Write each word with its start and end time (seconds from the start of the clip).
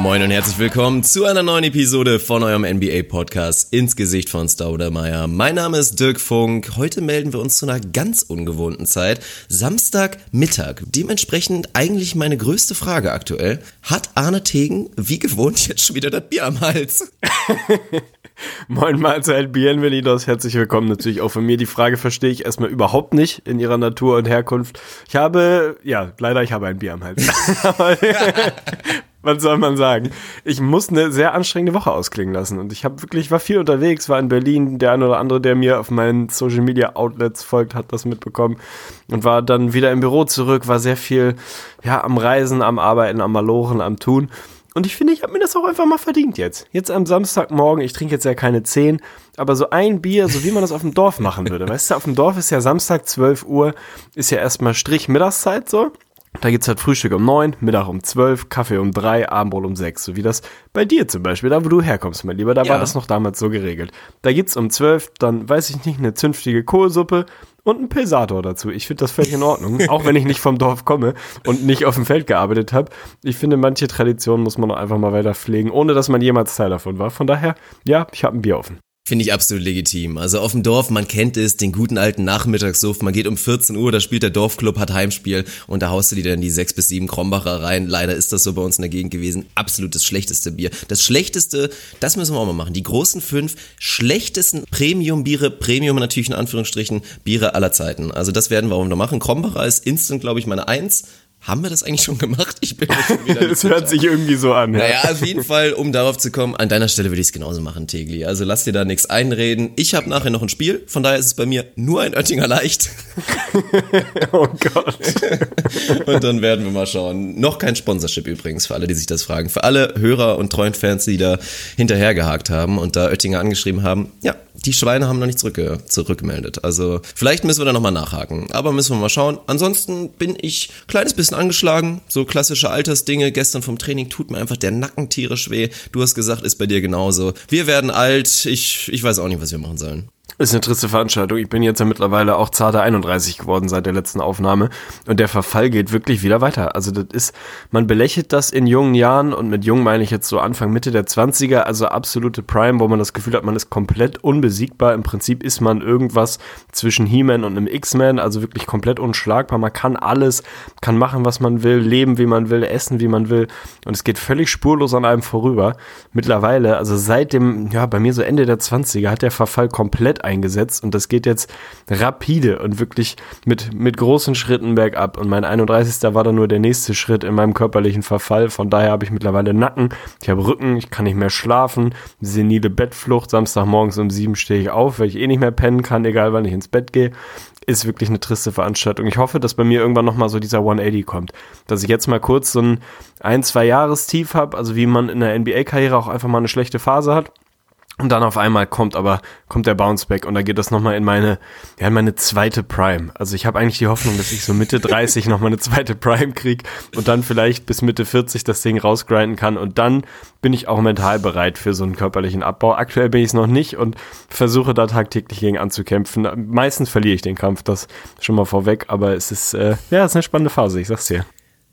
Moin 0.00 0.22
und 0.22 0.30
herzlich 0.30 0.58
willkommen 0.58 1.04
zu 1.04 1.24
einer 1.26 1.42
neuen 1.42 1.64
Episode 1.64 2.18
von 2.18 2.42
eurem 2.42 2.62
NBA-Podcast 2.62 3.72
ins 3.72 3.94
Gesicht 3.94 4.30
von 4.30 4.48
Staudemeyer. 4.48 5.26
Mein 5.26 5.54
Name 5.54 5.78
ist 5.78 6.00
Dirk 6.00 6.20
Funk. 6.20 6.76
Heute 6.76 7.00
melden 7.00 7.32
wir 7.32 7.40
uns 7.40 7.58
zu 7.58 7.66
einer 7.66 7.78
ganz 7.78 8.22
ungewohnten 8.22 8.86
Zeit. 8.86 9.20
Samstagmittag. 9.48 10.82
Dementsprechend 10.86 11.70
eigentlich 11.74 12.14
meine 12.14 12.36
größte 12.36 12.74
Frage 12.74 13.12
aktuell. 13.12 13.60
Hat 13.82 14.10
Arne 14.14 14.42
Tegen 14.42 14.90
wie 14.96 15.18
gewohnt 15.18 15.68
jetzt 15.68 15.84
schon 15.84 15.94
wieder 15.94 16.10
das 16.10 16.28
Bier 16.28 16.46
am 16.46 16.60
Hals? 16.60 17.12
Moin 18.68 18.98
Mahlzeit, 18.98 19.52
bienvenidos, 19.52 20.26
herzlich 20.26 20.54
willkommen 20.54 20.88
natürlich 20.88 21.20
auch 21.20 21.28
von 21.28 21.44
mir. 21.44 21.56
Die 21.56 21.66
Frage 21.66 21.96
verstehe 21.96 22.30
ich 22.30 22.44
erstmal 22.44 22.70
überhaupt 22.70 23.14
nicht 23.14 23.46
in 23.46 23.60
ihrer 23.60 23.78
Natur 23.78 24.16
und 24.16 24.26
Herkunft. 24.26 24.80
Ich 25.06 25.16
habe, 25.16 25.76
ja, 25.84 26.12
leider, 26.18 26.42
ich 26.42 26.52
habe 26.52 26.66
ein 26.66 26.78
Bier 26.78 26.94
am 26.94 27.04
Hals. 27.04 27.28
was 29.22 29.42
soll 29.42 29.58
man 29.58 29.76
sagen? 29.76 30.10
Ich 30.44 30.60
muss 30.60 30.88
eine 30.88 31.10
sehr 31.10 31.34
anstrengende 31.34 31.74
Woche 31.74 31.90
ausklingen 31.90 32.34
lassen 32.34 32.58
und 32.58 32.72
ich 32.72 32.84
habe 32.84 33.02
wirklich, 33.02 33.30
war 33.30 33.40
viel 33.40 33.58
unterwegs, 33.58 34.08
war 34.08 34.18
in 34.18 34.28
Berlin, 34.28 34.78
der 34.78 34.92
eine 34.92 35.06
oder 35.06 35.18
andere, 35.18 35.40
der 35.40 35.54
mir 35.54 35.80
auf 35.80 35.90
meinen 35.90 36.28
Social 36.28 36.62
Media 36.62 36.94
Outlets 36.94 37.42
folgt, 37.42 37.74
hat 37.74 37.92
das 37.92 38.04
mitbekommen 38.04 38.58
und 39.10 39.24
war 39.24 39.42
dann 39.42 39.72
wieder 39.72 39.90
im 39.92 40.00
Büro 40.00 40.24
zurück, 40.24 40.68
war 40.68 40.78
sehr 40.78 40.96
viel, 40.96 41.36
ja, 41.82 42.02
am 42.02 42.18
Reisen, 42.18 42.62
am 42.62 42.78
Arbeiten, 42.78 43.20
am 43.20 43.32
Malochen, 43.32 43.80
am 43.80 43.98
Tun. 43.98 44.28
Und 44.74 44.86
ich 44.86 44.96
finde, 44.96 45.12
ich 45.12 45.22
habe 45.22 45.32
mir 45.32 45.38
das 45.38 45.54
auch 45.54 45.64
einfach 45.64 45.84
mal 45.84 45.98
verdient 45.98 46.38
jetzt. 46.38 46.66
Jetzt 46.72 46.90
am 46.90 47.04
Samstagmorgen, 47.04 47.84
ich 47.84 47.92
trinke 47.92 48.14
jetzt 48.14 48.24
ja 48.24 48.34
keine 48.34 48.62
10, 48.62 49.00
aber 49.36 49.54
so 49.54 49.68
ein 49.70 50.00
Bier, 50.00 50.28
so 50.28 50.44
wie 50.44 50.50
man 50.50 50.62
das 50.62 50.72
auf 50.72 50.80
dem 50.80 50.94
Dorf 50.94 51.20
machen 51.20 51.48
würde. 51.50 51.68
Weißt 51.68 51.90
du, 51.90 51.94
auf 51.94 52.04
dem 52.04 52.14
Dorf 52.14 52.38
ist 52.38 52.50
ja 52.50 52.60
Samstag 52.60 53.06
12 53.06 53.44
Uhr, 53.44 53.74
ist 54.14 54.30
ja 54.30 54.38
erstmal 54.38 54.72
Strich 54.72 55.08
Mittagszeit 55.08 55.68
so. 55.68 55.92
Da 56.40 56.50
gibt's 56.50 56.66
halt 56.66 56.80
Frühstück 56.80 57.12
um 57.12 57.24
neun, 57.24 57.54
Mittag 57.60 57.86
um 57.88 58.02
zwölf, 58.02 58.48
Kaffee 58.48 58.78
um 58.78 58.90
drei, 58.90 59.28
Abendbrot 59.30 59.64
um 59.66 59.76
sechs, 59.76 60.02
so 60.04 60.16
wie 60.16 60.22
das 60.22 60.40
bei 60.72 60.84
dir 60.84 61.06
zum 61.06 61.22
Beispiel, 61.22 61.50
da 61.50 61.62
wo 61.64 61.68
du 61.68 61.82
herkommst, 61.82 62.24
mein 62.24 62.36
Lieber, 62.38 62.54
da 62.54 62.62
Ja. 62.62 62.72
war 62.72 62.78
das 62.80 62.94
noch 62.94 63.06
damals 63.06 63.38
so 63.38 63.50
geregelt. 63.50 63.92
Da 64.22 64.32
gibt's 64.32 64.56
um 64.56 64.70
zwölf 64.70 65.10
dann, 65.18 65.48
weiß 65.48 65.70
ich 65.70 65.84
nicht, 65.84 65.98
eine 65.98 66.14
zünftige 66.14 66.64
Kohlsuppe 66.64 67.26
und 67.64 67.76
einen 67.78 67.88
Pilsator 67.90 68.42
dazu. 68.42 68.70
Ich 68.70 68.86
finde 68.86 69.00
das 69.04 69.12
völlig 69.12 69.34
in 69.34 69.42
Ordnung, 69.42 69.78
auch 69.88 70.04
wenn 70.06 70.16
ich 70.16 70.24
nicht 70.24 70.40
vom 70.40 70.56
Dorf 70.58 70.84
komme 70.86 71.14
und 71.46 71.64
nicht 71.66 71.84
auf 71.84 71.94
dem 71.96 72.06
Feld 72.06 72.26
gearbeitet 72.26 72.72
habe. 72.72 72.90
Ich 73.22 73.36
finde, 73.36 73.56
manche 73.58 73.86
Traditionen 73.86 74.42
muss 74.42 74.56
man 74.58 74.70
einfach 74.72 74.98
mal 74.98 75.12
weiter 75.12 75.34
pflegen, 75.34 75.70
ohne 75.70 75.92
dass 75.92 76.08
man 76.08 76.22
jemals 76.22 76.56
Teil 76.56 76.70
davon 76.70 76.98
war. 76.98 77.10
Von 77.10 77.26
daher, 77.26 77.54
ja, 77.84 78.06
ich 78.12 78.24
habe 78.24 78.36
ein 78.38 78.42
Bier 78.42 78.58
offen. 78.58 78.78
Finde 79.04 79.24
ich 79.24 79.32
absolut 79.32 79.64
legitim. 79.64 80.16
Also 80.16 80.38
auf 80.38 80.52
dem 80.52 80.62
Dorf, 80.62 80.88
man 80.88 81.08
kennt 81.08 81.36
es, 81.36 81.56
den 81.56 81.72
guten 81.72 81.98
alten 81.98 82.22
Nachmittagssuff. 82.22 83.02
Man 83.02 83.12
geht 83.12 83.26
um 83.26 83.36
14 83.36 83.74
Uhr, 83.74 83.90
da 83.90 83.98
spielt 83.98 84.22
der 84.22 84.30
Dorfclub, 84.30 84.78
hat 84.78 84.92
Heimspiel 84.92 85.44
und 85.66 85.82
da 85.82 85.90
haust 85.90 86.12
du 86.12 86.14
dir 86.14 86.22
dann 86.22 86.40
die 86.40 86.50
sechs 86.50 86.72
bis 86.72 86.86
sieben 86.86 87.08
Krombacher 87.08 87.64
rein. 87.64 87.88
Leider 87.88 88.14
ist 88.14 88.32
das 88.32 88.44
so 88.44 88.52
bei 88.52 88.62
uns 88.62 88.78
in 88.78 88.82
der 88.82 88.90
Gegend 88.90 89.10
gewesen. 89.10 89.46
Absolut 89.56 89.96
das 89.96 90.04
schlechteste 90.04 90.52
Bier. 90.52 90.70
Das 90.86 91.02
schlechteste, 91.02 91.70
das 91.98 92.16
müssen 92.16 92.32
wir 92.32 92.38
auch 92.38 92.46
mal 92.46 92.52
machen. 92.52 92.74
Die 92.74 92.84
großen 92.84 93.20
fünf 93.20 93.56
schlechtesten 93.76 94.62
Premium-Biere, 94.70 95.50
Premium 95.50 95.96
natürlich 95.96 96.28
in 96.28 96.36
Anführungsstrichen, 96.36 97.02
Biere 97.24 97.56
aller 97.56 97.72
Zeiten. 97.72 98.12
Also 98.12 98.30
das 98.30 98.50
werden 98.50 98.70
wir 98.70 98.76
auch 98.76 98.86
noch 98.86 98.96
machen. 98.96 99.18
Krombacher 99.18 99.66
ist 99.66 99.84
instant, 99.84 100.20
glaube 100.20 100.38
ich, 100.38 100.46
meine 100.46 100.68
Eins. 100.68 101.02
Haben 101.42 101.64
wir 101.64 101.70
das 101.70 101.82
eigentlich 101.82 102.04
schon 102.04 102.18
gemacht? 102.18 102.56
Ich 102.60 102.76
bin 102.76 102.88
mir 102.88 103.02
schon 103.02 103.26
wieder 103.26 103.42
Es 103.50 103.64
hört 103.64 103.88
sich 103.88 104.04
irgendwie 104.04 104.36
so 104.36 104.54
an. 104.54 104.70
Naja, 104.70 105.10
auf 105.10 105.26
jeden 105.26 105.42
Fall, 105.42 105.72
um 105.72 105.90
darauf 105.90 106.16
zu 106.16 106.30
kommen, 106.30 106.54
an 106.54 106.68
deiner 106.68 106.86
Stelle 106.86 107.10
würde 107.10 107.20
ich 107.20 107.26
es 107.26 107.32
genauso 107.32 107.60
machen, 107.60 107.88
Tegli. 107.88 108.24
Also 108.24 108.44
lass 108.44 108.62
dir 108.62 108.72
da 108.72 108.84
nichts 108.84 109.06
einreden. 109.06 109.72
Ich 109.74 109.96
habe 109.96 110.08
nachher 110.08 110.30
noch 110.30 110.42
ein 110.42 110.48
Spiel, 110.48 110.84
von 110.86 111.02
daher 111.02 111.18
ist 111.18 111.26
es 111.26 111.34
bei 111.34 111.44
mir 111.44 111.64
nur 111.74 112.02
ein 112.02 112.14
Oettinger 112.14 112.46
leicht. 112.46 112.90
Oh 114.32 114.46
Gott. 114.46 114.96
Und 116.06 116.24
dann 116.24 116.40
werden 116.40 116.64
wir 116.64 116.72
mal 116.72 116.86
schauen. 116.86 117.38
Noch 117.38 117.58
kein 117.58 117.76
Sponsorship 117.76 118.26
übrigens, 118.26 118.66
für 118.66 118.74
alle, 118.74 118.86
die 118.86 118.94
sich 118.94 119.06
das 119.06 119.22
fragen. 119.22 119.50
Für 119.50 119.64
alle 119.64 119.94
Hörer 119.98 120.38
und 120.38 120.50
treuen 120.50 120.72
Fans, 120.72 121.04
die 121.04 121.18
da 121.18 121.38
hinterhergehakt 121.76 122.48
haben 122.48 122.78
und 122.78 122.96
da 122.96 123.08
Oettinger 123.08 123.40
angeschrieben 123.40 123.82
haben. 123.82 124.10
Ja, 124.22 124.36
die 124.54 124.72
Schweine 124.72 125.08
haben 125.08 125.18
noch 125.18 125.26
nicht 125.26 125.38
zurück, 125.38 125.60
zurückgemeldet. 125.86 126.64
Also 126.64 127.00
vielleicht 127.14 127.44
müssen 127.44 127.60
wir 127.60 127.66
da 127.66 127.72
nochmal 127.72 127.92
nachhaken. 127.92 128.50
Aber 128.52 128.72
müssen 128.72 128.96
wir 128.96 129.00
mal 129.00 129.08
schauen. 129.08 129.38
Ansonsten 129.46 130.10
bin 130.10 130.36
ich 130.40 130.70
ein 130.70 130.86
kleines 130.86 131.14
bisschen 131.14 131.31
angeschlagen. 131.34 132.00
So 132.08 132.24
klassische 132.24 132.70
Altersdinge. 132.70 133.32
Gestern 133.32 133.62
vom 133.62 133.78
Training 133.78 134.08
tut 134.08 134.30
mir 134.30 134.38
einfach 134.38 134.56
der 134.56 134.70
Nacken 134.70 135.08
tierisch 135.08 135.50
weh. 135.50 135.68
Du 135.92 136.02
hast 136.02 136.14
gesagt, 136.14 136.42
ist 136.42 136.56
bei 136.56 136.66
dir 136.66 136.80
genauso. 136.80 137.34
Wir 137.48 137.66
werden 137.66 137.90
alt. 137.90 138.46
Ich, 138.46 138.90
ich 138.92 139.02
weiß 139.02 139.18
auch 139.18 139.28
nicht, 139.28 139.40
was 139.40 139.52
wir 139.52 139.58
machen 139.58 139.78
sollen. 139.78 140.08
Ist 140.42 140.52
eine 140.52 140.60
triste 140.60 140.88
Veranstaltung. 140.88 141.38
Ich 141.38 141.48
bin 141.48 141.62
jetzt 141.62 141.78
ja 141.78 141.86
mittlerweile 141.86 142.36
auch 142.36 142.48
zarte 142.48 142.80
31 142.80 143.38
geworden 143.38 143.68
seit 143.68 143.86
der 143.86 143.92
letzten 143.92 144.20
Aufnahme 144.20 144.70
und 145.06 145.20
der 145.20 145.28
Verfall 145.28 145.70
geht 145.70 145.92
wirklich 145.92 146.24
wieder 146.24 146.40
weiter. 146.40 146.74
Also 146.74 146.90
das 146.90 147.04
ist, 147.12 147.32
man 147.70 147.86
belächelt 147.86 148.32
das 148.32 148.50
in 148.50 148.66
jungen 148.66 148.96
Jahren 148.96 149.32
und 149.34 149.50
mit 149.50 149.64
jung 149.64 149.84
meine 149.84 150.02
ich 150.02 150.10
jetzt 150.10 150.28
so 150.28 150.40
Anfang, 150.40 150.72
Mitte 150.72 150.90
der 150.90 151.04
20er, 151.04 151.58
also 151.58 151.86
absolute 151.86 152.42
Prime, 152.42 152.80
wo 152.80 152.88
man 152.88 152.98
das 152.98 153.12
Gefühl 153.12 153.34
hat, 153.34 153.44
man 153.44 153.54
ist 153.54 153.70
komplett 153.70 154.24
unbesiegbar. 154.24 154.94
Im 154.94 155.04
Prinzip 155.04 155.44
ist 155.44 155.60
man 155.60 155.80
irgendwas 155.80 156.40
zwischen 156.72 157.06
He-Man 157.06 157.44
und 157.44 157.56
einem 157.56 157.68
X-Man, 157.68 158.18
also 158.18 158.42
wirklich 158.42 158.66
komplett 158.66 158.98
unschlagbar. 158.98 159.60
Man 159.60 159.72
kann 159.72 159.94
alles, 159.94 160.42
kann 160.80 160.98
machen, 160.98 161.24
was 161.24 161.38
man 161.38 161.62
will, 161.62 161.76
leben, 161.76 162.18
wie 162.18 162.26
man 162.26 162.50
will, 162.50 162.64
essen, 162.64 162.98
wie 162.98 163.06
man 163.06 163.30
will 163.30 163.46
und 163.86 163.94
es 163.94 164.02
geht 164.02 164.18
völlig 164.18 164.50
spurlos 164.50 164.92
an 164.92 165.04
einem 165.04 165.22
vorüber. 165.22 165.76
Mittlerweile, 166.12 166.78
also 166.78 166.96
seit 166.96 167.32
dem, 167.32 167.68
ja, 167.70 167.86
bei 167.86 168.00
mir 168.00 168.12
so 168.12 168.22
Ende 168.22 168.44
der 168.44 168.58
20er 168.58 169.08
hat 169.08 169.22
der 169.22 169.30
Verfall 169.30 169.68
komplett 169.68 170.24
eingesetzt 170.32 170.82
und 170.82 170.94
das 170.94 171.08
geht 171.08 171.26
jetzt 171.26 171.52
rapide 171.88 172.58
und 172.58 172.80
wirklich 172.80 173.16
mit, 173.44 173.72
mit 173.74 173.96
großen 173.96 174.34
Schritten 174.34 174.74
bergab. 174.74 175.18
Und 175.18 175.28
mein 175.28 175.44
31. 175.44 176.14
war 176.14 176.24
dann 176.24 176.34
nur 176.34 176.48
der 176.48 176.58
nächste 176.58 176.94
Schritt 176.94 177.24
in 177.24 177.34
meinem 177.34 177.54
körperlichen 177.54 178.02
Verfall. 178.02 178.50
Von 178.50 178.70
daher 178.70 178.90
habe 178.90 179.04
ich 179.04 179.10
mittlerweile 179.10 179.54
Nacken, 179.54 179.90
ich 180.22 180.28
habe 180.28 180.44
Rücken, 180.46 180.76
ich 180.76 180.90
kann 180.90 181.04
nicht 181.04 181.16
mehr 181.16 181.30
schlafen, 181.30 181.94
senile 182.20 182.70
Bettflucht. 182.70 183.30
Samstagmorgens 183.30 183.98
um 183.98 184.10
sieben 184.10 184.36
stehe 184.36 184.60
ich 184.60 184.70
auf, 184.70 184.98
weil 184.98 185.08
ich 185.08 185.16
eh 185.16 185.26
nicht 185.26 185.40
mehr 185.40 185.50
pennen 185.50 185.82
kann, 185.82 186.04
egal 186.04 186.32
wann 186.32 186.44
ich 186.44 186.52
ins 186.52 186.68
Bett 186.68 186.92
gehe. 186.92 187.12
Ist 187.64 187.86
wirklich 187.86 188.08
eine 188.08 188.18
triste 188.18 188.50
Veranstaltung. 188.50 189.06
Ich 189.06 189.18
hoffe, 189.18 189.38
dass 189.38 189.54
bei 189.54 189.62
mir 189.62 189.80
irgendwann 189.80 190.04
nochmal 190.04 190.28
so 190.28 190.40
dieser 190.40 190.58
180 190.58 191.06
kommt. 191.06 191.32
Dass 191.68 191.84
ich 191.84 191.88
jetzt 191.88 192.08
mal 192.08 192.18
kurz 192.18 192.50
so 192.50 192.60
ein 192.60 192.80
ein, 193.22 193.42
zwei 193.42 193.64
Jahrestief 193.64 194.34
habe, 194.34 194.56
also 194.56 194.74
wie 194.74 194.86
man 194.86 195.08
in 195.08 195.20
der 195.20 195.38
NBA-Karriere 195.38 195.96
auch 195.96 196.08
einfach 196.08 196.28
mal 196.28 196.38
eine 196.38 196.48
schlechte 196.48 196.78
Phase 196.78 197.14
hat. 197.14 197.32
Und 198.02 198.08
dann 198.08 198.24
auf 198.24 198.36
einmal 198.36 198.66
kommt 198.66 198.96
aber, 198.96 199.22
kommt 199.46 199.68
der 199.68 199.76
Bounceback 199.76 200.26
und 200.26 200.34
da 200.34 200.42
geht 200.42 200.58
das 200.58 200.72
nochmal 200.72 200.96
in 200.96 201.04
meine, 201.04 201.38
ja, 201.78 201.86
in 201.86 201.94
meine 201.94 202.16
zweite 202.16 202.64
Prime. 202.64 203.12
Also 203.14 203.36
ich 203.36 203.46
habe 203.46 203.60
eigentlich 203.60 203.78
die 203.78 203.86
Hoffnung, 203.86 204.16
dass 204.16 204.32
ich 204.32 204.44
so 204.44 204.54
Mitte 204.54 204.80
30 204.80 205.28
nochmal 205.28 205.46
eine 205.46 205.58
zweite 205.58 205.94
Prime 205.94 206.32
krieg 206.32 206.64
und 206.96 207.06
dann 207.06 207.22
vielleicht 207.22 207.64
bis 207.64 207.80
Mitte 207.80 208.04
40 208.04 208.42
das 208.42 208.60
Ding 208.60 208.76
rausgrinden 208.76 209.36
kann 209.36 209.56
und 209.56 209.78
dann 209.78 210.02
bin 210.40 210.52
ich 210.52 210.66
auch 210.66 210.80
mental 210.80 211.20
bereit 211.20 211.58
für 211.58 211.74
so 211.74 211.84
einen 211.84 211.94
körperlichen 211.94 212.42
Abbau. 212.42 212.74
Aktuell 212.74 213.08
bin 213.08 213.20
ich 213.20 213.28
es 213.28 213.34
noch 213.34 213.46
nicht 213.46 213.76
und 213.76 213.94
versuche 214.28 214.74
da 214.74 214.88
tagtäglich 214.88 215.38
gegen 215.38 215.58
anzukämpfen. 215.58 216.26
Meistens 216.48 216.88
verliere 216.88 217.14
ich 217.14 217.22
den 217.22 217.36
Kampf, 217.36 217.62
das 217.62 217.86
schon 218.18 218.34
mal 218.34 218.46
vorweg, 218.46 218.86
aber 218.88 219.14
es 219.14 219.30
ist, 219.30 219.54
äh, 219.54 219.76
ja, 219.92 220.04
es 220.04 220.10
ist 220.10 220.16
eine 220.16 220.24
spannende 220.24 220.50
Phase, 220.50 220.80
ich 220.80 220.88
sag's 220.88 221.06
dir. 221.06 221.24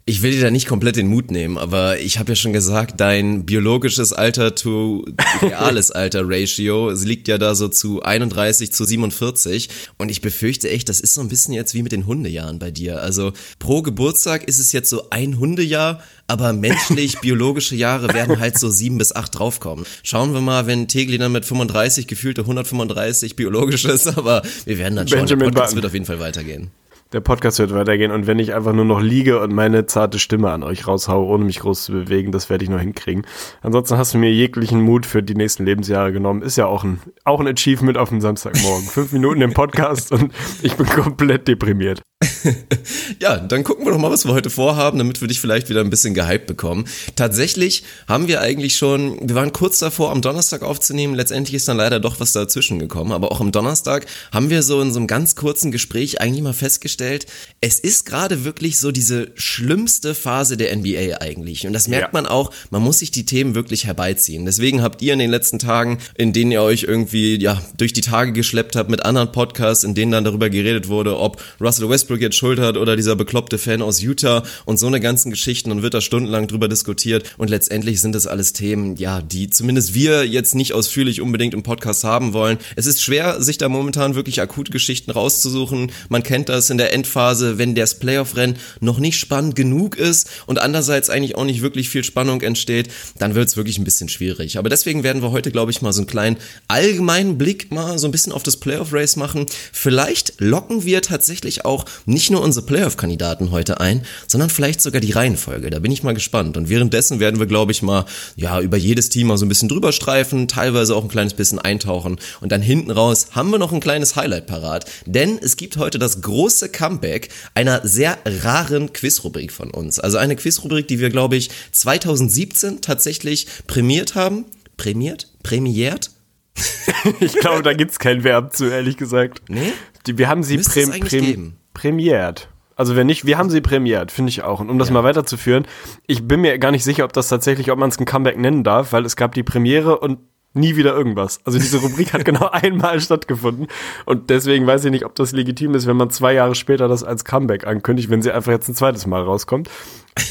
Ich 0.10 0.24
will 0.24 0.32
dir 0.32 0.42
da 0.42 0.50
nicht 0.50 0.66
komplett 0.66 0.96
den 0.96 1.06
Mut 1.06 1.30
nehmen, 1.30 1.60
aber 1.60 2.00
ich 2.00 2.18
habe 2.18 2.32
ja 2.32 2.36
schon 2.36 2.52
gesagt, 2.52 3.00
dein 3.00 3.46
biologisches 3.46 4.12
Alter 4.12 4.56
to 4.56 5.06
reales 5.40 5.92
Alter 5.92 6.24
Ratio 6.26 6.90
es 6.90 7.06
liegt 7.06 7.28
ja 7.28 7.38
da 7.38 7.54
so 7.54 7.68
zu 7.68 8.02
31 8.02 8.72
zu 8.72 8.86
47 8.86 9.70
und 10.00 10.10
ich 10.10 10.22
befürchte 10.22 10.68
echt, 10.68 10.90
das 10.90 11.00
ist 11.00 11.14
so 11.14 11.22
ein 11.22 11.28
bisschen 11.28 11.54
jetzt 11.54 11.76
wie 11.76 11.84
mit 11.84 11.92
den 11.92 12.08
Hundejahren 12.08 12.58
bei 12.58 12.72
dir. 12.72 13.04
Also 13.04 13.34
pro 13.60 13.84
Geburtstag 13.84 14.46
ist 14.46 14.58
es 14.58 14.72
jetzt 14.72 14.90
so 14.90 15.12
ein 15.12 15.38
Hundejahr, 15.38 16.02
aber 16.26 16.54
menschlich 16.54 17.20
biologische 17.22 17.76
Jahre 17.76 18.12
werden 18.12 18.40
halt 18.40 18.58
so 18.58 18.72
sieben 18.72 18.98
bis 18.98 19.16
acht 19.16 19.38
draufkommen. 19.38 19.86
Schauen 20.02 20.34
wir 20.34 20.42
mal, 20.42 20.66
wenn 20.66 20.88
Tegli 20.88 21.20
dann 21.20 21.34
mit 21.34 21.46
35 21.46 22.08
gefühlte 22.08 22.42
135 22.42 23.36
biologisch 23.36 23.86
ist, 23.86 24.08
aber 24.08 24.42
wir 24.66 24.80
werden 24.80 24.96
dann 24.96 25.08
schauen. 25.08 25.28
Der 25.28 25.36
Benjamin 25.36 25.54
Podcast 25.54 25.66
Button. 25.68 25.76
wird 25.76 25.86
auf 25.86 25.94
jeden 25.94 26.06
Fall 26.08 26.20
weitergehen. 26.20 26.72
Der 27.12 27.22
Podcast 27.22 27.58
wird 27.58 27.74
weitergehen 27.74 28.12
und 28.12 28.28
wenn 28.28 28.38
ich 28.38 28.54
einfach 28.54 28.72
nur 28.72 28.86
noch 28.86 29.02
liege 29.02 29.42
und 29.42 29.52
meine 29.52 29.88
zarte 29.88 30.20
Stimme 30.20 30.52
an 30.52 30.62
euch 30.62 30.86
raushaue, 30.86 31.26
ohne 31.26 31.44
mich 31.44 31.60
groß 31.60 31.86
zu 31.86 31.92
bewegen, 31.92 32.32
das 32.32 32.52
werde 32.52 32.64
ich 32.64 32.70
noch 32.70 32.80
hinkriegen. 32.80 33.26
Ansonsten 33.64 33.98
hast 33.98 34.14
du 34.14 34.20
mir 34.20 34.32
jeglichen 34.32 34.80
Mut 34.80 35.08
für 35.08 35.24
die 35.24 35.34
nächsten 35.34 35.66
Lebensjahre 35.66 36.14
genommen. 36.14 36.44
Ist 36.44 36.58
ja 36.58 36.68
auch 36.68 36.84
ein, 36.84 37.00
auch 37.24 37.40
ein 37.40 37.48
Achievement 37.48 37.98
auf 37.98 38.10
dem 38.10 38.22
Samstagmorgen. 38.22 38.86
Fünf 38.86 39.12
Minuten 39.12 39.42
im 39.42 39.54
Podcast 39.54 40.12
und 40.12 40.32
ich 40.62 40.76
bin 40.76 40.86
komplett 40.86 41.48
deprimiert. 41.48 42.04
ja, 43.20 43.38
dann 43.38 43.64
gucken 43.64 43.86
wir 43.86 43.92
doch 43.92 44.00
mal, 44.00 44.12
was 44.12 44.26
wir 44.26 44.34
heute 44.34 44.50
vorhaben, 44.50 44.98
damit 44.98 45.22
wir 45.22 45.28
dich 45.30 45.40
vielleicht 45.40 45.70
wieder 45.70 45.80
ein 45.80 45.90
bisschen 45.90 46.14
gehypt 46.14 46.48
bekommen. 46.48 46.86
Tatsächlich 47.16 47.84
haben 48.08 48.28
wir 48.28 48.42
eigentlich 48.42 48.76
schon, 48.76 49.18
wir 49.28 49.36
waren 49.36 49.54
kurz 49.54 49.80
davor, 49.80 50.12
am 50.12 50.22
Donnerstag 50.22 50.62
aufzunehmen. 50.62 51.16
Letztendlich 51.16 51.56
ist 51.56 51.68
dann 51.70 51.78
leider 51.78 52.02
doch 52.02 52.20
was 52.20 52.34
dazwischen 52.34 52.78
gekommen. 52.78 53.14
Aber 53.14 53.32
auch 53.32 53.40
am 53.40 53.54
Donnerstag 53.54 54.06
haben 54.34 54.50
wir 54.50 54.64
so 54.64 54.82
in 54.82 54.92
so 54.92 55.00
einem 55.00 55.08
ganz 55.08 55.36
kurzen 55.36 55.72
Gespräch 55.72 56.20
eigentlich 56.20 56.44
mal 56.44 56.54
festgestellt, 56.54 57.26
es 57.62 57.80
ist 57.80 58.06
gerade 58.06 58.44
wirklich 58.44 58.80
so 58.80 58.92
diese 58.92 59.32
schlimmste 59.36 60.14
Phase 60.14 60.58
der 60.58 60.76
NBA 60.76 61.22
eigentlich. 61.22 61.68
Und 61.68 61.74
das 61.74 61.88
merkt 61.88 62.14
ja. 62.14 62.22
man 62.22 62.26
auch, 62.26 62.52
man 62.70 62.82
muss 62.82 63.00
sich 63.00 63.12
die 63.12 63.26
Themen 63.26 63.56
wirklich 63.56 63.86
herbeiziehen. 63.86 64.46
Deswegen 64.46 64.82
habt 64.82 65.02
ihr 65.02 65.14
in 65.14 65.20
den 65.20 65.32
letzten 65.32 65.58
Tagen, 65.58 66.00
in 66.16 66.34
denen 66.34 66.52
ihr 66.52 66.64
euch 66.64 66.84
irgendwie, 66.84 67.40
ja, 67.40 67.62
durch 67.78 67.94
die 67.94 68.02
Tage 68.02 68.34
geschleppt 68.34 68.76
habt 68.76 68.90
mit 68.90 69.06
anderen 69.06 69.32
Podcasts, 69.32 69.86
in 69.86 69.96
denen 69.96 70.12
dann 70.12 70.26
darüber 70.26 70.50
geredet 70.50 70.90
wurde, 70.90 71.18
ob 71.18 71.42
Russell 71.62 71.90
Westbrook 71.90 72.09
jetzt 72.18 72.36
schuld 72.36 72.60
hat 72.60 72.78
oder 72.78 72.96
dieser 72.96 73.16
bekloppte 73.16 73.58
Fan 73.58 73.82
aus 73.82 74.02
Utah 74.02 74.44
und 74.66 74.80
so 74.80 74.88
eine 74.88 75.00
ganzen 75.00 75.30
Geschichten 75.30 75.72
und 75.72 75.82
wird 75.82 75.94
da 75.94 76.02
stundenlang 76.02 76.48
drüber 76.48 76.68
diskutiert 76.68 77.36
und 77.38 77.50
letztendlich 77.50 78.02
sind 78.02 78.16
das 78.16 78.28
alles 78.28 78.54
Themen, 78.54 78.96
ja, 78.96 79.22
die 79.22 79.50
zumindest 79.50 79.94
wir 79.94 80.26
jetzt 80.26 80.56
nicht 80.56 80.74
ausführlich 80.74 81.22
unbedingt 81.22 81.54
im 81.54 81.64
Podcast 81.64 82.04
haben 82.04 82.34
wollen. 82.34 82.58
Es 82.76 82.86
ist 82.86 83.02
schwer, 83.02 83.42
sich 83.42 83.58
da 83.58 83.70
momentan 83.70 84.16
wirklich 84.16 84.42
akute 84.42 84.72
Geschichten 84.72 85.12
rauszusuchen. 85.12 85.92
Man 86.10 86.24
kennt 86.24 86.50
das 86.50 86.70
in 86.70 86.78
der 86.78 86.94
Endphase, 86.94 87.58
wenn 87.58 87.76
das 87.76 88.00
Playoff-Rennen 88.00 88.58
noch 88.80 89.00
nicht 89.00 89.20
spannend 89.20 89.56
genug 89.56 89.98
ist 89.98 90.30
und 90.46 90.60
andererseits 90.60 91.10
eigentlich 91.10 91.36
auch 91.36 91.46
nicht 91.46 91.62
wirklich 91.62 91.90
viel 91.90 92.04
Spannung 92.04 92.42
entsteht, 92.42 92.90
dann 93.18 93.36
wird 93.36 93.50
es 93.50 93.58
wirklich 93.58 93.78
ein 93.78 93.84
bisschen 93.84 94.10
schwierig. 94.10 94.58
Aber 94.58 94.70
deswegen 94.70 95.04
werden 95.04 95.22
wir 95.22 95.32
heute, 95.32 95.52
glaube 95.52 95.72
ich, 95.72 95.82
mal 95.82 95.94
so 95.94 96.02
einen 96.02 96.08
kleinen 96.08 96.38
allgemeinen 96.68 97.38
Blick 97.38 97.72
mal 97.72 97.98
so 98.00 98.08
ein 98.08 98.12
bisschen 98.12 98.34
auf 98.34 98.44
das 98.44 98.58
Playoff-Race 98.58 99.16
machen. 99.16 99.46
Vielleicht 99.72 100.40
locken 100.40 100.84
wir 100.84 101.02
tatsächlich 101.02 101.66
auch 101.66 101.86
nicht 102.06 102.32
nur 102.32 102.42
unsere 102.42 102.66
Playoff-Kandidaten 102.66 103.52
heute 103.52 103.80
ein, 103.80 104.04
sondern 104.28 104.50
vielleicht 104.50 104.82
sogar 104.82 105.02
die 105.02 105.12
Reihenfolge. 105.12 105.70
Da 105.70 105.80
bin 105.80 105.92
ich 105.92 106.04
mal 106.04 106.14
gespannt. 106.14 106.58
Und 106.58 106.70
währenddessen 106.70 107.20
werden 107.20 107.40
wir, 107.40 107.48
glaube 107.48 107.72
ich, 107.72 107.82
mal 107.82 108.06
ja 108.36 108.60
über 108.62 108.78
jedes 108.78 109.10
Team 109.10 109.28
mal 109.28 109.38
so 109.38 109.46
ein 109.46 109.50
bisschen 109.50 109.70
drüber 109.70 109.92
streifen, 109.92 110.48
teilweise 110.48 110.96
auch 110.96 111.04
ein 111.04 111.10
kleines 111.10 111.34
bisschen 111.34 111.60
eintauchen. 111.60 112.18
Und 112.42 112.52
dann 112.52 112.62
hinten 112.62 112.92
raus 112.92 113.28
haben 113.32 113.52
wir 113.52 113.60
noch 113.60 113.74
ein 113.74 113.80
kleines 113.80 114.16
Highlight 114.16 114.48
parat. 114.48 114.86
Denn 115.06 115.40
es 115.42 115.58
gibt 115.58 115.78
heute 115.78 116.00
das 116.00 116.22
große 116.22 116.70
Comeback 116.70 117.30
einer 117.54 117.88
sehr 117.88 118.18
raren 118.26 118.94
Quizrubrik 118.94 119.52
von 119.52 119.72
uns. 119.72 120.00
Also 120.00 120.18
eine 120.18 120.36
Quizrubrik, 120.36 120.88
die 120.88 121.00
wir, 121.00 121.10
glaube 121.10 121.36
ich, 121.36 121.50
2017 121.72 122.82
tatsächlich 122.82 123.48
prämiert 123.68 124.16
haben. 124.16 124.46
Prämiert? 124.78 125.28
Prämiert? 125.44 126.12
ich 127.20 127.34
glaube, 127.34 127.64
da 127.64 127.74
gibt's 127.74 128.00
kein 128.00 128.24
Verb 128.24 128.56
zu, 128.56 128.66
ehrlich 128.66 128.98
gesagt. 128.98 129.42
Nee? 129.48 129.74
Die, 130.08 130.18
wir 130.18 130.28
haben 130.28 130.44
sie 130.44 130.58
prä, 130.58 130.86
prä, 130.86 131.38
prämiert. 131.74 132.50
Also 132.76 132.96
wenn 132.96 133.08
nicht, 133.08 133.26
wir 133.26 133.38
haben 133.38 133.50
sie 133.50 133.60
prämiert, 133.60 134.12
finde 134.12 134.30
ich 134.30 134.44
auch. 134.44 134.62
Und 134.62 134.70
um 134.70 134.80
das 134.80 134.88
ja. 134.88 134.94
mal 134.94 135.04
weiterzuführen, 135.04 135.68
ich 136.08 136.26
bin 136.28 136.40
mir 136.40 136.58
gar 136.60 136.72
nicht 136.72 136.86
sicher, 136.86 137.04
ob 137.04 137.12
das 137.12 137.28
tatsächlich, 137.28 137.72
ob 137.72 137.78
man 137.78 137.90
es 137.90 138.00
ein 138.00 138.06
Comeback 138.06 138.38
nennen 138.38 138.64
darf, 138.64 138.94
weil 138.94 139.06
es 139.06 139.18
gab 139.18 139.34
die 139.34 139.44
Premiere 139.44 140.00
und 140.00 140.20
nie 140.54 140.76
wieder 140.76 140.96
irgendwas. 140.96 141.42
Also 141.46 141.60
diese 141.60 141.80
Rubrik 141.80 142.14
hat 142.14 142.26
genau 142.26 142.50
einmal 142.50 143.00
stattgefunden. 143.02 143.68
Und 144.06 144.30
deswegen 144.30 144.66
weiß 144.66 144.86
ich 144.86 144.92
nicht, 144.92 145.06
ob 145.06 145.16
das 145.16 145.32
legitim 145.32 145.76
ist, 145.76 145.88
wenn 145.88 145.98
man 145.98 146.10
zwei 146.10 146.34
Jahre 146.34 146.56
später 146.56 146.88
das 146.88 147.04
als 147.04 147.26
Comeback 147.26 147.68
ankündigt, 147.68 148.10
wenn 148.10 148.22
sie 148.22 148.32
einfach 148.32 148.52
jetzt 148.52 148.70
ein 148.70 148.76
zweites 148.76 149.06
Mal 149.06 149.24
rauskommt. 149.24 149.70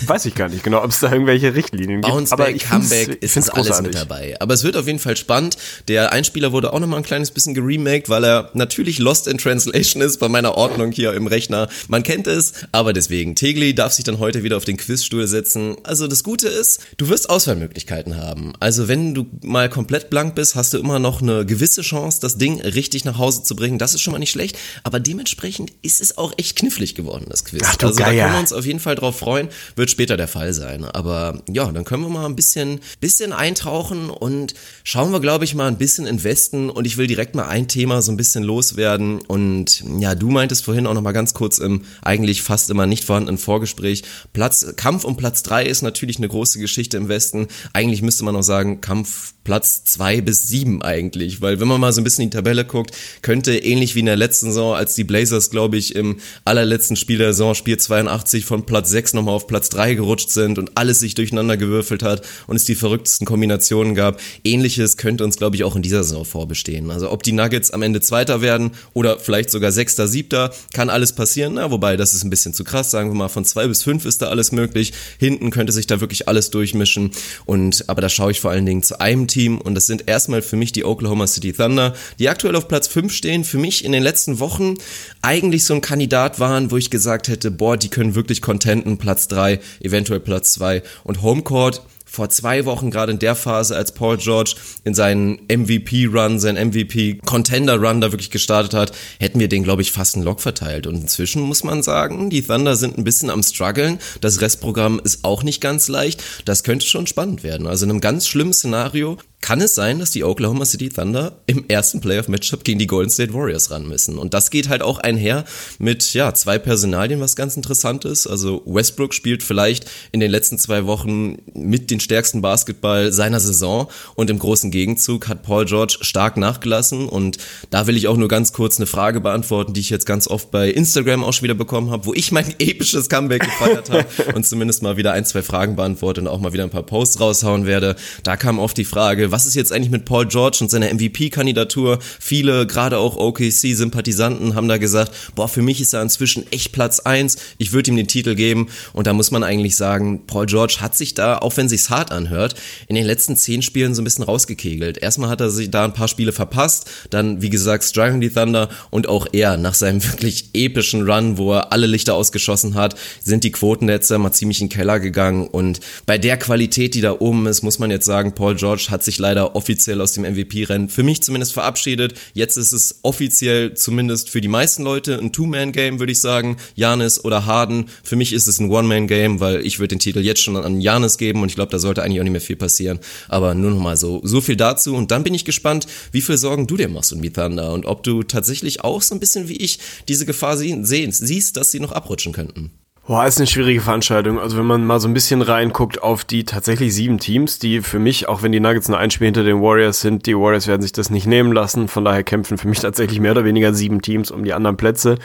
Weiß 0.06 0.26
ich 0.26 0.34
gar 0.34 0.48
nicht 0.48 0.62
genau, 0.62 0.82
ob 0.82 0.90
es 0.90 1.00
da 1.00 1.12
irgendwelche 1.12 1.54
Richtlinien 1.54 2.02
gibt. 2.02 2.12
Bounceback, 2.12 2.60
Comeback 2.60 3.22
ist 3.22 3.36
alles 3.36 3.50
großartig. 3.50 3.86
mit 3.86 3.94
dabei. 3.94 4.36
Aber 4.40 4.54
es 4.54 4.64
wird 4.64 4.76
auf 4.76 4.86
jeden 4.86 4.98
Fall 4.98 5.16
spannend. 5.16 5.56
Der 5.88 6.12
Einspieler 6.12 6.52
wurde 6.52 6.72
auch 6.72 6.80
nochmal 6.80 6.98
ein 6.98 7.04
kleines 7.04 7.30
bisschen 7.30 7.54
geremaked, 7.54 8.08
weil 8.08 8.24
er 8.24 8.50
natürlich 8.54 8.98
lost 8.98 9.28
in 9.28 9.38
translation 9.38 10.02
ist 10.02 10.18
bei 10.18 10.28
meiner 10.28 10.54
Ordnung 10.56 10.92
hier 10.92 11.12
im 11.14 11.26
Rechner. 11.26 11.68
Man 11.88 12.02
kennt 12.02 12.26
es, 12.26 12.52
aber 12.72 12.92
deswegen. 12.92 13.34
Tegli 13.34 13.74
darf 13.74 13.92
sich 13.92 14.04
dann 14.04 14.18
heute 14.18 14.42
wieder 14.42 14.56
auf 14.56 14.64
den 14.64 14.76
Quizstuhl 14.76 15.26
setzen. 15.26 15.76
Also 15.84 16.06
das 16.06 16.24
Gute 16.24 16.48
ist, 16.48 16.80
du 16.96 17.08
wirst 17.08 17.30
Auswahlmöglichkeiten 17.30 18.16
haben. 18.16 18.52
Also 18.60 18.88
wenn 18.88 19.14
du 19.14 19.26
mal 19.42 19.68
komplett 19.68 20.10
blank 20.10 20.34
bist, 20.34 20.54
hast 20.54 20.72
du 20.72 20.78
immer 20.78 20.98
noch 20.98 21.22
eine 21.22 21.44
gewisse 21.46 21.82
Chance, 21.82 22.18
das 22.20 22.38
Ding 22.38 22.60
richtig 22.60 23.04
nach 23.04 23.18
Hause 23.18 23.42
zu 23.42 23.56
bringen. 23.56 23.78
Das 23.78 23.94
ist 23.94 24.00
schon 24.00 24.12
mal 24.12 24.18
nicht 24.18 24.30
schlecht. 24.30 24.58
Aber 24.84 25.00
dementsprechend 25.00 25.72
ist 25.82 26.00
es 26.00 26.18
auch 26.18 26.32
echt 26.36 26.56
knifflig 26.56 26.94
geworden, 26.94 27.26
das 27.28 27.44
Quiz. 27.44 27.62
Ach, 27.64 27.76
also 27.82 27.98
Geier. 27.98 28.14
da 28.14 28.22
können 28.22 28.34
wir 28.34 28.40
uns 28.40 28.52
auf 28.52 28.66
jeden 28.66 28.80
Fall 28.80 28.94
drauf 28.94 29.18
freuen 29.18 29.48
wird 29.78 29.90
später 29.90 30.16
der 30.16 30.28
Fall 30.28 30.52
sein. 30.52 30.84
Aber 30.84 31.42
ja, 31.48 31.70
dann 31.72 31.84
können 31.84 32.02
wir 32.02 32.10
mal 32.10 32.26
ein 32.26 32.36
bisschen, 32.36 32.80
bisschen 33.00 33.32
eintauchen 33.32 34.10
und 34.10 34.54
schauen 34.84 35.12
wir, 35.12 35.20
glaube 35.20 35.44
ich, 35.44 35.54
mal 35.54 35.68
ein 35.68 35.78
bisschen 35.78 36.06
investen. 36.06 36.68
Und 36.68 36.86
ich 36.86 36.96
will 36.96 37.06
direkt 37.06 37.34
mal 37.34 37.48
ein 37.48 37.68
Thema 37.68 38.02
so 38.02 38.12
ein 38.12 38.16
bisschen 38.16 38.44
loswerden. 38.44 39.20
Und 39.20 39.84
ja, 39.98 40.14
du 40.14 40.28
meintest 40.28 40.64
vorhin 40.64 40.86
auch 40.86 40.94
noch 40.94 41.02
mal 41.02 41.12
ganz 41.12 41.32
kurz 41.32 41.58
im 41.58 41.84
eigentlich 42.02 42.42
fast 42.42 42.70
immer 42.70 42.86
nicht 42.86 43.04
vorhandenen 43.04 43.38
Vorgespräch. 43.38 44.02
Platz, 44.32 44.74
Kampf 44.76 45.04
um 45.04 45.16
Platz 45.16 45.42
drei 45.42 45.64
ist 45.64 45.82
natürlich 45.82 46.18
eine 46.18 46.28
große 46.28 46.58
Geschichte 46.58 46.96
im 46.96 47.08
Westen. 47.08 47.48
Eigentlich 47.72 48.02
müsste 48.02 48.24
man 48.24 48.36
auch 48.36 48.42
sagen, 48.42 48.80
Kampf 48.80 49.34
Platz 49.48 49.82
zwei 49.84 50.20
bis 50.20 50.46
sieben 50.46 50.82
eigentlich, 50.82 51.40
weil 51.40 51.58
wenn 51.58 51.68
man 51.68 51.80
mal 51.80 51.90
so 51.90 52.02
ein 52.02 52.04
bisschen 52.04 52.24
in 52.24 52.28
die 52.28 52.36
Tabelle 52.36 52.66
guckt, 52.66 52.94
könnte 53.22 53.56
ähnlich 53.56 53.94
wie 53.94 54.00
in 54.00 54.04
der 54.04 54.14
letzten 54.14 54.48
Saison, 54.48 54.74
als 54.74 54.94
die 54.94 55.04
Blazers, 55.04 55.48
glaube 55.48 55.78
ich, 55.78 55.96
im 55.96 56.18
allerletzten 56.44 56.96
Spiel 56.96 57.16
der 57.16 57.32
Saison, 57.32 57.54
Spiel 57.54 57.78
82 57.78 58.44
von 58.44 58.66
Platz 58.66 58.90
sechs 58.90 59.14
nochmal 59.14 59.34
auf 59.34 59.46
Platz 59.46 59.67
drei 59.68 59.94
gerutscht 59.94 60.30
sind 60.30 60.58
und 60.58 60.72
alles 60.76 61.00
sich 61.00 61.14
durcheinander 61.14 61.56
gewürfelt 61.56 62.02
hat 62.02 62.22
und 62.46 62.56
es 62.56 62.64
die 62.64 62.74
verrücktesten 62.74 63.26
Kombinationen 63.26 63.94
gab. 63.94 64.20
Ähnliches 64.44 64.96
könnte 64.96 65.24
uns, 65.24 65.36
glaube 65.36 65.56
ich, 65.56 65.64
auch 65.64 65.76
in 65.76 65.82
dieser 65.82 66.04
Saison 66.04 66.24
vorbestehen. 66.24 66.90
Also 66.90 67.10
ob 67.10 67.22
die 67.22 67.32
Nuggets 67.32 67.70
am 67.70 67.82
Ende 67.82 68.00
Zweiter 68.00 68.40
werden 68.40 68.72
oder 68.94 69.18
vielleicht 69.18 69.50
sogar 69.50 69.72
Sechster, 69.72 70.08
Siebter, 70.08 70.52
kann 70.72 70.90
alles 70.90 71.12
passieren. 71.12 71.54
Na, 71.54 71.70
wobei, 71.70 71.96
das 71.96 72.14
ist 72.14 72.24
ein 72.24 72.30
bisschen 72.30 72.54
zu 72.54 72.64
krass, 72.64 72.90
sagen 72.90 73.10
wir 73.10 73.14
mal, 73.14 73.28
von 73.28 73.44
zwei 73.44 73.66
bis 73.66 73.82
fünf 73.82 74.04
ist 74.04 74.22
da 74.22 74.28
alles 74.28 74.52
möglich. 74.52 74.92
Hinten 75.18 75.50
könnte 75.50 75.72
sich 75.72 75.86
da 75.86 76.00
wirklich 76.00 76.28
alles 76.28 76.50
durchmischen. 76.50 77.10
Und 77.44 77.84
aber 77.88 78.00
da 78.00 78.08
schaue 78.08 78.30
ich 78.30 78.40
vor 78.40 78.50
allen 78.50 78.66
Dingen 78.66 78.82
zu 78.82 79.00
einem 79.00 79.26
Team 79.26 79.58
und 79.58 79.74
das 79.74 79.86
sind 79.86 80.08
erstmal 80.08 80.42
für 80.42 80.56
mich 80.56 80.72
die 80.72 80.84
Oklahoma 80.84 81.26
City 81.26 81.52
Thunder, 81.52 81.94
die 82.18 82.28
aktuell 82.28 82.56
auf 82.56 82.68
Platz 82.68 82.88
5 82.88 83.12
stehen, 83.12 83.44
für 83.44 83.58
mich 83.58 83.84
in 83.84 83.92
den 83.92 84.02
letzten 84.02 84.40
Wochen 84.40 84.74
eigentlich 85.22 85.64
so 85.64 85.74
ein 85.74 85.80
Kandidat 85.80 86.40
waren, 86.40 86.70
wo 86.70 86.76
ich 86.76 86.90
gesagt 86.90 87.28
hätte, 87.28 87.50
boah, 87.50 87.76
die 87.76 87.88
können 87.88 88.14
wirklich 88.14 88.40
contenten, 88.40 88.98
Platz 88.98 89.28
3, 89.28 89.57
eventuell 89.80 90.20
Platz 90.20 90.52
2 90.52 90.82
und 91.04 91.22
Homecourt 91.22 91.82
vor 92.10 92.30
zwei 92.30 92.64
Wochen, 92.64 92.90
gerade 92.90 93.12
in 93.12 93.18
der 93.18 93.34
Phase, 93.34 93.76
als 93.76 93.92
Paul 93.92 94.16
George 94.16 94.54
in 94.82 94.94
seinen 94.94 95.40
MVP-Run, 95.46 96.40
seinen 96.40 96.70
MVP-Contender-Run 96.70 98.00
da 98.00 98.10
wirklich 98.12 98.30
gestartet 98.30 98.72
hat, 98.72 98.92
hätten 99.20 99.38
wir 99.38 99.48
den, 99.48 99.62
glaube 99.62 99.82
ich, 99.82 99.92
fast 99.92 100.14
einen 100.14 100.24
Lock 100.24 100.40
verteilt. 100.40 100.86
Und 100.86 100.96
inzwischen 100.96 101.42
muss 101.42 101.64
man 101.64 101.82
sagen, 101.82 102.30
die 102.30 102.42
Thunder 102.42 102.76
sind 102.76 102.96
ein 102.96 103.04
bisschen 103.04 103.28
am 103.28 103.42
struggeln. 103.42 103.98
Das 104.22 104.40
Restprogramm 104.40 105.00
ist 105.04 105.24
auch 105.24 105.42
nicht 105.42 105.60
ganz 105.60 105.88
leicht. 105.88 106.24
Das 106.46 106.64
könnte 106.64 106.86
schon 106.86 107.06
spannend 107.06 107.42
werden. 107.42 107.66
Also 107.66 107.84
in 107.84 107.90
einem 107.90 108.00
ganz 108.00 108.26
schlimmen 108.26 108.54
Szenario 108.54 109.18
kann 109.40 109.60
es 109.60 109.74
sein, 109.74 110.00
dass 110.00 110.10
die 110.10 110.24
Oklahoma 110.24 110.64
City 110.64 110.88
Thunder 110.88 111.38
im 111.46 111.64
ersten 111.68 112.00
Playoff-Matchup 112.00 112.64
gegen 112.64 112.78
die 112.78 112.88
Golden 112.88 113.10
State 113.10 113.32
Warriors 113.32 113.70
ran 113.70 113.86
müssen. 113.86 114.18
Und 114.18 114.34
das 114.34 114.50
geht 114.50 114.68
halt 114.68 114.82
auch 114.82 114.98
einher 114.98 115.44
mit, 115.78 116.12
ja, 116.12 116.34
zwei 116.34 116.58
Personalien, 116.58 117.20
was 117.20 117.36
ganz 117.36 117.56
interessant 117.56 118.04
ist. 118.04 118.26
Also 118.26 118.62
Westbrook 118.66 119.14
spielt 119.14 119.44
vielleicht 119.44 119.88
in 120.10 120.18
den 120.20 120.30
letzten 120.30 120.58
zwei 120.58 120.86
Wochen 120.86 121.38
mit 121.54 121.90
den 121.90 122.00
stärksten 122.00 122.42
Basketball 122.42 123.12
seiner 123.12 123.38
Saison 123.38 123.88
und 124.16 124.28
im 124.28 124.40
großen 124.40 124.72
Gegenzug 124.72 125.28
hat 125.28 125.44
Paul 125.44 125.64
George 125.66 125.98
stark 126.00 126.36
nachgelassen. 126.36 127.08
Und 127.08 127.38
da 127.70 127.86
will 127.86 127.96
ich 127.96 128.08
auch 128.08 128.16
nur 128.16 128.28
ganz 128.28 128.52
kurz 128.52 128.78
eine 128.78 128.86
Frage 128.86 129.20
beantworten, 129.20 129.72
die 129.72 129.80
ich 129.80 129.90
jetzt 129.90 130.04
ganz 130.04 130.26
oft 130.26 130.50
bei 130.50 130.68
Instagram 130.68 131.22
auch 131.22 131.32
schon 131.32 131.44
wieder 131.44 131.54
bekommen 131.54 131.90
habe, 131.90 132.06
wo 132.06 132.12
ich 132.12 132.32
mein 132.32 132.54
episches 132.58 133.08
Comeback 133.08 133.44
gefeiert 133.44 133.90
habe 133.90 134.06
und 134.34 134.44
zumindest 134.46 134.82
mal 134.82 134.96
wieder 134.96 135.12
ein, 135.12 135.24
zwei 135.24 135.42
Fragen 135.42 135.76
beantworte 135.76 136.20
und 136.20 136.26
auch 136.26 136.40
mal 136.40 136.52
wieder 136.52 136.64
ein 136.64 136.70
paar 136.70 136.82
Posts 136.82 137.20
raushauen 137.20 137.66
werde. 137.66 137.94
Da 138.24 138.36
kam 138.36 138.58
oft 138.58 138.76
die 138.76 138.84
Frage, 138.84 139.27
was 139.30 139.46
ist 139.46 139.54
jetzt 139.54 139.72
eigentlich 139.72 139.90
mit 139.90 140.04
Paul 140.04 140.26
George 140.26 140.58
und 140.60 140.70
seiner 140.70 140.92
MVP-Kandidatur? 140.92 141.98
Viele, 142.20 142.66
gerade 142.66 142.98
auch 142.98 143.16
OKC-Sympathisanten, 143.16 144.54
haben 144.54 144.68
da 144.68 144.78
gesagt, 144.78 145.12
boah, 145.34 145.48
für 145.48 145.62
mich 145.62 145.80
ist 145.80 145.94
er 145.94 146.02
inzwischen 146.02 146.50
echt 146.52 146.72
Platz 146.72 147.00
eins. 147.00 147.36
Ich 147.58 147.72
würde 147.72 147.90
ihm 147.90 147.96
den 147.96 148.08
Titel 148.08 148.34
geben. 148.34 148.68
Und 148.92 149.06
da 149.06 149.12
muss 149.12 149.30
man 149.30 149.44
eigentlich 149.44 149.76
sagen, 149.76 150.26
Paul 150.26 150.46
George 150.46 150.78
hat 150.80 150.96
sich 150.96 151.14
da, 151.14 151.38
auch 151.38 151.56
wenn 151.56 151.68
sich's 151.68 151.90
hart 151.90 152.12
anhört, 152.12 152.54
in 152.86 152.94
den 152.94 153.04
letzten 153.04 153.36
zehn 153.36 153.62
Spielen 153.62 153.94
so 153.94 154.02
ein 154.02 154.04
bisschen 154.04 154.24
rausgekegelt. 154.24 154.98
Erstmal 154.98 155.30
hat 155.30 155.40
er 155.40 155.50
sich 155.50 155.70
da 155.70 155.84
ein 155.84 155.92
paar 155.92 156.08
Spiele 156.08 156.32
verpasst, 156.32 156.90
dann, 157.10 157.42
wie 157.42 157.50
gesagt, 157.50 157.84
Struggling 157.84 158.22
the 158.22 158.30
Thunder 158.30 158.68
und 158.90 159.08
auch 159.08 159.26
er 159.32 159.56
nach 159.56 159.74
seinem 159.74 160.02
wirklich 160.12 160.50
epischen 160.54 161.08
Run, 161.08 161.38
wo 161.38 161.54
er 161.54 161.72
alle 161.72 161.86
Lichter 161.86 162.14
ausgeschossen 162.14 162.74
hat, 162.74 162.94
sind 163.22 163.44
die 163.44 163.52
Quotennetze 163.52 164.18
mal 164.18 164.32
ziemlich 164.32 164.60
in 164.60 164.68
den 164.68 164.74
Keller 164.74 165.00
gegangen 165.00 165.46
und 165.46 165.80
bei 166.06 166.18
der 166.18 166.36
Qualität, 166.36 166.94
die 166.94 167.00
da 167.00 167.12
oben 167.18 167.46
ist, 167.46 167.62
muss 167.62 167.78
man 167.78 167.90
jetzt 167.90 168.06
sagen, 168.06 168.34
Paul 168.34 168.54
George 168.54 168.86
hat 168.90 169.04
sich 169.04 169.17
sich 169.18 169.20
leider 169.20 169.56
offiziell 169.56 170.00
aus 170.00 170.12
dem 170.12 170.24
MVP-Rennen, 170.24 170.88
für 170.88 171.02
mich 171.02 171.22
zumindest 171.22 171.52
verabschiedet. 171.52 172.14
Jetzt 172.34 172.56
ist 172.56 172.72
es 172.72 173.00
offiziell 173.02 173.74
zumindest 173.74 174.30
für 174.30 174.40
die 174.40 174.48
meisten 174.48 174.82
Leute 174.82 175.18
ein 175.18 175.32
Two-Man-Game, 175.32 175.98
würde 175.98 176.12
ich 176.12 176.20
sagen. 176.20 176.56
Janis 176.74 177.24
oder 177.24 177.44
Harden. 177.44 177.86
Für 178.02 178.16
mich 178.16 178.32
ist 178.32 178.46
es 178.46 178.60
ein 178.60 178.70
One-Man-Game, 178.70 179.40
weil 179.40 179.66
ich 179.66 179.78
würde 179.78 179.88
den 179.88 179.98
Titel 179.98 180.20
jetzt 180.20 180.42
schon 180.42 180.56
an 180.56 180.80
Janis 180.80 181.18
geben 181.18 181.42
und 181.42 181.48
ich 181.48 181.56
glaube, 181.56 181.72
da 181.72 181.78
sollte 181.78 182.02
eigentlich 182.02 182.20
auch 182.20 182.24
nicht 182.24 182.32
mehr 182.32 182.40
viel 182.40 182.56
passieren. 182.56 183.00
Aber 183.28 183.54
nur 183.54 183.70
noch 183.72 183.80
mal 183.80 183.96
so, 183.96 184.20
so 184.24 184.40
viel 184.40 184.56
dazu. 184.56 184.94
Und 184.94 185.10
dann 185.10 185.24
bin 185.24 185.34
ich 185.34 185.44
gespannt, 185.44 185.86
wie 186.12 186.22
viel 186.22 186.38
Sorgen 186.38 186.66
du 186.66 186.76
dir 186.76 186.88
machst 186.88 187.12
um 187.12 187.20
die 187.20 187.32
Thunder 187.32 187.72
und 187.72 187.86
ob 187.86 188.02
du 188.02 188.22
tatsächlich 188.22 188.84
auch 188.84 189.02
so 189.02 189.14
ein 189.14 189.20
bisschen 189.20 189.48
wie 189.48 189.56
ich 189.56 189.78
diese 190.08 190.26
Gefahr 190.26 190.56
sehen, 190.56 190.84
siehst, 190.84 191.56
dass 191.56 191.70
sie 191.70 191.80
noch 191.80 191.92
abrutschen 191.92 192.32
könnten. 192.32 192.70
Boah, 193.08 193.24
ist 193.24 193.38
eine 193.38 193.46
schwierige 193.46 193.80
Veranstaltung. 193.80 194.38
Also 194.38 194.58
wenn 194.58 194.66
man 194.66 194.84
mal 194.84 195.00
so 195.00 195.08
ein 195.08 195.14
bisschen 195.14 195.40
reinguckt 195.40 196.02
auf 196.02 196.24
die 196.24 196.44
tatsächlich 196.44 196.94
sieben 196.94 197.16
Teams, 197.16 197.58
die 197.58 197.80
für 197.80 197.98
mich, 197.98 198.28
auch 198.28 198.42
wenn 198.42 198.52
die 198.52 198.60
Nuggets 198.60 198.86
nur 198.90 198.98
ein 198.98 199.10
Spiel 199.10 199.28
hinter 199.28 199.44
den 199.44 199.62
Warriors 199.62 200.02
sind, 200.02 200.26
die 200.26 200.36
Warriors 200.36 200.66
werden 200.66 200.82
sich 200.82 200.92
das 200.92 201.08
nicht 201.08 201.26
nehmen 201.26 201.54
lassen. 201.54 201.88
Von 201.88 202.04
daher 202.04 202.22
kämpfen 202.22 202.58
für 202.58 202.68
mich 202.68 202.80
tatsächlich 202.80 203.18
mehr 203.18 203.30
oder 203.30 203.46
weniger 203.46 203.72
sieben 203.72 204.02
Teams 204.02 204.30
um 204.30 204.44
die 204.44 204.52
anderen 204.52 204.76
Plätze. 204.76 205.16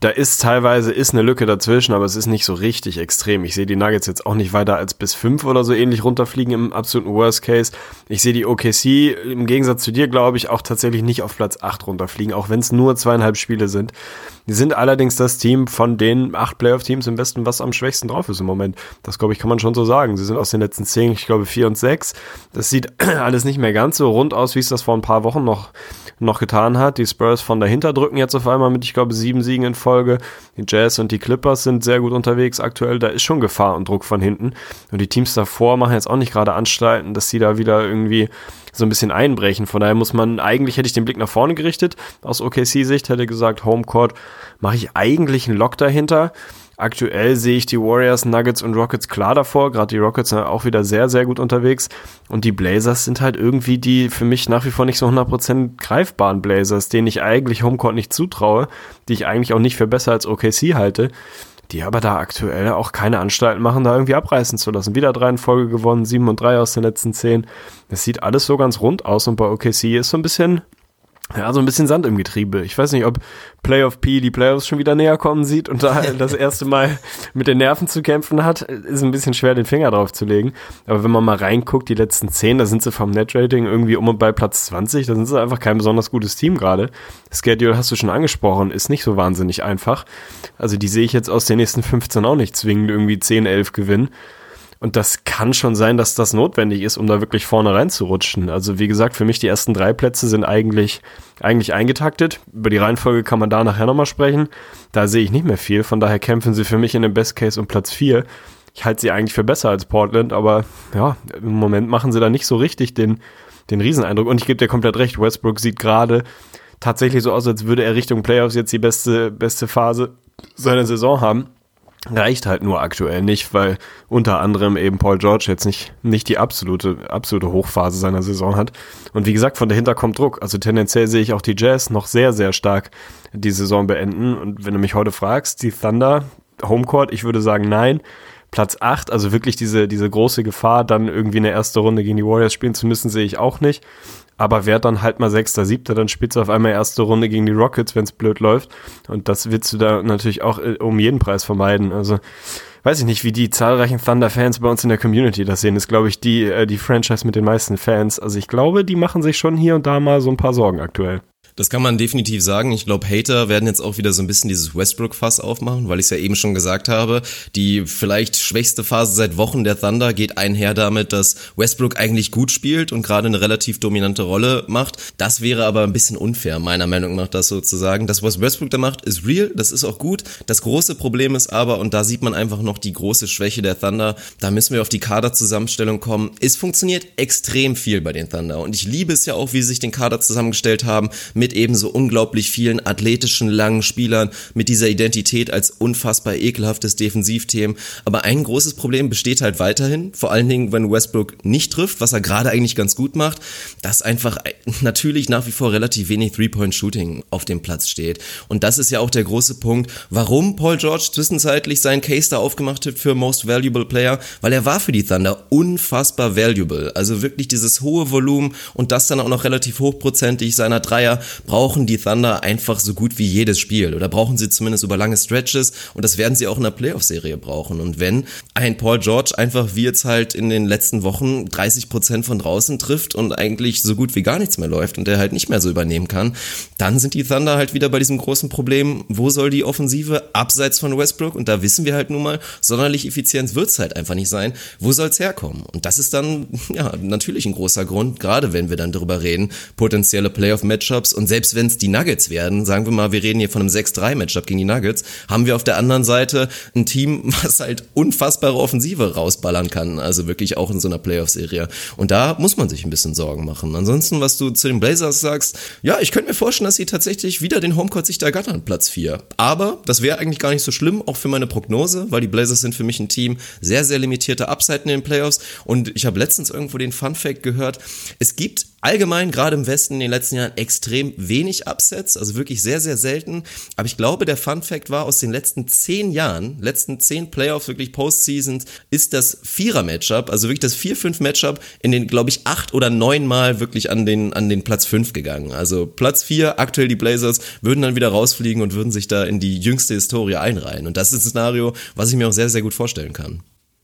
Da 0.00 0.08
ist 0.08 0.40
teilweise 0.40 0.92
ist 0.92 1.12
eine 1.12 1.22
Lücke 1.22 1.46
dazwischen, 1.46 1.94
aber 1.94 2.04
es 2.04 2.16
ist 2.16 2.26
nicht 2.26 2.44
so 2.44 2.54
richtig 2.54 2.98
extrem. 2.98 3.44
Ich 3.44 3.54
sehe 3.54 3.66
die 3.66 3.76
Nuggets 3.76 4.06
jetzt 4.06 4.26
auch 4.26 4.34
nicht 4.34 4.52
weiter 4.52 4.76
als 4.76 4.94
bis 4.94 5.14
fünf 5.14 5.44
oder 5.44 5.64
so 5.64 5.72
ähnlich 5.72 6.04
runterfliegen 6.04 6.52
im 6.52 6.72
absoluten 6.72 7.14
Worst 7.14 7.42
Case. 7.42 7.72
Ich 8.08 8.20
sehe 8.20 8.32
die 8.32 8.46
OKC 8.46 9.16
im 9.24 9.46
Gegensatz 9.46 9.82
zu 9.82 9.92
dir, 9.92 10.08
glaube 10.08 10.36
ich, 10.36 10.50
auch 10.50 10.62
tatsächlich 10.62 11.02
nicht 11.02 11.22
auf 11.22 11.36
Platz 11.36 11.58
acht 11.60 11.86
runterfliegen, 11.86 12.34
auch 12.34 12.48
wenn 12.48 12.60
es 12.60 12.72
nur 12.72 12.96
zweieinhalb 12.96 13.36
Spiele 13.36 13.68
sind. 13.68 13.92
Die 14.46 14.52
sind 14.52 14.76
allerdings 14.76 15.16
das 15.16 15.38
Team 15.38 15.66
von 15.66 15.96
den 15.96 16.34
acht 16.34 16.58
Playoff-Teams 16.58 17.06
im 17.06 17.16
Westen, 17.16 17.46
was 17.46 17.62
am 17.62 17.72
schwächsten 17.72 18.08
drauf 18.08 18.28
ist 18.28 18.40
im 18.40 18.46
Moment. 18.46 18.76
Das, 19.02 19.18
glaube 19.18 19.32
ich, 19.32 19.38
kann 19.38 19.48
man 19.48 19.58
schon 19.58 19.72
so 19.72 19.86
sagen. 19.86 20.18
Sie 20.18 20.24
sind 20.24 20.36
aus 20.36 20.50
den 20.50 20.60
letzten 20.60 20.84
zehn, 20.84 21.12
ich 21.12 21.24
glaube, 21.24 21.46
vier 21.46 21.66
und 21.66 21.78
sechs. 21.78 22.12
Das 22.52 22.68
sieht 22.68 22.92
alles 23.02 23.44
nicht 23.44 23.58
mehr 23.58 23.72
ganz 23.72 23.96
so 23.96 24.10
rund 24.10 24.34
aus, 24.34 24.54
wie 24.54 24.58
es 24.58 24.68
das 24.68 24.82
vor 24.82 24.94
ein 24.94 25.02
paar 25.02 25.24
Wochen 25.24 25.44
noch, 25.44 25.70
noch 26.18 26.40
getan 26.40 26.76
hat. 26.76 26.98
Die 26.98 27.06
Spurs 27.06 27.40
von 27.40 27.58
dahinter 27.58 27.94
drücken 27.94 28.18
jetzt 28.18 28.34
auf 28.34 28.46
einmal 28.46 28.68
mit, 28.68 28.84
ich 28.84 28.92
glaube, 28.92 29.14
sieben 29.14 29.42
Siegen 29.42 29.64
in 29.64 29.74
Folge. 29.84 30.18
Die 30.56 30.64
Jazz 30.66 30.98
und 30.98 31.12
die 31.12 31.18
Clippers 31.18 31.62
sind 31.62 31.84
sehr 31.84 32.00
gut 32.00 32.12
unterwegs 32.12 32.58
aktuell. 32.58 32.98
Da 32.98 33.08
ist 33.08 33.22
schon 33.22 33.40
Gefahr 33.40 33.76
und 33.76 33.86
Druck 33.86 34.04
von 34.04 34.20
hinten. 34.20 34.54
Und 34.90 35.00
die 35.00 35.08
Teams 35.08 35.34
davor 35.34 35.76
machen 35.76 35.92
jetzt 35.92 36.08
auch 36.08 36.16
nicht 36.16 36.32
gerade 36.32 36.54
Anstalten, 36.54 37.12
dass 37.12 37.28
sie 37.28 37.38
da 37.38 37.58
wieder 37.58 37.84
irgendwie 37.84 38.28
so 38.72 38.84
ein 38.84 38.88
bisschen 38.88 39.10
einbrechen. 39.10 39.66
Von 39.66 39.80
daher 39.80 39.94
muss 39.94 40.12
man, 40.12 40.40
eigentlich 40.40 40.78
hätte 40.78 40.86
ich 40.86 40.92
den 40.94 41.04
Blick 41.04 41.18
nach 41.18 41.28
vorne 41.28 41.54
gerichtet. 41.54 41.96
Aus 42.22 42.40
OKC-Sicht 42.40 43.08
hätte 43.08 43.26
gesagt, 43.26 43.64
Homecourt 43.64 44.14
mache 44.58 44.76
ich 44.76 44.96
eigentlich 44.96 45.48
einen 45.48 45.58
Lock 45.58 45.76
dahinter. 45.76 46.32
Aktuell 46.76 47.36
sehe 47.36 47.56
ich 47.56 47.66
die 47.66 47.80
Warriors, 47.80 48.24
Nuggets 48.24 48.62
und 48.62 48.74
Rockets 48.74 49.08
klar 49.08 49.34
davor. 49.34 49.72
Gerade 49.72 49.94
die 49.94 49.98
Rockets 49.98 50.30
sind 50.30 50.40
auch 50.40 50.64
wieder 50.64 50.84
sehr, 50.84 51.08
sehr 51.08 51.26
gut 51.26 51.38
unterwegs. 51.38 51.88
Und 52.28 52.44
die 52.44 52.52
Blazers 52.52 53.04
sind 53.04 53.20
halt 53.20 53.36
irgendwie 53.36 53.78
die 53.78 54.08
für 54.08 54.24
mich 54.24 54.48
nach 54.48 54.64
wie 54.64 54.70
vor 54.70 54.84
nicht 54.84 54.98
so 54.98 55.06
100% 55.06 55.76
greifbaren 55.76 56.42
Blazers, 56.42 56.88
denen 56.88 57.06
ich 57.06 57.22
eigentlich 57.22 57.62
Homecourt 57.62 57.94
nicht 57.94 58.12
zutraue, 58.12 58.68
die 59.08 59.12
ich 59.12 59.26
eigentlich 59.26 59.52
auch 59.52 59.58
nicht 59.58 59.76
für 59.76 59.86
besser 59.86 60.12
als 60.12 60.26
OKC 60.26 60.74
halte 60.74 61.10
die 61.70 61.82
aber 61.82 62.00
da 62.00 62.16
aktuell 62.18 62.68
auch 62.72 62.92
keine 62.92 63.18
Anstalten 63.18 63.62
machen, 63.62 63.84
da 63.84 63.94
irgendwie 63.94 64.14
abreißen 64.14 64.58
zu 64.58 64.70
lassen. 64.70 64.94
Wieder 64.94 65.12
drei 65.12 65.30
in 65.30 65.38
Folge 65.38 65.68
gewonnen, 65.68 66.04
sieben 66.04 66.28
und 66.28 66.40
drei 66.40 66.58
aus 66.58 66.74
den 66.74 66.82
letzten 66.82 67.12
zehn. 67.12 67.46
Das 67.88 68.04
sieht 68.04 68.22
alles 68.22 68.46
so 68.46 68.56
ganz 68.56 68.80
rund 68.80 69.06
aus 69.06 69.26
und 69.28 69.36
bei 69.36 69.46
OKC 69.46 69.96
ist 69.96 70.10
so 70.10 70.18
ein 70.18 70.22
bisschen, 70.22 70.60
ja, 71.36 71.52
so 71.52 71.58
ein 71.58 71.64
bisschen 71.64 71.86
Sand 71.86 72.04
im 72.04 72.18
Getriebe. 72.18 72.62
Ich 72.62 72.76
weiß 72.76 72.92
nicht, 72.92 73.06
ob 73.06 73.18
Playoff 73.62 74.00
P 74.00 74.20
die 74.20 74.30
Playoffs 74.30 74.66
schon 74.66 74.78
wieder 74.78 74.94
näher 74.94 75.16
kommen 75.16 75.44
sieht 75.44 75.70
und 75.70 75.82
da 75.82 76.02
das 76.18 76.34
erste 76.34 76.66
Mal 76.66 76.98
mit 77.32 77.46
den 77.46 77.58
Nerven 77.58 77.88
zu 77.88 78.02
kämpfen 78.02 78.44
hat, 78.44 78.62
ist 78.62 79.02
ein 79.02 79.10
bisschen 79.10 79.32
schwer, 79.32 79.54
den 79.54 79.64
Finger 79.64 79.90
drauf 79.90 80.12
zu 80.12 80.26
legen. 80.26 80.52
Aber 80.86 81.02
wenn 81.02 81.10
man 81.10 81.24
mal 81.24 81.36
reinguckt, 81.36 81.88
die 81.88 81.94
letzten 81.94 82.28
zehn, 82.28 82.58
da 82.58 82.66
sind 82.66 82.82
sie 82.82 82.92
vom 82.92 83.10
Netrating 83.10 83.64
irgendwie 83.64 83.96
um 83.96 84.06
und 84.06 84.18
bei 84.18 84.32
Platz 84.32 84.66
20, 84.66 85.06
da 85.06 85.14
sind 85.14 85.26
sie 85.26 85.40
einfach 85.40 85.60
kein 85.60 85.78
besonders 85.78 86.10
gutes 86.10 86.36
Team 86.36 86.58
gerade. 86.58 86.90
Schedule 87.32 87.76
hast 87.76 87.90
du 87.90 87.96
schon 87.96 88.10
angesprochen, 88.10 88.70
ist 88.70 88.90
nicht 88.90 89.02
so 89.02 89.16
wahnsinnig 89.16 89.64
einfach. 89.64 90.04
Also 90.58 90.76
die 90.76 90.88
sehe 90.88 91.04
ich 91.04 91.14
jetzt 91.14 91.30
aus 91.30 91.46
den 91.46 91.56
nächsten 91.56 91.82
15 91.82 92.24
auch 92.24 92.36
nicht 92.36 92.54
zwingend 92.54 92.90
irgendwie 92.90 93.18
10, 93.18 93.46
11 93.46 93.72
gewinnen. 93.72 94.10
Und 94.84 94.96
das 94.96 95.24
kann 95.24 95.54
schon 95.54 95.74
sein, 95.74 95.96
dass 95.96 96.14
das 96.14 96.34
notwendig 96.34 96.82
ist, 96.82 96.98
um 96.98 97.06
da 97.06 97.22
wirklich 97.22 97.46
vorne 97.46 97.72
reinzurutschen. 97.72 98.50
Also 98.50 98.78
wie 98.78 98.86
gesagt, 98.86 99.16
für 99.16 99.24
mich 99.24 99.38
die 99.38 99.46
ersten 99.46 99.72
drei 99.72 99.94
Plätze 99.94 100.28
sind 100.28 100.44
eigentlich, 100.44 101.00
eigentlich 101.40 101.72
eingetaktet. 101.72 102.40
Über 102.52 102.68
die 102.68 102.76
Reihenfolge 102.76 103.22
kann 103.22 103.38
man 103.38 103.48
da 103.48 103.64
nachher 103.64 103.86
nochmal 103.86 104.04
sprechen. 104.04 104.50
Da 104.92 105.08
sehe 105.08 105.24
ich 105.24 105.32
nicht 105.32 105.46
mehr 105.46 105.56
viel. 105.56 105.84
Von 105.84 106.00
daher 106.00 106.18
kämpfen 106.18 106.52
sie 106.52 106.64
für 106.64 106.76
mich 106.76 106.94
in 106.94 107.00
dem 107.00 107.14
Best 107.14 107.34
Case 107.34 107.58
um 107.58 107.66
Platz 107.66 107.92
vier. 107.92 108.24
Ich 108.74 108.84
halte 108.84 109.00
sie 109.00 109.10
eigentlich 109.10 109.32
für 109.32 109.42
besser 109.42 109.70
als 109.70 109.86
Portland, 109.86 110.34
aber 110.34 110.66
ja, 110.94 111.16
im 111.34 111.54
Moment 111.54 111.88
machen 111.88 112.12
sie 112.12 112.20
da 112.20 112.28
nicht 112.28 112.46
so 112.46 112.56
richtig 112.56 112.92
den, 112.92 113.20
den 113.70 113.80
Rieseneindruck. 113.80 114.28
Und 114.28 114.42
ich 114.42 114.46
gebe 114.46 114.58
dir 114.58 114.68
komplett 114.68 114.98
recht, 114.98 115.18
Westbrook 115.18 115.60
sieht 115.60 115.78
gerade 115.78 116.24
tatsächlich 116.80 117.22
so 117.22 117.32
aus, 117.32 117.46
als 117.46 117.64
würde 117.64 117.84
er 117.84 117.94
Richtung 117.94 118.22
Playoffs 118.22 118.54
jetzt 118.54 118.70
die 118.70 118.78
beste, 118.78 119.30
beste 119.30 119.66
Phase 119.66 120.18
seiner 120.56 120.84
Saison 120.84 121.22
haben 121.22 121.48
reicht 122.10 122.46
halt 122.46 122.62
nur 122.62 122.82
aktuell 122.82 123.22
nicht, 123.22 123.54
weil 123.54 123.78
unter 124.08 124.40
anderem 124.40 124.76
eben 124.76 124.98
Paul 124.98 125.18
George 125.18 125.46
jetzt 125.48 125.64
nicht, 125.64 125.92
nicht 126.02 126.28
die 126.28 126.38
absolute, 126.38 126.98
absolute 127.08 127.50
Hochphase 127.50 127.98
seiner 127.98 128.22
Saison 128.22 128.56
hat. 128.56 128.72
Und 129.12 129.26
wie 129.26 129.32
gesagt, 129.32 129.56
von 129.56 129.68
dahinter 129.68 129.94
kommt 129.94 130.18
Druck. 130.18 130.42
Also 130.42 130.58
tendenziell 130.58 131.06
sehe 131.06 131.22
ich 131.22 131.32
auch 131.32 131.42
die 131.42 131.54
Jazz 131.56 131.90
noch 131.90 132.06
sehr, 132.06 132.32
sehr 132.32 132.52
stark 132.52 132.90
die 133.32 133.50
Saison 133.50 133.86
beenden. 133.86 134.36
Und 134.36 134.64
wenn 134.64 134.74
du 134.74 134.80
mich 134.80 134.94
heute 134.94 135.12
fragst, 135.12 135.62
die 135.62 135.72
Thunder, 135.72 136.24
Homecourt, 136.62 137.12
ich 137.12 137.24
würde 137.24 137.40
sagen 137.40 137.68
nein. 137.68 138.00
Platz 138.50 138.76
8, 138.78 139.10
also 139.10 139.32
wirklich 139.32 139.56
diese, 139.56 139.88
diese 139.88 140.08
große 140.08 140.44
Gefahr, 140.44 140.84
dann 140.84 141.08
irgendwie 141.08 141.38
eine 141.38 141.50
erste 141.50 141.80
Runde 141.80 142.04
gegen 142.04 142.16
die 142.16 142.24
Warriors 142.24 142.52
spielen 142.52 142.74
zu 142.74 142.86
müssen, 142.86 143.10
sehe 143.10 143.24
ich 143.24 143.36
auch 143.36 143.60
nicht. 143.60 143.84
Aber 144.36 144.66
wer 144.66 144.78
dann 144.78 145.02
halt 145.02 145.20
mal 145.20 145.30
Sechster, 145.30 145.64
Siebter, 145.64 145.94
dann 145.94 146.08
spielst 146.08 146.36
du 146.36 146.40
auf 146.40 146.50
einmal 146.50 146.72
erste 146.72 147.02
Runde 147.02 147.28
gegen 147.28 147.46
die 147.46 147.52
Rockets, 147.52 147.94
wenn 147.94 148.04
es 148.04 148.12
blöd 148.12 148.40
läuft. 148.40 148.70
Und 149.08 149.28
das 149.28 149.50
willst 149.50 149.72
du 149.72 149.78
da 149.78 150.02
natürlich 150.02 150.42
auch 150.42 150.58
äh, 150.58 150.76
um 150.80 150.98
jeden 150.98 151.18
Preis 151.18 151.44
vermeiden. 151.44 151.92
Also 151.92 152.18
weiß 152.82 153.00
ich 153.00 153.06
nicht, 153.06 153.24
wie 153.24 153.32
die 153.32 153.50
zahlreichen 153.50 154.00
Thunder-Fans 154.02 154.60
bei 154.60 154.68
uns 154.68 154.82
in 154.82 154.88
der 154.88 154.98
Community 154.98 155.44
das 155.44 155.60
sehen. 155.60 155.74
Das 155.74 155.84
ist, 155.84 155.88
glaube 155.88 156.08
ich, 156.08 156.20
die, 156.20 156.44
äh, 156.44 156.66
die 156.66 156.78
Franchise 156.78 157.26
mit 157.26 157.36
den 157.36 157.44
meisten 157.44 157.76
Fans. 157.76 158.18
Also 158.18 158.38
ich 158.38 158.48
glaube, 158.48 158.84
die 158.84 158.96
machen 158.96 159.22
sich 159.22 159.38
schon 159.38 159.56
hier 159.56 159.74
und 159.74 159.86
da 159.86 160.00
mal 160.00 160.20
so 160.20 160.30
ein 160.30 160.36
paar 160.36 160.54
Sorgen 160.54 160.80
aktuell. 160.80 161.20
Das 161.56 161.70
kann 161.70 161.82
man 161.82 161.98
definitiv 161.98 162.42
sagen. 162.42 162.72
Ich 162.72 162.84
glaube, 162.84 163.08
Hater 163.08 163.48
werden 163.48 163.66
jetzt 163.66 163.80
auch 163.80 163.96
wieder 163.96 164.12
so 164.12 164.20
ein 164.22 164.26
bisschen 164.26 164.48
dieses 164.48 164.74
Westbrook-Fass 164.74 165.38
aufmachen, 165.38 165.88
weil 165.88 166.00
ich 166.00 166.06
es 166.06 166.10
ja 166.10 166.16
eben 166.16 166.34
schon 166.34 166.52
gesagt 166.52 166.88
habe. 166.88 167.22
Die 167.54 167.86
vielleicht 167.86 168.34
schwächste 168.34 168.82
Phase 168.82 169.12
seit 169.12 169.36
Wochen 169.36 169.62
der 169.62 169.78
Thunder 169.78 170.12
geht 170.14 170.36
einher 170.36 170.74
damit, 170.74 171.12
dass 171.12 171.36
Westbrook 171.54 171.96
eigentlich 171.96 172.32
gut 172.32 172.50
spielt 172.50 172.90
und 172.90 173.02
gerade 173.02 173.28
eine 173.28 173.40
relativ 173.40 173.78
dominante 173.78 174.22
Rolle 174.22 174.64
macht. 174.66 174.96
Das 175.16 175.42
wäre 175.42 175.64
aber 175.64 175.84
ein 175.84 175.92
bisschen 175.92 176.16
unfair, 176.16 176.58
meiner 176.58 176.88
Meinung 176.88 177.14
nach, 177.14 177.28
das 177.28 177.46
so 177.46 177.60
zu 177.60 177.76
sagen. 177.76 178.08
Das, 178.08 178.24
was 178.24 178.40
Westbrook 178.40 178.70
da 178.70 178.78
macht, 178.78 179.04
ist 179.04 179.24
real, 179.24 179.52
das 179.54 179.70
ist 179.70 179.84
auch 179.84 179.98
gut. 179.98 180.24
Das 180.46 180.60
große 180.62 180.96
Problem 180.96 181.36
ist 181.36 181.52
aber, 181.52 181.78
und 181.78 181.94
da 181.94 182.02
sieht 182.02 182.22
man 182.22 182.34
einfach 182.34 182.62
noch 182.62 182.78
die 182.78 182.92
große 182.92 183.28
Schwäche 183.28 183.62
der 183.62 183.78
Thunder, 183.78 184.16
da 184.40 184.50
müssen 184.50 184.74
wir 184.74 184.82
auf 184.82 184.88
die 184.88 184.98
Kaderzusammenstellung 184.98 186.00
kommen. 186.00 186.32
Es 186.40 186.56
funktioniert 186.56 187.06
extrem 187.14 187.76
viel 187.76 188.00
bei 188.00 188.12
den 188.12 188.28
Thunder 188.28 188.58
und 188.58 188.74
ich 188.74 188.82
liebe 188.82 189.12
es 189.12 189.24
ja 189.24 189.34
auch, 189.34 189.52
wie 189.52 189.62
sie 189.62 189.68
sich 189.68 189.78
den 189.78 189.92
Kader 189.92 190.20
zusammengestellt 190.20 190.82
haben 190.82 191.10
mit 191.34 191.43
ebenso 191.52 191.88
unglaublich 191.90 192.50
vielen 192.50 192.84
athletischen 192.84 193.48
langen 193.48 193.82
Spielern, 193.82 194.30
mit 194.54 194.68
dieser 194.68 194.88
Identität 194.88 195.52
als 195.52 195.70
unfassbar 195.70 196.36
ekelhaftes 196.36 196.96
Defensivteam. 196.96 197.76
Aber 198.04 198.24
ein 198.24 198.44
großes 198.44 198.74
Problem 198.74 199.10
besteht 199.10 199.40
halt 199.40 199.58
weiterhin, 199.58 200.12
vor 200.14 200.32
allen 200.32 200.48
Dingen, 200.48 200.72
wenn 200.72 200.90
Westbrook 200.90 201.44
nicht 201.44 201.72
trifft, 201.72 202.00
was 202.00 202.12
er 202.12 202.20
gerade 202.20 202.50
eigentlich 202.50 202.76
ganz 202.76 202.96
gut 202.96 203.16
macht, 203.16 203.38
dass 203.82 204.02
einfach 204.02 204.38
natürlich 204.80 205.28
nach 205.28 205.46
wie 205.46 205.52
vor 205.52 205.72
relativ 205.72 206.08
wenig 206.08 206.32
Three-Point-Shooting 206.32 207.24
auf 207.30 207.44
dem 207.44 207.60
Platz 207.60 207.88
steht. 207.88 208.18
Und 208.48 208.64
das 208.64 208.78
ist 208.78 208.90
ja 208.90 209.00
auch 209.00 209.10
der 209.10 209.24
große 209.24 209.56
Punkt, 209.56 209.90
warum 210.10 210.56
Paul 210.56 210.76
George 210.76 211.08
zwischenzeitlich 211.12 211.80
seinen 211.80 212.00
Case 212.00 212.30
da 212.30 212.38
aufgemacht 212.38 212.86
hat 212.86 212.98
für 212.98 213.14
Most 213.14 213.46
Valuable 213.46 213.84
Player, 213.84 214.18
weil 214.40 214.52
er 214.52 214.64
war 214.64 214.80
für 214.80 214.92
die 214.92 215.04
Thunder 215.04 215.46
unfassbar 215.50 216.36
valuable. 216.36 216.94
Also 216.94 217.22
wirklich 217.22 217.48
dieses 217.48 217.80
hohe 217.80 218.10
Volumen 218.10 218.54
und 218.74 218.92
das 218.92 219.06
dann 219.06 219.20
auch 219.20 219.28
noch 219.28 219.44
relativ 219.44 219.80
hochprozentig 219.80 220.54
seiner 220.56 220.80
Dreier 220.80 221.20
brauchen 221.46 221.86
die 221.86 221.98
Thunder 221.98 222.42
einfach 222.42 222.80
so 222.80 222.94
gut 222.94 223.18
wie 223.18 223.26
jedes 223.26 223.58
Spiel 223.58 223.94
oder 223.94 224.08
brauchen 224.08 224.36
sie 224.36 224.48
zumindest 224.48 224.84
über 224.84 224.96
lange 224.96 225.16
Stretches 225.16 225.72
und 225.94 226.04
das 226.04 226.18
werden 226.18 226.34
sie 226.34 226.46
auch 226.46 226.56
in 226.56 226.62
der 226.62 226.70
Playoff-Serie 226.70 227.36
brauchen. 227.36 227.80
Und 227.80 228.00
wenn 228.00 228.24
ein 228.54 228.76
Paul 228.76 228.98
George 228.98 229.32
einfach 229.36 229.74
wie 229.74 229.82
jetzt 229.82 230.04
halt 230.04 230.34
in 230.34 230.48
den 230.48 230.66
letzten 230.66 231.02
Wochen 231.02 231.46
30 231.46 231.88
Prozent 231.88 232.26
von 232.26 232.38
draußen 232.38 232.78
trifft 232.78 233.14
und 233.14 233.32
eigentlich 233.32 233.82
so 233.82 233.96
gut 233.96 234.14
wie 234.14 234.22
gar 234.22 234.38
nichts 234.38 234.58
mehr 234.58 234.68
läuft 234.68 234.98
und 234.98 235.06
der 235.06 235.18
halt 235.18 235.32
nicht 235.32 235.48
mehr 235.48 235.60
so 235.60 235.70
übernehmen 235.70 236.08
kann, 236.08 236.36
dann 236.78 236.98
sind 236.98 237.14
die 237.14 237.24
Thunder 237.24 237.56
halt 237.56 237.74
wieder 237.74 237.88
bei 237.88 237.98
diesem 237.98 238.18
großen 238.18 238.48
Problem, 238.48 239.04
wo 239.08 239.30
soll 239.30 239.50
die 239.50 239.64
Offensive 239.64 240.30
abseits 240.32 240.80
von 240.80 240.96
Westbrook 240.96 241.34
und 241.34 241.48
da 241.48 241.62
wissen 241.62 241.84
wir 241.84 241.94
halt 241.94 242.10
nun 242.10 242.22
mal, 242.22 242.40
sonderlich 242.60 243.06
Effizienz 243.06 243.54
wird's 243.54 243.78
halt 243.78 243.96
einfach 243.96 244.14
nicht 244.14 244.28
sein. 244.28 244.52
Wo 244.78 244.92
soll's 244.92 245.18
herkommen? 245.20 245.62
Und 245.72 245.84
das 245.86 245.98
ist 245.98 246.14
dann 246.14 246.46
ja 246.74 246.92
natürlich 247.00 247.46
ein 247.46 247.54
großer 247.54 247.84
Grund, 247.84 248.20
gerade 248.20 248.52
wenn 248.52 248.70
wir 248.70 248.76
dann 248.76 248.92
darüber 248.92 249.22
reden, 249.22 249.50
potenzielle 249.76 250.30
Playoff-Matchups 250.30 251.12
und 251.12 251.23
Und 251.24 251.28
selbst 251.28 251.54
wenn 251.54 251.68
es 251.68 251.78
die 251.78 251.88
Nuggets 251.88 252.28
werden, 252.28 252.66
sagen 252.66 252.84
wir 252.84 252.92
mal, 252.92 253.10
wir 253.10 253.22
reden 253.22 253.38
hier 253.38 253.48
von 253.48 253.62
einem 253.62 253.70
6-3-Matchup 253.70 254.46
gegen 254.46 254.58
die 254.58 254.66
Nuggets, 254.66 255.04
haben 255.26 255.46
wir 255.46 255.56
auf 255.56 255.64
der 255.64 255.78
anderen 255.78 256.04
Seite 256.04 256.50
ein 256.74 256.84
Team, 256.84 257.22
was 257.42 257.60
halt 257.60 257.84
unfassbare 257.94 258.54
Offensive 258.54 259.14
rausballern 259.14 259.70
kann. 259.70 259.98
Also 259.98 260.26
wirklich 260.26 260.58
auch 260.58 260.70
in 260.70 260.80
so 260.80 260.88
einer 260.88 260.98
Playoff-Serie. 260.98 261.68
Und 261.96 262.10
da 262.10 262.36
muss 262.38 262.58
man 262.58 262.68
sich 262.68 262.84
ein 262.84 262.90
bisschen 262.90 263.14
Sorgen 263.14 263.46
machen. 263.46 263.74
Ansonsten, 263.74 264.20
was 264.20 264.36
du 264.36 264.50
zu 264.50 264.68
den 264.68 264.80
Blazers 264.80 265.22
sagst, 265.22 265.58
ja, 265.80 265.96
ich 265.98 266.12
könnte 266.12 266.28
mir 266.28 266.34
vorstellen, 266.34 266.66
dass 266.66 266.76
sie 266.76 266.84
tatsächlich 266.84 267.40
wieder 267.40 267.58
den 267.58 267.74
Homecourt 267.74 268.04
sich 268.04 268.18
da 268.18 268.30
gattern, 268.30 268.62
Platz 268.66 268.90
4. 268.90 269.22
Aber 269.38 269.80
das 269.86 270.02
wäre 270.02 270.18
eigentlich 270.18 270.40
gar 270.40 270.50
nicht 270.50 270.62
so 270.62 270.72
schlimm, 270.72 271.00
auch 271.06 271.16
für 271.16 271.28
meine 271.28 271.46
Prognose, 271.46 272.06
weil 272.10 272.20
die 272.20 272.28
Blazers 272.28 272.60
sind 272.60 272.74
für 272.74 272.84
mich 272.84 273.00
ein 273.00 273.08
Team 273.08 273.38
sehr, 273.62 273.82
sehr 273.82 273.98
limitierte 273.98 274.50
Upside 274.50 274.82
in 274.82 274.88
den 274.88 275.02
Playoffs. 275.02 275.40
Und 275.64 275.90
ich 275.96 276.04
habe 276.04 276.18
letztens 276.18 276.50
irgendwo 276.50 276.76
den 276.76 276.92
Fun 276.92 277.14
Fact 277.14 277.42
gehört, 277.42 277.78
es 278.18 278.36
gibt 278.36 278.66
allgemein 278.84 279.30
gerade 279.30 279.56
im 279.56 279.66
Westen 279.66 279.94
in 279.94 280.00
den 280.00 280.10
letzten 280.10 280.36
Jahren 280.36 280.52
extrem 280.56 281.13
wenig 281.16 281.66
Upsets, 281.66 282.16
also 282.16 282.34
wirklich 282.34 282.62
sehr, 282.62 282.80
sehr 282.80 282.96
selten. 282.96 283.44
Aber 283.76 283.86
ich 283.86 283.96
glaube, 283.96 284.24
der 284.24 284.36
Fun 284.36 284.62
Fact 284.62 284.90
war 284.90 285.04
aus 285.04 285.20
den 285.20 285.30
letzten 285.30 285.68
zehn 285.68 286.12
Jahren, 286.12 286.58
letzten 286.60 287.00
zehn 287.00 287.30
Playoffs, 287.30 287.68
wirklich 287.68 287.92
Postseasons, 287.92 288.64
ist 288.90 289.12
das 289.12 289.38
Vierer-Matchup, 289.42 290.30
also 290.30 290.48
wirklich 290.48 290.60
das 290.60 290.76
4-5-Matchup 290.76 291.60
in 291.82 291.92
den, 291.92 292.06
glaube 292.06 292.30
ich, 292.30 292.46
acht 292.46 292.74
oder 292.74 292.90
neun 292.90 293.26
Mal 293.26 293.60
wirklich 293.60 293.90
an 293.90 294.06
den, 294.06 294.32
an 294.32 294.48
den 294.48 294.64
Platz 294.64 294.84
fünf 294.84 295.12
gegangen. 295.12 295.52
Also 295.52 295.86
Platz 295.86 296.22
vier, 296.22 296.58
aktuell 296.58 296.88
die 296.88 296.96
Blazers, 296.96 297.40
würden 297.60 297.82
dann 297.82 297.96
wieder 297.96 298.08
rausfliegen 298.08 298.62
und 298.62 298.74
würden 298.74 298.92
sich 298.92 299.08
da 299.08 299.24
in 299.24 299.40
die 299.40 299.58
jüngste 299.58 299.94
Historie 299.94 300.36
einreihen. 300.36 300.86
Und 300.86 300.96
das 300.96 301.12
ist 301.12 301.18
ein 301.18 301.30
Szenario, 301.30 301.74
was 301.94 302.10
ich 302.10 302.16
mir 302.16 302.28
auch 302.28 302.32
sehr, 302.32 302.48
sehr 302.48 302.62
gut 302.62 302.74
vorstellen 302.74 303.12
kann. 303.12 303.42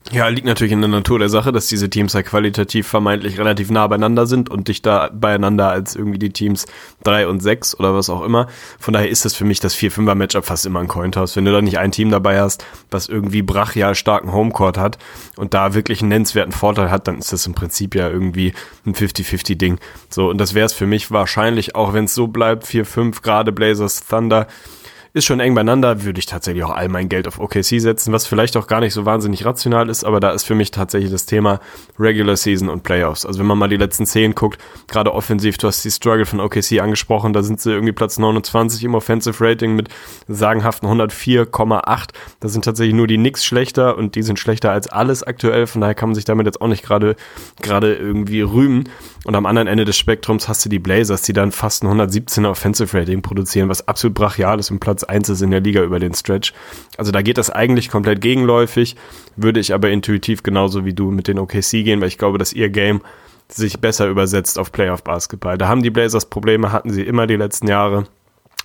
Ja, 0.09 0.27
liegt 0.27 0.47
natürlich 0.47 0.73
in 0.73 0.81
der 0.81 0.89
Natur 0.89 1.19
der 1.19 1.29
Sache, 1.29 1.51
dass 1.51 1.67
diese 1.67 1.89
Teams 1.89 2.13
ja 2.13 2.23
qualitativ 2.23 2.87
vermeintlich 2.87 3.37
relativ 3.37 3.69
nah 3.69 3.85
beieinander 3.87 4.25
sind 4.25 4.49
und 4.49 4.67
dich 4.67 4.81
da 4.81 5.09
beieinander 5.13 5.69
als 5.69 5.95
irgendwie 5.95 6.17
die 6.17 6.31
Teams 6.31 6.65
drei 7.03 7.27
und 7.27 7.39
sechs 7.39 7.79
oder 7.79 7.93
was 7.93 8.09
auch 8.09 8.23
immer. 8.23 8.47
Von 8.79 8.93
daher 8.93 9.07
ist 9.07 9.23
das 9.23 9.35
für 9.35 9.45
mich 9.45 9.59
das 9.59 9.75
4-5er-Matchup 9.75 10.43
fast 10.43 10.65
immer 10.65 10.79
ein 10.79 10.87
Cointoss. 10.87 11.35
Wenn 11.35 11.45
du 11.45 11.51
da 11.51 11.61
nicht 11.61 11.77
ein 11.77 11.91
Team 11.91 12.09
dabei 12.09 12.41
hast, 12.41 12.65
was 12.89 13.07
irgendwie 13.07 13.41
brachial 13.41 13.95
starken 13.95 14.33
Homecourt 14.33 14.77
hat 14.77 14.97
und 15.37 15.53
da 15.53 15.75
wirklich 15.75 16.01
einen 16.01 16.09
nennenswerten 16.09 16.51
Vorteil 16.51 16.89
hat, 16.91 17.07
dann 17.07 17.19
ist 17.19 17.31
das 17.31 17.45
im 17.45 17.53
Prinzip 17.53 17.95
ja 17.95 18.09
irgendwie 18.09 18.53
ein 18.85 18.95
50-50-Ding. 18.95 19.77
So, 20.09 20.29
und 20.29 20.39
das 20.39 20.55
wäre 20.55 20.65
es 20.65 20.73
für 20.73 20.87
mich 20.87 21.11
wahrscheinlich, 21.11 21.75
auch 21.75 21.93
wenn 21.93 22.05
es 22.05 22.15
so 22.15 22.27
bleibt, 22.27 22.65
4-5, 22.65 23.21
gerade 23.21 23.53
Blazers, 23.53 24.05
Thunder, 24.05 24.47
ist 25.13 25.25
schon 25.25 25.41
eng 25.41 25.55
beieinander, 25.55 26.03
würde 26.03 26.19
ich 26.19 26.25
tatsächlich 26.25 26.63
auch 26.63 26.69
all 26.71 26.87
mein 26.87 27.09
Geld 27.09 27.27
auf 27.27 27.39
OKC 27.39 27.81
setzen, 27.81 28.13
was 28.13 28.25
vielleicht 28.25 28.55
auch 28.55 28.67
gar 28.67 28.79
nicht 28.79 28.93
so 28.93 29.05
wahnsinnig 29.05 29.45
rational 29.45 29.89
ist, 29.89 30.05
aber 30.05 30.21
da 30.21 30.31
ist 30.31 30.45
für 30.45 30.55
mich 30.55 30.71
tatsächlich 30.71 31.11
das 31.11 31.25
Thema 31.25 31.59
Regular 31.99 32.37
Season 32.37 32.69
und 32.69 32.83
Playoffs. 32.83 33.25
Also 33.25 33.39
wenn 33.39 33.45
man 33.45 33.57
mal 33.57 33.67
die 33.67 33.77
letzten 33.77 34.05
zehn 34.05 34.35
guckt, 34.35 34.61
gerade 34.87 35.13
offensiv, 35.13 35.57
du 35.57 35.67
hast 35.67 35.83
die 35.83 35.91
Struggle 35.91 36.25
von 36.25 36.39
OKC 36.39 36.79
angesprochen, 36.79 37.33
da 37.33 37.43
sind 37.43 37.59
sie 37.59 37.71
irgendwie 37.71 37.91
Platz 37.91 38.19
29 38.19 38.83
im 38.85 38.95
Offensive 38.95 39.43
Rating 39.43 39.75
mit 39.75 39.89
sagenhaften 40.29 40.87
104,8. 40.87 42.09
Da 42.39 42.47
sind 42.47 42.63
tatsächlich 42.63 42.95
nur 42.95 43.07
die 43.07 43.17
Knicks 43.17 43.43
schlechter 43.43 43.97
und 43.97 44.15
die 44.15 44.23
sind 44.23 44.39
schlechter 44.39 44.71
als 44.71 44.87
alles 44.87 45.23
aktuell, 45.23 45.67
von 45.67 45.81
daher 45.81 45.95
kann 45.95 46.09
man 46.09 46.15
sich 46.15 46.25
damit 46.25 46.45
jetzt 46.45 46.61
auch 46.61 46.67
nicht 46.67 46.83
gerade 46.83 47.17
gerade 47.61 47.95
irgendwie 47.95 48.41
rühmen. 48.41 48.87
Und 49.25 49.35
am 49.35 49.45
anderen 49.45 49.67
Ende 49.67 49.85
des 49.85 49.97
Spektrums 49.97 50.47
hast 50.47 50.65
du 50.65 50.69
die 50.69 50.79
Blazers, 50.79 51.21
die 51.21 51.33
dann 51.33 51.51
fast 51.51 51.83
ein 51.83 51.99
117er 51.99 52.49
Offensive 52.49 52.97
Rating 52.97 53.21
produzieren, 53.21 53.69
was 53.69 53.87
absolut 53.87 54.15
brachial 54.15 54.59
ist 54.59 54.71
und 54.71 54.79
Platz 54.79 55.00
1 55.03 55.29
ist 55.29 55.41
in 55.41 55.51
der 55.51 55.61
Liga 55.61 55.81
über 55.81 55.99
den 55.99 56.13
Stretch. 56.13 56.53
Also 56.97 57.11
da 57.11 57.21
geht 57.21 57.37
das 57.37 57.49
eigentlich 57.49 57.89
komplett 57.89 58.21
gegenläufig, 58.21 58.95
würde 59.35 59.59
ich 59.59 59.73
aber 59.73 59.89
intuitiv 59.89 60.43
genauso 60.43 60.85
wie 60.85 60.93
du 60.93 61.11
mit 61.11 61.27
den 61.27 61.39
OKC 61.39 61.83
gehen, 61.83 62.01
weil 62.01 62.07
ich 62.07 62.17
glaube, 62.17 62.37
dass 62.37 62.53
ihr 62.53 62.69
Game 62.69 63.01
sich 63.47 63.79
besser 63.79 64.07
übersetzt 64.07 64.57
auf 64.57 64.71
Playoff 64.71 65.03
Basketball. 65.03 65.57
Da 65.57 65.67
haben 65.67 65.83
die 65.83 65.89
Blazers 65.89 66.29
Probleme, 66.29 66.71
hatten 66.71 66.91
sie 66.91 67.03
immer 67.03 67.27
die 67.27 67.35
letzten 67.35 67.67
Jahre. 67.67 68.07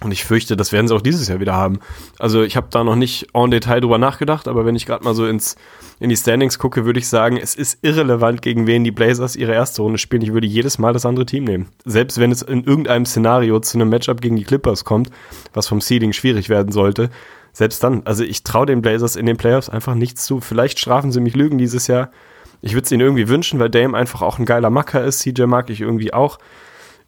Und 0.03 0.13
ich 0.13 0.25
fürchte, 0.25 0.59
das 0.59 0.73
werden 0.73 0.89
sie 0.89 0.95
auch 0.95 1.01
dieses 1.01 1.29
Jahr 1.29 1.41
wieder 1.41 1.55
haben. 1.55 1.81
Also 2.19 2.43
ich 2.43 2.57
habe 2.57 2.67
da 2.71 2.85
noch 2.85 2.97
nicht 2.97 3.29
en 3.33 3.51
Detail 3.51 3.81
drüber 3.81 3.97
nachgedacht, 3.97 4.47
aber 4.47 4.67
wenn 4.67 4.77
ich 4.77 4.85
gerade 4.85 5.03
mal 5.03 5.15
so 5.15 5.27
ins, 5.27 5.57
in 6.01 6.11
die 6.11 6.17
Standings 6.17 6.59
gucke, 6.59 6.85
würde 6.85 6.99
ich 6.99 7.09
sagen, 7.09 7.39
es 7.39 7.55
ist 7.55 7.79
irrelevant, 7.83 8.43
gegen 8.43 8.67
wen 8.67 8.85
die 8.85 8.91
Blazers 8.91 9.37
ihre 9.37 9.55
erste 9.55 9.81
Runde 9.81 9.97
spielen. 9.97 10.21
Ich 10.21 10.35
würde 10.35 10.47
jedes 10.47 10.79
Mal 10.79 10.93
das 10.93 11.07
andere 11.07 11.25
Team 11.25 11.45
nehmen. 11.45 11.69
Selbst 11.87 12.21
wenn 12.21 12.31
es 12.31 12.43
in 12.43 12.65
irgendeinem 12.65 13.07
Szenario 13.07 13.59
zu 13.61 13.79
einem 13.79 13.89
Matchup 13.89 14.21
gegen 14.21 14.37
die 14.37 14.45
Clippers 14.45 14.85
kommt, 14.85 15.11
was 15.55 15.67
vom 15.67 15.81
Seeding 15.81 16.13
schwierig 16.13 16.51
werden 16.51 16.73
sollte, 16.73 17.09
selbst 17.55 17.83
dann, 17.83 18.03
also 18.05 18.23
ich 18.23 18.43
traue 18.43 18.67
den 18.67 18.83
Blazers 18.83 19.17
in 19.17 19.25
den 19.25 19.39
Playoffs 19.39 19.71
einfach 19.71 19.95
nichts 19.95 20.27
zu. 20.27 20.41
Vielleicht 20.41 20.79
strafen 20.79 21.11
sie 21.11 21.21
mich 21.21 21.35
Lügen 21.35 21.57
dieses 21.57 21.87
Jahr. 21.87 22.11
Ich 22.61 22.75
würde 22.75 22.85
es 22.85 22.93
ihnen 22.93 23.01
irgendwie 23.01 23.29
wünschen, 23.29 23.59
weil 23.61 23.71
Dame 23.71 23.97
einfach 23.97 24.21
auch 24.21 24.39
ein 24.39 24.45
geiler 24.45 24.69
Macker 24.69 25.03
ist. 25.03 25.21
CJ 25.21 25.45
mag 25.45 25.71
ich 25.71 25.81
irgendwie 25.81 26.13
auch 26.13 26.39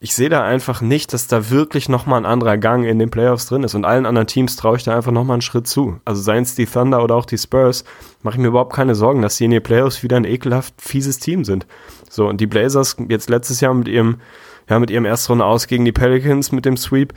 ich 0.01 0.15
sehe 0.15 0.29
da 0.29 0.45
einfach 0.45 0.81
nicht, 0.81 1.13
dass 1.13 1.27
da 1.27 1.51
wirklich 1.51 1.89
nochmal 1.89 2.21
ein 2.21 2.27
anderer 2.27 2.57
Gang 2.57 2.87
in 2.87 3.01
den 3.01 3.11
Playoffs 3.11 3.47
drin 3.47 3.65
ist. 3.65 3.75
Und 3.75 3.85
allen 3.85 4.07
anderen 4.07 4.29
Teams 4.29 4.55
traue 4.55 4.77
ich 4.77 4.85
da 4.85 4.95
einfach 4.95 5.11
nochmal 5.11 5.35
einen 5.35 5.43
Schritt 5.43 5.67
zu. 5.67 6.01
Also 6.05 6.23
seien 6.23 6.45
es 6.45 6.55
die 6.55 6.67
Thunder 6.67 7.03
oder 7.03 7.17
auch 7.17 7.27
die 7.27 7.39
Spurs, 7.39 7.85
mache 8.23 8.37
ich 8.37 8.41
mir 8.41 8.49
überhaupt 8.49 8.73
keine 8.73 8.95
Sorgen, 8.95 9.23
dass 9.23 9.37
sie 9.37 9.47
in 9.47 9.51
den 9.51 9.63
Playoffs 9.63 10.05
wieder 10.05 10.17
ein 10.17 10.25
ekelhaft 10.25 10.75
fieses 10.81 11.19
Team 11.19 11.45
sind. 11.45 11.67
So, 12.09 12.29
und 12.29 12.41
die 12.41 12.47
Blazers 12.47 12.97
jetzt 13.09 13.29
letztes 13.29 13.61
Jahr 13.61 13.75
mit 13.75 13.89
ihrem, 13.89 14.19
ja, 14.69 14.79
mit 14.79 14.91
ihrem 14.91 15.05
Erstrunde 15.05 15.45
aus 15.45 15.67
gegen 15.67 15.85
die 15.85 15.93
Pelicans 15.93 16.53
mit 16.53 16.65
dem 16.65 16.77
Sweep, 16.77 17.13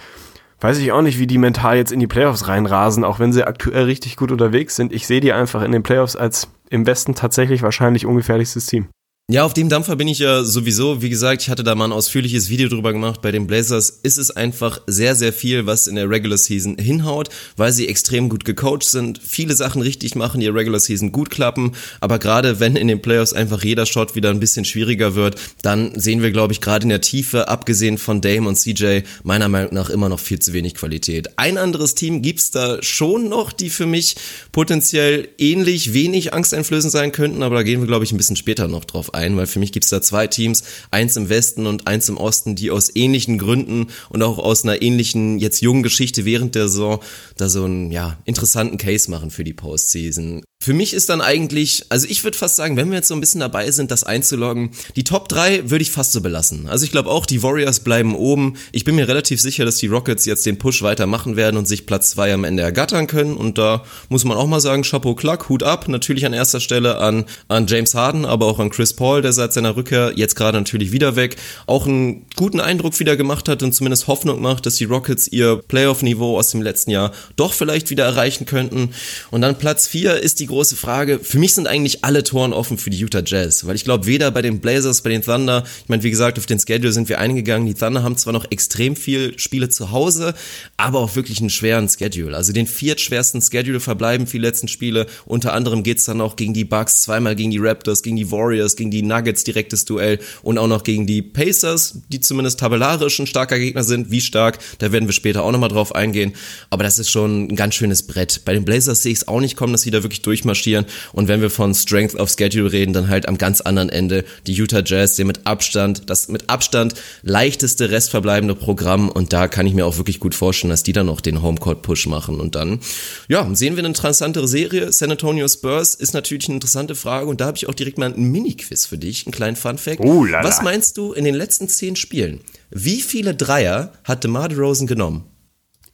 weiß 0.60 0.80
ich 0.80 0.92
auch 0.92 1.04
nicht, 1.04 1.20
wie 1.20 1.28
die 1.28 1.38
mental 1.38 1.78
jetzt 1.78 1.92
in 1.92 2.00
die 2.00 2.08
Playoffs 2.08 2.48
reinrasen, 2.48 3.04
auch 3.04 3.20
wenn 3.20 3.32
sie 3.32 3.46
aktuell 3.46 3.84
richtig 3.84 4.16
gut 4.18 4.32
unterwegs 4.32 4.76
sind. 4.76 4.92
Ich 4.92 5.06
sehe 5.06 5.22
die 5.22 5.34
einfach 5.34 5.62
in 5.62 5.72
den 5.72 5.84
Playoffs 5.84 6.16
als 6.16 6.48
im 6.72 6.88
Westen 6.88 7.14
tatsächlich 7.14 7.62
wahrscheinlich 7.62 8.08
ungefährlichstes 8.08 8.66
Team. 8.66 8.88
Ja, 9.32 9.46
auf 9.46 9.54
dem 9.54 9.70
Dampfer 9.70 9.96
bin 9.96 10.10
ich 10.10 10.20
ja 10.20 10.44
sowieso. 10.44 11.02
Wie 11.02 11.10
gesagt, 11.10 11.42
ich 11.42 11.50
hatte 11.50 11.64
da 11.64 11.74
mal 11.74 11.86
ein 11.86 11.94
ausführliches 11.94 12.50
Video 12.50 12.68
drüber 12.68 12.92
gemacht. 12.92 13.22
Bei 13.22 13.32
den 13.32 13.48
Blazers 13.48 13.90
ist 13.90 14.18
es 14.18 14.30
einfach 14.30 14.82
sehr, 14.88 15.16
sehr 15.16 15.32
viel, 15.32 15.66
was 15.66 15.88
in 15.88 15.96
der 15.96 16.10
Regular 16.10 16.38
Season 16.38 16.78
hinhaut, 16.78 17.30
weil 17.56 17.72
sie 17.72 17.88
extrem 17.88 18.28
gut 18.28 18.44
gecoacht 18.44 18.84
sind, 18.84 19.22
viele 19.26 19.56
Sachen 19.56 19.82
richtig 19.82 20.16
machen, 20.16 20.42
die 20.42 20.50
Regular 20.50 20.82
Season 20.82 21.14
gut 21.14 21.30
klappen. 21.30 21.72
Aber 22.02 22.20
gerade 22.20 22.60
wenn 22.60 22.76
in 22.76 22.90
den 22.90 23.02
Playoffs 23.02 23.32
einfach 23.32 23.64
jeder 23.64 23.86
Shot 23.86 24.16
wieder 24.16 24.32
ein 24.32 24.42
bisschen 24.42 24.66
schwieriger 24.66 25.16
wird, 25.16 25.40
dann 25.62 25.98
sehen 25.98 26.22
wir, 26.22 26.32
glaube 26.32 26.52
ich, 26.52 26.60
gerade 26.60 26.84
in 26.84 26.90
der 26.90 27.00
Tiefe, 27.00 27.48
abgesehen 27.48 27.98
von 27.98 28.20
Dame 28.20 28.50
und 28.50 28.58
CJ, 28.58 29.04
meiner 29.24 29.48
Meinung 29.48 29.74
nach 29.74 29.90
immer 29.90 30.10
noch 30.10 30.20
viel 30.20 30.40
zu 30.40 30.52
wenig 30.52 30.74
Qualität. 30.76 31.30
Ein 31.38 31.58
anderes 31.58 31.96
Team 31.96 32.22
gibt's 32.22 32.52
da 32.52 32.84
schon 32.84 33.30
noch, 33.30 33.54
die 33.54 33.70
für 33.70 33.86
mich 33.86 34.18
potenziell 34.52 35.30
ähnlich 35.38 35.94
wenig 35.94 36.34
angsteinflößend 36.34 36.92
sein 36.92 37.12
könnten, 37.12 37.44
aber 37.44 37.56
da 37.56 37.64
gehen 37.64 37.80
wir, 37.80 37.88
glaube 37.88 38.04
ich, 38.04 38.12
ein 38.12 38.18
bisschen 38.18 38.36
später 38.36 38.68
noch 38.68 38.86
drauf 38.86 39.14
ein 39.14 39.38
weil 39.38 39.48
für 39.48 39.60
mich 39.60 39.72
gibt 39.72 39.86
es 39.86 39.90
da 39.90 40.02
zwei 40.02 40.28
Teams, 40.28 40.64
eins 40.92 41.16
im 41.16 41.30
Westen 41.30 41.68
und 41.68 41.88
eins 41.88 42.10
im 42.10 42.18
Osten, 42.18 42.56
die 42.56 42.72
aus 42.72 42.96
ähnlichen 42.96 43.38
Gründen 43.38 43.88
und 44.10 44.24
auch 44.24 44.38
aus 44.38 44.64
einer 44.64 44.82
ähnlichen, 44.82 45.40
jetzt 45.40 45.62
jungen 45.62 45.84
Geschichte 45.84 46.26
während 46.26 46.56
der 46.56 46.68
Saison 46.68 47.02
da 47.38 47.50
so 47.50 47.64
einen, 47.64 47.92
ja, 47.92 48.18
interessanten 48.26 48.78
Case 48.78 49.10
machen 49.10 49.32
für 49.32 49.44
die 49.44 49.54
Postseason. 49.54 50.44
Für 50.64 50.74
mich 50.74 50.94
ist 50.94 51.10
dann 51.10 51.22
eigentlich, 51.22 51.86
also 51.90 52.06
ich 52.08 52.24
würde 52.24 52.38
fast 52.38 52.56
sagen, 52.56 52.78
wenn 52.78 52.92
wir 52.92 52.98
jetzt 52.98 53.08
so 53.08 53.16
ein 53.16 53.20
bisschen 53.20 53.40
dabei 53.40 53.72
sind, 53.72 53.90
das 53.90 54.04
einzuloggen, 54.04 54.70
die 54.96 55.04
Top 55.04 55.28
3 55.28 55.72
würde 55.72 55.82
ich 55.82 55.90
fast 55.90 56.12
so 56.12 56.22
belassen. 56.22 56.68
Also 56.68 56.86
ich 56.86 56.92
glaube 56.92 57.10
auch, 57.10 57.26
die 57.26 57.42
Warriors 57.42 57.80
bleiben 57.80 58.14
oben. 58.14 58.58
Ich 58.72 58.86
bin 58.86 58.94
mir 58.94 59.08
relativ 59.08 59.42
sicher, 59.42 59.66
dass 59.66 59.78
die 59.78 59.88
Rockets 59.88 60.26
jetzt 60.26 60.46
den 60.46 60.60
Push 60.60 60.84
weitermachen 60.84 61.36
werden 61.36 61.58
und 61.58 61.68
sich 61.68 61.88
Platz 61.88 62.12
2 62.12 62.36
am 62.36 62.44
Ende 62.44 62.62
ergattern 62.62 63.08
können. 63.08 63.38
Und 63.38 63.58
da 63.58 63.84
muss 64.10 64.24
man 64.24 64.38
auch 64.38 64.46
mal 64.46 64.60
sagen, 64.60 64.84
Chapeau 64.84 65.16
Clark, 65.16 65.50
Hut 65.50 65.64
ab. 65.64 65.88
Natürlich 65.88 66.28
an 66.28 66.34
erster 66.34 66.60
Stelle 66.60 67.00
an, 67.00 67.26
an 67.48 67.66
James 67.66 67.96
Harden, 67.96 68.24
aber 68.24 68.46
auch 68.46 68.60
an 68.60 68.70
Chris 68.70 68.94
Paul, 68.94 69.24
der 69.24 69.34
seit 69.34 69.54
seiner 69.54 69.76
Rückkehr 69.76 70.14
jetzt 70.16 70.36
gerade 70.36 70.60
natürlich 70.60 70.92
wieder 70.92 71.16
weg, 71.16 71.38
auch 71.66 71.88
einen 71.88 72.28
guten 72.36 72.60
Eindruck 72.60 73.00
wieder 73.00 73.18
gemacht 73.18 73.50
hat 73.50 73.64
und 73.64 73.74
zumindest 73.74 74.06
Hoffnung 74.06 74.40
macht, 74.44 74.68
dass 74.68 74.76
die 74.76 74.86
Rockets 74.86 75.28
ihr 75.28 75.56
Playoff-Niveau 75.56 76.38
aus 76.38 76.52
dem 76.52 76.62
letzten 76.62 76.92
Jahr 76.92 77.12
doch 77.36 77.54
vielleicht 77.54 77.90
wieder 77.90 78.06
erreichen 78.06 78.46
könnten. 78.46 78.92
Und 79.32 79.42
dann 79.42 79.58
Platz 79.58 79.88
4 79.88 80.18
ist 80.18 80.40
die 80.40 80.51
große 80.52 80.76
Frage. 80.76 81.20
Für 81.24 81.40
mich 81.40 81.54
sind 81.54 81.66
eigentlich 81.66 82.04
alle 82.04 82.24
Toren 82.24 82.52
offen 82.52 82.78
für 82.78 82.90
die 82.90 82.98
Utah 82.98 83.24
Jazz, 83.26 83.66
weil 83.66 83.76
ich 83.76 83.86
glaube, 83.86 84.06
weder 84.06 84.32
bei 84.32 84.42
den 84.42 84.60
Blazers, 84.60 85.02
bei 85.02 85.10
den 85.10 85.22
Thunder, 85.22 85.64
ich 85.84 85.88
meine, 85.88 86.04
wie 86.04 86.12
gesagt, 86.12 86.38
auf 86.38 86.46
den 86.46 86.60
Schedule 86.60 86.92
sind 86.92 87.08
wir 87.08 87.20
eingegangen. 87.20 87.66
Die 87.68 87.74
Thunder 87.74 88.04
haben 88.04 88.18
zwar 88.18 88.34
noch 88.34 88.46
extrem 88.52 88.98
viel 88.98 89.40
Spiele 89.40 89.70
zu 89.70 89.92
Hause, 89.92 90.34
aber 90.76 91.00
auch 91.00 91.16
wirklich 91.16 91.40
einen 91.40 91.50
schweren 91.50 91.88
Schedule. 91.88 92.36
Also 92.36 92.52
den 92.52 92.68
viertschwersten 92.68 93.42
Schedule 93.42 93.80
verbleiben 93.80 94.28
für 94.28 94.40
die 94.40 94.44
letzten 94.44 94.68
Spiele. 94.68 95.08
Unter 95.26 95.54
anderem 95.54 95.84
geht's 95.84 96.04
dann 96.04 96.20
auch 96.20 96.36
gegen 96.36 96.54
die 96.54 96.66
Bucks, 96.66 97.04
zweimal 97.04 97.38
gegen 97.38 97.52
die 97.52 97.60
Raptors, 97.60 98.04
gegen 98.04 98.18
die 98.18 98.30
Warriors, 98.30 98.76
gegen 98.76 98.92
die 98.92 99.04
Nuggets 99.04 99.46
direktes 99.46 99.86
Duell 99.86 100.20
und 100.44 100.58
auch 100.58 100.68
noch 100.68 100.84
gegen 100.84 101.08
die 101.08 101.22
Pacers, 101.22 102.00
die 102.10 102.20
zumindest 102.20 102.60
tabellarisch 102.60 103.20
ein 103.20 103.28
starker 103.28 103.58
Gegner 103.58 103.86
sind. 103.86 104.12
Wie 104.12 104.20
stark, 104.20 104.60
da 104.80 104.92
werden 104.92 105.08
wir 105.08 105.14
später 105.14 105.44
auch 105.44 105.52
nochmal 105.54 105.70
drauf 105.70 105.96
eingehen. 105.96 106.34
Aber 106.70 106.84
das 106.84 107.00
ist 107.00 107.10
schon 107.10 107.48
ein 107.48 107.56
ganz 107.56 107.76
schönes 107.76 108.04
Brett. 108.04 108.42
Bei 108.44 108.54
den 108.54 108.66
Blazers 108.66 109.02
sehe 109.02 109.14
ich 109.14 109.20
es 109.20 109.28
auch 109.30 109.40
nicht 109.40 109.56
kommen, 109.56 109.72
dass 109.72 109.84
sie 109.84 109.92
da 109.92 110.04
wirklich 110.04 110.22
durch 110.22 110.41
durchmarschieren. 110.42 110.86
Und 111.14 111.28
wenn 111.28 111.42
wir 111.42 111.50
von 111.50 111.74
Strength 111.74 112.16
of 112.16 112.30
Schedule 112.30 112.72
reden, 112.72 112.94
dann 112.94 113.08
halt 113.08 113.28
am 113.28 113.38
ganz 113.38 113.62
anderen 113.62 113.90
Ende 113.90 114.26
die 114.48 114.54
Utah 114.54 114.82
Jazz, 114.86 115.16
die 115.16 115.24
mit 115.24 115.46
Abstand, 115.46 116.10
das 116.10 116.28
mit 116.28 116.50
Abstand 116.50 116.96
leichteste 117.22 117.92
restverbleibende 117.92 118.56
Programm. 118.56 119.10
Und 119.10 119.34
da 119.34 119.48
kann 119.48 119.68
ich 119.68 119.74
mir 119.74 119.86
auch 119.86 119.98
wirklich 119.98 120.20
gut 120.20 120.36
vorstellen, 120.36 120.72
dass 120.72 120.84
die 120.84 120.94
dann 120.94 121.06
noch 121.06 121.22
den 121.22 121.42
Homecourt-Push 121.42 122.08
machen. 122.08 122.40
Und 122.40 122.56
dann, 122.56 122.80
ja, 123.28 123.48
sehen 123.54 123.76
wir 123.76 123.82
eine 123.82 123.90
interessantere 123.90 124.48
Serie. 124.48 124.92
San 124.92 125.12
Antonio 125.12 125.48
Spurs 125.48 125.96
ist 125.96 126.14
natürlich 126.14 126.48
eine 126.48 126.56
interessante 126.56 126.96
Frage. 126.96 127.28
Und 127.28 127.42
da 127.42 127.46
habe 127.46 127.58
ich 127.58 127.70
auch 127.70 127.76
direkt 127.76 127.98
mal 127.98 128.14
ein 128.14 128.32
Mini-Quiz 128.32 128.86
für 128.86 128.98
dich, 128.98 129.26
einen 129.26 129.34
kleinen 129.34 129.56
Fun-Fact. 129.56 130.00
Oh. 130.02 130.26
Was 130.42 130.62
meinst 130.62 130.98
du 130.98 131.14
in 131.14 131.24
den 131.24 131.36
letzten 131.36 131.68
zehn 131.68 131.96
Spielen? 131.96 132.42
Wie 132.70 133.02
viele 133.02 133.36
Dreier 133.36 133.94
hat 134.04 134.24
DeMar 134.24 134.50
DeRozan 134.50 134.88
genommen? 134.88 135.31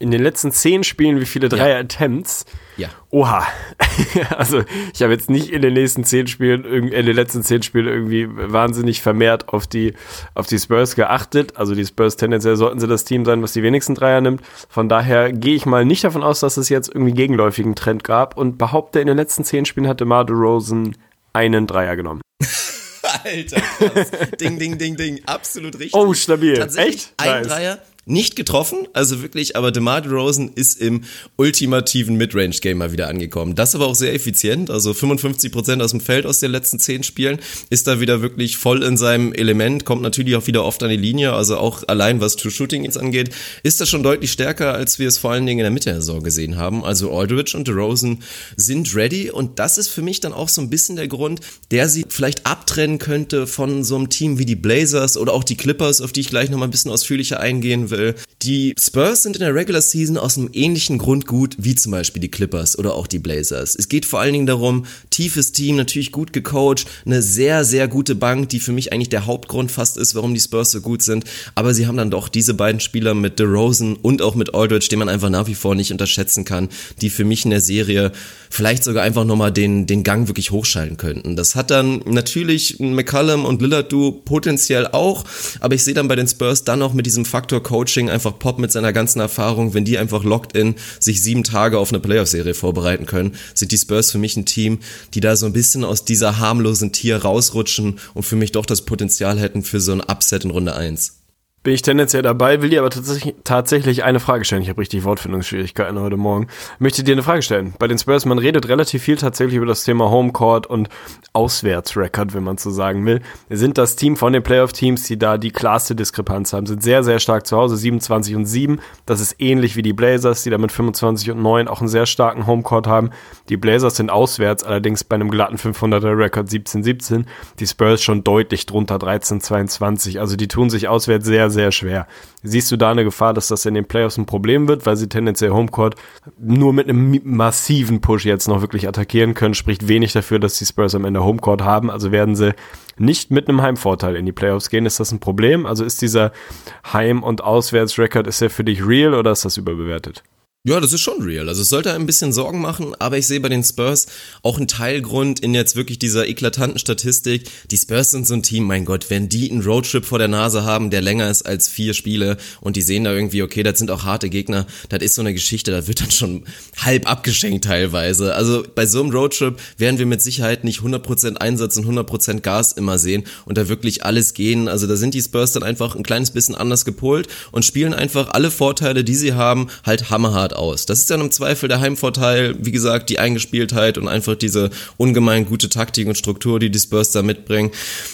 In 0.00 0.12
den 0.12 0.22
letzten 0.22 0.52
zehn 0.52 0.84
Spielen, 0.84 1.20
wie 1.20 1.26
viele 1.26 1.48
Dreier-Attempts? 1.48 2.44
Ja. 2.76 2.88
Oha. 3.10 3.44
also, 4.36 4.62
ich 4.94 5.02
habe 5.02 5.12
jetzt 5.12 5.28
nicht 5.28 5.50
in 5.50 5.60
den 5.60 5.74
nächsten 5.74 6.04
zehn 6.04 6.28
Spielen, 6.28 6.64
in 6.64 7.04
den 7.04 7.16
letzten 7.16 7.42
zehn 7.42 7.64
Spielen 7.64 7.88
irgendwie 7.88 8.28
wahnsinnig 8.30 9.02
vermehrt 9.02 9.48
auf 9.48 9.66
die, 9.66 9.94
auf 10.34 10.46
die 10.46 10.58
Spurs 10.60 10.94
geachtet. 10.94 11.56
Also, 11.56 11.74
die 11.74 11.84
Spurs 11.84 12.16
tendenziell 12.16 12.54
sollten 12.54 12.78
sie 12.78 12.86
das 12.86 13.02
Team 13.02 13.24
sein, 13.24 13.42
was 13.42 13.54
die 13.54 13.64
wenigsten 13.64 13.96
Dreier 13.96 14.20
nimmt. 14.20 14.42
Von 14.68 14.88
daher 14.88 15.32
gehe 15.32 15.56
ich 15.56 15.66
mal 15.66 15.84
nicht 15.84 16.04
davon 16.04 16.22
aus, 16.22 16.38
dass 16.38 16.58
es 16.58 16.68
jetzt 16.68 16.88
irgendwie 16.94 17.14
gegenläufigen 17.14 17.74
Trend 17.74 18.04
gab 18.04 18.36
und 18.36 18.56
behaupte, 18.56 19.00
in 19.00 19.08
den 19.08 19.16
letzten 19.16 19.42
zehn 19.42 19.64
Spielen 19.64 19.88
hat 19.88 20.00
DeMar 20.00 20.24
DeRozan 20.24 20.96
einen 21.32 21.66
Dreier 21.66 21.96
genommen. 21.96 22.20
Alter, 23.24 23.60
krass. 23.60 24.10
ding, 24.40 24.58
ding, 24.60 24.78
ding, 24.78 24.96
ding. 24.96 25.20
Absolut 25.26 25.74
richtig. 25.78 25.94
Oh, 25.94 26.14
stabil. 26.14 26.54
Tatsächlich 26.54 26.94
Echt? 26.94 27.14
ein 27.16 27.42
Nice. 27.42 27.48
Dreier. 27.48 27.78
Nicht 28.10 28.36
getroffen, 28.36 28.88
also 28.94 29.20
wirklich, 29.20 29.54
aber 29.54 29.70
DeMar 29.70 30.00
DeRozan 30.00 30.50
ist 30.54 30.80
im 30.80 31.02
ultimativen 31.36 32.16
Midrange-Game 32.16 32.78
mal 32.78 32.90
wieder 32.90 33.06
angekommen. 33.06 33.54
Das 33.54 33.74
aber 33.74 33.86
auch 33.86 33.94
sehr 33.94 34.14
effizient, 34.14 34.70
also 34.70 34.92
55% 34.92 35.82
aus 35.82 35.90
dem 35.90 36.00
Feld 36.00 36.24
aus 36.24 36.40
den 36.40 36.50
letzten 36.50 36.78
10 36.78 37.02
Spielen, 37.02 37.38
ist 37.68 37.86
da 37.86 38.00
wieder 38.00 38.22
wirklich 38.22 38.56
voll 38.56 38.82
in 38.82 38.96
seinem 38.96 39.34
Element, 39.34 39.84
kommt 39.84 40.00
natürlich 40.00 40.36
auch 40.36 40.46
wieder 40.46 40.64
oft 40.64 40.82
an 40.82 40.88
die 40.88 40.96
Linie, 40.96 41.34
also 41.34 41.58
auch 41.58 41.84
allein 41.86 42.22
was 42.22 42.36
True 42.36 42.50
Shooting 42.50 42.84
jetzt 42.84 42.96
angeht, 42.96 43.28
ist 43.62 43.78
das 43.82 43.90
schon 43.90 44.02
deutlich 44.02 44.32
stärker, 44.32 44.72
als 44.72 44.98
wir 44.98 45.06
es 45.06 45.18
vor 45.18 45.32
allen 45.32 45.44
Dingen 45.44 45.58
in 45.58 45.64
der 45.64 45.70
Mitte 45.70 45.90
der 45.90 46.00
Saison 46.00 46.22
gesehen 46.22 46.56
haben. 46.56 46.86
Also 46.86 47.12
Aldridge 47.14 47.58
und 47.58 47.68
DeRozan 47.68 48.22
sind 48.56 48.94
ready 48.94 49.30
und 49.30 49.58
das 49.58 49.76
ist 49.76 49.88
für 49.88 50.00
mich 50.00 50.20
dann 50.20 50.32
auch 50.32 50.48
so 50.48 50.62
ein 50.62 50.70
bisschen 50.70 50.96
der 50.96 51.08
Grund, 51.08 51.40
der 51.70 51.90
sie 51.90 52.06
vielleicht 52.08 52.46
abtrennen 52.46 52.98
könnte 52.98 53.46
von 53.46 53.84
so 53.84 53.96
einem 53.96 54.08
Team 54.08 54.38
wie 54.38 54.46
die 54.46 54.56
Blazers 54.56 55.18
oder 55.18 55.34
auch 55.34 55.44
die 55.44 55.58
Clippers, 55.58 56.00
auf 56.00 56.12
die 56.12 56.20
ich 56.20 56.30
gleich 56.30 56.48
nochmal 56.48 56.68
ein 56.68 56.70
bisschen 56.70 56.90
ausführlicher 56.90 57.38
eingehen 57.40 57.90
will. 57.90 57.97
Die 58.42 58.74
Spurs 58.78 59.24
sind 59.24 59.36
in 59.36 59.40
der 59.40 59.54
Regular 59.54 59.82
Season 59.82 60.16
aus 60.16 60.38
einem 60.38 60.50
ähnlichen 60.52 60.98
Grund 60.98 61.26
gut 61.26 61.56
wie 61.58 61.74
zum 61.74 61.92
Beispiel 61.92 62.20
die 62.20 62.30
Clippers 62.30 62.78
oder 62.78 62.94
auch 62.94 63.06
die 63.06 63.18
Blazers. 63.18 63.74
Es 63.74 63.88
geht 63.88 64.06
vor 64.06 64.20
allen 64.20 64.32
Dingen 64.32 64.46
darum, 64.46 64.84
tiefes 65.10 65.52
Team, 65.52 65.76
natürlich 65.76 66.12
gut 66.12 66.32
gecoacht, 66.32 66.86
eine 67.04 67.20
sehr, 67.22 67.64
sehr 67.64 67.88
gute 67.88 68.14
Bank, 68.14 68.48
die 68.50 68.60
für 68.60 68.72
mich 68.72 68.92
eigentlich 68.92 69.08
der 69.08 69.26
Hauptgrund 69.26 69.72
fast 69.72 69.96
ist, 69.96 70.14
warum 70.14 70.34
die 70.34 70.40
Spurs 70.40 70.70
so 70.70 70.80
gut 70.80 71.02
sind. 71.02 71.24
Aber 71.54 71.74
sie 71.74 71.86
haben 71.86 71.96
dann 71.96 72.10
doch 72.10 72.28
diese 72.28 72.54
beiden 72.54 72.80
Spieler 72.80 73.14
mit 73.14 73.38
DeRozan 73.38 73.96
und 73.96 74.22
auch 74.22 74.34
mit 74.34 74.54
Aldridge, 74.54 74.88
den 74.88 75.00
man 75.00 75.08
einfach 75.08 75.30
nach 75.30 75.48
wie 75.48 75.54
vor 75.54 75.74
nicht 75.74 75.90
unterschätzen 75.90 76.44
kann, 76.44 76.68
die 77.00 77.10
für 77.10 77.24
mich 77.24 77.44
in 77.44 77.50
der 77.50 77.60
Serie 77.60 78.12
vielleicht 78.50 78.84
sogar 78.84 79.02
einfach 79.02 79.24
nochmal 79.24 79.52
den, 79.52 79.86
den 79.86 80.04
Gang 80.04 80.28
wirklich 80.28 80.50
hochschalten 80.50 80.96
könnten. 80.96 81.36
Das 81.36 81.54
hat 81.54 81.70
dann 81.70 82.02
natürlich 82.06 82.78
McCallum 82.78 83.44
und 83.44 83.60
Lillard 83.60 83.92
du 83.92 84.12
potenziell 84.12 84.86
auch, 84.86 85.24
aber 85.60 85.74
ich 85.74 85.84
sehe 85.84 85.94
dann 85.94 86.08
bei 86.08 86.16
den 86.16 86.28
Spurs 86.28 86.64
dann 86.64 86.78
noch 86.78 86.94
mit 86.94 87.06
diesem 87.06 87.24
Faktor 87.24 87.62
Coaching 87.88 88.10
einfach 88.10 88.38
Pop 88.38 88.58
mit 88.58 88.70
seiner 88.70 88.92
ganzen 88.92 89.18
Erfahrung, 89.18 89.72
wenn 89.72 89.86
die 89.86 89.96
einfach 89.96 90.22
locked 90.22 90.54
in 90.54 90.74
sich 91.00 91.22
sieben 91.22 91.42
Tage 91.42 91.78
auf 91.78 91.90
eine 91.90 92.00
Playoff-Serie 92.00 92.52
vorbereiten 92.52 93.06
können, 93.06 93.34
sind 93.54 93.72
die 93.72 93.78
Spurs 93.78 94.12
für 94.12 94.18
mich 94.18 94.36
ein 94.36 94.44
Team, 94.44 94.80
die 95.14 95.20
da 95.20 95.36
so 95.36 95.46
ein 95.46 95.54
bisschen 95.54 95.84
aus 95.84 96.04
dieser 96.04 96.38
harmlosen 96.38 96.92
Tier 96.92 97.16
rausrutschen 97.16 97.98
und 98.12 98.24
für 98.24 98.36
mich 98.36 98.52
doch 98.52 98.66
das 98.66 98.82
Potenzial 98.82 99.38
hätten 99.38 99.62
für 99.62 99.80
so 99.80 99.92
ein 99.92 100.02
Upset 100.02 100.44
in 100.44 100.50
Runde 100.50 100.76
1. 100.76 101.17
Bin 101.64 101.74
ich 101.74 101.82
tendenziell 101.82 102.22
dabei, 102.22 102.62
will 102.62 102.70
dir 102.70 102.80
aber 102.80 102.88
tatsächlich, 102.88 104.04
eine 104.04 104.20
Frage 104.20 104.44
stellen. 104.44 104.62
Ich 104.62 104.68
habe 104.68 104.80
richtig 104.80 105.04
Wortfindungsschwierigkeiten 105.04 105.98
heute 105.98 106.16
Morgen. 106.16 106.46
Möchte 106.78 107.02
dir 107.02 107.12
eine 107.12 107.24
Frage 107.24 107.42
stellen. 107.42 107.74
Bei 107.78 107.88
den 107.88 107.98
Spurs, 107.98 108.24
man 108.24 108.38
redet 108.38 108.68
relativ 108.68 109.02
viel 109.02 109.16
tatsächlich 109.16 109.56
über 109.56 109.66
das 109.66 109.82
Thema 109.82 110.08
Homecourt 110.08 110.66
und 110.66 110.88
Auswärtsrecord, 111.32 112.32
wenn 112.32 112.44
man 112.44 112.58
so 112.58 112.70
sagen 112.70 113.04
will. 113.04 113.20
Sind 113.50 113.76
das 113.76 113.96
Team 113.96 114.16
von 114.16 114.32
den 114.32 114.44
Playoff-Teams, 114.44 115.02
die 115.08 115.18
da 115.18 115.36
die 115.36 115.50
klarste 115.50 115.96
Diskrepanz 115.96 116.52
haben, 116.52 116.66
sind 116.66 116.82
sehr, 116.82 117.02
sehr 117.02 117.18
stark 117.18 117.46
zu 117.46 117.56
Hause, 117.56 117.76
27 117.76 118.36
und 118.36 118.46
7. 118.46 118.80
Das 119.04 119.20
ist 119.20 119.34
ähnlich 119.40 119.74
wie 119.74 119.82
die 119.82 119.92
Blazers, 119.92 120.44
die 120.44 120.50
da 120.50 120.58
mit 120.58 120.70
25 120.70 121.32
und 121.32 121.42
9 121.42 121.66
auch 121.66 121.80
einen 121.80 121.88
sehr 121.88 122.06
starken 122.06 122.46
Homecourt 122.46 122.86
haben. 122.86 123.10
Die 123.48 123.56
Blazers 123.56 123.96
sind 123.96 124.10
auswärts, 124.10 124.62
allerdings 124.62 125.02
bei 125.02 125.16
einem 125.16 125.30
glatten 125.30 125.56
500er 125.56 126.16
Record 126.16 126.48
17-17. 126.48 127.24
Die 127.58 127.66
Spurs 127.66 128.00
schon 128.00 128.22
deutlich 128.22 128.66
drunter 128.66 128.96
13-22. 128.96 130.20
Also 130.20 130.36
die 130.36 130.48
tun 130.48 130.70
sich 130.70 130.86
auswärts 130.88 131.26
sehr, 131.26 131.47
sehr 131.50 131.72
schwer. 131.72 132.06
Siehst 132.42 132.70
du 132.70 132.76
da 132.76 132.90
eine 132.90 133.04
Gefahr, 133.04 133.34
dass 133.34 133.48
das 133.48 133.66
in 133.66 133.74
den 133.74 133.86
Playoffs 133.86 134.16
ein 134.16 134.26
Problem 134.26 134.68
wird, 134.68 134.86
weil 134.86 134.96
sie 134.96 135.08
tendenziell 135.08 135.50
Homecourt 135.50 135.96
nur 136.38 136.72
mit 136.72 136.88
einem 136.88 137.20
massiven 137.24 138.00
Push 138.00 138.24
jetzt 138.24 138.48
noch 138.48 138.60
wirklich 138.60 138.88
attackieren 138.88 139.34
können? 139.34 139.54
Spricht 139.54 139.88
wenig 139.88 140.12
dafür, 140.12 140.38
dass 140.38 140.58
die 140.58 140.66
Spurs 140.66 140.94
am 140.94 141.04
Ende 141.04 141.24
Homecourt 141.24 141.62
haben. 141.62 141.90
Also 141.90 142.12
werden 142.12 142.36
sie 142.36 142.54
nicht 142.96 143.30
mit 143.30 143.48
einem 143.48 143.62
Heimvorteil 143.62 144.16
in 144.16 144.26
die 144.26 144.32
Playoffs 144.32 144.70
gehen. 144.70 144.86
Ist 144.86 145.00
das 145.00 145.12
ein 145.12 145.20
Problem? 145.20 145.66
Also 145.66 145.84
ist 145.84 146.02
dieser 146.02 146.32
Heim- 146.92 147.22
und 147.22 147.42
Auswärtsrecord, 147.42 148.26
ist 148.26 148.40
der 148.40 148.50
für 148.50 148.64
dich 148.64 148.86
real 148.86 149.14
oder 149.14 149.32
ist 149.32 149.44
das 149.44 149.56
überbewertet? 149.56 150.22
Ja, 150.68 150.80
das 150.80 150.92
ist 150.92 151.00
schon 151.00 151.22
real. 151.22 151.48
Also 151.48 151.62
es 151.62 151.70
sollte 151.70 151.94
ein 151.94 152.04
bisschen 152.04 152.30
Sorgen 152.30 152.60
machen, 152.60 152.94
aber 152.98 153.16
ich 153.16 153.26
sehe 153.26 153.40
bei 153.40 153.48
den 153.48 153.64
Spurs 153.64 154.06
auch 154.42 154.58
einen 154.58 154.68
Teilgrund 154.68 155.40
in 155.40 155.54
jetzt 155.54 155.76
wirklich 155.76 155.98
dieser 155.98 156.28
eklatanten 156.28 156.78
Statistik. 156.78 157.48
Die 157.70 157.78
Spurs 157.78 158.10
sind 158.10 158.26
so 158.26 158.34
ein 158.34 158.42
Team, 158.42 158.64
mein 158.64 158.84
Gott, 158.84 159.08
wenn 159.08 159.30
die 159.30 159.50
einen 159.50 159.62
Roadtrip 159.62 160.04
vor 160.04 160.18
der 160.18 160.28
Nase 160.28 160.64
haben, 160.64 160.90
der 160.90 161.00
länger 161.00 161.30
ist 161.30 161.46
als 161.46 161.70
vier 161.70 161.94
Spiele 161.94 162.36
und 162.60 162.76
die 162.76 162.82
sehen 162.82 163.04
da 163.04 163.14
irgendwie, 163.14 163.42
okay, 163.42 163.62
das 163.62 163.78
sind 163.78 163.90
auch 163.90 164.04
harte 164.04 164.28
Gegner, 164.28 164.66
das 164.90 165.02
ist 165.02 165.14
so 165.14 165.22
eine 165.22 165.32
Geschichte, 165.32 165.70
da 165.70 165.88
wird 165.88 166.02
dann 166.02 166.10
schon 166.10 166.44
halb 166.76 167.10
abgeschenkt 167.10 167.64
teilweise. 167.64 168.34
Also 168.34 168.62
bei 168.74 168.84
so 168.84 169.00
einem 169.00 169.10
Roadtrip 169.10 169.58
werden 169.78 169.98
wir 169.98 170.04
mit 170.04 170.20
Sicherheit 170.20 170.64
nicht 170.64 170.80
100% 170.80 171.36
Einsatz 171.36 171.78
und 171.78 171.86
100% 171.86 172.40
Gas 172.40 172.72
immer 172.72 172.98
sehen 172.98 173.24
und 173.46 173.56
da 173.56 173.70
wirklich 173.70 174.04
alles 174.04 174.34
gehen. 174.34 174.68
Also 174.68 174.86
da 174.86 174.96
sind 174.96 175.14
die 175.14 175.22
Spurs 175.22 175.52
dann 175.52 175.62
einfach 175.62 175.96
ein 175.96 176.02
kleines 176.02 176.30
bisschen 176.30 176.54
anders 176.54 176.84
gepolt 176.84 177.26
und 177.52 177.64
spielen 177.64 177.94
einfach 177.94 178.28
alle 178.34 178.50
Vorteile, 178.50 179.02
die 179.02 179.14
sie 179.14 179.32
haben, 179.32 179.68
halt 179.82 180.10
hammerhart 180.10 180.57
aus. 180.58 180.86
Das 180.86 180.98
ist 181.00 181.10
dann 181.10 181.20
im 181.20 181.30
Zweifel 181.30 181.68
der 181.68 181.80
Heimvorteil, 181.80 182.54
wie 182.58 182.72
gesagt, 182.72 183.10
die 183.10 183.18
Eingespieltheit 183.18 183.98
und 183.98 184.08
einfach 184.08 184.34
diese 184.34 184.70
ungemein 184.96 185.46
gute 185.46 185.68
Taktik 185.68 186.08
und 186.08 186.18
Struktur, 186.18 186.58
die 186.58 186.70
die 186.70 186.78
Spurs 186.78 187.12
da 187.12 187.22
mitbringen. 187.22 187.70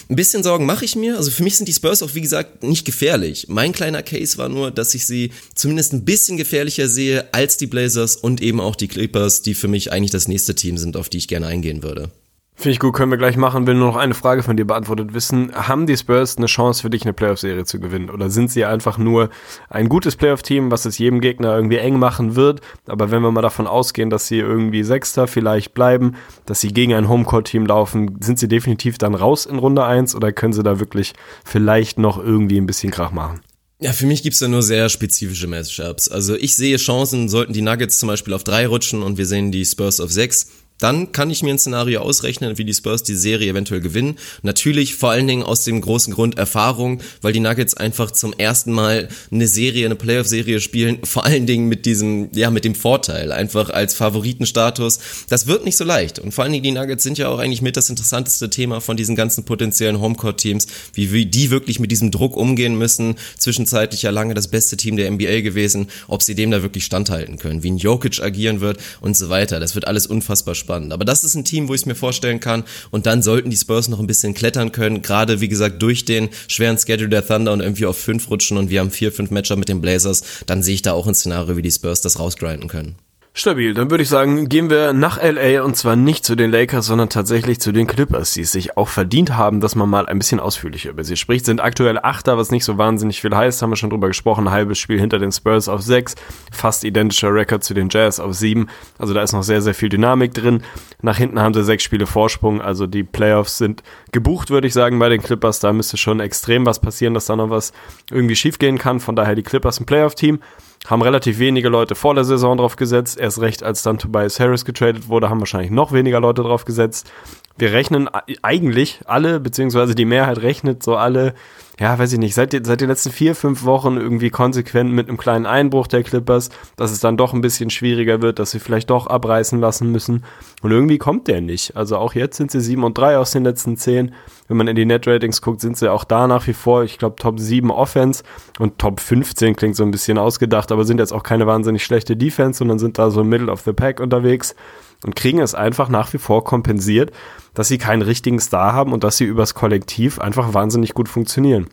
Ein 0.09 0.15
bisschen 0.15 0.43
Sorgen 0.43 0.65
mache 0.65 0.85
ich 0.85 0.95
mir. 0.95 1.17
Also 1.17 1.31
für 1.31 1.43
mich 1.43 1.57
sind 1.57 1.67
die 1.67 1.73
Spurs 1.73 2.03
auch, 2.03 2.15
wie 2.15 2.21
gesagt, 2.21 2.63
nicht 2.63 2.85
gefährlich. 2.85 3.47
Mein 3.49 3.71
kleiner 3.71 4.03
Case 4.03 4.37
war 4.37 4.49
nur, 4.49 4.71
dass 4.71 4.93
ich 4.95 5.05
sie 5.05 5.31
zumindest 5.53 5.93
ein 5.93 6.05
bisschen 6.05 6.37
gefährlicher 6.37 6.87
sehe 6.87 7.33
als 7.33 7.57
die 7.57 7.67
Blazers 7.67 8.15
und 8.15 8.41
eben 8.41 8.61
auch 8.61 8.75
die 8.75 8.87
Clippers, 8.87 9.41
die 9.41 9.53
für 9.53 9.67
mich 9.67 9.91
eigentlich 9.91 10.11
das 10.11 10.27
nächste 10.27 10.55
Team 10.55 10.77
sind, 10.77 10.97
auf 10.97 11.09
die 11.09 11.17
ich 11.17 11.27
gerne 11.27 11.47
eingehen 11.47 11.83
würde. 11.83 12.11
Finde 12.57 12.71
ich 12.71 12.79
gut, 12.79 12.93
können 12.93 13.11
wir 13.11 13.17
gleich 13.17 13.35
machen. 13.35 13.67
Will 13.67 13.75
nur 13.75 13.89
noch 13.89 13.97
eine 13.97 14.13
Frage 14.13 14.41
von 14.41 14.55
dir 14.55 14.65
beantwortet 14.65 15.13
wissen. 15.13 15.51
Haben 15.53 15.87
die 15.87 15.97
Spurs 15.97 16.37
eine 16.37 16.45
Chance 16.45 16.81
für 16.81 16.89
dich, 16.89 17.03
eine 17.03 17.11
Playoff-Serie 17.11 17.65
zu 17.65 17.81
gewinnen? 17.81 18.09
Oder 18.09 18.29
sind 18.29 18.49
sie 18.49 18.63
einfach 18.63 18.97
nur 18.97 19.29
ein 19.69 19.89
gutes 19.89 20.15
Playoff-Team, 20.15 20.71
was 20.71 20.85
es 20.85 20.97
jedem 20.97 21.19
Gegner 21.19 21.53
irgendwie 21.53 21.77
eng 21.77 21.99
machen 21.99 22.35
wird? 22.37 22.61
Aber 22.87 23.11
wenn 23.11 23.21
wir 23.21 23.31
mal 23.31 23.41
davon 23.41 23.67
ausgehen, 23.67 24.09
dass 24.09 24.27
sie 24.27 24.39
irgendwie 24.39 24.83
Sechster 24.83 25.27
vielleicht 25.27 25.73
bleiben, 25.73 26.15
dass 26.45 26.61
sie 26.61 26.69
gegen 26.69 26.93
ein 26.93 27.09
Homecourt-Team 27.09 27.65
laufen, 27.65 28.17
sind 28.21 28.39
sie 28.39 28.47
definitiv 28.47 28.97
dann 28.97 29.15
raus 29.15 29.45
in 29.45 29.59
Runde 29.59 29.83
1 29.83 30.15
oder 30.15 30.31
können 30.31 30.53
sie 30.53 30.63
da 30.63 30.79
wirklich 30.79 31.13
vielleicht 31.43 31.99
noch 31.99 32.17
irgendwie 32.17 32.57
ein 32.57 32.67
bisschen 32.67 32.89
Krach 32.89 33.11
machen? 33.11 33.41
Ja, 33.81 33.91
für 33.91 34.05
mich 34.05 34.23
gibt's 34.23 34.39
da 34.39 34.47
nur 34.47 34.63
sehr 34.63 34.87
spezifische 34.87 35.47
Matchups. 35.47 36.07
Also 36.07 36.35
ich 36.35 36.55
sehe 36.55 36.77
Chancen, 36.77 37.27
sollten 37.27 37.51
die 37.51 37.61
Nuggets 37.61 37.99
zum 37.99 38.07
Beispiel 38.07 38.33
auf 38.33 38.45
drei 38.45 38.65
rutschen 38.65 39.03
und 39.03 39.17
wir 39.17 39.25
sehen 39.25 39.51
die 39.51 39.65
Spurs 39.65 39.99
auf 39.99 40.11
sechs, 40.11 40.47
dann 40.79 41.11
kann 41.13 41.29
ich 41.29 41.41
mir 41.41 41.53
ein 41.53 41.59
Szenario 41.59 42.01
ausrechnen, 42.01 42.57
wie 42.57 42.65
die 42.65 42.73
Spurs 42.73 43.03
die 43.03 43.15
Serie 43.15 43.49
eventuell 43.49 43.79
gewinnen. 43.79 44.17
Natürlich 44.41 44.95
vor 44.95 45.11
allen 45.11 45.27
Dingen 45.27 45.43
aus 45.43 45.63
dem 45.63 45.79
großen 45.79 46.13
Grund 46.13 46.37
Erfahrung, 46.37 47.01
weil 47.21 47.31
die 47.31 47.39
Nuggets 47.39 47.75
einfach 47.75 48.11
zum 48.11 48.33
ersten 48.33 48.73
Mal 48.73 49.07
eine 49.31 49.47
Serie, 49.47 49.85
eine 49.85 49.95
Playoff-Serie 49.95 50.59
spielen, 50.59 50.99
vor 51.03 51.23
allen 51.25 51.45
Dingen 51.45 51.69
mit 51.69 51.85
diesem, 51.85 52.29
ja, 52.33 52.49
mit 52.49 52.65
dem 52.65 52.75
Vorteil, 52.75 53.31
einfach 53.31 53.69
als 53.69 53.95
Favoritenstatus. 53.95 54.99
Das 55.29 55.47
wird 55.47 55.63
nicht 55.63 55.77
so 55.77 55.85
leicht. 55.85 56.19
Und 56.19 56.33
vor 56.33 56.43
allen 56.43 56.51
Dingen 56.51 56.63
die 56.63 56.71
Nuggets 56.71 57.03
sind 57.03 57.17
ja 57.17 57.29
auch 57.29 57.39
eigentlich 57.39 57.61
mit 57.61 57.77
das 57.77 57.89
interessanteste 57.89 58.49
Thema 58.49 58.81
von 58.81 58.97
diesen 58.97 59.15
ganzen 59.15 59.45
potenziellen 59.45 60.01
Homecourt-Teams, 60.01 60.67
wie, 60.93 61.25
die 61.25 61.51
wirklich 61.51 61.79
mit 61.79 61.91
diesem 61.91 62.11
Druck 62.11 62.35
umgehen 62.35 62.77
müssen. 62.77 63.15
Zwischenzeitlich 63.37 64.01
ja 64.01 64.09
lange 64.09 64.33
das 64.33 64.49
beste 64.49 64.75
Team 64.75 64.97
der 64.97 65.09
NBA 65.09 65.39
gewesen, 65.41 65.87
ob 66.09 66.21
sie 66.21 66.35
dem 66.35 66.51
da 66.51 66.61
wirklich 66.61 66.83
standhalten 66.83 67.37
können, 67.37 67.63
wie 67.63 67.71
ein 67.71 67.77
Jokic 67.77 68.21
agieren 68.21 68.59
wird 68.59 68.79
und 68.99 69.15
so 69.15 69.29
weiter. 69.29 69.61
Das 69.61 69.75
wird 69.75 69.87
alles 69.87 70.05
unfassbar 70.05 70.53
spannend 70.53 70.64
spannend. 70.65 70.93
Aber 70.93 71.05
das 71.05 71.23
ist 71.23 71.35
ein 71.35 71.45
Team, 71.45 71.67
wo 71.67 71.73
ich 71.73 71.81
es 71.81 71.85
mir 71.85 71.95
vorstellen 71.95 72.39
kann. 72.39 72.63
Und 72.89 73.05
dann 73.05 73.21
sollten 73.21 73.51
die 73.51 73.57
Spurs 73.57 73.87
noch 73.87 73.99
ein 73.99 74.07
bisschen 74.07 74.33
klettern 74.33 74.71
können. 74.71 75.01
Gerade, 75.01 75.41
wie 75.41 75.47
gesagt, 75.47 75.81
durch 75.81 76.05
den 76.05 76.29
schweren 76.47 76.77
Schedule 76.77 77.09
der 77.09 77.25
Thunder 77.25 77.53
und 77.53 77.61
irgendwie 77.61 77.85
auf 77.85 77.97
fünf 77.97 78.29
rutschen 78.29 78.57
und 78.57 78.69
wir 78.69 78.79
haben 78.79 78.91
vier, 78.91 79.11
fünf 79.11 79.29
Matcher 79.29 79.55
mit 79.55 79.69
den 79.69 79.81
Blazers. 79.81 80.23
Dann 80.47 80.63
sehe 80.63 80.75
ich 80.75 80.81
da 80.81 80.93
auch 80.93 81.07
ein 81.07 81.15
Szenario, 81.15 81.55
wie 81.55 81.61
die 81.61 81.71
Spurs 81.71 82.01
das 82.01 82.19
rausgrinden 82.19 82.67
können. 82.67 82.95
Stabil, 83.37 83.73
dann 83.73 83.91
würde 83.91 84.01
ich 84.01 84.07
sagen, 84.07 84.47
gehen 84.47 84.69
wir 84.69 84.93
nach 84.93 85.21
LA 85.21 85.61
und 85.61 85.75
zwar 85.75 85.97
nicht 85.97 86.23
zu 86.23 86.35
den 86.37 86.51
Lakers, 86.51 86.85
sondern 86.85 87.09
tatsächlich 87.09 87.59
zu 87.59 87.73
den 87.73 87.85
Clippers, 87.85 88.31
die 88.31 88.41
es 88.41 88.53
sich 88.53 88.77
auch 88.77 88.87
verdient 88.87 89.35
haben, 89.35 89.59
dass 89.59 89.75
man 89.75 89.89
mal 89.89 90.05
ein 90.05 90.19
bisschen 90.19 90.39
ausführlicher 90.39 90.91
über 90.91 91.03
sie 91.03 91.17
spricht. 91.17 91.45
Sind 91.45 91.59
aktuell 91.59 91.99
Achter, 92.01 92.37
was 92.37 92.49
nicht 92.49 92.63
so 92.63 92.77
wahnsinnig 92.77 93.19
viel 93.19 93.35
heißt, 93.35 93.61
haben 93.61 93.71
wir 93.71 93.75
schon 93.75 93.89
drüber 93.89 94.07
gesprochen. 94.07 94.51
Halbes 94.51 94.79
Spiel 94.79 95.01
hinter 95.01 95.19
den 95.19 95.33
Spurs 95.33 95.67
auf 95.67 95.81
sechs, 95.81 96.15
fast 96.49 96.85
identischer 96.85 97.33
Rekord 97.33 97.65
zu 97.65 97.73
den 97.73 97.89
Jazz 97.91 98.21
auf 98.21 98.33
sieben. 98.35 98.69
Also 98.99 99.13
da 99.13 99.21
ist 99.21 99.33
noch 99.33 99.43
sehr, 99.43 99.61
sehr 99.61 99.73
viel 99.73 99.89
Dynamik 99.89 100.33
drin. 100.33 100.63
Nach 101.01 101.17
hinten 101.17 101.41
haben 101.41 101.53
sie 101.53 101.65
sechs 101.65 101.83
Spiele 101.83 102.07
Vorsprung, 102.07 102.61
also 102.61 102.87
die 102.87 103.03
Playoffs 103.03 103.57
sind 103.57 103.83
gebucht, 104.13 104.49
würde 104.49 104.67
ich 104.67 104.73
sagen, 104.73 104.97
bei 104.97 105.09
den 105.09 105.21
Clippers. 105.21 105.59
Da 105.59 105.73
müsste 105.73 105.97
schon 105.97 106.21
extrem 106.21 106.65
was 106.65 106.79
passieren, 106.79 107.13
dass 107.13 107.25
da 107.25 107.35
noch 107.35 107.49
was 107.49 107.73
irgendwie 108.09 108.37
schiefgehen 108.37 108.77
kann. 108.77 109.01
Von 109.01 109.17
daher 109.17 109.35
die 109.35 109.43
Clippers 109.43 109.81
ein 109.81 109.85
Playoff-Team 109.85 110.39
haben 110.87 111.01
relativ 111.01 111.39
wenige 111.39 111.69
Leute 111.69 111.95
vor 111.95 112.13
der 112.15 112.23
Saison 112.23 112.57
drauf 112.57 112.75
gesetzt. 112.75 113.19
Erst 113.19 113.41
recht, 113.41 113.63
als 113.63 113.83
dann 113.83 113.97
Tobias 113.97 114.39
Harris 114.39 114.65
getradet 114.65 115.07
wurde, 115.07 115.29
haben 115.29 115.39
wahrscheinlich 115.39 115.71
noch 115.71 115.91
weniger 115.91 116.19
Leute 116.19 116.43
drauf 116.43 116.65
gesetzt. 116.65 117.11
Wir 117.57 117.71
rechnen 117.71 118.09
eigentlich 118.41 118.99
alle, 119.05 119.39
beziehungsweise 119.39 119.95
die 119.95 120.05
Mehrheit 120.05 120.41
rechnet 120.41 120.83
so 120.83 120.95
alle 120.95 121.33
ja, 121.79 121.99
weiß 121.99 122.13
ich 122.13 122.19
nicht, 122.19 122.35
seit, 122.35 122.53
seit 122.65 122.79
den 122.79 122.87
letzten 122.87 123.11
vier, 123.11 123.35
fünf 123.35 123.65
Wochen 123.65 123.97
irgendwie 123.97 124.29
konsequent 124.29 124.93
mit 124.93 125.09
einem 125.09 125.17
kleinen 125.17 125.45
Einbruch 125.45 125.87
der 125.87 126.03
Clippers, 126.03 126.49
dass 126.77 126.91
es 126.91 127.01
dann 127.01 127.17
doch 127.17 127.33
ein 127.33 127.41
bisschen 127.41 127.69
schwieriger 127.69 128.21
wird, 128.21 128.39
dass 128.39 128.51
sie 128.51 128.59
vielleicht 128.59 128.89
doch 128.89 129.07
abreißen 129.07 129.59
lassen 129.59 129.91
müssen. 129.91 130.23
Und 130.61 130.71
irgendwie 130.71 130.97
kommt 130.97 131.27
der 131.27 131.41
nicht. 131.41 131.75
Also 131.75 131.97
auch 131.97 132.13
jetzt 132.13 132.37
sind 132.37 132.49
sie 132.49 132.61
7 132.61 132.83
und 132.83 132.97
3 132.97 133.17
aus 133.17 133.31
den 133.31 133.43
letzten 133.43 133.75
10. 133.75 134.13
Wenn 134.47 134.57
man 134.57 134.67
in 134.67 134.77
die 134.77 134.85
Net-Ratings 134.85 135.41
guckt, 135.41 135.59
sind 135.59 135.77
sie 135.77 135.91
auch 135.91 136.05
da 136.05 136.27
nach 136.27 136.47
wie 136.47 136.53
vor, 136.53 136.83
ich 136.83 136.97
glaube, 136.97 137.17
Top 137.17 137.39
7 137.39 137.69
Offense 137.71 138.23
und 138.57 138.77
Top 138.77 139.01
15 139.01 139.57
klingt 139.57 139.75
so 139.75 139.83
ein 139.83 139.91
bisschen 139.91 140.17
ausgedacht, 140.17 140.71
aber 140.71 140.85
sind 140.85 140.99
jetzt 140.99 141.11
auch 141.11 141.23
keine 141.23 141.45
wahnsinnig 141.45 141.83
schlechte 141.83 142.15
Defense, 142.15 142.59
sondern 142.59 142.79
sind 142.79 142.97
da 142.97 143.11
so 143.11 143.23
Middle 143.25 143.51
of 143.51 143.61
the 143.61 143.73
Pack 143.73 143.99
unterwegs 143.99 144.55
und 145.03 145.15
kriegen 145.15 145.39
es 145.39 145.55
einfach 145.55 145.89
nach 145.89 146.13
wie 146.13 146.17
vor 146.19 146.43
kompensiert, 146.43 147.11
dass 147.55 147.67
sie 147.67 147.79
keinen 147.79 148.03
richtigen 148.03 148.39
Star 148.39 148.73
haben 148.73 148.93
und 148.93 149.03
dass 149.03 149.17
sie 149.17 149.25
übers 149.25 149.55
Kollektiv 149.55 150.19
einfach 150.19 150.53
wahnsinnig 150.53 150.93
gut 150.93 151.09
funktionieren. 151.09 151.67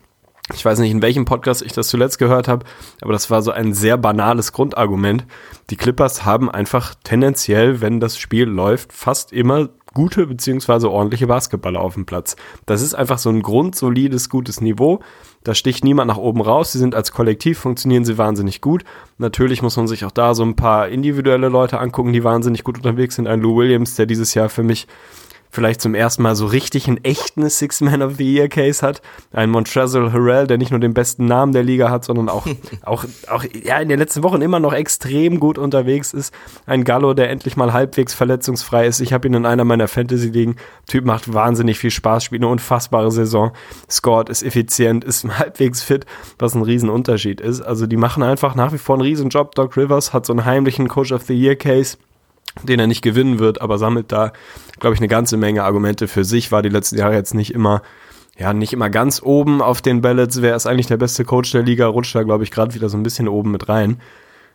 Ich 0.54 0.64
weiß 0.64 0.80
nicht, 0.80 0.90
in 0.90 1.02
welchem 1.02 1.24
Podcast 1.24 1.62
ich 1.62 1.72
das 1.72 1.88
zuletzt 1.88 2.18
gehört 2.18 2.48
habe, 2.48 2.64
aber 3.00 3.12
das 3.12 3.30
war 3.30 3.42
so 3.42 3.52
ein 3.52 3.74
sehr 3.74 3.96
banales 3.96 4.52
Grundargument. 4.52 5.24
Die 5.70 5.76
Clippers 5.76 6.24
haben 6.24 6.50
einfach 6.50 6.94
tendenziell, 7.04 7.80
wenn 7.80 8.00
das 8.00 8.18
Spiel 8.18 8.44
läuft, 8.44 8.92
fast 8.92 9.32
immer 9.32 9.68
gute 9.94 10.26
beziehungsweise 10.26 10.90
ordentliche 10.90 11.26
Basketballer 11.26 11.80
auf 11.80 11.94
dem 11.94 12.06
Platz. 12.06 12.36
Das 12.66 12.82
ist 12.82 12.94
einfach 12.94 13.18
so 13.18 13.30
ein 13.30 13.42
grundsolides, 13.42 14.28
gutes 14.28 14.60
Niveau. 14.60 15.00
Da 15.44 15.54
sticht 15.54 15.84
niemand 15.84 16.08
nach 16.08 16.16
oben 16.16 16.40
raus. 16.40 16.72
Sie 16.72 16.78
sind 16.78 16.94
als 16.94 17.12
Kollektiv, 17.12 17.58
funktionieren 17.58 18.04
sie 18.04 18.18
wahnsinnig 18.18 18.60
gut. 18.60 18.84
Natürlich 19.18 19.62
muss 19.62 19.76
man 19.76 19.88
sich 19.88 20.04
auch 20.04 20.10
da 20.10 20.34
so 20.34 20.44
ein 20.44 20.56
paar 20.56 20.88
individuelle 20.88 21.48
Leute 21.48 21.78
angucken, 21.78 22.12
die 22.12 22.24
wahnsinnig 22.24 22.64
gut 22.64 22.78
unterwegs 22.78 23.16
sind. 23.16 23.26
Ein 23.26 23.40
Lou 23.40 23.56
Williams, 23.56 23.94
der 23.94 24.06
dieses 24.06 24.34
Jahr 24.34 24.48
für 24.48 24.62
mich 24.62 24.86
vielleicht 25.52 25.82
zum 25.82 25.94
ersten 25.94 26.22
Mal 26.22 26.34
so 26.34 26.46
richtig 26.46 26.88
einen 26.88 27.04
echten 27.04 27.48
Six-Man 27.48 28.02
of 28.02 28.16
the 28.16 28.24
Year 28.24 28.48
Case 28.48 28.84
hat. 28.84 29.02
Ein 29.32 29.50
Montrezl 29.50 30.10
Harrell, 30.10 30.46
der 30.46 30.56
nicht 30.56 30.70
nur 30.70 30.80
den 30.80 30.94
besten 30.94 31.26
Namen 31.26 31.52
der 31.52 31.62
Liga 31.62 31.90
hat, 31.90 32.04
sondern 32.04 32.30
auch, 32.30 32.46
auch, 32.82 33.04
auch 33.28 33.44
ja, 33.62 33.78
in 33.78 33.90
den 33.90 33.98
letzten 33.98 34.22
Wochen 34.22 34.40
immer 34.40 34.60
noch 34.60 34.72
extrem 34.72 35.38
gut 35.38 35.58
unterwegs 35.58 36.14
ist. 36.14 36.32
Ein 36.64 36.84
Gallo, 36.84 37.12
der 37.12 37.30
endlich 37.30 37.56
mal 37.56 37.74
halbwegs 37.74 38.14
verletzungsfrei 38.14 38.86
ist. 38.86 39.00
Ich 39.00 39.12
habe 39.12 39.28
ihn 39.28 39.34
in 39.34 39.44
einer 39.44 39.64
meiner 39.64 39.88
Fantasy-Ligen. 39.88 40.56
Typ 40.86 41.04
macht 41.04 41.32
wahnsinnig 41.32 41.78
viel 41.78 41.90
Spaß, 41.90 42.24
spielt 42.24 42.42
eine 42.42 42.50
unfassbare 42.50 43.12
Saison, 43.12 43.52
scored, 43.90 44.30
ist 44.30 44.42
effizient, 44.42 45.04
ist 45.04 45.26
halbwegs 45.38 45.82
fit, 45.82 46.06
was 46.38 46.54
ein 46.54 46.62
Riesenunterschied 46.62 47.42
ist. 47.42 47.60
Also 47.60 47.86
die 47.86 47.98
machen 47.98 48.22
einfach 48.22 48.54
nach 48.54 48.72
wie 48.72 48.78
vor 48.78 48.96
einen 48.96 49.02
Riesenjob. 49.02 49.54
Doc 49.54 49.76
Rivers 49.76 50.14
hat 50.14 50.24
so 50.24 50.32
einen 50.32 50.46
heimlichen 50.46 50.88
Coach 50.88 51.12
of 51.12 51.24
the 51.24 51.34
Year 51.34 51.56
Case 51.56 51.98
den 52.62 52.80
er 52.80 52.86
nicht 52.86 53.02
gewinnen 53.02 53.38
wird, 53.38 53.60
aber 53.60 53.78
sammelt 53.78 54.12
da, 54.12 54.32
glaube 54.80 54.94
ich, 54.94 55.00
eine 55.00 55.08
ganze 55.08 55.36
Menge 55.36 55.64
Argumente 55.64 56.08
für 56.08 56.24
sich, 56.24 56.52
war 56.52 56.62
die 56.62 56.68
letzten 56.68 56.98
Jahre 56.98 57.14
jetzt 57.14 57.34
nicht 57.34 57.54
immer, 57.54 57.82
ja, 58.38 58.52
nicht 58.52 58.72
immer 58.72 58.90
ganz 58.90 59.22
oben 59.22 59.62
auf 59.62 59.82
den 59.82 60.00
Ballots, 60.00 60.42
wer 60.42 60.56
ist 60.56 60.66
eigentlich 60.66 60.86
der 60.86 60.96
beste 60.96 61.24
Coach 61.24 61.52
der 61.52 61.62
Liga, 61.62 61.86
rutscht 61.86 62.14
da, 62.14 62.22
glaube 62.22 62.44
ich, 62.44 62.50
gerade 62.50 62.74
wieder 62.74 62.88
so 62.88 62.96
ein 62.96 63.02
bisschen 63.02 63.28
oben 63.28 63.50
mit 63.50 63.68
rein. 63.68 64.00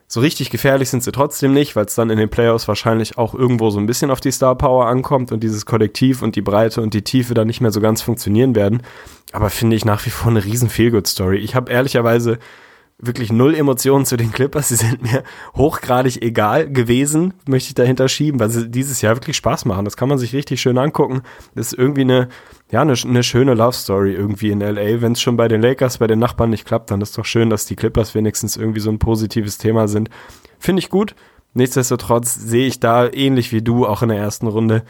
So 0.09 0.21
richtig 0.21 0.49
gefährlich 0.51 0.89
sind 0.89 1.03
sie 1.03 1.11
trotzdem 1.11 1.53
nicht, 1.53 1.75
weil 1.75 1.85
es 1.85 1.95
dann 1.95 2.09
in 2.09 2.17
den 2.17 2.29
Playoffs 2.29 2.69
wahrscheinlich 2.69 3.17
auch 3.17 3.33
irgendwo 3.33 3.69
so 3.71 3.79
ein 3.79 3.87
bisschen 3.87 4.09
auf 4.09 4.21
die 4.21 4.31
Star 4.31 4.55
Power 4.55 4.85
ankommt 4.85 5.33
und 5.33 5.43
dieses 5.43 5.65
Kollektiv 5.65 6.21
und 6.21 6.37
die 6.37 6.41
Breite 6.41 6.81
und 6.81 6.93
die 6.93 7.01
Tiefe 7.01 7.33
dann 7.33 7.47
nicht 7.47 7.59
mehr 7.59 7.71
so 7.71 7.81
ganz 7.81 8.01
funktionieren 8.01 8.55
werden. 8.55 8.83
Aber 9.33 9.49
finde 9.49 9.75
ich 9.75 9.83
nach 9.83 10.05
wie 10.05 10.09
vor 10.09 10.31
eine 10.31 10.45
riesen 10.45 10.69
Feelgood-Story. 10.69 11.39
Ich 11.39 11.55
habe 11.55 11.73
ehrlicherweise 11.73 12.39
wirklich 12.99 13.31
null 13.31 13.53
Emotionen 13.53 14.05
zu 14.05 14.17
den 14.17 14.31
Clippers. 14.31 14.69
Sie 14.69 14.75
sind 14.75 15.03
mir 15.03 15.23
hochgradig 15.55 16.21
egal 16.21 16.69
gewesen, 16.69 17.33
möchte 17.47 17.69
ich 17.69 17.75
dahinter 17.75 18.07
schieben, 18.07 18.39
weil 18.39 18.49
sie 18.49 18.69
dieses 18.69 19.01
Jahr 19.01 19.15
wirklich 19.15 19.37
Spaß 19.37 19.65
machen. 19.65 19.85
Das 19.85 19.97
kann 19.97 20.09
man 20.09 20.17
sich 20.17 20.33
richtig 20.33 20.61
schön 20.61 20.77
angucken. 20.77 21.21
Das 21.53 21.67
ist 21.67 21.79
irgendwie 21.79 22.01
eine, 22.01 22.29
ja, 22.71 22.81
eine, 22.81 22.93
eine 22.93 23.23
schöne 23.23 23.53
Love 23.53 23.73
Story 23.73 24.13
irgendwie 24.13 24.49
in 24.49 24.61
LA. 24.61 25.01
Wenn 25.01 25.11
es 25.11 25.21
schon 25.21 25.37
bei 25.37 25.47
den 25.47 25.61
Lakers, 25.61 25.99
bei 25.99 26.07
den 26.07 26.19
Nachbarn 26.19 26.49
nicht 26.49 26.65
klappt, 26.65 26.89
dann 26.89 27.01
ist 27.01 27.17
doch 27.17 27.25
schön, 27.25 27.49
dass 27.49 27.65
die 27.65 27.75
Clippers 27.75 28.15
wenigstens 28.15 28.57
irgendwie 28.57 28.79
so 28.79 28.89
ein 28.89 28.99
positives 28.99 29.57
Thema 29.59 29.87
sind. 29.87 30.09
Finde 30.57 30.79
ich 30.79 30.89
gut. 30.89 31.15
Nichtsdestotrotz 31.53 32.35
sehe 32.35 32.67
ich 32.67 32.79
da 32.79 33.07
ähnlich 33.07 33.51
wie 33.51 33.61
du 33.61 33.85
auch 33.85 34.01
in 34.01 34.09
der 34.09 34.17
ersten 34.17 34.47
Runde 34.47 34.83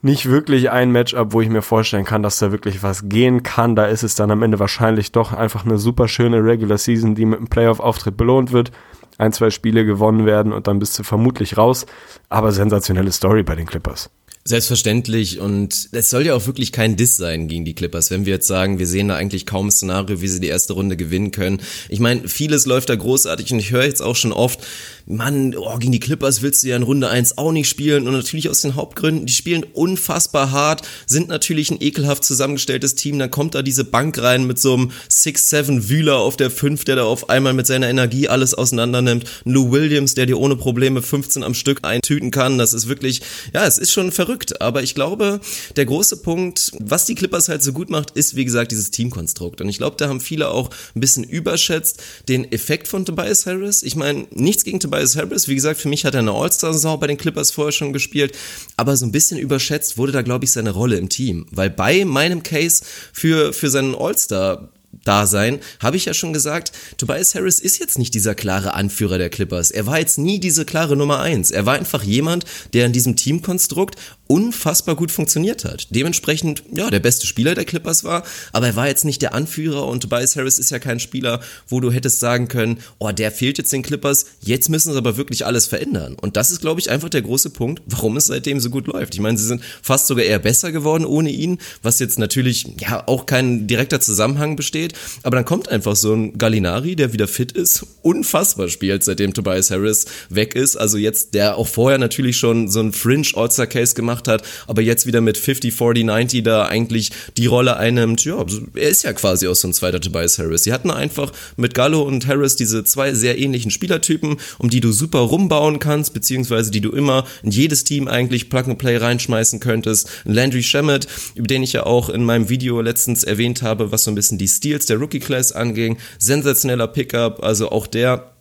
nicht 0.00 0.26
wirklich 0.30 0.70
ein 0.70 0.92
Matchup, 0.92 1.32
wo 1.32 1.40
ich 1.40 1.48
mir 1.48 1.62
vorstellen 1.62 2.04
kann, 2.04 2.22
dass 2.22 2.38
da 2.38 2.52
wirklich 2.52 2.82
was 2.82 3.08
gehen 3.08 3.42
kann. 3.42 3.74
Da 3.74 3.86
ist 3.86 4.02
es 4.04 4.14
dann 4.14 4.30
am 4.30 4.42
Ende 4.42 4.58
wahrscheinlich 4.58 5.12
doch 5.12 5.32
einfach 5.32 5.64
eine 5.64 5.78
super 5.78 6.06
schöne 6.08 6.42
Regular 6.44 6.78
Season, 6.78 7.14
die 7.14 7.24
mit 7.24 7.38
einem 7.38 7.48
Playoff-Auftritt 7.48 8.16
belohnt 8.16 8.52
wird. 8.52 8.70
Ein, 9.18 9.32
zwei 9.32 9.50
Spiele 9.50 9.84
gewonnen 9.84 10.26
werden 10.26 10.52
und 10.52 10.68
dann 10.68 10.78
bist 10.78 10.96
du 10.98 11.02
vermutlich 11.02 11.56
raus. 11.56 11.86
Aber 12.28 12.52
sensationelle 12.52 13.10
Story 13.10 13.42
bei 13.42 13.56
den 13.56 13.66
Clippers. 13.66 14.10
Selbstverständlich 14.48 15.40
und 15.40 15.90
es 15.92 16.08
soll 16.08 16.24
ja 16.24 16.32
auch 16.32 16.46
wirklich 16.46 16.72
kein 16.72 16.96
Diss 16.96 17.18
sein 17.18 17.48
gegen 17.48 17.66
die 17.66 17.74
Clippers, 17.74 18.10
wenn 18.10 18.24
wir 18.24 18.32
jetzt 18.32 18.46
sagen, 18.46 18.78
wir 18.78 18.86
sehen 18.86 19.08
da 19.08 19.14
eigentlich 19.14 19.44
kaum 19.44 19.66
ein 19.66 19.70
Szenario, 19.70 20.22
wie 20.22 20.28
sie 20.28 20.40
die 20.40 20.46
erste 20.46 20.72
Runde 20.72 20.96
gewinnen 20.96 21.32
können. 21.32 21.60
Ich 21.90 22.00
meine, 22.00 22.26
vieles 22.26 22.64
läuft 22.64 22.88
da 22.88 22.96
großartig 22.96 23.52
und 23.52 23.58
ich 23.58 23.72
höre 23.72 23.84
jetzt 23.84 24.00
auch 24.00 24.16
schon 24.16 24.32
oft, 24.32 24.60
Mann, 25.04 25.54
oh, 25.54 25.76
gegen 25.76 25.92
die 25.92 26.00
Clippers 26.00 26.40
willst 26.40 26.62
du 26.62 26.68
ja 26.68 26.76
in 26.76 26.82
Runde 26.82 27.10
1 27.10 27.36
auch 27.36 27.52
nicht 27.52 27.68
spielen 27.68 28.06
und 28.06 28.14
natürlich 28.14 28.48
aus 28.48 28.62
den 28.62 28.74
Hauptgründen, 28.74 29.26
die 29.26 29.32
spielen 29.34 29.64
unfassbar 29.64 30.50
hart, 30.50 30.80
sind 31.06 31.28
natürlich 31.28 31.70
ein 31.70 31.82
ekelhaft 31.82 32.24
zusammengestelltes 32.24 32.94
Team, 32.94 33.18
dann 33.18 33.30
kommt 33.30 33.54
da 33.54 33.60
diese 33.60 33.84
Bank 33.84 34.18
rein 34.18 34.46
mit 34.46 34.58
so 34.58 34.72
einem 34.72 34.92
6-7 35.10 35.90
Wühler 35.90 36.16
auf 36.16 36.38
der 36.38 36.50
5, 36.50 36.84
der 36.84 36.96
da 36.96 37.04
auf 37.04 37.28
einmal 37.28 37.52
mit 37.52 37.66
seiner 37.66 37.88
Energie 37.88 38.28
alles 38.28 38.54
auseinander 38.54 39.02
nimmt, 39.02 39.24
Lou 39.44 39.72
Williams, 39.72 40.14
der 40.14 40.24
dir 40.24 40.38
ohne 40.38 40.56
Probleme 40.56 41.02
15 41.02 41.42
am 41.42 41.52
Stück 41.52 41.80
eintüten 41.82 42.30
kann, 42.30 42.56
das 42.56 42.72
ist 42.72 42.88
wirklich, 42.88 43.20
ja, 43.52 43.66
es 43.66 43.76
ist 43.76 43.92
schon 43.92 44.10
verrückt 44.10 44.37
verrückt. 44.38 44.60
Aber 44.60 44.82
ich 44.82 44.94
glaube, 44.94 45.40
der 45.76 45.86
große 45.86 46.18
Punkt, 46.18 46.72
was 46.78 47.06
die 47.06 47.14
Clippers 47.14 47.48
halt 47.48 47.62
so 47.62 47.72
gut 47.72 47.90
macht, 47.90 48.10
ist, 48.12 48.36
wie 48.36 48.44
gesagt, 48.44 48.72
dieses 48.72 48.90
Teamkonstrukt. 48.90 49.60
Und 49.60 49.68
ich 49.68 49.78
glaube, 49.78 49.96
da 49.96 50.08
haben 50.08 50.20
viele 50.20 50.50
auch 50.50 50.70
ein 50.94 51.00
bisschen 51.00 51.24
überschätzt 51.24 52.02
den 52.28 52.50
Effekt 52.52 52.88
von 52.88 53.04
Tobias 53.04 53.46
Harris. 53.46 53.82
Ich 53.82 53.96
meine, 53.96 54.26
nichts 54.32 54.64
gegen 54.64 54.80
Tobias 54.80 55.16
Harris. 55.16 55.48
Wie 55.48 55.54
gesagt, 55.54 55.80
für 55.80 55.88
mich 55.88 56.04
hat 56.04 56.14
er 56.14 56.20
eine 56.20 56.32
All-Star-Saison 56.32 57.00
bei 57.00 57.06
den 57.06 57.18
Clippers 57.18 57.50
vorher 57.50 57.72
schon 57.72 57.92
gespielt. 57.92 58.36
Aber 58.76 58.96
so 58.96 59.06
ein 59.06 59.12
bisschen 59.12 59.38
überschätzt 59.38 59.98
wurde 59.98 60.12
da, 60.12 60.22
glaube 60.22 60.44
ich, 60.44 60.52
seine 60.52 60.70
Rolle 60.70 60.96
im 60.96 61.08
Team. 61.08 61.46
Weil 61.50 61.70
bei 61.70 62.04
meinem 62.04 62.42
Case 62.42 62.84
für, 63.12 63.52
für 63.52 63.70
seinen 63.70 63.94
All-Star 63.94 64.68
Dasein, 65.04 65.60
habe 65.80 65.96
ich 65.96 66.04
ja 66.04 66.14
schon 66.14 66.32
gesagt, 66.32 66.72
Tobias 66.96 67.34
Harris 67.34 67.60
ist 67.60 67.78
jetzt 67.78 67.98
nicht 67.98 68.14
dieser 68.14 68.34
klare 68.34 68.74
Anführer 68.74 69.18
der 69.18 69.30
Clippers. 69.30 69.70
Er 69.70 69.86
war 69.86 69.98
jetzt 69.98 70.18
nie 70.18 70.38
diese 70.38 70.64
klare 70.64 70.96
Nummer 70.96 71.20
eins. 71.20 71.50
Er 71.50 71.66
war 71.66 71.74
einfach 71.74 72.02
jemand, 72.02 72.44
der 72.72 72.86
in 72.86 72.92
diesem 72.92 73.16
Teamkonstrukt 73.16 73.96
unfassbar 74.26 74.96
gut 74.96 75.10
funktioniert 75.10 75.64
hat. 75.64 75.88
Dementsprechend, 75.90 76.62
ja, 76.70 76.90
der 76.90 77.00
beste 77.00 77.26
Spieler 77.26 77.54
der 77.54 77.64
Clippers 77.64 78.04
war, 78.04 78.22
aber 78.52 78.66
er 78.66 78.76
war 78.76 78.86
jetzt 78.86 79.06
nicht 79.06 79.22
der 79.22 79.34
Anführer 79.34 79.86
und 79.86 80.02
Tobias 80.02 80.36
Harris 80.36 80.58
ist 80.58 80.70
ja 80.70 80.78
kein 80.78 81.00
Spieler, 81.00 81.40
wo 81.66 81.80
du 81.80 81.90
hättest 81.90 82.20
sagen 82.20 82.48
können, 82.48 82.80
oh, 82.98 83.10
der 83.10 83.32
fehlt 83.32 83.56
jetzt 83.56 83.72
den 83.72 83.82
Clippers, 83.82 84.26
jetzt 84.40 84.68
müssen 84.68 84.92
sie 84.92 84.98
aber 84.98 85.16
wirklich 85.16 85.46
alles 85.46 85.66
verändern. 85.66 86.14
Und 86.14 86.36
das 86.36 86.50
ist, 86.50 86.60
glaube 86.60 86.80
ich, 86.80 86.90
einfach 86.90 87.08
der 87.08 87.22
große 87.22 87.50
Punkt, 87.50 87.82
warum 87.86 88.18
es 88.18 88.26
seitdem 88.26 88.60
so 88.60 88.68
gut 88.68 88.86
läuft. 88.86 89.14
Ich 89.14 89.20
meine, 89.20 89.38
sie 89.38 89.46
sind 89.46 89.62
fast 89.82 90.06
sogar 90.06 90.24
eher 90.24 90.38
besser 90.38 90.72
geworden 90.72 91.06
ohne 91.06 91.30
ihn, 91.30 91.58
was 91.82 91.98
jetzt 91.98 92.18
natürlich, 92.18 92.66
ja, 92.80 93.06
auch 93.06 93.24
kein 93.24 93.66
direkter 93.66 94.00
Zusammenhang 94.00 94.56
besteht, 94.56 94.77
aber 95.22 95.36
dann 95.36 95.44
kommt 95.44 95.68
einfach 95.68 95.96
so 95.96 96.12
ein 96.12 96.36
Gallinari, 96.36 96.96
der 96.96 97.12
wieder 97.12 97.28
fit 97.28 97.52
ist, 97.52 97.86
unfassbar 98.02 98.68
spielt, 98.68 99.04
seitdem 99.04 99.32
Tobias 99.32 99.70
Harris 99.70 100.06
weg 100.28 100.54
ist, 100.54 100.76
also 100.76 100.98
jetzt, 100.98 101.34
der 101.34 101.56
auch 101.56 101.66
vorher 101.66 101.98
natürlich 101.98 102.36
schon 102.36 102.68
so 102.68 102.80
ein 102.80 102.92
Fringe 102.92 103.28
All-Star-Case 103.34 103.94
gemacht 103.94 104.08
gemacht 104.08 104.28
hat, 104.28 104.42
aber 104.66 104.82
jetzt 104.82 105.06
wieder 105.06 105.20
mit 105.20 105.36
50, 105.36 105.74
40, 105.74 106.04
90 106.04 106.42
da 106.42 106.66
eigentlich 106.66 107.10
die 107.36 107.46
Rolle 107.46 107.76
einnimmt. 107.76 108.24
Ja, 108.24 108.44
er 108.74 108.88
ist 108.88 109.04
ja 109.04 109.12
quasi 109.12 109.46
auch 109.48 109.54
so 109.54 109.68
ein 109.68 109.74
zweiter 109.74 110.00
Tobias 110.00 110.38
Harris. 110.38 110.64
Sie 110.64 110.72
hatten 110.72 110.90
einfach 110.90 111.32
mit 111.56 111.74
Gallo 111.74 112.02
und 112.02 112.26
Harris 112.26 112.56
diese 112.56 112.84
zwei 112.84 113.14
sehr 113.14 113.38
ähnlichen 113.38 113.70
Spielertypen, 113.70 114.36
um 114.58 114.70
die 114.70 114.80
du 114.80 114.92
super 114.92 115.20
rumbauen 115.20 115.78
kannst, 115.78 116.14
beziehungsweise 116.14 116.70
die 116.70 116.80
du 116.80 116.90
immer 116.90 117.24
in 117.42 117.50
jedes 117.50 117.84
Team 117.84 118.08
eigentlich 118.08 118.48
Plug 118.48 118.64
and 118.64 118.78
Play 118.78 118.96
reinschmeißen 118.96 119.60
könntest. 119.60 120.08
Landry 120.24 120.62
Shamet, 120.62 121.06
über 121.34 121.46
den 121.46 121.62
ich 121.62 121.74
ja 121.74 121.84
auch 121.84 122.08
in 122.08 122.24
meinem 122.24 122.48
Video 122.48 122.80
letztens 122.80 123.24
erwähnt 123.24 123.62
habe, 123.62 123.92
was 123.92 124.04
so 124.04 124.10
ein 124.10 124.14
bisschen 124.14 124.38
die 124.38 124.48
Steals 124.68 124.86
der 124.86 124.98
Rookie 124.98 125.20
Class 125.20 125.52
anging. 125.52 125.96
Sensationeller 126.18 126.88
Pickup, 126.88 127.42
also 127.42 127.70
auch 127.70 127.86
der 127.86 128.32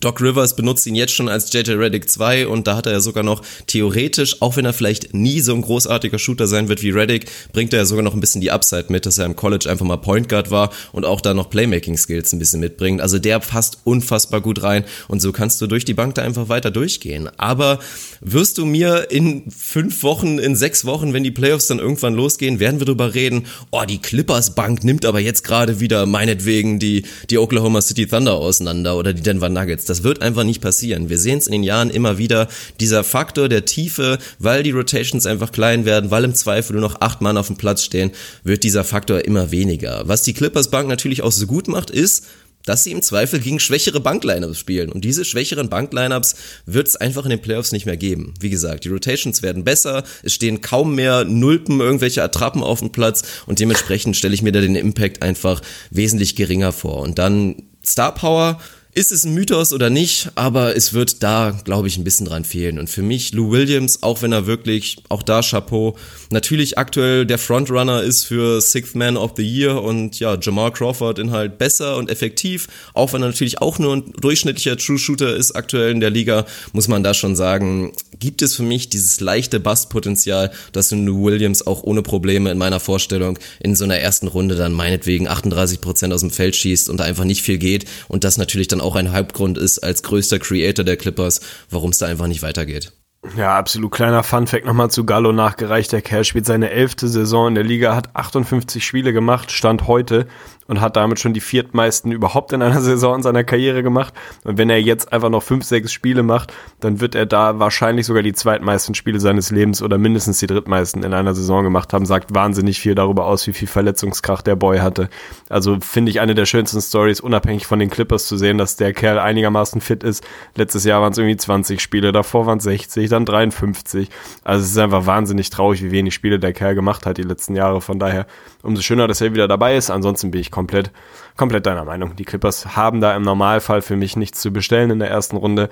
Doc 0.00 0.22
Rivers 0.22 0.56
benutzt 0.56 0.86
ihn 0.86 0.94
jetzt 0.94 1.12
schon 1.12 1.28
als 1.28 1.52
JJ 1.52 1.72
Reddick 1.72 2.08
2 2.08 2.46
und 2.46 2.66
da 2.66 2.76
hat 2.76 2.86
er 2.86 2.92
ja 2.92 3.00
sogar 3.00 3.22
noch 3.22 3.42
theoretisch, 3.66 4.40
auch 4.40 4.56
wenn 4.56 4.64
er 4.64 4.72
vielleicht 4.72 5.12
nie 5.12 5.40
so 5.40 5.54
ein 5.54 5.60
großartiger 5.60 6.18
Shooter 6.18 6.46
sein 6.46 6.68
wird 6.68 6.82
wie 6.82 6.90
Reddick, 6.90 7.26
bringt 7.52 7.74
er 7.74 7.80
ja 7.80 7.84
sogar 7.84 8.02
noch 8.02 8.14
ein 8.14 8.20
bisschen 8.20 8.40
die 8.40 8.50
Upside 8.50 8.86
mit, 8.88 9.04
dass 9.04 9.18
er 9.18 9.26
im 9.26 9.36
College 9.36 9.68
einfach 9.68 9.84
mal 9.84 9.98
Point 9.98 10.30
Guard 10.30 10.50
war 10.50 10.72
und 10.92 11.04
auch 11.04 11.20
da 11.20 11.34
noch 11.34 11.50
Playmaking 11.50 11.98
Skills 11.98 12.32
ein 12.32 12.38
bisschen 12.38 12.60
mitbringt. 12.60 13.02
Also 13.02 13.18
der 13.18 13.38
passt 13.40 13.78
unfassbar 13.84 14.40
gut 14.40 14.62
rein 14.62 14.84
und 15.08 15.20
so 15.20 15.30
kannst 15.30 15.60
du 15.60 15.66
durch 15.66 15.84
die 15.84 15.94
Bank 15.94 16.14
da 16.14 16.22
einfach 16.22 16.48
weiter 16.48 16.70
durchgehen. 16.70 17.28
Aber 17.36 17.78
wirst 18.22 18.58
du 18.58 18.64
mir 18.64 19.10
in 19.10 19.50
fünf 19.50 20.02
Wochen, 20.04 20.38
in 20.38 20.54
sechs 20.54 20.84
Wochen, 20.84 21.12
wenn 21.12 21.24
die 21.24 21.30
Playoffs 21.30 21.66
dann 21.66 21.80
irgendwann 21.80 22.14
losgehen, 22.14 22.60
werden 22.60 22.80
wir 22.80 22.86
darüber 22.86 23.14
reden, 23.14 23.46
oh, 23.70 23.82
die 23.86 23.98
Clippers 23.98 24.54
Bank 24.54 24.84
nimmt 24.84 25.04
aber 25.04 25.20
jetzt 25.20 25.42
gerade 25.42 25.80
wieder 25.80 26.06
meinetwegen 26.06 26.78
die, 26.78 27.04
die 27.30 27.38
Oklahoma 27.38 27.82
City 27.82 28.06
Thunder 28.06 28.34
auseinander 28.34 28.96
oder 28.96 29.12
die 29.12 29.22
Denver 29.22 29.48
Nuggets. 29.48 29.84
Das 29.84 30.04
wird 30.04 30.22
einfach 30.22 30.44
nicht 30.44 30.60
passieren. 30.60 31.08
Wir 31.08 31.18
sehen 31.18 31.38
es 31.38 31.46
in 31.46 31.52
den 31.52 31.64
Jahren 31.64 31.90
immer 31.90 32.16
wieder. 32.16 32.48
Dieser 32.78 33.02
Faktor 33.02 33.48
der 33.48 33.64
Tiefe, 33.64 34.18
weil 34.38 34.62
die 34.62 34.70
Rotations 34.70 35.26
einfach 35.26 35.50
klein 35.50 35.84
werden, 35.84 36.10
weil 36.10 36.24
im 36.24 36.34
Zweifel 36.34 36.74
nur 36.74 36.82
noch 36.82 37.00
acht 37.00 37.20
Mann 37.20 37.36
auf 37.36 37.48
dem 37.48 37.56
Platz 37.56 37.82
stehen, 37.82 38.12
wird 38.44 38.62
dieser 38.62 38.84
Faktor 38.84 39.24
immer 39.24 39.50
weniger. 39.50 40.02
Was 40.06 40.22
die 40.22 40.32
Clippers 40.32 40.70
Bank 40.70 40.88
natürlich 40.88 41.22
auch 41.22 41.32
so 41.32 41.46
gut 41.46 41.66
macht, 41.66 41.90
ist, 41.90 42.24
dass 42.64 42.84
sie 42.84 42.92
im 42.92 43.02
Zweifel 43.02 43.40
gegen 43.40 43.60
schwächere 43.60 44.00
Banklineups 44.00 44.58
spielen. 44.58 44.90
Und 44.90 45.04
diese 45.04 45.24
schwächeren 45.24 45.68
Banklineups 45.68 46.36
wird 46.66 46.88
es 46.88 46.96
einfach 46.96 47.24
in 47.24 47.30
den 47.30 47.42
Playoffs 47.42 47.72
nicht 47.72 47.86
mehr 47.86 47.96
geben. 47.96 48.34
Wie 48.40 48.50
gesagt, 48.50 48.84
die 48.84 48.88
Rotations 48.88 49.42
werden 49.42 49.64
besser, 49.64 50.04
es 50.22 50.34
stehen 50.34 50.60
kaum 50.60 50.94
mehr 50.94 51.24
Nulpen, 51.24 51.80
irgendwelche 51.80 52.22
Attrappen 52.22 52.62
auf 52.62 52.80
dem 52.80 52.92
Platz 52.92 53.22
und 53.46 53.58
dementsprechend 53.58 54.16
stelle 54.16 54.34
ich 54.34 54.42
mir 54.42 54.52
da 54.52 54.60
den 54.60 54.76
Impact 54.76 55.22
einfach 55.22 55.60
wesentlich 55.90 56.36
geringer 56.36 56.72
vor. 56.72 56.98
Und 57.00 57.18
dann 57.18 57.62
Star 57.84 58.14
Power 58.14 58.60
ist 58.94 59.10
es 59.10 59.24
ein 59.24 59.32
Mythos 59.32 59.72
oder 59.72 59.88
nicht, 59.88 60.30
aber 60.34 60.76
es 60.76 60.92
wird 60.92 61.22
da, 61.22 61.58
glaube 61.64 61.88
ich, 61.88 61.96
ein 61.96 62.04
bisschen 62.04 62.26
dran 62.26 62.44
fehlen. 62.44 62.78
Und 62.78 62.90
für 62.90 63.02
mich, 63.02 63.32
Lou 63.32 63.50
Williams, 63.50 64.02
auch 64.02 64.20
wenn 64.20 64.32
er 64.32 64.46
wirklich, 64.46 64.98
auch 65.08 65.22
da 65.22 65.40
Chapeau, 65.40 65.96
natürlich 66.32 66.78
aktuell 66.78 67.26
der 67.26 67.38
Frontrunner 67.38 68.02
ist 68.02 68.24
für 68.24 68.60
Sixth 68.60 68.94
Man 68.94 69.16
of 69.16 69.32
the 69.36 69.42
Year 69.42 69.82
und 69.82 70.18
ja, 70.18 70.36
Jamal 70.40 70.72
Crawford 70.72 71.18
in 71.18 71.30
halt 71.30 71.58
besser 71.58 71.96
und 71.96 72.10
effektiv, 72.10 72.68
auch 72.94 73.12
wenn 73.12 73.22
er 73.22 73.28
natürlich 73.28 73.60
auch 73.60 73.78
nur 73.78 73.96
ein 73.96 74.12
durchschnittlicher 74.20 74.76
True 74.76 74.98
Shooter 74.98 75.36
ist 75.36 75.52
aktuell 75.52 75.90
in 75.90 76.00
der 76.00 76.10
Liga, 76.10 76.46
muss 76.72 76.88
man 76.88 77.02
da 77.02 77.14
schon 77.14 77.36
sagen, 77.36 77.92
gibt 78.18 78.42
es 78.42 78.56
für 78.56 78.62
mich 78.62 78.88
dieses 78.88 79.20
leichte 79.20 79.60
Bustpotenzial, 79.60 80.50
dass 80.72 80.90
Lou 80.90 81.24
Williams 81.24 81.66
auch 81.66 81.82
ohne 81.82 82.02
Probleme 82.02 82.50
in 82.50 82.58
meiner 82.58 82.80
Vorstellung 82.80 83.38
in 83.60 83.76
so 83.76 83.84
einer 83.84 83.98
ersten 83.98 84.28
Runde 84.28 84.54
dann 84.54 84.72
meinetwegen 84.72 85.28
38 85.28 85.80
Prozent 85.80 86.12
aus 86.12 86.20
dem 86.20 86.30
Feld 86.30 86.56
schießt 86.56 86.88
und 86.88 86.98
da 86.98 87.04
einfach 87.04 87.24
nicht 87.24 87.42
viel 87.42 87.58
geht 87.58 87.84
und 88.08 88.24
das 88.24 88.38
natürlich 88.38 88.68
dann 88.68 88.80
auch 88.80 88.96
ein 88.96 89.12
Hauptgrund 89.12 89.58
ist 89.58 89.78
als 89.80 90.02
größter 90.02 90.38
Creator 90.38 90.84
der 90.84 90.96
Clippers, 90.96 91.40
warum 91.70 91.90
es 91.90 91.98
da 91.98 92.06
einfach 92.06 92.26
nicht 92.26 92.42
weitergeht. 92.42 92.92
Ja, 93.36 93.56
absolut 93.56 93.92
kleiner 93.92 94.24
Funfact 94.24 94.66
nochmal 94.66 94.90
zu 94.90 95.06
Gallo 95.06 95.30
nachgereicht. 95.30 95.92
Der 95.92 96.02
Kerl 96.02 96.24
spielt 96.24 96.44
seine 96.44 96.70
elfte 96.70 97.06
Saison 97.06 97.48
in 97.48 97.54
der 97.54 97.62
Liga, 97.62 97.94
hat 97.94 98.16
58 98.16 98.84
Spiele 98.84 99.12
gemacht, 99.12 99.52
stand 99.52 99.86
heute 99.86 100.26
und 100.66 100.80
hat 100.80 100.96
damit 100.96 101.20
schon 101.20 101.32
die 101.32 101.40
viertmeisten 101.40 102.12
überhaupt 102.12 102.52
in 102.52 102.62
einer 102.62 102.80
Saison 102.82 103.16
in 103.16 103.22
seiner 103.22 103.44
Karriere 103.44 103.82
gemacht. 103.82 104.14
Und 104.44 104.58
wenn 104.58 104.70
er 104.70 104.80
jetzt 104.80 105.12
einfach 105.12 105.30
noch 105.30 105.42
fünf, 105.42 105.64
sechs 105.64 105.92
Spiele 105.92 106.22
macht, 106.22 106.52
dann 106.80 107.00
wird 107.00 107.14
er 107.14 107.26
da 107.26 107.58
wahrscheinlich 107.58 108.06
sogar 108.06 108.22
die 108.22 108.32
zweitmeisten 108.32 108.94
Spiele 108.94 109.20
seines 109.20 109.50
Lebens 109.50 109.82
oder 109.82 109.98
mindestens 109.98 110.38
die 110.38 110.46
drittmeisten 110.46 111.02
in 111.02 111.14
einer 111.14 111.34
Saison 111.34 111.64
gemacht 111.64 111.92
haben. 111.92 112.06
Sagt 112.06 112.34
wahnsinnig 112.34 112.80
viel 112.80 112.94
darüber 112.94 113.26
aus, 113.26 113.46
wie 113.46 113.52
viel 113.52 113.68
Verletzungskraft 113.68 114.46
der 114.46 114.56
Boy 114.56 114.78
hatte. 114.78 115.08
Also 115.48 115.78
finde 115.80 116.10
ich 116.10 116.20
eine 116.20 116.34
der 116.34 116.46
schönsten 116.46 116.80
Stories, 116.80 117.20
unabhängig 117.20 117.66
von 117.66 117.78
den 117.78 117.90
Clippers 117.90 118.26
zu 118.26 118.36
sehen, 118.36 118.58
dass 118.58 118.76
der 118.76 118.92
Kerl 118.92 119.18
einigermaßen 119.18 119.80
fit 119.80 120.02
ist. 120.02 120.24
Letztes 120.54 120.84
Jahr 120.84 121.02
waren 121.02 121.12
es 121.12 121.18
irgendwie 121.18 121.36
20 121.36 121.80
Spiele, 121.80 122.12
davor 122.12 122.46
waren 122.46 122.58
es 122.58 122.64
60, 122.64 123.08
dann 123.08 123.24
53. 123.24 124.08
Also 124.44 124.64
es 124.64 124.70
ist 124.70 124.78
einfach 124.78 125.06
wahnsinnig 125.06 125.50
traurig, 125.50 125.82
wie 125.82 125.90
wenig 125.90 126.14
Spiele 126.14 126.38
der 126.38 126.52
Kerl 126.52 126.74
gemacht 126.74 127.06
hat 127.06 127.18
die 127.18 127.22
letzten 127.22 127.54
Jahre. 127.54 127.80
Von 127.80 127.98
daher 127.98 128.26
umso 128.62 128.82
schöner, 128.82 129.08
dass 129.08 129.20
er 129.20 129.32
wieder 129.32 129.48
dabei 129.48 129.76
ist. 129.76 129.90
Ansonsten 129.90 130.30
bin 130.30 130.40
ich 130.40 130.50
komplett, 130.50 130.90
komplett 131.36 131.66
deiner 131.66 131.84
Meinung. 131.84 132.16
Die 132.16 132.24
Clippers 132.24 132.76
haben 132.76 133.00
da 133.00 133.14
im 133.14 133.22
Normalfall 133.22 133.82
für 133.82 133.96
mich 133.96 134.16
nichts 134.16 134.40
zu 134.40 134.52
bestellen 134.52 134.90
in 134.90 134.98
der 134.98 135.10
ersten 135.10 135.36
Runde. 135.36 135.68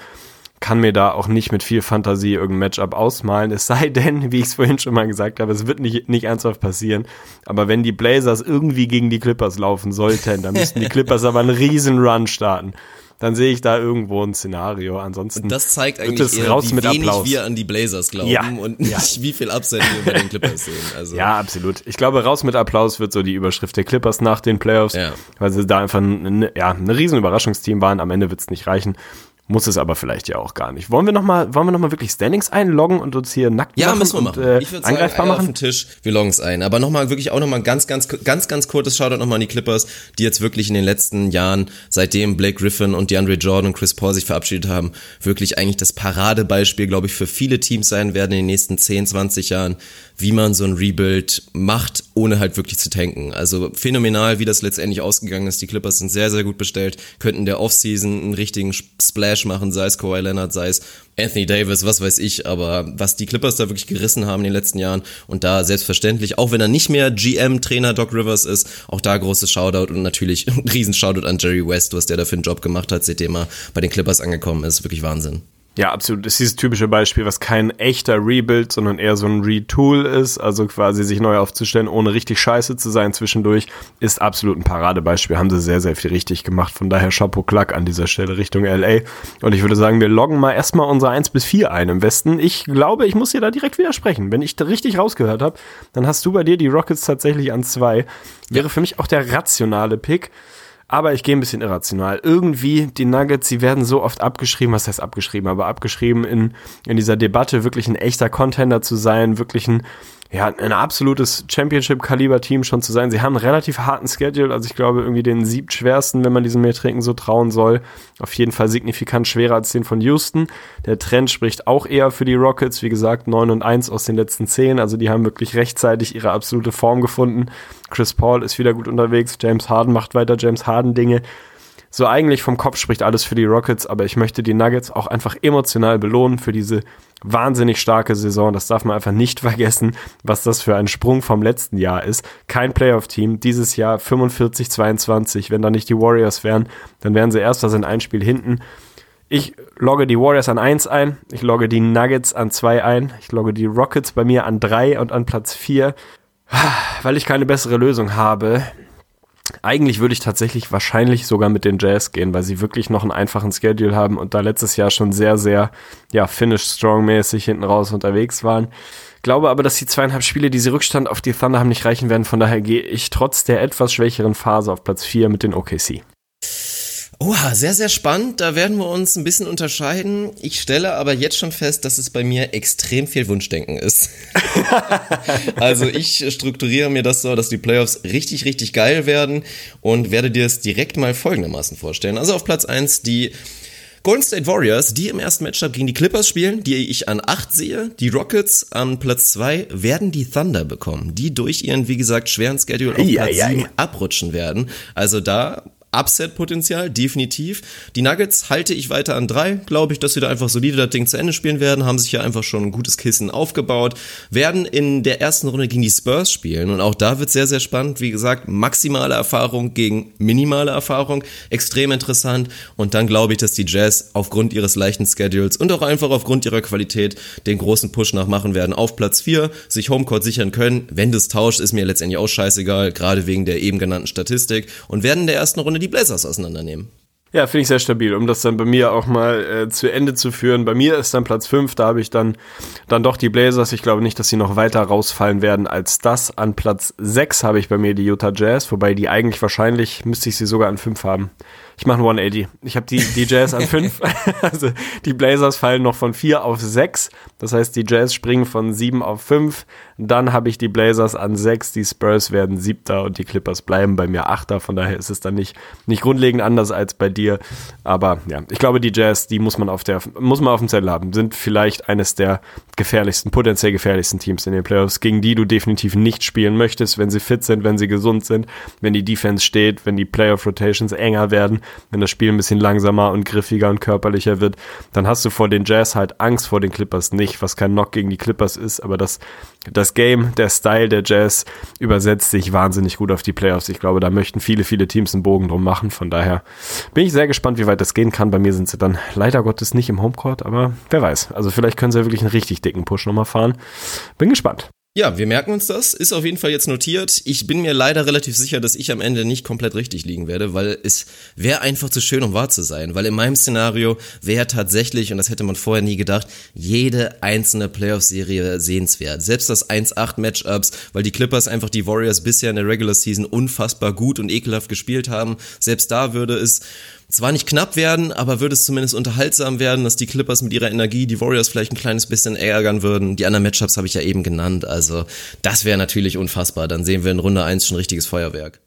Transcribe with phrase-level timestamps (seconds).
[0.61, 3.51] Kann mir da auch nicht mit viel Fantasie irgendein Matchup ausmalen.
[3.51, 6.25] Es sei denn, wie ich es vorhin schon mal gesagt habe, es wird nicht, nicht
[6.25, 7.07] ernsthaft passieren.
[7.47, 11.41] Aber wenn die Blazers irgendwie gegen die Clippers laufen sollten, dann müssten die Clippers aber
[11.41, 12.75] einen riesen Run starten
[13.21, 14.99] dann sehe ich da irgendwo ein Szenario.
[14.99, 17.27] Ansonsten und das zeigt eigentlich eher, raus wie mit wenig Applaus.
[17.27, 18.43] wir an die Blazers glauben Ja.
[18.49, 19.23] und nicht, Ja.
[19.23, 20.75] wie viel Upside wir bei den Clippers sehen.
[20.97, 21.83] Also Ja, absolut.
[21.87, 25.13] Ich glaube, raus mit Applaus wird so die Überschrift der Clippers nach den Playoffs, Ja.
[25.39, 28.01] weil sie da einfach ein, ja, ein riesen Überraschungsteam waren.
[28.01, 28.97] Am Ende wird es nicht reichen.
[29.51, 30.91] Muss es aber vielleicht ja auch gar nicht.
[30.91, 33.89] Wollen wir nochmal, wollen wir noch mal wirklich Standings einloggen und uns hier nackt Ja,
[33.89, 34.43] machen müssen wir und machen.
[34.45, 35.47] Äh, ich würde sagen, angreifbar Eier auf machen?
[35.49, 36.63] den Tisch, wir loggen es ein.
[36.63, 39.89] Aber nochmal, wirklich auch nochmal ganz, ganz, ganz, ganz kurzes Shoutout nochmal an die Clippers,
[40.21, 43.93] die jetzt wirklich in den letzten Jahren, seitdem Blake Griffin und DeAndre Jordan und Chris
[43.93, 48.31] Paul sich verabschiedet haben, wirklich eigentlich das Paradebeispiel, glaube ich, für viele Teams sein werden
[48.31, 49.75] in den nächsten 10, 20 Jahren,
[50.17, 53.33] wie man so ein Rebuild macht, ohne halt wirklich zu tanken.
[53.33, 55.61] Also phänomenal, wie das letztendlich ausgegangen ist.
[55.61, 59.87] Die Clippers sind sehr, sehr gut bestellt, könnten der Offseason einen richtigen Splash machen, sei
[59.87, 60.81] es Kawhi Leonard, sei es
[61.19, 64.53] Anthony Davis, was weiß ich, aber was die Clippers da wirklich gerissen haben in den
[64.53, 69.01] letzten Jahren und da selbstverständlich, auch wenn er nicht mehr GM-Trainer Doc Rivers ist, auch
[69.01, 72.37] da großes Shoutout und natürlich ein riesen Shoutout an Jerry West, was der da für
[72.37, 74.85] einen Job gemacht hat, seitdem er bei den Clippers angekommen ist.
[74.85, 75.43] Wirklich Wahnsinn.
[75.79, 76.27] Ja, absolut.
[76.27, 80.37] Das ist dieses typische Beispiel, was kein echter Rebuild, sondern eher so ein Retool ist,
[80.39, 83.67] also quasi sich neu aufzustellen, ohne richtig scheiße zu sein zwischendurch,
[84.01, 85.39] ist absolut ein Paradebeispiel.
[85.39, 86.75] Haben sie sehr, sehr viel richtig gemacht.
[86.75, 89.03] Von daher Chapeau Klack an dieser Stelle Richtung LA.
[89.43, 92.41] Und ich würde sagen, wir loggen mal erstmal unsere 1 bis 4 ein im Westen.
[92.41, 94.33] Ich glaube, ich muss dir da direkt widersprechen.
[94.33, 95.57] Wenn ich da richtig rausgehört habe,
[95.93, 98.07] dann hast du bei dir die Rockets tatsächlich an zwei.
[98.51, 100.33] Wäre für mich auch der rationale Pick.
[100.93, 102.21] Aber ich gehe ein bisschen irrational.
[102.25, 106.97] Irgendwie, die Nuggets, sie werden so oft abgeschrieben, was heißt abgeschrieben, aber abgeschrieben in, in
[106.97, 109.87] dieser Debatte, wirklich ein echter Contender zu sein, wirklich ein,
[110.33, 113.11] ja, ein absolutes Championship-Kaliber-Team schon zu sein.
[113.11, 116.63] Sie haben einen relativ harten Schedule, also ich glaube irgendwie den siebtschwersten, wenn man diesen
[116.63, 117.81] Metriken so trauen soll.
[118.21, 120.47] Auf jeden Fall signifikant schwerer als den von Houston.
[120.87, 122.81] Der Trend spricht auch eher für die Rockets.
[122.81, 124.79] Wie gesagt, 9 und 1 aus den letzten 10.
[124.79, 127.47] Also die haben wirklich rechtzeitig ihre absolute Form gefunden.
[127.91, 129.37] Chris Paul ist wieder gut unterwegs.
[129.41, 131.23] James Harden macht weiter James Harden Dinge.
[131.93, 135.09] So eigentlich vom Kopf spricht alles für die Rockets, aber ich möchte die Nuggets auch
[135.09, 136.83] einfach emotional belohnen für diese
[137.25, 138.53] wahnsinnig starke Saison.
[138.53, 142.27] Das darf man einfach nicht vergessen, was das für ein Sprung vom letzten Jahr ist.
[142.47, 145.51] Kein Playoff-Team, dieses Jahr 45-22.
[145.51, 146.69] Wenn da nicht die Warriors wären,
[147.01, 148.61] dann wären sie erst was in ein Spiel hinten.
[149.29, 153.31] Ich logge die Warriors an 1 ein, ich logge die Nuggets an 2 ein, ich
[153.31, 155.95] logge die Rockets bei mir an 3 und an Platz 4.
[157.03, 158.63] Weil ich keine bessere Lösung habe,
[159.63, 163.13] Eigentlich würde ich tatsächlich wahrscheinlich sogar mit den Jazz gehen, weil sie wirklich noch einen
[163.13, 165.71] einfachen Schedule haben und da letztes Jahr schon sehr, sehr,
[166.13, 168.69] ja, Finish-Strong-mäßig hinten raus unterwegs waren.
[169.23, 172.09] Glaube aber, dass die zweieinhalb Spiele, die sie Rückstand auf die Thunder haben, nicht reichen
[172.09, 172.25] werden.
[172.25, 176.03] Von daher gehe ich trotz der etwas schwächeren Phase auf Platz 4 mit den OKC.
[177.23, 178.41] Oha, sehr, sehr spannend.
[178.41, 180.31] Da werden wir uns ein bisschen unterscheiden.
[180.41, 184.09] Ich stelle aber jetzt schon fest, dass es bei mir extrem viel Wunschdenken ist.
[185.57, 189.45] also ich strukturiere mir das so, dass die Playoffs richtig, richtig geil werden
[189.83, 192.17] und werde dir es direkt mal folgendermaßen vorstellen.
[192.17, 193.33] Also auf Platz 1 die
[194.03, 197.53] Golden State Warriors, die im ersten Matchup gegen die Clippers spielen, die ich an 8
[197.53, 197.91] sehe.
[198.01, 202.59] Die Rockets an Platz 2 werden die Thunder bekommen, die durch ihren, wie gesagt, schweren
[202.59, 204.71] Schedule auf Platz 7 abrutschen werden.
[204.95, 207.63] Also da Upset-Potenzial, definitiv.
[207.97, 209.55] Die Nuggets halte ich weiter an drei.
[209.67, 211.85] Glaube ich, dass sie da einfach solide das Ding zu Ende spielen werden.
[211.85, 213.95] Haben sich ja einfach schon ein gutes Kissen aufgebaut.
[214.31, 216.71] Werden in der ersten Runde gegen die Spurs spielen.
[216.71, 218.01] Und auch da wird sehr, sehr spannend.
[218.01, 221.25] Wie gesagt, maximale Erfahrung gegen minimale Erfahrung.
[221.51, 222.49] Extrem interessant.
[222.77, 226.45] Und dann glaube ich, dass die Jazz aufgrund ihres leichten Schedules und auch einfach aufgrund
[226.45, 227.17] ihrer Qualität
[227.47, 230.87] den großen Push nachmachen werden auf Platz vier, sich Homecourt sichern können.
[230.93, 234.69] Wenn das tauscht, ist mir letztendlich auch scheißegal, gerade wegen der eben genannten Statistik.
[234.87, 236.91] Und werden in der ersten Runde die Blazers auseinandernehmen.
[237.33, 240.15] Ja, finde ich sehr stabil, um das dann bei mir auch mal äh, zu Ende
[240.15, 240.65] zu führen.
[240.65, 242.37] Bei mir ist dann Platz 5, da habe ich dann,
[242.89, 243.73] dann doch die Blazers.
[243.73, 246.37] Ich glaube nicht, dass sie noch weiter rausfallen werden als das.
[246.37, 250.29] An Platz 6 habe ich bei mir die Utah Jazz, wobei die eigentlich wahrscheinlich, müsste
[250.29, 251.31] ich sie sogar an 5 haben.
[251.81, 252.47] Ich mache ein 180.
[252.61, 254.03] Ich habe die, die Jazz an 5.
[254.43, 254.71] also
[255.07, 257.09] die Blazers fallen noch von 4 auf 6.
[257.39, 259.65] Das heißt, die Jazz springen von 7 auf 5.
[259.97, 261.73] Dann habe ich die Blazers an 6.
[261.73, 264.61] Die Spurs werden siebter und die Clippers bleiben bei mir Achter.
[264.61, 265.57] Von daher ist es dann nicht,
[265.87, 267.39] nicht grundlegend anders als bei dir.
[267.83, 270.69] Aber ja, ich glaube, die Jazz, die muss man auf der, muss man auf dem
[270.69, 271.15] Zettel haben.
[271.15, 272.43] Sind vielleicht eines der
[272.77, 277.09] gefährlichsten, potenziell gefährlichsten Teams in den Playoffs, gegen die du definitiv nicht spielen möchtest, wenn
[277.09, 278.47] sie fit sind, wenn sie gesund sind,
[278.83, 282.61] wenn die Defense steht, wenn die Playoff Rotations enger werden wenn das Spiel ein bisschen
[282.61, 284.57] langsamer und griffiger und körperlicher wird,
[284.93, 287.93] dann hast du vor den Jazz halt Angst vor den Clippers nicht, was kein Knock
[287.93, 289.19] gegen die Clippers ist, aber das,
[289.71, 291.45] das Game, der Style der Jazz
[291.79, 293.69] übersetzt sich wahnsinnig gut auf die Playoffs.
[293.69, 295.91] Ich glaube, da möchten viele, viele Teams einen Bogen drum machen.
[295.91, 296.43] Von daher
[296.95, 298.31] bin ich sehr gespannt, wie weit das gehen kann.
[298.31, 301.33] Bei mir sind sie dann leider Gottes nicht im Homecourt, aber wer weiß.
[301.33, 303.55] Also vielleicht können sie ja wirklich einen richtig dicken Push nochmal fahren.
[304.19, 304.71] Bin gespannt.
[304.97, 305.95] Ja, wir merken uns das.
[305.95, 307.23] Ist auf jeden Fall jetzt notiert.
[307.25, 310.53] Ich bin mir leider relativ sicher, dass ich am Ende nicht komplett richtig liegen werde,
[310.53, 312.97] weil es wäre einfach zu schön, um wahr zu sein.
[312.97, 317.69] Weil in meinem Szenario wäre tatsächlich, und das hätte man vorher nie gedacht, jede einzelne
[317.69, 319.23] Playoff-Serie sehenswert.
[319.23, 323.93] Selbst das 1-8-Matchups, weil die Clippers einfach die Warriors bisher in der Regular Season unfassbar
[323.93, 325.37] gut und ekelhaft gespielt haben.
[325.61, 326.63] Selbst da würde es
[327.11, 330.71] zwar nicht knapp werden, aber würde es zumindest unterhaltsam werden, dass die Clippers mit ihrer
[330.71, 333.17] Energie die Warriors vielleicht ein kleines bisschen ärgern würden.
[333.17, 335.05] Die anderen Matchups habe ich ja eben genannt, also
[335.43, 336.69] das wäre natürlich unfassbar.
[336.69, 338.61] Dann sehen wir in Runde 1 schon richtiges Feuerwerk.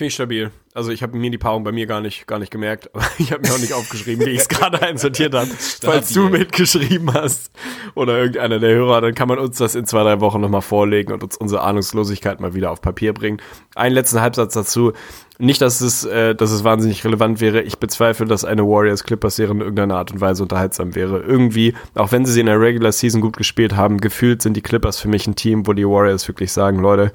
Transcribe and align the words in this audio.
Finde 0.00 0.08
ich 0.08 0.14
stabil. 0.14 0.50
Also 0.72 0.92
ich 0.92 1.02
habe 1.02 1.18
mir 1.18 1.30
die 1.30 1.36
Paarung 1.36 1.62
bei 1.62 1.72
mir 1.72 1.84
gar 1.84 2.00
nicht, 2.00 2.26
gar 2.26 2.38
nicht 2.38 2.50
gemerkt, 2.50 2.88
aber 2.94 3.04
ich 3.18 3.32
habe 3.32 3.46
mir 3.46 3.52
auch 3.52 3.58
nicht 3.58 3.74
aufgeschrieben, 3.74 4.24
wie 4.24 4.30
ich 4.30 4.40
es 4.40 4.48
gerade 4.48 4.80
einsortiert 4.80 5.34
habe. 5.34 5.50
Falls 5.82 6.14
du 6.14 6.30
mitgeschrieben 6.30 7.12
hast 7.12 7.50
oder 7.94 8.16
irgendeiner 8.16 8.58
der 8.58 8.74
Hörer, 8.74 9.02
dann 9.02 9.14
kann 9.14 9.28
man 9.28 9.38
uns 9.38 9.58
das 9.58 9.74
in 9.74 9.84
zwei, 9.84 10.02
drei 10.02 10.20
Wochen 10.20 10.40
nochmal 10.40 10.62
vorlegen 10.62 11.12
und 11.12 11.22
uns 11.22 11.36
unsere 11.36 11.60
Ahnungslosigkeit 11.60 12.40
mal 12.40 12.54
wieder 12.54 12.70
auf 12.70 12.80
Papier 12.80 13.12
bringen. 13.12 13.42
Einen 13.74 13.94
letzten 13.94 14.22
Halbsatz 14.22 14.54
dazu. 14.54 14.94
Nicht, 15.38 15.60
dass 15.60 15.82
es, 15.82 16.06
äh, 16.06 16.34
dass 16.34 16.50
es 16.50 16.64
wahnsinnig 16.64 17.04
relevant 17.04 17.42
wäre. 17.42 17.60
Ich 17.60 17.76
bezweifle, 17.76 18.24
dass 18.24 18.46
eine 18.46 18.62
Warriors-Clippers-Serie 18.62 19.52
in 19.52 19.60
irgendeiner 19.60 19.96
Art 19.96 20.12
und 20.12 20.22
Weise 20.22 20.44
unterhaltsam 20.44 20.94
wäre. 20.94 21.20
Irgendwie, 21.20 21.74
auch 21.94 22.10
wenn 22.10 22.24
sie 22.24 22.32
sie 22.32 22.40
in 22.40 22.46
der 22.46 22.58
Regular 22.58 22.92
Season 22.92 23.20
gut 23.20 23.36
gespielt 23.36 23.76
haben, 23.76 23.98
gefühlt 23.98 24.40
sind 24.40 24.56
die 24.56 24.62
Clippers 24.62 24.98
für 24.98 25.08
mich 25.08 25.26
ein 25.26 25.36
Team, 25.36 25.66
wo 25.66 25.74
die 25.74 25.86
Warriors 25.86 26.26
wirklich 26.26 26.52
sagen, 26.52 26.78
Leute, 26.78 27.12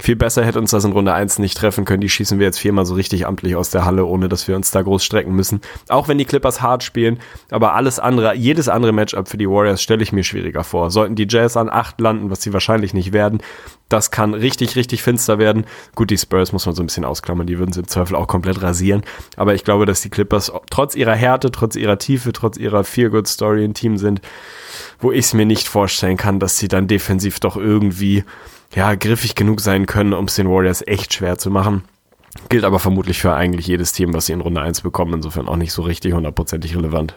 viel 0.00 0.16
besser 0.16 0.44
hätte 0.44 0.58
uns 0.58 0.72
das 0.72 0.84
in 0.84 0.92
Runde 0.92 1.12
1 1.12 1.38
nicht 1.38 1.56
treffen 1.56 1.84
können. 1.84 2.00
Die 2.00 2.08
schießen 2.08 2.38
wir 2.38 2.46
jetzt 2.46 2.58
viermal 2.58 2.84
so 2.84 2.94
richtig 2.94 3.26
amtlich 3.26 3.56
aus 3.56 3.70
der 3.70 3.84
Halle, 3.84 4.04
ohne 4.04 4.28
dass 4.28 4.48
wir 4.48 4.56
uns 4.56 4.70
da 4.70 4.82
groß 4.82 5.04
strecken 5.04 5.34
müssen. 5.34 5.60
Auch 5.88 6.08
wenn 6.08 6.18
die 6.18 6.24
Clippers 6.24 6.62
hart 6.62 6.82
spielen, 6.82 7.20
aber 7.50 7.74
alles 7.74 7.98
andere, 7.98 8.34
jedes 8.34 8.68
andere 8.68 8.92
Matchup 8.92 9.28
für 9.28 9.36
die 9.36 9.48
Warriors 9.48 9.82
stelle 9.82 10.02
ich 10.02 10.12
mir 10.12 10.24
schwieriger 10.24 10.64
vor. 10.64 10.90
Sollten 10.90 11.14
die 11.14 11.26
Jazz 11.28 11.56
an 11.56 11.68
8 11.70 12.00
landen, 12.00 12.30
was 12.30 12.42
sie 12.42 12.52
wahrscheinlich 12.52 12.92
nicht 12.92 13.12
werden, 13.12 13.40
das 13.88 14.10
kann 14.10 14.34
richtig, 14.34 14.76
richtig 14.76 15.02
finster 15.02 15.38
werden. 15.38 15.66
Gut, 15.94 16.10
die 16.10 16.18
Spurs 16.18 16.52
muss 16.52 16.66
man 16.66 16.74
so 16.74 16.82
ein 16.82 16.86
bisschen 16.86 17.04
ausklammern, 17.04 17.46
die 17.46 17.58
würden 17.58 17.72
sie 17.72 17.80
im 17.80 17.86
Zweifel 17.86 18.16
auch 18.16 18.26
komplett 18.26 18.62
rasieren. 18.62 19.02
Aber 19.36 19.54
ich 19.54 19.62
glaube, 19.62 19.86
dass 19.86 20.00
die 20.00 20.10
Clippers 20.10 20.50
trotz 20.70 20.96
ihrer 20.96 21.14
Härte, 21.14 21.50
trotz 21.52 21.76
ihrer 21.76 21.98
Tiefe, 21.98 22.32
trotz 22.32 22.56
ihrer 22.56 22.82
Feel-Good-Story 22.82 23.62
ein 23.62 23.74
Team 23.74 23.98
sind, 23.98 24.20
wo 24.98 25.12
ich 25.12 25.26
es 25.26 25.34
mir 25.34 25.46
nicht 25.46 25.68
vorstellen 25.68 26.16
kann, 26.16 26.40
dass 26.40 26.58
sie 26.58 26.68
dann 26.68 26.88
defensiv 26.88 27.40
doch 27.40 27.56
irgendwie 27.56 28.24
ja, 28.74 28.94
griffig 28.94 29.34
genug 29.34 29.60
sein 29.60 29.86
können, 29.86 30.12
um 30.12 30.26
es 30.26 30.34
den 30.34 30.48
Warriors 30.48 30.86
echt 30.86 31.14
schwer 31.14 31.38
zu 31.38 31.50
machen. 31.50 31.84
Gilt 32.48 32.64
aber 32.64 32.78
vermutlich 32.78 33.20
für 33.20 33.34
eigentlich 33.34 33.66
jedes 33.66 33.92
Team, 33.92 34.12
was 34.12 34.26
sie 34.26 34.32
in 34.32 34.40
Runde 34.40 34.60
1 34.60 34.80
bekommen, 34.80 35.14
insofern 35.14 35.48
auch 35.48 35.56
nicht 35.56 35.72
so 35.72 35.82
richtig 35.82 36.12
hundertprozentig 36.14 36.76
relevant. 36.76 37.14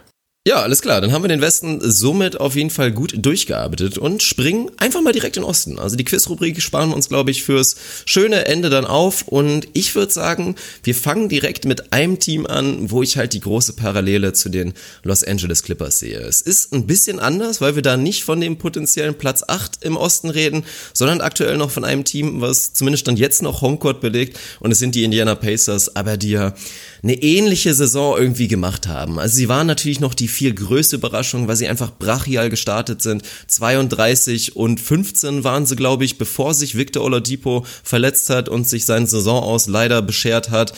Ja, 0.48 0.62
alles 0.62 0.82
klar. 0.82 1.02
Dann 1.02 1.12
haben 1.12 1.26
wir 1.26 1.28
den 1.28 1.42
Westen 1.42 1.82
somit 1.82 2.40
auf 2.40 2.56
jeden 2.56 2.70
Fall 2.70 2.94
gut 2.94 3.14
durchgearbeitet 3.18 3.98
und 3.98 4.24
springen 4.24 4.72
einfach 4.78 5.02
mal 5.02 5.12
direkt 5.12 5.36
in 5.36 5.44
den 5.44 5.50
Osten. 5.50 5.78
Also 5.78 5.98
die 5.98 6.06
Quizrubrik 6.06 6.62
sparen 6.62 6.92
wir 6.92 6.96
uns, 6.96 7.10
glaube 7.10 7.32
ich, 7.32 7.44
fürs 7.44 7.76
schöne 8.06 8.46
Ende 8.46 8.70
dann 8.70 8.86
auf. 8.86 9.28
Und 9.28 9.68
ich 9.74 9.94
würde 9.94 10.14
sagen, 10.14 10.56
wir 10.84 10.96
fangen 10.96 11.28
direkt 11.28 11.66
mit 11.66 11.92
einem 11.92 12.20
Team 12.20 12.46
an, 12.46 12.90
wo 12.90 13.04
ich 13.04 13.18
halt 13.18 13.34
die 13.34 13.42
große 13.42 13.74
Parallele 13.74 14.32
zu 14.32 14.48
den 14.48 14.74
Los 15.04 15.22
Angeles 15.22 15.64
Clippers 15.64 16.00
sehe. 16.00 16.22
Es 16.22 16.40
ist 16.40 16.72
ein 16.72 16.88
bisschen 16.88 17.20
anders, 17.20 17.60
weil 17.60 17.76
wir 17.76 17.82
da 17.82 17.98
nicht 17.98 18.24
von 18.24 18.40
dem 18.40 18.58
potenziellen 18.58 19.16
Platz 19.18 19.44
8 19.46 19.84
im 19.84 19.98
Osten 19.98 20.30
reden, 20.30 20.64
sondern 20.94 21.20
aktuell 21.20 21.58
noch 21.58 21.72
von 21.72 21.84
einem 21.84 22.06
Team, 22.06 22.40
was 22.40 22.72
zumindest 22.72 23.06
dann 23.10 23.18
jetzt 23.18 23.42
noch 23.42 23.62
Homecourt 23.62 24.00
belegt. 24.00 24.40
Und 24.62 24.72
es 24.72 24.80
sind 24.80 24.96
die 24.96 25.04
Indiana 25.04 25.36
Pacers, 25.36 25.94
aber 25.98 26.16
die 26.16 26.30
ja 26.30 26.54
eine 27.04 27.22
ähnliche 27.22 27.74
Saison 27.74 28.18
irgendwie 28.18 28.48
gemacht 28.48 28.88
haben. 28.88 29.20
Also 29.20 29.36
sie 29.36 29.50
waren 29.50 29.68
natürlich 29.68 30.00
noch 30.00 30.14
die 30.14 30.30
viel 30.38 30.54
größte 30.54 30.98
Überraschung, 30.98 31.48
weil 31.48 31.56
sie 31.56 31.68
einfach 31.68 31.98
brachial 31.98 32.52
gestartet 32.52 33.02
sind. 33.02 33.24
32 33.48 34.56
und 34.56 34.80
15 34.80 35.44
waren 35.44 35.66
sie, 35.66 35.76
glaube 35.76 36.06
ich, 36.06 36.20
bevor 36.20 36.54
sich 36.54 36.78
Victor 36.78 37.04
Oladipo 37.04 37.66
verletzt 37.84 38.30
hat 38.30 38.48
und 38.48 38.70
sich 38.70 38.86
seinen 38.86 39.08
Saison 39.08 39.42
aus 39.42 39.66
leider 39.66 40.04
beschert 40.04 40.52
hat. 40.52 40.74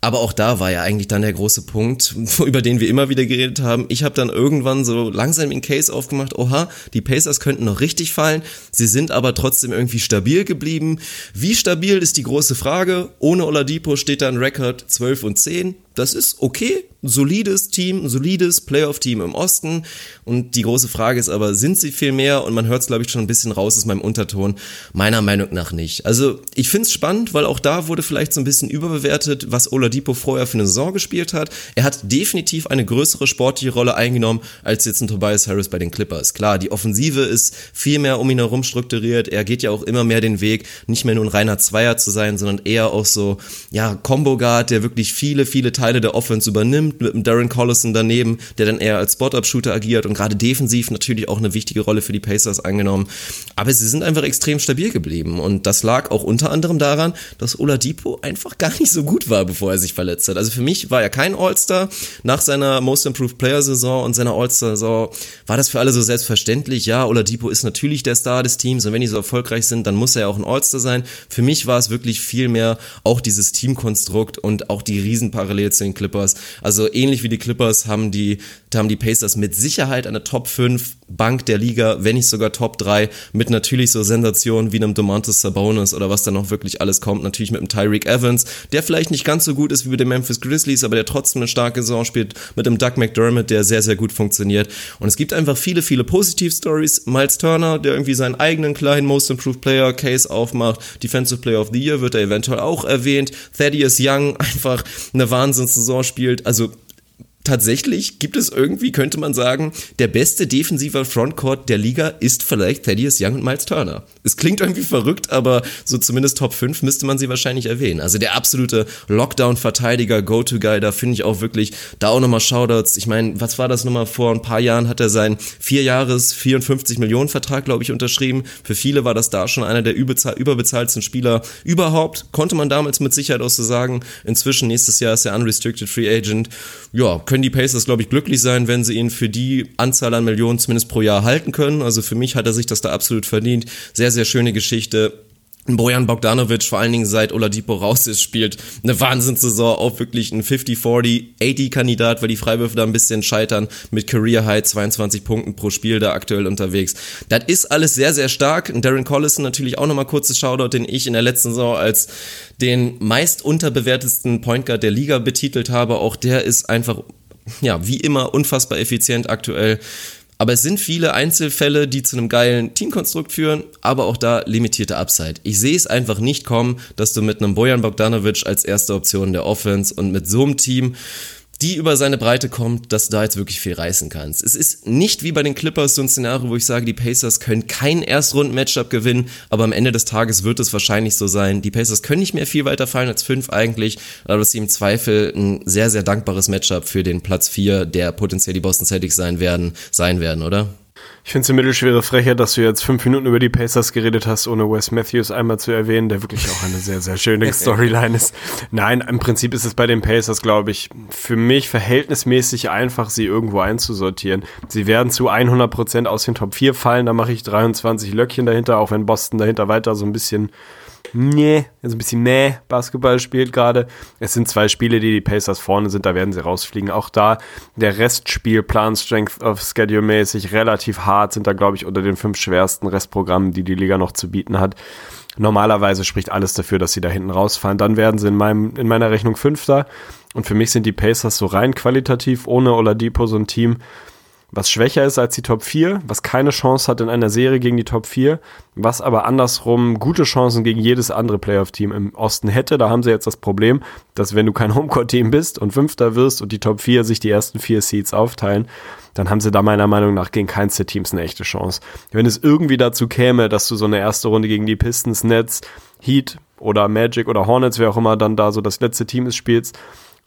Aber 0.00 0.20
auch 0.20 0.32
da 0.32 0.60
war 0.60 0.70
ja 0.70 0.82
eigentlich 0.82 1.08
dann 1.08 1.22
der 1.22 1.34
große 1.34 1.62
Punkt, 1.62 2.14
über 2.46 2.62
den 2.62 2.80
wir 2.80 2.88
immer 2.88 3.10
wieder 3.10 3.26
geredet 3.26 3.60
haben. 3.60 3.84
Ich 3.88 4.02
habe 4.02 4.14
dann 4.14 4.30
irgendwann 4.30 4.86
so 4.86 5.10
langsam 5.10 5.50
den 5.50 5.60
Case 5.60 5.92
aufgemacht, 5.92 6.38
oha, 6.38 6.70
die 6.94 7.02
Pacers 7.02 7.40
könnten 7.40 7.64
noch 7.64 7.80
richtig 7.80 8.12
fallen, 8.12 8.42
sie 8.70 8.86
sind 8.86 9.10
aber 9.10 9.34
trotzdem 9.34 9.72
irgendwie 9.72 10.00
stabil 10.00 10.44
geblieben. 10.44 11.00
Wie 11.34 11.54
stabil 11.54 11.98
ist 11.98 12.16
die 12.16 12.22
große 12.22 12.54
Frage? 12.54 13.10
Ohne 13.18 13.44
Oladipo 13.44 13.96
steht 13.96 14.22
da 14.22 14.28
ein 14.28 14.38
Rekord 14.38 14.84
12 14.88 15.22
und 15.24 15.38
10 15.38 15.74
das 15.96 16.14
ist 16.14 16.36
okay, 16.40 16.84
solides 17.08 17.68
Team, 17.68 18.08
solides 18.08 18.60
Playoff-Team 18.60 19.20
im 19.20 19.34
Osten. 19.34 19.84
Und 20.24 20.54
die 20.54 20.62
große 20.62 20.88
Frage 20.88 21.20
ist 21.20 21.28
aber, 21.28 21.54
sind 21.54 21.78
sie 21.78 21.92
viel 21.92 22.12
mehr? 22.12 22.44
Und 22.44 22.54
man 22.54 22.66
hört 22.66 22.82
es, 22.82 22.86
glaube 22.86 23.04
ich, 23.04 23.10
schon 23.10 23.22
ein 23.22 23.26
bisschen 23.26 23.52
raus 23.52 23.76
aus 23.76 23.84
meinem 23.84 24.00
Unterton. 24.00 24.56
Meiner 24.92 25.22
Meinung 25.22 25.48
nach 25.52 25.72
nicht. 25.72 26.06
Also 26.06 26.40
ich 26.54 26.68
finde 26.68 26.86
es 26.86 26.92
spannend, 26.92 27.34
weil 27.34 27.44
auch 27.44 27.60
da 27.60 27.88
wurde 27.88 28.02
vielleicht 28.02 28.32
so 28.32 28.40
ein 28.40 28.44
bisschen 28.44 28.70
überbewertet, 28.70 29.50
was 29.50 29.72
Oladipo 29.72 30.14
vorher 30.14 30.46
für 30.46 30.54
eine 30.54 30.66
Saison 30.66 30.92
gespielt 30.92 31.32
hat. 31.32 31.50
Er 31.74 31.84
hat 31.84 32.00
definitiv 32.10 32.66
eine 32.66 32.84
größere 32.84 33.26
sportliche 33.26 33.72
Rolle 33.72 33.94
eingenommen, 33.94 34.40
als 34.62 34.84
jetzt 34.84 35.00
ein 35.00 35.08
Tobias 35.08 35.46
Harris 35.46 35.68
bei 35.68 35.78
den 35.78 35.90
Clippers. 35.90 36.34
Klar, 36.34 36.58
die 36.58 36.72
Offensive 36.72 37.20
ist 37.20 37.54
viel 37.72 37.98
mehr 37.98 38.18
um 38.18 38.30
ihn 38.30 38.38
herum 38.38 38.62
strukturiert. 38.62 39.28
Er 39.28 39.44
geht 39.44 39.62
ja 39.62 39.70
auch 39.70 39.82
immer 39.82 40.04
mehr 40.04 40.20
den 40.20 40.40
Weg, 40.40 40.66
nicht 40.86 41.04
mehr 41.04 41.14
nur 41.14 41.24
ein 41.24 41.28
reiner 41.28 41.58
Zweier 41.58 41.96
zu 41.96 42.10
sein, 42.10 42.38
sondern 42.38 42.64
eher 42.64 42.92
auch 42.92 43.06
so, 43.06 43.38
ja, 43.70 43.94
Combo-Guard, 43.94 44.70
der 44.70 44.82
wirklich 44.82 45.12
viele, 45.12 45.46
viele 45.46 45.72
Teile 45.72 45.85
Teile 45.86 46.00
der 46.00 46.16
Offense 46.16 46.50
übernimmt, 46.50 47.00
mit 47.00 47.14
dem 47.14 47.22
Darren 47.22 47.48
Collison 47.48 47.94
daneben, 47.94 48.38
der 48.58 48.66
dann 48.66 48.80
eher 48.80 48.98
als 48.98 49.12
Spot-Up-Shooter 49.12 49.72
agiert 49.72 50.04
und 50.04 50.14
gerade 50.14 50.34
defensiv 50.34 50.90
natürlich 50.90 51.28
auch 51.28 51.38
eine 51.38 51.54
wichtige 51.54 51.82
Rolle 51.82 52.02
für 52.02 52.12
die 52.12 52.18
Pacers 52.18 52.58
eingenommen. 52.58 53.06
Aber 53.54 53.72
sie 53.72 53.86
sind 53.86 54.02
einfach 54.02 54.24
extrem 54.24 54.58
stabil 54.58 54.90
geblieben 54.90 55.38
und 55.38 55.64
das 55.64 55.84
lag 55.84 56.10
auch 56.10 56.24
unter 56.24 56.50
anderem 56.50 56.80
daran, 56.80 57.12
dass 57.38 57.60
Oladipo 57.60 58.18
einfach 58.20 58.58
gar 58.58 58.72
nicht 58.80 58.90
so 58.90 59.04
gut 59.04 59.30
war, 59.30 59.44
bevor 59.44 59.70
er 59.70 59.78
sich 59.78 59.92
verletzt 59.92 60.26
hat. 60.26 60.36
Also 60.36 60.50
für 60.50 60.60
mich 60.60 60.90
war 60.90 61.02
er 61.02 61.08
kein 61.08 61.36
All-Star. 61.36 61.88
Nach 62.24 62.40
seiner 62.40 62.80
Most 62.80 63.06
Improved 63.06 63.38
Player 63.38 63.62
Saison 63.62 64.02
und 64.02 64.14
seiner 64.14 64.32
All-Star-Saison 64.32 65.10
war 65.46 65.56
das 65.56 65.68
für 65.68 65.78
alle 65.78 65.92
so 65.92 66.02
selbstverständlich. 66.02 66.86
Ja, 66.86 67.06
Oladipo 67.06 67.48
ist 67.48 67.62
natürlich 67.62 68.02
der 68.02 68.16
Star 68.16 68.42
des 68.42 68.56
Teams 68.56 68.84
und 68.86 68.92
wenn 68.92 69.02
die 69.02 69.06
so 69.06 69.18
erfolgreich 69.18 69.68
sind, 69.68 69.86
dann 69.86 69.94
muss 69.94 70.16
er 70.16 70.22
ja 70.22 70.26
auch 70.26 70.36
ein 70.36 70.44
All-Star 70.44 70.80
sein. 70.80 71.04
Für 71.28 71.42
mich 71.42 71.68
war 71.68 71.78
es 71.78 71.90
wirklich 71.90 72.20
viel 72.20 72.48
mehr 72.48 72.76
auch 73.04 73.20
dieses 73.20 73.52
Teamkonstrukt 73.52 74.38
und 74.38 74.68
auch 74.68 74.82
die 74.82 74.98
Riesenparallele 74.98 75.75
zu 75.76 75.84
den 75.84 75.94
Clippers. 75.94 76.34
Also 76.62 76.92
ähnlich 76.92 77.22
wie 77.22 77.28
die 77.28 77.38
Clippers 77.38 77.86
haben 77.86 78.10
die, 78.10 78.38
haben 78.74 78.88
die 78.88 78.96
Pacers 78.96 79.36
mit 79.36 79.54
Sicherheit 79.54 80.06
eine 80.06 80.24
Top 80.24 80.48
5 80.48 80.96
Bank 81.08 81.46
der 81.46 81.58
Liga, 81.58 81.98
wenn 82.00 82.16
nicht 82.16 82.26
sogar 82.26 82.52
Top 82.52 82.78
3, 82.78 83.08
mit 83.32 83.48
natürlich 83.48 83.92
so 83.92 84.02
Sensationen 84.02 84.72
wie 84.72 84.76
einem 84.76 84.94
Domantas 84.94 85.40
Sabonis 85.40 85.94
oder 85.94 86.10
was 86.10 86.24
da 86.24 86.30
noch 86.30 86.50
wirklich 86.50 86.80
alles 86.80 87.00
kommt. 87.00 87.22
Natürlich 87.22 87.52
mit 87.52 87.60
einem 87.60 87.68
Tyreek 87.68 88.06
Evans, 88.06 88.44
der 88.72 88.82
vielleicht 88.82 89.10
nicht 89.10 89.24
ganz 89.24 89.44
so 89.44 89.54
gut 89.54 89.70
ist 89.72 89.84
wie 89.84 89.90
mit 89.90 90.00
den 90.00 90.08
Memphis 90.08 90.40
Grizzlies, 90.40 90.84
aber 90.84 90.96
der 90.96 91.04
trotzdem 91.04 91.42
eine 91.42 91.48
starke 91.48 91.82
Saison 91.82 92.04
spielt, 92.04 92.34
mit 92.56 92.66
einem 92.66 92.78
Doug 92.78 92.96
McDermott, 92.96 93.50
der 93.50 93.62
sehr, 93.62 93.82
sehr 93.82 93.96
gut 93.96 94.12
funktioniert. 94.12 94.68
Und 94.98 95.08
es 95.08 95.16
gibt 95.16 95.32
einfach 95.32 95.56
viele, 95.56 95.82
viele 95.82 96.04
Positiv-Stories. 96.04 97.06
Miles 97.06 97.38
Turner, 97.38 97.78
der 97.78 97.92
irgendwie 97.92 98.14
seinen 98.14 98.34
eigenen 98.34 98.74
kleinen 98.74 99.06
Most 99.06 99.30
Improved 99.30 99.60
Player 99.60 99.92
Case 99.92 100.28
aufmacht. 100.28 100.80
Defensive 101.02 101.40
Player 101.40 101.60
of 101.60 101.70
the 101.72 101.78
Year 101.78 102.00
wird 102.00 102.14
er 102.14 102.22
eventuell 102.22 102.60
auch 102.60 102.84
erwähnt. 102.84 103.30
Thaddeus 103.56 103.98
Young 104.00 104.36
einfach 104.38 104.82
eine 105.14 105.30
Wahnsinnssaison 105.66 106.04
spielt. 106.04 106.46
Also 106.46 106.70
tatsächlich 107.46 108.18
gibt 108.18 108.36
es 108.36 108.48
irgendwie, 108.48 108.92
könnte 108.92 109.18
man 109.18 109.32
sagen, 109.32 109.72
der 109.98 110.08
beste 110.08 110.46
defensiver 110.46 111.04
Frontcourt 111.04 111.68
der 111.68 111.78
Liga 111.78 112.08
ist 112.08 112.42
vielleicht 112.42 112.84
Thaddeus 112.84 113.20
Young 113.20 113.34
und 113.34 113.44
Miles 113.44 113.64
Turner. 113.64 114.02
Es 114.22 114.36
klingt 114.36 114.60
irgendwie 114.60 114.82
verrückt, 114.82 115.30
aber 115.30 115.62
so 115.84 115.98
zumindest 115.98 116.38
Top 116.38 116.52
5 116.52 116.82
müsste 116.82 117.06
man 117.06 117.18
sie 117.18 117.28
wahrscheinlich 117.28 117.66
erwähnen. 117.66 118.00
Also 118.00 118.18
der 118.18 118.34
absolute 118.34 118.86
Lockdown-Verteidiger, 119.08 120.22
Go-To-Guy, 120.22 120.80
da 120.80 120.92
finde 120.92 121.14
ich 121.14 121.22
auch 121.22 121.40
wirklich, 121.40 121.72
da 121.98 122.08
auch 122.08 122.20
nochmal 122.20 122.40
Shoutouts. 122.40 122.96
Ich 122.96 123.06
meine, 123.06 123.40
was 123.40 123.58
war 123.58 123.68
das 123.68 123.84
nochmal? 123.84 124.06
Vor 124.06 124.32
ein 124.32 124.42
paar 124.42 124.60
Jahren 124.60 124.88
hat 124.88 125.00
er 125.00 125.08
seinen 125.08 125.38
vier 125.38 125.82
Jahres 125.82 126.32
54 126.32 126.98
Millionen 126.98 127.28
Vertrag, 127.28 127.64
glaube 127.64 127.82
ich, 127.82 127.92
unterschrieben. 127.92 128.44
Für 128.64 128.74
viele 128.74 129.04
war 129.04 129.14
das 129.14 129.30
da 129.30 129.48
schon 129.48 129.64
einer 129.64 129.82
der 129.82 129.94
überbezahlten 129.94 131.02
Spieler 131.02 131.42
überhaupt. 131.64 132.26
Konnte 132.32 132.54
man 132.54 132.68
damals 132.68 133.00
mit 133.00 133.14
Sicherheit 133.14 133.42
auch 133.42 133.50
so 133.50 133.62
sagen. 133.62 134.00
Inzwischen 134.24 134.68
nächstes 134.68 135.00
Jahr 135.00 135.14
ist 135.14 135.24
er 135.24 135.34
Unrestricted 135.34 135.88
Free 135.88 136.14
Agent. 136.14 136.48
Ja, 136.92 137.18
können 137.36 137.42
die 137.42 137.50
Pacers, 137.50 137.84
glaube 137.84 138.00
ich, 138.00 138.08
glücklich 138.08 138.40
sein, 138.40 138.66
wenn 138.66 138.82
sie 138.82 138.94
ihn 138.94 139.10
für 139.10 139.28
die 139.28 139.66
Anzahl 139.76 140.14
an 140.14 140.24
Millionen 140.24 140.58
zumindest 140.58 140.88
pro 140.88 141.02
Jahr 141.02 141.22
halten 141.22 141.52
können. 141.52 141.82
Also 141.82 142.00
für 142.00 142.14
mich 142.14 142.34
hat 142.34 142.46
er 142.46 142.54
sich 142.54 142.64
das 142.64 142.80
da 142.80 142.92
absolut 142.92 143.26
verdient. 143.26 143.66
Sehr, 143.92 144.10
sehr 144.10 144.24
schöne 144.24 144.54
Geschichte. 144.54 145.12
Bojan 145.66 146.06
Bogdanovic, 146.06 146.62
vor 146.62 146.78
allen 146.78 146.92
Dingen 146.92 147.04
seit 147.04 147.32
Oladipo 147.34 147.74
raus 147.74 148.06
ist, 148.06 148.22
spielt 148.22 148.56
eine 148.82 148.98
Wahnsinnssaison, 148.98 149.76
auch 149.76 149.98
wirklich 149.98 150.32
ein 150.32 150.42
50-40, 150.42 151.38
80-Kandidat, 151.42 152.22
weil 152.22 152.28
die 152.28 152.36
Freiwürfe 152.36 152.76
da 152.76 152.84
ein 152.84 152.92
bisschen 152.92 153.22
scheitern, 153.22 153.68
mit 153.90 154.06
Career 154.06 154.46
High 154.46 154.62
22 154.62 155.24
Punkten 155.24 155.56
pro 155.56 155.68
Spiel 155.68 155.98
da 155.98 156.12
aktuell 156.12 156.46
unterwegs. 156.46 156.94
Das 157.28 157.44
ist 157.48 157.66
alles 157.66 157.94
sehr, 157.94 158.14
sehr 158.14 158.30
stark. 158.30 158.70
Und 158.74 158.82
Darren 158.82 159.04
Collison 159.04 159.42
natürlich 159.42 159.76
auch 159.76 159.86
nochmal 159.86 160.06
kurzes 160.06 160.38
Shoutout, 160.38 160.68
den 160.68 160.86
ich 160.88 161.06
in 161.06 161.12
der 161.12 161.22
letzten 161.22 161.50
Saison 161.50 161.76
als 161.76 162.08
den 162.62 162.96
meist 163.00 163.44
unterbewertesten 163.44 164.40
Point 164.40 164.64
Guard 164.64 164.82
der 164.82 164.90
Liga 164.90 165.18
betitelt 165.18 165.68
habe. 165.68 165.98
Auch 165.98 166.16
der 166.16 166.44
ist 166.44 166.70
einfach 166.70 167.02
ja, 167.60 167.86
wie 167.86 167.96
immer 167.96 168.34
unfassbar 168.34 168.78
effizient 168.78 169.28
aktuell. 169.30 169.78
Aber 170.38 170.52
es 170.52 170.62
sind 170.62 170.78
viele 170.78 171.14
Einzelfälle, 171.14 171.88
die 171.88 172.02
zu 172.02 172.16
einem 172.16 172.28
geilen 172.28 172.74
Teamkonstrukt 172.74 173.32
führen, 173.32 173.64
aber 173.80 174.04
auch 174.04 174.18
da 174.18 174.42
limitierte 174.44 174.96
Upside. 174.98 175.40
Ich 175.44 175.58
sehe 175.58 175.74
es 175.74 175.86
einfach 175.86 176.18
nicht 176.18 176.44
kommen, 176.44 176.78
dass 176.96 177.14
du 177.14 177.22
mit 177.22 177.40
einem 177.40 177.54
Bojan 177.54 177.80
Bogdanovic 177.80 178.46
als 178.46 178.64
erste 178.64 178.94
Option 178.94 179.32
der 179.32 179.46
Offense 179.46 179.94
und 179.94 180.12
mit 180.12 180.28
so 180.28 180.42
einem 180.42 180.58
Team 180.58 180.94
die 181.62 181.76
über 181.76 181.96
seine 181.96 182.18
Breite 182.18 182.48
kommt, 182.48 182.92
dass 182.92 183.08
du 183.08 183.12
da 183.12 183.22
jetzt 183.22 183.36
wirklich 183.36 183.60
viel 183.60 183.74
reißen 183.74 184.08
kannst. 184.08 184.42
Es 184.42 184.54
ist 184.54 184.86
nicht 184.86 185.22
wie 185.22 185.32
bei 185.32 185.42
den 185.42 185.54
Clippers 185.54 185.94
so 185.94 186.02
ein 186.02 186.08
Szenario, 186.08 186.48
wo 186.48 186.56
ich 186.56 186.66
sage, 186.66 186.84
die 186.84 186.92
Pacers 186.92 187.40
können 187.40 187.66
kein 187.66 188.02
Erstrunden-Matchup 188.02 188.90
gewinnen, 188.90 189.28
aber 189.48 189.64
am 189.64 189.72
Ende 189.72 189.92
des 189.92 190.04
Tages 190.04 190.42
wird 190.42 190.60
es 190.60 190.72
wahrscheinlich 190.72 191.16
so 191.16 191.26
sein. 191.26 191.62
Die 191.62 191.70
Pacers 191.70 192.02
können 192.02 192.20
nicht 192.20 192.34
mehr 192.34 192.46
viel 192.46 192.64
weiter 192.64 192.86
fallen 192.86 193.08
als 193.08 193.22
fünf 193.22 193.50
eigentlich, 193.50 193.98
aber 194.24 194.38
dass 194.38 194.50
sie 194.50 194.58
im 194.58 194.68
Zweifel 194.68 195.32
ein 195.34 195.60
sehr, 195.64 195.90
sehr 195.90 196.02
dankbares 196.02 196.48
Matchup 196.48 196.88
für 196.88 197.02
den 197.02 197.22
Platz 197.22 197.48
vier, 197.48 197.86
der 197.86 198.12
potenziell 198.12 198.54
die 198.54 198.60
Boston 198.60 198.86
Celtics 198.86 199.16
sein 199.16 199.40
werden, 199.40 199.72
sein 199.90 200.20
werden, 200.20 200.42
oder? 200.42 200.68
Ich 201.24 201.32
finde 201.32 201.42
es 201.42 201.50
eine 201.50 201.56
mittelschwere 201.56 202.02
Frechheit, 202.02 202.38
dass 202.38 202.54
du 202.54 202.62
jetzt 202.62 202.84
fünf 202.84 203.04
Minuten 203.04 203.26
über 203.26 203.38
die 203.38 203.48
Pacers 203.48 203.92
geredet 203.92 204.26
hast, 204.26 204.46
ohne 204.46 204.70
Wes 204.70 204.92
Matthews 204.92 205.30
einmal 205.30 205.58
zu 205.58 205.72
erwähnen, 205.72 206.08
der 206.08 206.22
wirklich 206.22 206.48
auch 206.48 206.62
eine 206.62 206.76
sehr, 206.76 207.00
sehr 207.00 207.16
schöne 207.16 207.52
Storyline 207.52 208.14
ist. 208.14 208.34
Nein, 208.70 209.00
im 209.00 209.18
Prinzip 209.18 209.52
ist 209.52 209.64
es 209.64 209.74
bei 209.74 209.86
den 209.86 210.02
Pacers, 210.02 210.40
glaube 210.40 210.70
ich, 210.70 210.88
für 211.10 211.36
mich 211.36 211.68
verhältnismäßig 211.68 212.70
einfach, 212.70 213.10
sie 213.10 213.24
irgendwo 213.24 213.60
einzusortieren. 213.60 214.44
Sie 214.68 214.86
werden 214.86 215.10
zu 215.10 215.28
100 215.28 215.70
Prozent 215.70 216.08
aus 216.08 216.24
den 216.24 216.36
Top 216.36 216.54
4 216.54 216.74
fallen, 216.74 217.06
da 217.06 217.12
mache 217.12 217.32
ich 217.32 217.42
23 217.42 218.14
Löckchen 218.14 218.46
dahinter, 218.46 218.78
auch 218.78 218.92
wenn 218.92 219.06
Boston 219.06 219.38
dahinter 219.38 219.66
weiter 219.66 219.96
so 219.96 220.04
ein 220.06 220.12
bisschen 220.12 220.50
nee, 221.12 221.66
also 221.82 221.94
ein 221.94 221.98
bisschen 221.98 222.22
meh 222.22 222.54
Basketball 222.68 223.18
spielt 223.18 223.52
gerade. 223.52 223.86
Es 224.20 224.32
sind 224.34 224.48
zwei 224.48 224.68
Spiele, 224.68 225.00
die 225.00 225.12
die 225.12 225.20
Pacers 225.20 225.58
vorne 225.58 225.90
sind, 225.90 226.06
da 226.06 226.14
werden 226.14 226.32
sie 226.32 226.42
rausfliegen. 226.42 226.90
Auch 226.90 227.10
da 227.10 227.38
der 227.76 227.98
Restspielplan 227.98 228.96
Strength 228.96 229.42
of 229.42 229.60
Schedule 229.60 230.02
mäßig 230.02 230.52
relativ 230.52 231.00
hart, 231.00 231.32
sind 231.32 231.46
da 231.46 231.52
glaube 231.52 231.76
ich 231.76 231.86
unter 231.86 232.02
den 232.02 232.16
fünf 232.16 232.36
schwersten 232.38 232.86
Restprogrammen, 232.86 233.52
die 233.52 233.64
die 233.64 233.74
Liga 233.74 233.98
noch 233.98 234.12
zu 234.12 234.30
bieten 234.30 234.58
hat. 234.60 234.74
Normalerweise 235.38 236.04
spricht 236.04 236.32
alles 236.32 236.54
dafür, 236.54 236.78
dass 236.78 236.92
sie 236.92 237.00
da 237.00 237.08
hinten 237.08 237.30
rausfallen. 237.30 237.78
Dann 237.78 237.96
werden 237.96 238.18
sie 238.18 238.28
in, 238.28 238.36
meinem, 238.36 238.74
in 238.76 238.88
meiner 238.88 239.10
Rechnung 239.10 239.36
Fünfter. 239.36 239.86
Und 240.34 240.46
für 240.46 240.54
mich 240.54 240.70
sind 240.70 240.86
die 240.86 240.92
Pacers 240.92 241.36
so 241.36 241.46
rein 241.46 241.74
qualitativ 241.74 242.46
ohne 242.46 242.72
Oladipo 242.72 243.26
so 243.26 243.36
ein 243.36 243.46
Team, 243.46 243.78
was 244.52 244.70
schwächer 244.70 245.04
ist 245.04 245.18
als 245.18 245.34
die 245.34 245.42
Top 245.42 245.62
4, 245.62 246.00
was 246.06 246.22
keine 246.22 246.50
Chance 246.50 246.90
hat 246.90 247.00
in 247.00 247.08
einer 247.08 247.30
Serie 247.30 247.58
gegen 247.58 247.76
die 247.76 247.84
Top 247.84 248.06
4, 248.06 248.38
was 248.76 249.00
aber 249.00 249.26
andersrum 249.26 249.98
gute 249.98 250.22
Chancen 250.22 250.62
gegen 250.62 250.80
jedes 250.80 251.10
andere 251.10 251.38
Playoff-Team 251.38 251.90
im 251.92 252.14
Osten 252.14 252.48
hätte. 252.48 252.78
Da 252.78 252.88
haben 252.88 253.02
sie 253.02 253.10
jetzt 253.10 253.26
das 253.26 253.36
Problem, 253.36 253.82
dass 254.14 254.34
wenn 254.34 254.46
du 254.46 254.52
kein 254.52 254.74
Homecourt-Team 254.74 255.30
bist 255.30 255.58
und 255.58 255.72
Fünfter 255.72 256.14
wirst 256.14 256.42
und 256.42 256.52
die 256.52 256.60
Top 256.60 256.80
4 256.80 257.02
sich 257.04 257.18
die 257.18 257.30
ersten 257.30 257.58
vier 257.58 257.82
Seeds 257.82 258.14
aufteilen, 258.14 258.68
dann 259.14 259.30
haben 259.30 259.40
sie 259.40 259.50
da 259.50 259.62
meiner 259.62 259.86
Meinung 259.86 260.14
nach 260.14 260.30
gegen 260.30 260.46
keins 260.46 260.76
der 260.76 260.86
Teams 260.86 261.12
eine 261.12 261.22
echte 261.22 261.42
Chance. 261.42 261.80
Wenn 262.12 262.26
es 262.26 262.38
irgendwie 262.38 262.76
dazu 262.76 263.08
käme, 263.08 263.48
dass 263.48 263.66
du 263.66 263.74
so 263.74 263.86
eine 263.86 263.98
erste 263.98 264.28
Runde 264.28 264.46
gegen 264.46 264.66
die 264.66 264.76
Pistons, 264.76 265.24
Nets, 265.24 265.62
Heat 266.00 266.38
oder 266.58 266.88
Magic 266.88 267.28
oder 267.28 267.46
Hornets, 267.46 267.78
wer 267.78 267.90
auch 267.90 267.96
immer 267.96 268.16
dann 268.16 268.36
da 268.36 268.52
so 268.52 268.60
das 268.60 268.80
letzte 268.80 269.06
Team 269.06 269.26
ist, 269.26 269.36
spielst, 269.36 269.78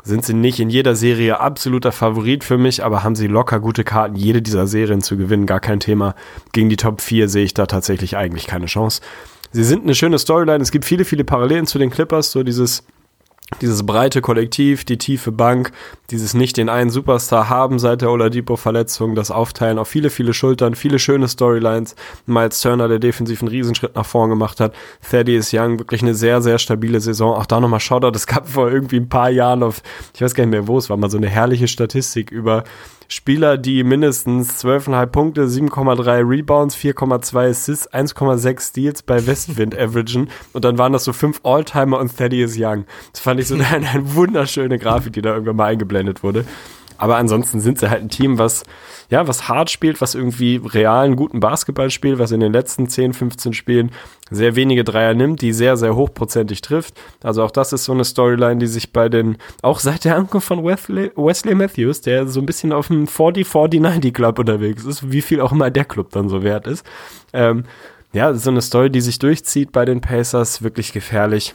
sind 0.04 0.26
sie 0.26 0.34
nicht 0.34 0.60
in 0.60 0.70
jeder 0.70 0.96
Serie 0.96 1.40
absoluter 1.40 1.92
Favorit 1.92 2.44
für 2.44 2.58
mich, 2.58 2.84
aber 2.84 3.04
haben 3.04 3.16
sie 3.16 3.28
locker 3.28 3.60
gute 3.60 3.84
Karten, 3.84 4.16
jede 4.16 4.42
dieser 4.42 4.66
Serien 4.68 5.02
zu 5.02 5.18
gewinnen, 5.18 5.46
gar 5.46 5.60
kein 5.60 5.80
Thema. 5.80 6.16
Gegen 6.52 6.70
die 6.70 6.78
Top 6.78 7.02
4 7.02 7.28
sehe 7.30 7.44
ich 7.44 7.54
da 7.54 7.66
tatsächlich 7.66 8.18
eigentlich 8.18 8.48
keine 8.48 8.68
Chance. 8.68 9.02
Sie 9.52 9.64
sind 9.64 9.84
eine 9.84 9.96
schöne 9.96 10.20
Storyline, 10.20 10.62
es 10.62 10.72
gibt 10.72 10.86
viele, 10.86 11.06
viele 11.06 11.24
Parallelen 11.24 11.66
zu 11.66 11.80
den 11.80 11.90
Clippers, 11.90 12.32
so 12.32 12.44
dieses 12.44 12.84
dieses 13.62 13.86
breite 13.86 14.22
Kollektiv, 14.22 14.86
die 14.86 14.98
tiefe 14.98 15.32
Bank, 15.32 15.72
dieses 16.12 16.34
nicht 16.34 16.58
den 16.58 16.70
einen 16.70 16.90
Superstar 16.90 17.50
haben 17.50 17.80
seit 17.80 18.02
der 18.02 18.12
Oladipo-Verletzung, 18.12 19.16
das 19.16 19.32
Aufteilen 19.32 19.80
auf 19.80 19.88
viele, 19.88 20.10
viele 20.10 20.34
Schultern, 20.34 20.76
viele 20.76 21.00
schöne 21.00 21.28
Storylines. 21.28 21.96
Miles 22.26 22.62
Turner, 22.62 22.88
der 22.88 23.00
defensiv 23.00 23.42
einen 23.42 23.50
Riesenschritt 23.50 23.96
nach 23.96 24.06
vorn 24.06 24.30
gemacht 24.30 24.60
hat. 24.60 24.74
Thaddeus 25.10 25.52
Young, 25.54 25.80
wirklich 25.80 26.02
eine 26.02 26.14
sehr, 26.14 26.42
sehr 26.42 26.60
stabile 26.60 27.02
Saison. 27.02 27.36
Auch 27.36 27.46
da 27.46 27.60
nochmal 27.60 27.80
Shoutout, 27.80 28.16
es 28.16 28.28
gab 28.28 28.48
vor 28.48 28.72
irgendwie 28.72 28.98
ein 28.98 29.10
paar 29.10 29.30
Jahren 29.30 29.64
auf, 29.64 29.82
ich 30.14 30.22
weiß 30.22 30.34
gar 30.36 30.46
nicht 30.46 30.52
mehr 30.52 30.68
wo, 30.68 30.78
es 30.78 30.90
war 30.90 30.98
mal 30.98 31.10
so 31.10 31.18
eine 31.18 31.28
herrliche 31.28 31.68
Statistik 31.68 32.32
über 32.32 32.64
Spieler, 33.12 33.58
die 33.58 33.84
mindestens 33.84 34.64
12,5 34.64 35.06
Punkte, 35.08 35.46
7,3 35.48 36.30
Rebounds, 36.30 36.76
4,2 36.78 37.50
Assists, 37.50 37.92
1,6 37.92 38.70
Steals 38.70 39.02
bei 39.02 39.26
Westwind 39.26 39.76
averagen. 39.76 40.30
Und 40.54 40.64
dann 40.64 40.78
waren 40.78 40.94
das 40.94 41.06
so 41.06 41.12
fünf 41.12 41.42
Alltimer 41.44 42.00
und 42.00 42.16
Thaddeus 42.16 42.54
Young. 42.56 42.86
Das 43.12 43.22
fand 43.22 43.40
ich 43.40 43.48
so 43.48 43.56
eine, 43.72 43.90
eine 43.90 44.14
wunderschöne 44.14 44.78
Grafik, 44.78 45.14
die 45.14 45.24
da 45.24 45.34
irgendwann 45.34 45.56
mal 45.56 45.66
eingeblendet 45.66 46.22
wurde. 46.22 46.46
Aber 47.00 47.16
ansonsten 47.16 47.62
sind 47.62 47.80
sie 47.80 47.90
halt 47.90 48.02
ein 48.02 48.10
Team, 48.10 48.38
was, 48.38 48.64
ja, 49.10 49.28
was 49.28 49.48
hart 49.48 49.72
spielt, 49.72 50.02
was 50.02 50.16
irgendwie 50.16 50.62
realen, 50.64 51.16
guten 51.16 51.40
Basketball 51.40 51.90
spielt, 51.90 52.20
was 52.20 52.32
in 52.32 52.42
den 52.42 52.52
letzten 52.52 52.90
10, 52.90 53.14
15 53.14 53.54
Spielen 53.54 53.92
sehr 54.32 54.56
wenige 54.56 54.84
Dreier 54.84 55.14
nimmt, 55.14 55.42
die 55.42 55.54
sehr, 55.54 55.78
sehr 55.78 55.96
hochprozentig 55.96 56.62
trifft. 56.62 57.00
Also 57.24 57.44
auch 57.44 57.52
das 57.52 57.74
ist 57.74 57.86
so 57.86 57.94
eine 57.94 58.06
Storyline, 58.06 58.58
die 58.58 58.68
sich 58.68 58.94
bei 58.94 59.10
den, 59.10 59.38
auch 59.62 59.80
seit 59.80 60.06
der 60.06 60.16
Ankunft 60.16 60.48
von 60.48 60.64
Wesley, 60.64 61.12
Wesley 61.16 61.56
Matthews, 61.56 62.02
der 62.02 62.28
so 62.28 62.40
ein 62.40 62.46
bisschen 62.46 62.72
auf 62.72 62.88
dem 62.88 63.06
40-40-90 63.06 64.12
Club 64.14 64.40
unterwegs 64.40 64.86
ist, 64.86 65.12
wie 65.12 65.22
viel 65.22 65.42
auch 65.42 65.52
immer 65.52 65.72
der 65.72 65.86
Club 65.86 66.12
dann 66.12 66.30
so 66.30 66.44
wert 66.44 66.68
ist. 66.68 66.86
Ähm, 67.34 67.64
ja, 68.12 68.34
so 68.34 68.50
eine 68.50 68.62
Story, 68.62 68.90
die 68.90 69.02
sich 69.02 69.20
durchzieht 69.20 69.72
bei 69.72 69.86
den 69.86 70.02
Pacers, 70.02 70.64
wirklich 70.64 70.94
gefährlich 70.94 71.54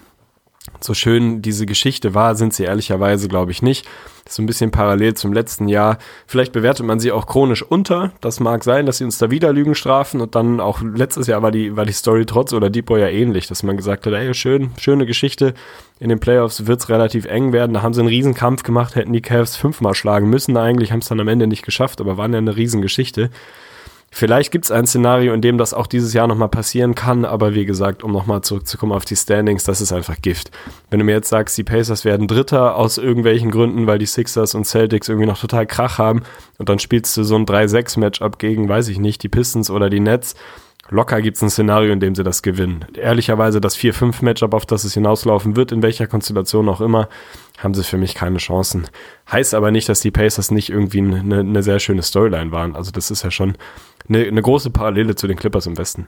so 0.81 0.95
schön 0.95 1.43
diese 1.43 1.67
Geschichte 1.67 2.15
war, 2.15 2.35
sind 2.35 2.55
sie 2.55 2.65
ehrlicherweise, 2.65 3.29
glaube 3.29 3.53
ich, 3.53 3.63
nicht. 3.63 3.87
Ist 4.25 4.37
so 4.37 4.43
ein 4.43 4.47
bisschen 4.47 4.71
parallel 4.71 5.13
zum 5.15 5.35
letzten 5.35 5.69
Jahr. 5.69 5.99
Vielleicht 6.27 6.53
bewertet 6.53 6.87
man 6.87 6.99
sie 6.99 7.13
auch 7.13 7.27
chronisch 7.27 7.63
unter. 7.63 8.13
Das 8.23 8.41
mag 8.41 8.65
sein, 8.65 8.87
dass 8.87 8.99
sie 8.99 9.05
uns 9.05 9.19
da 9.19 9.31
wieder 9.31 9.53
Lügen 9.53 9.75
strafen. 9.75 10.23
Und 10.23 10.35
dann 10.35 10.61
auch 10.61 10.81
letztes 10.81 11.27
Jahr 11.27 11.43
war 11.43 11.51
die, 11.51 11.77
war 11.77 11.85
die 11.85 11.93
Story 11.93 12.25
trotz 12.25 12.55
oder 12.55 12.71
Deep 12.71 12.87
Boy 12.87 13.03
ja 13.03 13.09
ähnlich, 13.09 13.47
dass 13.47 13.63
man 13.63 13.77
gesagt 13.77 14.07
hat, 14.07 14.15
ey, 14.15 14.33
schön, 14.33 14.71
schöne 14.79 15.05
Geschichte. 15.05 15.53
In 16.01 16.09
den 16.09 16.21
Playoffs 16.21 16.67
wird's 16.67 16.89
relativ 16.89 17.27
eng 17.27 17.53
werden. 17.53 17.75
Da 17.75 17.83
haben 17.83 17.93
sie 17.93 18.01
einen 18.01 18.09
Riesenkampf 18.09 18.63
gemacht, 18.63 18.95
hätten 18.95 19.13
die 19.13 19.23
Cavs 19.23 19.57
fünfmal 19.57 19.95
schlagen 19.95 20.31
müssen. 20.31 20.57
Eigentlich 20.57 20.93
haben 20.93 21.01
es 21.01 21.09
dann 21.09 21.21
am 21.21 21.29
Ende 21.29 21.47
nicht 21.47 21.65
geschafft, 21.65 22.01
aber 22.01 22.17
waren 22.17 22.33
ja 22.33 22.39
eine 22.39 22.57
Riesengeschichte. 22.57 23.29
Vielleicht 24.17 24.53
gibt 24.53 24.67
es 24.67 24.71
ein 24.71 24.87
Szenario, 24.87 25.35
in 25.35 25.41
dem 25.41 25.59
das 25.59 25.75
auch 25.75 25.89
dieses 25.89 26.15
Jahr 26.15 26.29
nochmal 26.29 26.49
passieren 26.49 26.95
kann, 26.95 27.25
aber 27.25 27.53
wie 27.55 27.65
gesagt, 27.65 28.05
um 28.05 28.13
nochmal 28.13 28.43
zurückzukommen 28.43 28.93
auf 28.93 29.05
die 29.05 29.17
Standings, 29.17 29.65
das 29.65 29.81
ist 29.81 29.93
einfach 29.93 30.23
Gift. 30.23 30.53
Wenn 30.89 31.01
du 31.01 31.05
mir 31.05 31.17
jetzt 31.17 31.31
sagst, 31.31 31.59
die 31.59 31.65
Pacers 31.65 32.05
werden 32.05 32.29
Dritter 32.29 32.77
aus 32.77 32.97
irgendwelchen 32.97 33.51
Gründen, 33.51 33.89
weil 33.89 33.99
die 33.99 34.07
Sixers 34.07 34.55
und 34.55 34.69
Celtics 34.69 35.09
irgendwie 35.09 35.27
noch 35.27 35.41
total 35.41 35.67
Krach 35.67 35.99
haben 35.99 36.23
und 36.59 36.69
dann 36.69 36.79
spielst 36.79 37.17
du 37.17 37.25
so 37.25 37.35
ein 37.35 37.45
3-6-Matchup 37.45 38.39
gegen, 38.39 38.69
weiß 38.69 38.87
ich 38.87 39.01
nicht, 39.01 39.21
die 39.25 39.29
Pistons 39.29 39.69
oder 39.69 39.91
die 39.91 39.99
Nets, 39.99 40.37
Locker 40.91 41.21
gibt 41.21 41.39
es 41.39 41.43
ein 41.43 41.51
Szenario, 41.51 41.93
in 41.93 41.99
dem 41.99 42.15
sie 42.15 42.23
das 42.23 42.43
gewinnen. 42.43 42.85
Ehrlicherweise 42.95 43.61
das 43.61 43.77
4-5-Matchup, 43.77 44.55
auf 44.55 44.67
das 44.67 44.85
es 44.85 44.95
hinauslaufen 44.95 45.57
wird, 45.57 45.73
in 45.73 45.83
welcher 45.83 46.07
Konstellation 46.07 46.69
auch 46.69 46.81
immer, 46.81 47.09
haben 47.59 47.75
sie 47.75 47.85
für 47.85 47.99
mich 47.99 48.15
keine 48.15 48.39
Chancen. 48.39 48.89
Heißt 49.31 49.55
aber 49.55 49.71
nicht, 49.71 49.89
dass 49.89 50.01
die 50.01 50.11
Pacers 50.11 50.51
nicht 50.51 50.71
irgendwie 50.71 50.99
eine, 50.99 51.41
eine 51.41 51.63
sehr 51.63 51.79
schöne 51.79 52.03
Storyline 52.03 52.53
waren. 52.53 52.75
Also 52.75 52.91
das 52.91 53.11
ist 53.11 53.23
ja 53.23 53.31
schon 53.31 53.57
eine, 54.09 54.25
eine 54.25 54.43
große 54.43 54.71
Parallele 54.71 55.15
zu 55.15 55.27
den 55.27 55.37
Clippers 55.37 55.67
im 55.67 55.79
Westen. 55.79 56.07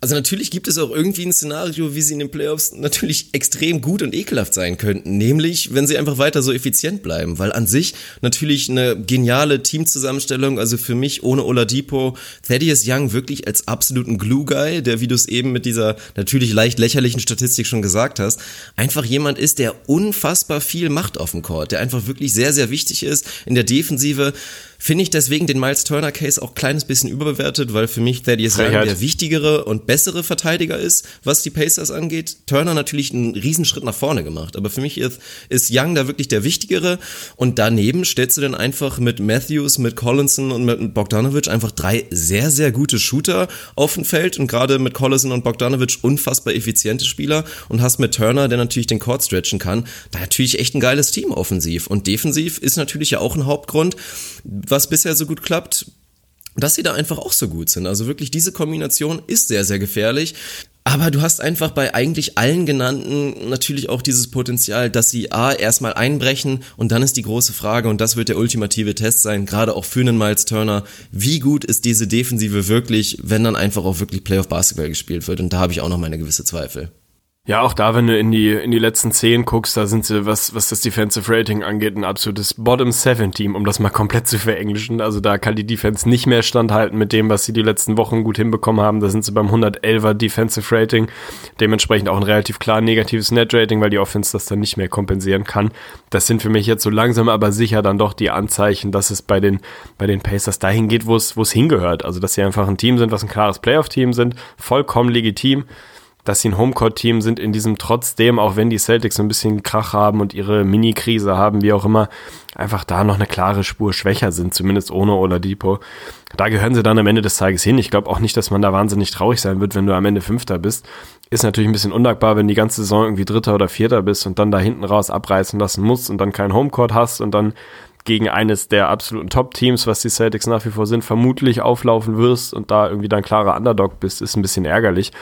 Also 0.00 0.14
natürlich 0.14 0.50
gibt 0.50 0.68
es 0.68 0.76
auch 0.78 0.90
irgendwie 0.90 1.24
ein 1.24 1.32
Szenario, 1.32 1.94
wie 1.94 2.02
sie 2.02 2.12
in 2.12 2.18
den 2.18 2.30
Playoffs 2.30 2.72
natürlich 2.72 3.30
extrem 3.32 3.80
gut 3.80 4.02
und 4.02 4.14
ekelhaft 4.14 4.52
sein 4.52 4.76
könnten. 4.76 5.16
Nämlich, 5.16 5.74
wenn 5.74 5.86
sie 5.86 5.96
einfach 5.96 6.18
weiter 6.18 6.42
so 6.42 6.52
effizient 6.52 7.02
bleiben. 7.02 7.38
Weil 7.38 7.52
an 7.52 7.66
sich 7.66 7.94
natürlich 8.20 8.68
eine 8.68 9.00
geniale 9.00 9.62
Teamzusammenstellung. 9.62 10.58
Also 10.58 10.76
für 10.76 10.94
mich 10.94 11.22
ohne 11.22 11.44
Oladipo, 11.44 12.16
Thaddeus 12.46 12.84
Young 12.86 13.12
wirklich 13.12 13.46
als 13.46 13.68
absoluten 13.68 14.18
Glue-Guy, 14.18 14.82
der, 14.82 15.00
wie 15.00 15.08
du 15.08 15.14
es 15.14 15.26
eben 15.26 15.52
mit 15.52 15.64
dieser 15.64 15.96
natürlich 16.14 16.52
leicht 16.52 16.78
lächerlichen 16.78 17.20
Statistik 17.20 17.66
schon 17.66 17.82
gesagt 17.82 18.20
hast, 18.20 18.40
einfach 18.76 19.04
jemand 19.04 19.38
ist, 19.38 19.58
der 19.58 19.74
unfassbar 19.88 20.60
viel 20.60 20.75
macht 20.84 21.18
auf 21.18 21.32
dem 21.32 21.42
Court. 21.42 21.72
Der 21.72 21.80
einfach 21.80 22.06
wirklich 22.06 22.32
sehr, 22.32 22.52
sehr 22.52 22.70
wichtig 22.70 23.02
ist 23.02 23.26
in 23.46 23.54
der 23.54 23.64
Defensive 23.64 24.32
Finde 24.78 25.02
ich 25.02 25.10
deswegen 25.10 25.46
den 25.46 25.58
Miles 25.58 25.84
Turner 25.84 26.12
Case 26.12 26.40
auch 26.40 26.54
kleines 26.54 26.84
bisschen 26.84 27.10
überbewertet, 27.10 27.72
weil 27.72 27.88
für 27.88 28.00
mich 28.00 28.22
Thaddeus 28.22 28.58
Young 28.58 28.72
der 28.72 29.00
wichtigere 29.00 29.64
und 29.64 29.86
bessere 29.86 30.22
Verteidiger 30.22 30.78
ist, 30.78 31.06
was 31.24 31.42
die 31.42 31.50
Pacers 31.50 31.90
angeht. 31.90 32.36
Turner 32.46 32.74
natürlich 32.74 33.12
einen 33.12 33.34
Riesenschritt 33.34 33.84
nach 33.84 33.94
vorne 33.94 34.24
gemacht, 34.24 34.56
aber 34.56 34.70
für 34.70 34.80
mich 34.80 34.98
ist, 34.98 35.20
ist 35.48 35.70
Young 35.72 35.94
da 35.94 36.06
wirklich 36.06 36.28
der 36.28 36.44
wichtigere. 36.44 36.98
Und 37.36 37.58
daneben 37.58 38.04
stellst 38.04 38.36
du 38.36 38.40
dann 38.40 38.54
einfach 38.54 38.98
mit 38.98 39.20
Matthews, 39.20 39.78
mit 39.78 39.96
Collinson 39.96 40.52
und 40.52 40.64
mit 40.64 40.94
Bogdanovic 40.94 41.48
einfach 41.48 41.70
drei 41.70 42.04
sehr, 42.10 42.50
sehr 42.50 42.72
gute 42.72 42.98
Shooter 42.98 43.48
auf 43.74 43.94
dem 43.94 44.04
Feld 44.04 44.38
und 44.38 44.46
gerade 44.46 44.78
mit 44.78 44.94
Collison 44.94 45.32
und 45.32 45.44
Bogdanovic 45.44 45.98
unfassbar 46.02 46.54
effiziente 46.54 47.04
Spieler 47.04 47.44
und 47.68 47.80
hast 47.80 47.98
mit 47.98 48.14
Turner, 48.14 48.48
der 48.48 48.58
natürlich 48.58 48.86
den 48.86 48.98
Court 48.98 49.24
stretchen 49.24 49.58
kann, 49.58 49.86
da 50.10 50.20
natürlich 50.20 50.58
echt 50.58 50.74
ein 50.74 50.80
geiles 50.80 51.10
Team 51.10 51.32
offensiv. 51.32 51.86
Und 51.86 52.06
defensiv 52.06 52.58
ist 52.58 52.76
natürlich 52.76 53.10
ja 53.10 53.18
auch 53.20 53.36
ein 53.36 53.46
Hauptgrund, 53.46 53.96
was 54.68 54.88
bisher 54.88 55.14
so 55.14 55.26
gut 55.26 55.42
klappt, 55.42 55.86
dass 56.56 56.74
sie 56.74 56.82
da 56.82 56.94
einfach 56.94 57.18
auch 57.18 57.32
so 57.32 57.48
gut 57.48 57.68
sind. 57.68 57.86
Also 57.86 58.06
wirklich 58.06 58.30
diese 58.30 58.52
Kombination 58.52 59.22
ist 59.26 59.48
sehr, 59.48 59.64
sehr 59.64 59.78
gefährlich. 59.78 60.34
Aber 60.84 61.10
du 61.10 61.20
hast 61.20 61.40
einfach 61.40 61.72
bei 61.72 61.94
eigentlich 61.94 62.38
allen 62.38 62.64
genannten 62.64 63.48
natürlich 63.48 63.88
auch 63.88 64.02
dieses 64.02 64.30
Potenzial, 64.30 64.88
dass 64.88 65.10
sie 65.10 65.32
A 65.32 65.52
erstmal 65.52 65.94
einbrechen 65.94 66.62
und 66.76 66.92
dann 66.92 67.02
ist 67.02 67.16
die 67.16 67.22
große 67.22 67.52
Frage 67.52 67.88
und 67.88 68.00
das 68.00 68.14
wird 68.14 68.28
der 68.28 68.38
ultimative 68.38 68.94
Test 68.94 69.22
sein, 69.22 69.46
gerade 69.46 69.74
auch 69.74 69.84
für 69.84 70.00
einen 70.00 70.16
Miles 70.16 70.44
Turner, 70.44 70.84
wie 71.10 71.40
gut 71.40 71.64
ist 71.64 71.86
diese 71.86 72.06
Defensive 72.06 72.68
wirklich, 72.68 73.18
wenn 73.20 73.42
dann 73.42 73.56
einfach 73.56 73.84
auch 73.84 73.98
wirklich 73.98 74.22
Playoff 74.22 74.46
Basketball 74.46 74.88
gespielt 74.88 75.26
wird 75.26 75.40
und 75.40 75.52
da 75.52 75.58
habe 75.58 75.72
ich 75.72 75.80
auch 75.80 75.88
noch 75.88 75.98
meine 75.98 76.18
gewisse 76.18 76.44
Zweifel. 76.44 76.92
Ja, 77.48 77.60
auch 77.60 77.74
da, 77.74 77.94
wenn 77.94 78.08
du 78.08 78.18
in 78.18 78.32
die, 78.32 78.50
in 78.50 78.72
die 78.72 78.78
letzten 78.80 79.12
zehn 79.12 79.44
guckst, 79.44 79.76
da 79.76 79.86
sind 79.86 80.04
sie, 80.04 80.26
was, 80.26 80.52
was 80.56 80.68
das 80.68 80.80
Defensive 80.80 81.32
Rating 81.32 81.62
angeht, 81.62 81.96
ein 81.96 82.02
absolutes 82.02 82.54
Bottom 82.54 82.90
Seven 82.90 83.30
Team, 83.30 83.54
um 83.54 83.64
das 83.64 83.78
mal 83.78 83.90
komplett 83.90 84.26
zu 84.26 84.40
verenglischen. 84.40 85.00
Also 85.00 85.20
da 85.20 85.38
kann 85.38 85.54
die 85.54 85.64
Defense 85.64 86.08
nicht 86.08 86.26
mehr 86.26 86.42
standhalten 86.42 86.98
mit 86.98 87.12
dem, 87.12 87.30
was 87.30 87.44
sie 87.44 87.52
die 87.52 87.62
letzten 87.62 87.96
Wochen 87.96 88.24
gut 88.24 88.38
hinbekommen 88.38 88.84
haben. 88.84 88.98
Da 88.98 89.10
sind 89.10 89.24
sie 89.24 89.30
beim 89.30 89.46
111er 89.46 90.14
Defensive 90.14 90.74
Rating. 90.74 91.06
Dementsprechend 91.60 92.08
auch 92.08 92.16
ein 92.16 92.24
relativ 92.24 92.58
klar 92.58 92.80
negatives 92.80 93.30
Net 93.30 93.54
Rating, 93.54 93.80
weil 93.80 93.90
die 93.90 94.00
Offense 94.00 94.32
das 94.32 94.46
dann 94.46 94.58
nicht 94.58 94.76
mehr 94.76 94.88
kompensieren 94.88 95.44
kann. 95.44 95.70
Das 96.10 96.26
sind 96.26 96.42
für 96.42 96.50
mich 96.50 96.66
jetzt 96.66 96.82
so 96.82 96.90
langsam 96.90 97.28
aber 97.28 97.52
sicher 97.52 97.80
dann 97.80 97.96
doch 97.96 98.12
die 98.12 98.30
Anzeichen, 98.30 98.90
dass 98.90 99.10
es 99.10 99.22
bei 99.22 99.38
den, 99.38 99.60
bei 99.98 100.08
den 100.08 100.20
Pacers 100.20 100.58
dahin 100.58 100.88
geht, 100.88 101.06
wo 101.06 101.14
es, 101.14 101.36
wo 101.36 101.42
es 101.42 101.52
hingehört. 101.52 102.04
Also, 102.04 102.18
dass 102.18 102.34
sie 102.34 102.42
einfach 102.42 102.66
ein 102.66 102.76
Team 102.76 102.98
sind, 102.98 103.12
was 103.12 103.22
ein 103.22 103.30
klares 103.30 103.60
Playoff-Team 103.60 104.14
sind. 104.14 104.34
Vollkommen 104.56 105.10
legitim 105.10 105.64
dass 106.28 106.40
sie 106.40 106.48
ein 106.48 106.58
Homecourt-Team 106.58 107.22
sind 107.22 107.38
in 107.38 107.52
diesem 107.52 107.78
trotzdem, 107.78 108.38
auch 108.38 108.56
wenn 108.56 108.68
die 108.68 108.78
Celtics 108.78 109.18
ein 109.18 109.28
bisschen 109.28 109.62
Krach 109.62 109.92
haben 109.92 110.20
und 110.20 110.34
ihre 110.34 110.64
Mini-Krise 110.64 111.36
haben, 111.36 111.62
wie 111.62 111.72
auch 111.72 111.84
immer, 111.84 112.08
einfach 112.54 112.84
da 112.84 113.04
noch 113.04 113.14
eine 113.14 113.26
klare 113.26 113.64
Spur 113.64 113.92
schwächer 113.92 114.32
sind, 114.32 114.54
zumindest 114.54 114.90
ohne 114.90 115.12
Oladipo. 115.12 115.78
Da 116.36 116.48
gehören 116.48 116.74
sie 116.74 116.82
dann 116.82 116.98
am 116.98 117.06
Ende 117.06 117.22
des 117.22 117.36
Tages 117.36 117.62
hin. 117.62 117.78
Ich 117.78 117.90
glaube 117.90 118.10
auch 118.10 118.18
nicht, 118.18 118.36
dass 118.36 118.50
man 118.50 118.60
da 118.60 118.72
wahnsinnig 118.72 119.10
traurig 119.10 119.40
sein 119.40 119.60
wird, 119.60 119.74
wenn 119.74 119.86
du 119.86 119.94
am 119.94 120.04
Ende 120.04 120.20
Fünfter 120.20 120.58
bist. 120.58 120.86
Ist 121.30 121.44
natürlich 121.44 121.68
ein 121.68 121.72
bisschen 121.72 121.92
undankbar, 121.92 122.36
wenn 122.36 122.48
die 122.48 122.54
ganze 122.54 122.82
Saison 122.82 123.04
irgendwie 123.04 123.24
Dritter 123.24 123.54
oder 123.54 123.68
Vierter 123.68 124.02
bist 124.02 124.26
und 124.26 124.38
dann 124.38 124.50
da 124.50 124.58
hinten 124.58 124.84
raus 124.84 125.10
abreißen 125.10 125.58
lassen 125.58 125.82
musst 125.82 126.10
und 126.10 126.18
dann 126.18 126.32
keinen 126.32 126.52
Homecourt 126.52 126.92
hast 126.92 127.20
und 127.20 127.32
dann 127.32 127.54
gegen 128.06 128.28
eines 128.28 128.68
der 128.68 128.88
absoluten 128.88 129.28
Top-Teams, 129.28 129.86
was 129.86 130.00
die 130.00 130.08
Celtics 130.08 130.46
nach 130.46 130.64
wie 130.64 130.70
vor 130.70 130.86
sind, 130.86 131.04
vermutlich 131.04 131.60
auflaufen 131.60 132.16
wirst 132.16 132.54
und 132.54 132.70
da 132.70 132.88
irgendwie 132.88 133.08
dann 133.08 133.22
klarer 133.22 133.56
Underdog 133.56 134.00
bist, 134.00 134.22
ist 134.22 134.36
ein 134.36 134.42
bisschen 134.42 134.64
ärgerlich. 134.64 135.12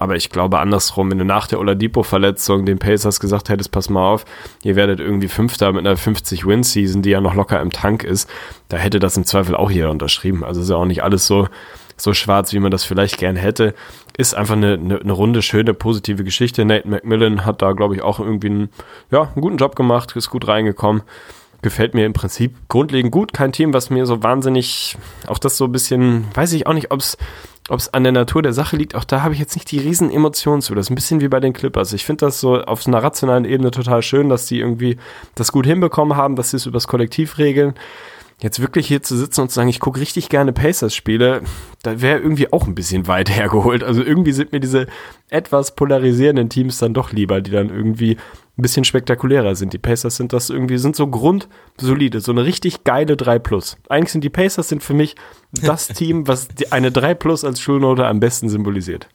Aber 0.00 0.16
ich 0.16 0.30
glaube 0.30 0.58
andersrum, 0.58 1.10
wenn 1.10 1.18
du 1.18 1.26
nach 1.26 1.46
der 1.46 1.60
Oladipo-Verletzung 1.60 2.64
den 2.64 2.78
Pacers 2.78 3.20
gesagt 3.20 3.50
hättest, 3.50 3.70
pass 3.70 3.90
mal 3.90 4.02
auf, 4.02 4.24
ihr 4.62 4.74
werdet 4.74 4.98
irgendwie 4.98 5.28
Fünfter 5.28 5.70
mit 5.72 5.86
einer 5.86 5.98
50-Win-Season, 5.98 7.02
die 7.02 7.10
ja 7.10 7.20
noch 7.20 7.34
locker 7.34 7.60
im 7.60 7.70
Tank 7.70 8.02
ist, 8.02 8.28
da 8.68 8.78
hätte 8.78 8.98
das 8.98 9.18
im 9.18 9.26
Zweifel 9.26 9.54
auch 9.54 9.70
jeder 9.70 9.90
unterschrieben. 9.90 10.42
Also 10.42 10.62
ist 10.62 10.70
ja 10.70 10.76
auch 10.76 10.86
nicht 10.86 11.02
alles 11.02 11.26
so, 11.26 11.48
so 11.98 12.14
schwarz, 12.14 12.54
wie 12.54 12.60
man 12.60 12.70
das 12.70 12.82
vielleicht 12.82 13.18
gern 13.18 13.36
hätte. 13.36 13.74
Ist 14.16 14.34
einfach 14.34 14.56
eine, 14.56 14.72
eine, 14.72 15.00
eine 15.00 15.12
runde, 15.12 15.42
schöne, 15.42 15.74
positive 15.74 16.24
Geschichte. 16.24 16.64
Nate 16.64 16.88
McMillan 16.88 17.44
hat 17.44 17.60
da, 17.60 17.72
glaube 17.72 17.94
ich, 17.94 18.00
auch 18.00 18.20
irgendwie 18.20 18.48
einen, 18.48 18.68
ja, 19.10 19.24
einen 19.24 19.42
guten 19.42 19.58
Job 19.58 19.76
gemacht, 19.76 20.16
ist 20.16 20.30
gut 20.30 20.48
reingekommen 20.48 21.02
gefällt 21.62 21.92
mir 21.92 22.06
im 22.06 22.12
Prinzip 22.14 22.54
grundlegend 22.68 23.12
gut. 23.12 23.32
Kein 23.32 23.52
Team, 23.52 23.74
was 23.74 23.90
mir 23.90 24.06
so 24.06 24.22
wahnsinnig, 24.22 24.96
auch 25.26 25.38
das 25.38 25.56
so 25.56 25.66
ein 25.66 25.72
bisschen, 25.72 26.24
weiß 26.34 26.52
ich 26.54 26.66
auch 26.66 26.72
nicht, 26.72 26.90
ob 26.90 27.00
es 27.00 27.18
ob 27.70 27.78
es 27.78 27.92
an 27.94 28.02
der 28.02 28.12
Natur 28.12 28.42
der 28.42 28.52
Sache 28.52 28.76
liegt, 28.76 28.94
auch 28.94 29.04
da 29.04 29.22
habe 29.22 29.34
ich 29.34 29.40
jetzt 29.40 29.54
nicht 29.54 29.70
die 29.70 29.78
riesen 29.78 30.10
Emotionen 30.10 30.60
zu. 30.60 30.74
Das 30.74 30.86
ist 30.86 30.90
ein 30.90 30.96
bisschen 30.96 31.20
wie 31.20 31.28
bei 31.28 31.40
den 31.40 31.52
Clippers. 31.52 31.92
Ich 31.92 32.04
finde 32.04 32.26
das 32.26 32.40
so 32.40 32.60
auf 32.60 32.86
einer 32.86 33.02
rationalen 33.02 33.44
Ebene 33.44 33.70
total 33.70 34.02
schön, 34.02 34.28
dass 34.28 34.46
die 34.46 34.58
irgendwie 34.58 34.96
das 35.36 35.52
gut 35.52 35.66
hinbekommen 35.66 36.16
haben, 36.16 36.36
dass 36.36 36.50
sie 36.50 36.56
es 36.56 36.66
übers 36.66 36.88
Kollektiv 36.88 37.38
regeln. 37.38 37.74
Jetzt 38.40 38.60
wirklich 38.60 38.86
hier 38.86 39.02
zu 39.02 39.16
sitzen 39.16 39.42
und 39.42 39.48
zu 39.48 39.56
sagen, 39.56 39.68
ich 39.68 39.80
gucke 39.80 40.00
richtig 40.00 40.28
gerne 40.28 40.52
Pacers-Spiele, 40.52 41.42
da 41.82 42.00
wäre 42.00 42.18
irgendwie 42.18 42.52
auch 42.52 42.66
ein 42.66 42.74
bisschen 42.74 43.06
weit 43.06 43.30
hergeholt. 43.34 43.84
Also 43.84 44.02
irgendwie 44.02 44.32
sind 44.32 44.52
mir 44.52 44.60
diese 44.60 44.86
etwas 45.28 45.74
polarisierenden 45.74 46.48
Teams 46.48 46.78
dann 46.78 46.94
doch 46.94 47.12
lieber, 47.12 47.40
die 47.40 47.50
dann 47.50 47.70
irgendwie 47.70 48.16
ein 48.58 48.62
bisschen 48.62 48.84
spektakulärer 48.84 49.54
sind. 49.54 49.72
Die 49.72 49.78
Pacers 49.78 50.16
sind 50.16 50.32
das 50.32 50.50
irgendwie, 50.50 50.78
sind 50.78 50.96
so 50.96 51.06
grundsolide, 51.06 52.20
so 52.20 52.32
eine 52.32 52.44
richtig 52.44 52.84
geile 52.84 53.16
3 53.16 53.38
Plus. 53.38 53.76
Eigentlich 53.88 54.12
sind 54.12 54.24
die 54.24 54.30
Pacers 54.30 54.68
sind 54.68 54.82
für 54.82 54.94
mich 54.94 55.14
das 55.52 55.88
Team, 55.88 56.26
was 56.28 56.48
eine 56.70 56.92
3 56.92 57.14
Plus 57.14 57.44
als 57.44 57.60
Schulnote 57.60 58.06
am 58.06 58.20
besten 58.20 58.48
symbolisiert. 58.48 59.08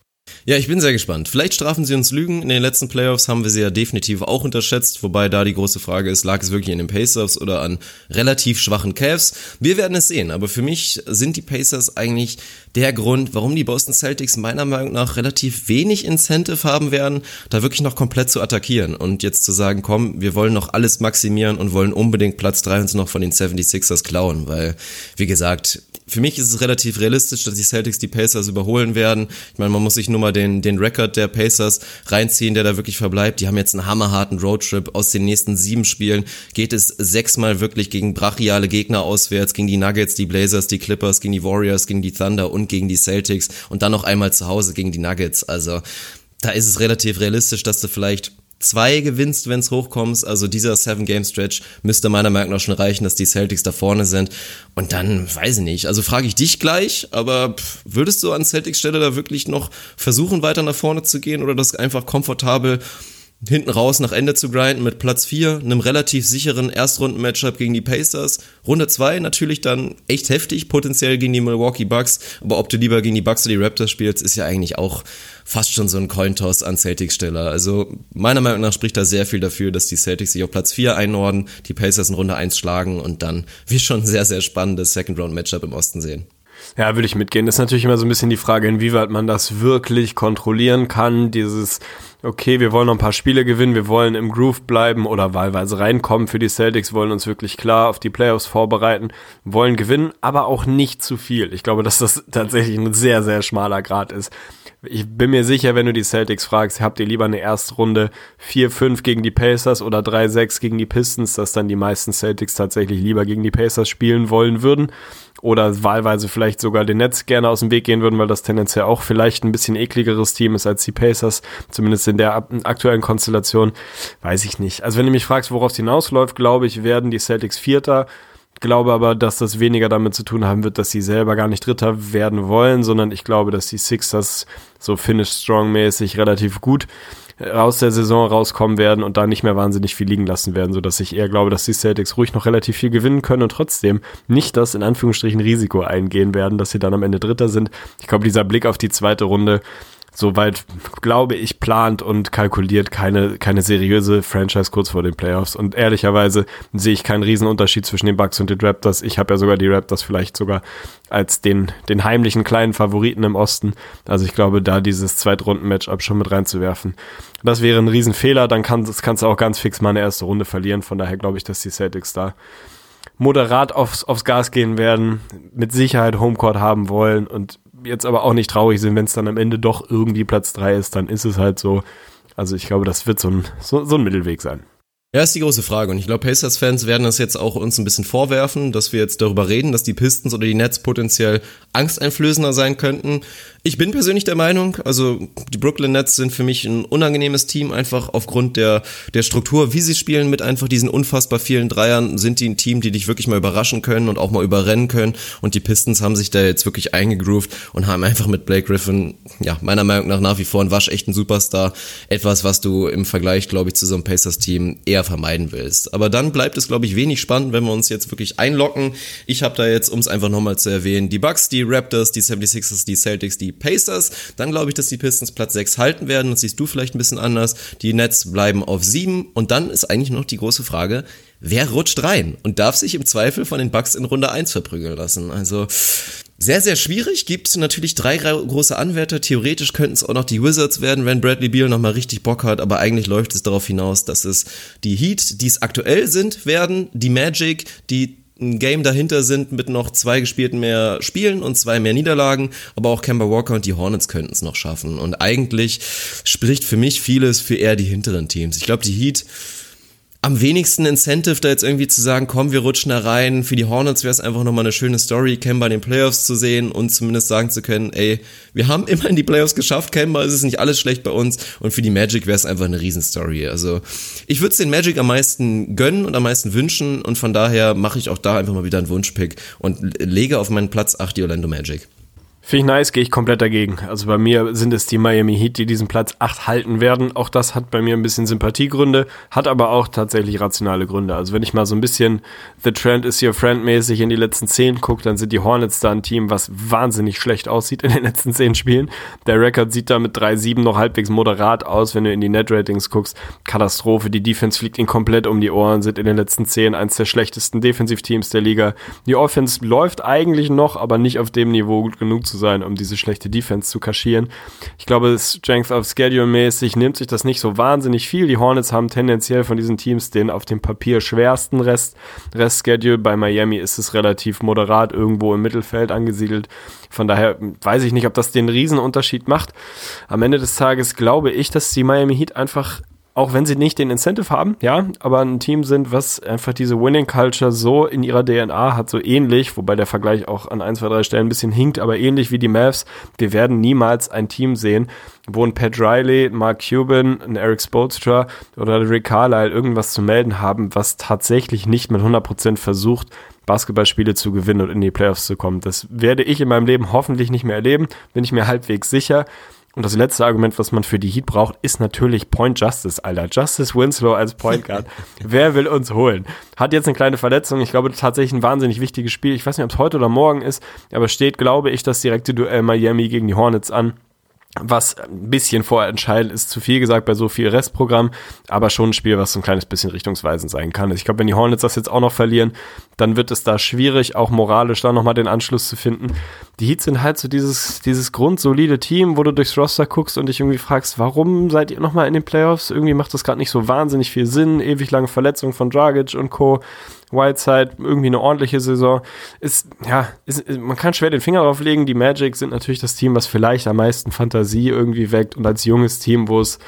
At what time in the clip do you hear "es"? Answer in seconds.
6.40-6.52, 9.98-10.08, 26.54-26.62, 36.74-36.88, 46.68-46.80, 49.60-49.72, 125.72-125.78, 179.06-179.14, 181.26-181.38, 216.58-216.68, 220.00-220.08, 239.94-240.04, 243.34-243.44, 244.26-244.46, 245.48-245.62, 254.34-254.42, 264.10-264.20, 270.24-270.34, 272.36-272.48, 274.54-274.58, 284.72-284.86, 323.78-323.94, 369.72-369.78, 383.32-383.44, 406.40-406.60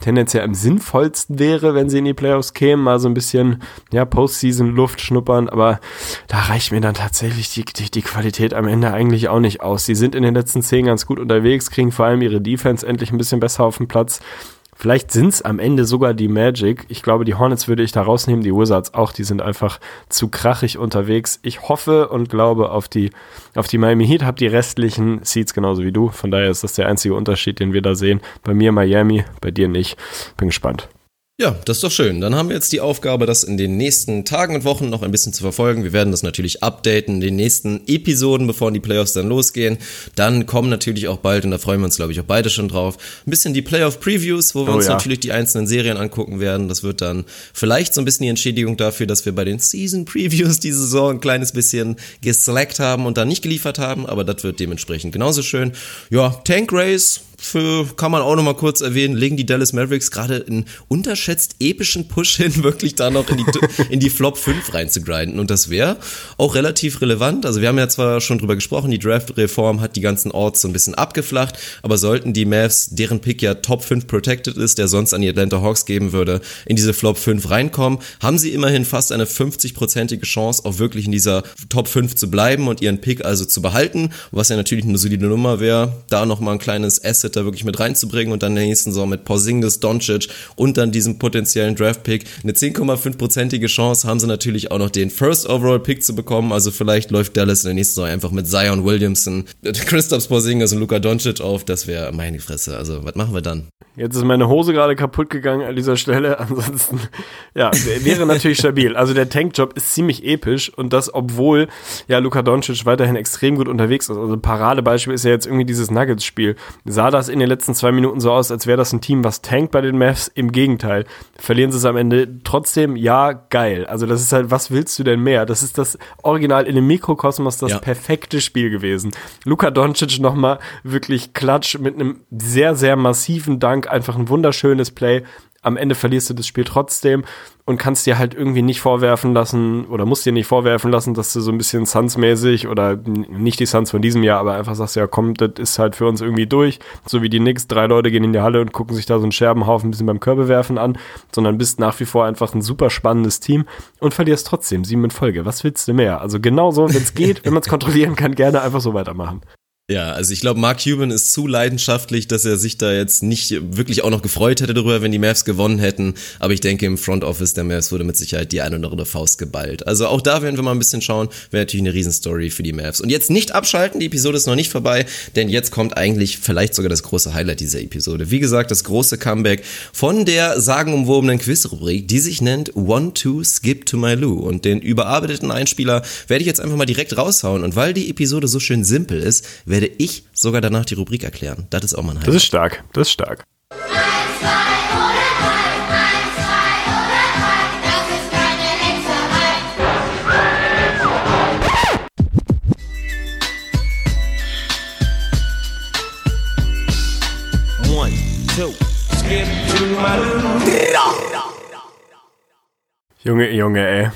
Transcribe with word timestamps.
tendenziell 0.00 0.44
am 0.44 0.54
sinnvollsten 0.54 1.38
wäre, 1.38 1.74
wenn 1.74 1.88
sie 1.88 1.98
in 1.98 2.06
die 2.06 2.14
Playoffs 2.14 2.54
kämen, 2.54 2.82
mal 2.82 2.98
so 2.98 3.08
ein 3.08 3.14
bisschen, 3.14 3.62
ja, 3.92 4.04
Postseason-Luft 4.04 5.00
schnuppern, 5.00 5.48
aber 5.48 5.80
da 6.26 6.38
reicht 6.38 6.72
mir 6.72 6.80
dann 6.80 6.94
tatsächlich 6.94 7.52
die, 7.52 7.64
die, 7.64 7.90
die 7.90 8.02
Qualität 8.02 8.54
am 8.54 8.66
Ende 8.66 8.92
eigentlich 8.92 9.28
auch 9.28 9.40
nicht 9.40 9.60
aus. 9.60 9.86
Sie 9.86 9.94
sind 9.94 10.14
in 10.14 10.22
den 10.22 10.34
letzten 10.34 10.62
zehn 10.62 10.86
ganz 10.86 11.06
gut 11.06 11.18
unterwegs, 11.18 11.70
kriegen 11.70 11.92
vor 11.92 12.06
allem 12.06 12.22
ihre 12.22 12.40
Defense 12.40 12.86
endlich 12.86 13.12
ein 13.12 13.18
bisschen 13.18 13.40
besser 13.40 13.64
auf 13.64 13.78
den 13.78 13.88
Platz 13.88 14.20
Vielleicht 14.80 15.10
sind 15.10 15.28
es 15.28 15.42
am 15.42 15.58
Ende 15.58 15.84
sogar 15.84 16.14
die 16.14 16.28
Magic. 16.28 16.86
Ich 16.88 17.02
glaube, 17.02 17.26
die 17.26 17.34
Hornets 17.34 17.68
würde 17.68 17.82
ich 17.82 17.92
da 17.92 18.00
rausnehmen, 18.00 18.42
die 18.42 18.54
Wizards 18.54 18.94
auch, 18.94 19.12
die 19.12 19.24
sind 19.24 19.42
einfach 19.42 19.78
zu 20.08 20.28
krachig 20.28 20.78
unterwegs. 20.78 21.38
Ich 21.42 21.68
hoffe 21.68 22.08
und 22.08 22.30
glaube 22.30 22.70
auf 22.70 22.88
die, 22.88 23.10
auf 23.54 23.68
die 23.68 23.76
Miami 23.76 24.06
Heat, 24.06 24.22
habe 24.22 24.38
die 24.38 24.46
restlichen 24.46 25.22
Seeds 25.22 25.52
genauso 25.52 25.82
wie 25.82 25.92
du. 25.92 26.08
Von 26.08 26.30
daher 26.30 26.48
ist 26.48 26.64
das 26.64 26.72
der 26.72 26.88
einzige 26.88 27.14
Unterschied, 27.14 27.60
den 27.60 27.74
wir 27.74 27.82
da 27.82 27.94
sehen. 27.94 28.22
Bei 28.42 28.54
mir 28.54 28.72
Miami, 28.72 29.22
bei 29.42 29.50
dir 29.50 29.68
nicht. 29.68 29.98
Bin 30.38 30.48
gespannt. 30.48 30.88
Ja, 31.40 31.56
das 31.64 31.78
ist 31.78 31.84
doch 31.84 31.90
schön. 31.90 32.20
Dann 32.20 32.34
haben 32.34 32.50
wir 32.50 32.56
jetzt 32.56 32.70
die 32.70 32.82
Aufgabe, 32.82 33.24
das 33.24 33.44
in 33.44 33.56
den 33.56 33.78
nächsten 33.78 34.26
Tagen 34.26 34.54
und 34.54 34.64
Wochen 34.64 34.90
noch 34.90 35.02
ein 35.02 35.10
bisschen 35.10 35.32
zu 35.32 35.42
verfolgen. 35.42 35.84
Wir 35.84 35.94
werden 35.94 36.10
das 36.10 36.22
natürlich 36.22 36.62
updaten 36.62 37.14
in 37.14 37.20
den 37.22 37.36
nächsten 37.36 37.80
Episoden, 37.86 38.46
bevor 38.46 38.70
die 38.70 38.78
Playoffs 38.78 39.14
dann 39.14 39.26
losgehen. 39.26 39.78
Dann 40.16 40.44
kommen 40.44 40.68
natürlich 40.68 41.08
auch 41.08 41.16
bald, 41.16 41.46
und 41.46 41.52
da 41.52 41.56
freuen 41.56 41.80
wir 41.80 41.86
uns, 41.86 41.96
glaube 41.96 42.12
ich, 42.12 42.20
auch 42.20 42.26
beide 42.26 42.50
schon 42.50 42.68
drauf, 42.68 42.98
ein 43.26 43.30
bisschen 43.30 43.54
die 43.54 43.62
Playoff-Previews, 43.62 44.54
wo 44.54 44.66
wir 44.66 44.74
oh, 44.74 44.76
uns 44.76 44.88
ja. 44.88 44.92
natürlich 44.92 45.20
die 45.20 45.32
einzelnen 45.32 45.66
Serien 45.66 45.96
angucken 45.96 46.40
werden. 46.40 46.68
Das 46.68 46.82
wird 46.82 47.00
dann 47.00 47.24
vielleicht 47.54 47.94
so 47.94 48.02
ein 48.02 48.04
bisschen 48.04 48.24
die 48.24 48.28
Entschädigung 48.28 48.76
dafür, 48.76 49.06
dass 49.06 49.24
wir 49.24 49.34
bei 49.34 49.46
den 49.46 49.60
Season-Previews 49.60 50.60
diese 50.60 50.80
Saison 50.80 51.12
ein 51.12 51.20
kleines 51.22 51.52
bisschen 51.52 51.96
geslackt 52.20 52.80
haben 52.80 53.06
und 53.06 53.16
dann 53.16 53.28
nicht 53.28 53.40
geliefert 53.40 53.78
haben, 53.78 54.04
aber 54.04 54.24
das 54.24 54.44
wird 54.44 54.60
dementsprechend 54.60 55.14
genauso 55.14 55.40
schön. 55.40 55.72
Ja, 56.10 56.38
Tank 56.44 56.70
Race, 56.70 57.22
für, 57.40 57.86
kann 57.96 58.12
man 58.12 58.20
auch 58.20 58.36
noch 58.36 58.42
mal 58.42 58.54
kurz 58.54 58.82
erwähnen, 58.82 59.16
legen 59.16 59.36
die 59.36 59.46
Dallas 59.46 59.72
Mavericks 59.72 60.10
gerade 60.10 60.44
einen 60.46 60.66
unterschätzt 60.88 61.56
epischen 61.58 62.06
Push 62.06 62.36
hin, 62.36 62.52
wirklich 62.62 62.94
da 62.94 63.10
noch 63.10 63.28
in 63.30 63.38
die, 63.38 63.44
in 63.88 63.98
die 63.98 64.10
Flop 64.10 64.36
5 64.36 64.74
reinzugrinden. 64.74 65.40
Und 65.40 65.50
das 65.50 65.70
wäre 65.70 65.96
auch 66.36 66.54
relativ 66.54 67.00
relevant. 67.00 67.46
Also 67.46 67.62
wir 67.62 67.68
haben 67.68 67.78
ja 67.78 67.88
zwar 67.88 68.20
schon 68.20 68.38
drüber 68.38 68.54
gesprochen, 68.54 68.90
die 68.90 68.98
Draft-Reform 68.98 69.80
hat 69.80 69.96
die 69.96 70.02
ganzen 70.02 70.30
Orts 70.30 70.60
so 70.60 70.68
ein 70.68 70.74
bisschen 70.74 70.94
abgeflacht, 70.94 71.56
aber 71.82 71.96
sollten 71.96 72.34
die 72.34 72.44
Mavs, 72.44 72.88
deren 72.90 73.20
Pick 73.20 73.40
ja 73.40 73.54
Top 73.54 73.82
5 73.82 74.06
protected 74.06 74.56
ist, 74.58 74.76
der 74.76 74.88
sonst 74.88 75.14
an 75.14 75.22
die 75.22 75.28
Atlanta 75.28 75.62
Hawks 75.62 75.86
geben 75.86 76.12
würde, 76.12 76.42
in 76.66 76.76
diese 76.76 76.92
Flop 76.92 77.16
5 77.16 77.48
reinkommen, 77.48 78.00
haben 78.20 78.38
sie 78.38 78.50
immerhin 78.50 78.84
fast 78.84 79.12
eine 79.12 79.24
50-prozentige 79.24 80.24
Chance, 80.24 80.64
auch 80.66 80.78
wirklich 80.78 81.06
in 81.06 81.12
dieser 81.12 81.42
Top 81.70 81.88
5 81.88 82.16
zu 82.16 82.30
bleiben 82.30 82.68
und 82.68 82.82
ihren 82.82 83.00
Pick 83.00 83.24
also 83.24 83.46
zu 83.46 83.62
behalten, 83.62 84.10
was 84.30 84.50
ja 84.50 84.56
natürlich 84.56 84.84
eine 84.84 84.98
solide 84.98 85.26
Nummer 85.26 85.58
wäre, 85.58 86.02
da 86.10 86.26
nochmal 86.26 86.54
ein 86.54 86.60
kleines 86.60 87.02
Asset 87.02 87.29
Asset 87.30 87.36
da 87.36 87.44
wirklich 87.44 87.64
mit 87.64 87.78
reinzubringen 87.78 88.32
und 88.32 88.42
dann 88.42 88.52
in 88.52 88.56
der 88.56 88.66
nächsten 88.66 88.92
Saison 88.92 89.08
mit 89.08 89.24
Porzingis, 89.24 89.80
Doncic 89.80 90.28
und 90.56 90.76
dann 90.76 90.92
diesem 90.92 91.18
potenziellen 91.18 91.74
Draft-Pick 91.74 92.24
eine 92.42 92.52
10,5-prozentige 92.52 93.66
Chance 93.66 94.06
haben 94.06 94.20
sie 94.20 94.26
natürlich 94.26 94.70
auch 94.70 94.78
noch 94.78 94.90
den 94.90 95.10
First 95.10 95.48
Overall 95.48 95.80
Pick 95.80 96.04
zu 96.04 96.14
bekommen. 96.14 96.52
Also 96.52 96.70
vielleicht 96.70 97.10
läuft 97.10 97.36
Dallas 97.36 97.64
in 97.64 97.68
der 97.68 97.74
nächsten 97.74 97.94
Saison 97.94 98.10
einfach 98.10 98.30
mit 98.30 98.48
Zion 98.48 98.84
Williamson, 98.84 99.44
Christoph 99.62 100.28
Porzingis 100.28 100.72
und 100.72 100.80
Luka 100.80 100.98
Doncic 100.98 101.40
auf. 101.40 101.64
Das 101.64 101.86
wäre 101.86 102.12
meine 102.12 102.40
Fresse. 102.40 102.76
Also 102.76 103.04
was 103.04 103.14
machen 103.14 103.34
wir 103.34 103.42
dann? 103.42 103.68
Jetzt 103.96 104.16
ist 104.16 104.24
meine 104.24 104.48
Hose 104.48 104.72
gerade 104.72 104.94
kaputt 104.96 105.30
gegangen 105.30 105.66
an 105.66 105.74
dieser 105.76 105.96
Stelle. 105.96 106.38
Ansonsten, 106.40 107.00
ja, 107.54 107.70
wäre 108.02 108.24
natürlich 108.24 108.58
stabil. 108.58 108.96
Also 108.96 109.14
der 109.14 109.28
Tankjob 109.28 109.76
ist 109.76 109.92
ziemlich 109.92 110.24
episch 110.24 110.72
und 110.72 110.92
das, 110.92 111.12
obwohl 111.12 111.68
ja 112.08 112.18
Luka 112.18 112.42
Doncic 112.42 112.86
weiterhin 112.86 113.16
extrem 113.16 113.56
gut 113.56 113.68
unterwegs 113.68 114.08
ist. 114.08 114.16
Also 114.16 114.36
Paradebeispiel 114.36 115.12
ist 115.12 115.24
ja 115.24 115.32
jetzt 115.32 115.46
irgendwie 115.46 115.64
dieses 115.64 115.90
Nuggets-Spiel. 115.90 116.56
Sah 116.84 117.10
das 117.20 117.28
in 117.28 117.38
den 117.38 117.48
letzten 117.48 117.74
zwei 117.74 117.92
Minuten 117.92 118.20
so 118.20 118.32
aus, 118.32 118.50
als 118.50 118.66
wäre 118.66 118.78
das 118.78 118.92
ein 118.92 119.00
Team, 119.00 119.22
was 119.22 119.42
tankt 119.42 119.72
bei 119.72 119.80
den 119.80 119.98
Mavs? 119.98 120.28
Im 120.34 120.52
Gegenteil. 120.52 121.04
Verlieren 121.38 121.70
sie 121.70 121.78
es 121.78 121.84
am 121.84 121.96
Ende 121.96 122.42
trotzdem, 122.42 122.96
ja, 122.96 123.32
geil. 123.32 123.86
Also 123.86 124.06
das 124.06 124.22
ist 124.22 124.32
halt, 124.32 124.50
was 124.50 124.70
willst 124.70 124.98
du 124.98 125.04
denn 125.04 125.20
mehr? 125.20 125.46
Das 125.46 125.62
ist 125.62 125.78
das 125.78 125.98
Original 126.22 126.66
in 126.66 126.74
dem 126.74 126.86
Mikrokosmos 126.86 127.58
das 127.58 127.72
ja. 127.72 127.78
perfekte 127.78 128.40
Spiel 128.40 128.70
gewesen. 128.70 129.12
Luka 129.44 129.70
Doncic 129.70 130.18
nochmal 130.18 130.58
wirklich 130.82 131.34
klatsch 131.34 131.78
mit 131.78 131.94
einem 131.94 132.20
sehr, 132.30 132.74
sehr 132.74 132.96
massiven 132.96 133.60
Dank 133.60 133.90
einfach 133.90 134.16
ein 134.16 134.28
wunderschönes 134.28 134.90
Play. 134.90 135.22
Am 135.62 135.76
Ende 135.76 135.94
verlierst 135.94 136.30
du 136.30 136.34
das 136.34 136.46
Spiel 136.46 136.64
trotzdem 136.64 137.24
und 137.66 137.76
kannst 137.76 138.06
dir 138.06 138.18
halt 138.18 138.34
irgendwie 138.34 138.62
nicht 138.62 138.80
vorwerfen 138.80 139.34
lassen 139.34 139.84
oder 139.86 140.06
musst 140.06 140.24
dir 140.24 140.32
nicht 140.32 140.46
vorwerfen 140.46 140.90
lassen, 140.90 141.14
dass 141.14 141.32
du 141.32 141.40
so 141.40 141.52
ein 141.52 141.58
bisschen 141.58 141.84
Suns-mäßig 141.86 142.66
oder 142.66 142.96
nicht 142.96 143.60
die 143.60 143.66
Suns 143.66 143.90
von 143.90 144.00
diesem 144.00 144.22
Jahr, 144.22 144.40
aber 144.40 144.54
einfach 144.54 144.74
sagst, 144.74 144.96
ja 144.96 145.06
komm, 145.06 145.34
das 145.34 145.52
ist 145.58 145.78
halt 145.78 145.96
für 145.96 146.06
uns 146.06 146.20
irgendwie 146.20 146.46
durch. 146.46 146.80
So 147.06 147.22
wie 147.22 147.28
die 147.28 147.38
Knicks, 147.38 147.68
drei 147.68 147.86
Leute 147.86 148.10
gehen 148.10 148.24
in 148.24 148.32
die 148.32 148.40
Halle 148.40 148.60
und 148.60 148.72
gucken 148.72 148.96
sich 148.96 149.06
da 149.06 149.18
so 149.18 149.24
einen 149.24 149.32
Scherbenhaufen 149.32 149.88
ein 149.88 149.90
bisschen 149.90 150.06
beim 150.06 150.20
Körbewerfen 150.20 150.78
an, 150.78 150.98
sondern 151.32 151.58
bist 151.58 151.78
nach 151.78 152.00
wie 152.00 152.06
vor 152.06 152.24
einfach 152.24 152.54
ein 152.54 152.62
super 152.62 152.88
spannendes 152.88 153.40
Team 153.40 153.66
und 153.98 154.14
verlierst 154.14 154.46
trotzdem 154.46 154.84
sieben 154.84 155.04
in 155.04 155.10
Folge. 155.10 155.44
Was 155.44 155.62
willst 155.62 155.86
du 155.86 155.92
mehr? 155.92 156.20
Also 156.20 156.40
genauso, 156.40 156.88
wenn 156.88 157.02
es 157.02 157.14
geht, 157.14 157.44
wenn 157.44 157.52
man 157.52 157.62
es 157.62 157.68
kontrollieren 157.70 158.16
kann, 158.16 158.34
gerne 158.34 158.62
einfach 158.62 158.80
so 158.80 158.94
weitermachen. 158.94 159.42
Ja, 159.90 160.12
also 160.12 160.32
ich 160.32 160.40
glaube, 160.40 160.60
Mark 160.60 160.84
Cuban 160.84 161.10
ist 161.10 161.32
zu 161.32 161.48
leidenschaftlich, 161.48 162.28
dass 162.28 162.44
er 162.44 162.56
sich 162.56 162.78
da 162.78 162.92
jetzt 162.92 163.24
nicht 163.24 163.50
wirklich 163.76 164.04
auch 164.04 164.10
noch 164.10 164.22
gefreut 164.22 164.60
hätte 164.60 164.72
darüber, 164.72 165.02
wenn 165.02 165.10
die 165.10 165.18
Mavs 165.18 165.44
gewonnen 165.44 165.80
hätten. 165.80 166.14
Aber 166.38 166.52
ich 166.52 166.60
denke, 166.60 166.86
im 166.86 166.96
Front 166.96 167.24
Office 167.24 167.54
der 167.54 167.64
Mavs 167.64 167.90
wurde 167.90 168.04
mit 168.04 168.16
Sicherheit 168.16 168.52
die 168.52 168.60
eine 168.60 168.78
oder 168.78 168.92
andere 168.92 169.04
Faust 169.04 169.38
geballt. 169.38 169.88
Also 169.88 170.06
auch 170.06 170.20
da 170.20 170.42
werden 170.42 170.54
wir 170.54 170.62
mal 170.62 170.70
ein 170.70 170.78
bisschen 170.78 171.02
schauen. 171.02 171.28
Wäre 171.50 171.62
natürlich 171.62 171.82
eine 171.82 171.92
Riesenstory 171.92 172.50
für 172.50 172.62
die 172.62 172.72
Mavs. 172.72 173.00
Und 173.00 173.10
jetzt 173.10 173.30
nicht 173.30 173.50
abschalten, 173.50 173.98
die 173.98 174.06
Episode 174.06 174.36
ist 174.36 174.46
noch 174.46 174.54
nicht 174.54 174.70
vorbei, 174.70 175.06
denn 175.34 175.48
jetzt 175.48 175.72
kommt 175.72 175.96
eigentlich 175.96 176.38
vielleicht 176.38 176.76
sogar 176.76 176.88
das 176.88 177.02
große 177.02 177.34
Highlight 177.34 177.58
dieser 177.58 177.80
Episode. 177.80 178.30
Wie 178.30 178.38
gesagt, 178.38 178.70
das 178.70 178.84
große 178.84 179.18
Comeback 179.18 179.64
von 179.92 180.24
der 180.24 180.60
sagenumwobenen 180.60 181.40
Quizrubrik, 181.40 182.06
die 182.06 182.20
sich 182.20 182.40
nennt 182.40 182.76
One, 182.76 183.12
Two, 183.12 183.42
Skip 183.42 183.86
to 183.86 183.96
My 183.96 184.14
Lou. 184.14 184.34
Und 184.34 184.64
den 184.64 184.80
überarbeiteten 184.80 185.50
Einspieler 185.50 186.04
werde 186.28 186.42
ich 186.42 186.46
jetzt 186.46 186.60
einfach 186.60 186.76
mal 186.76 186.86
direkt 186.86 187.16
raushauen. 187.16 187.64
Und 187.64 187.74
weil 187.74 187.92
die 187.92 188.08
Episode 188.08 188.46
so 188.46 188.60
schön 188.60 188.84
simpel 188.84 189.20
ist, 189.20 189.44
werde 189.64 189.79
ich 189.86 190.24
sogar 190.32 190.60
danach 190.60 190.84
die 190.84 190.94
Rubrik 190.94 191.24
erklären. 191.24 191.66
Das 191.70 191.84
ist 191.84 191.94
auch 191.94 192.02
mein 192.02 192.16
Highlight. 192.16 192.28
Das 192.28 192.34
ist 192.36 192.44
stark, 192.44 192.84
das 192.92 193.08
ist 193.08 193.12
stark. 193.12 193.44
One, 207.92 208.12
two, 208.56 208.72
skip 209.16 209.46
to 209.76 209.84
my 210.00 210.40
Junge, 213.22 213.50
Junge, 213.50 213.86
ey. 213.86 214.10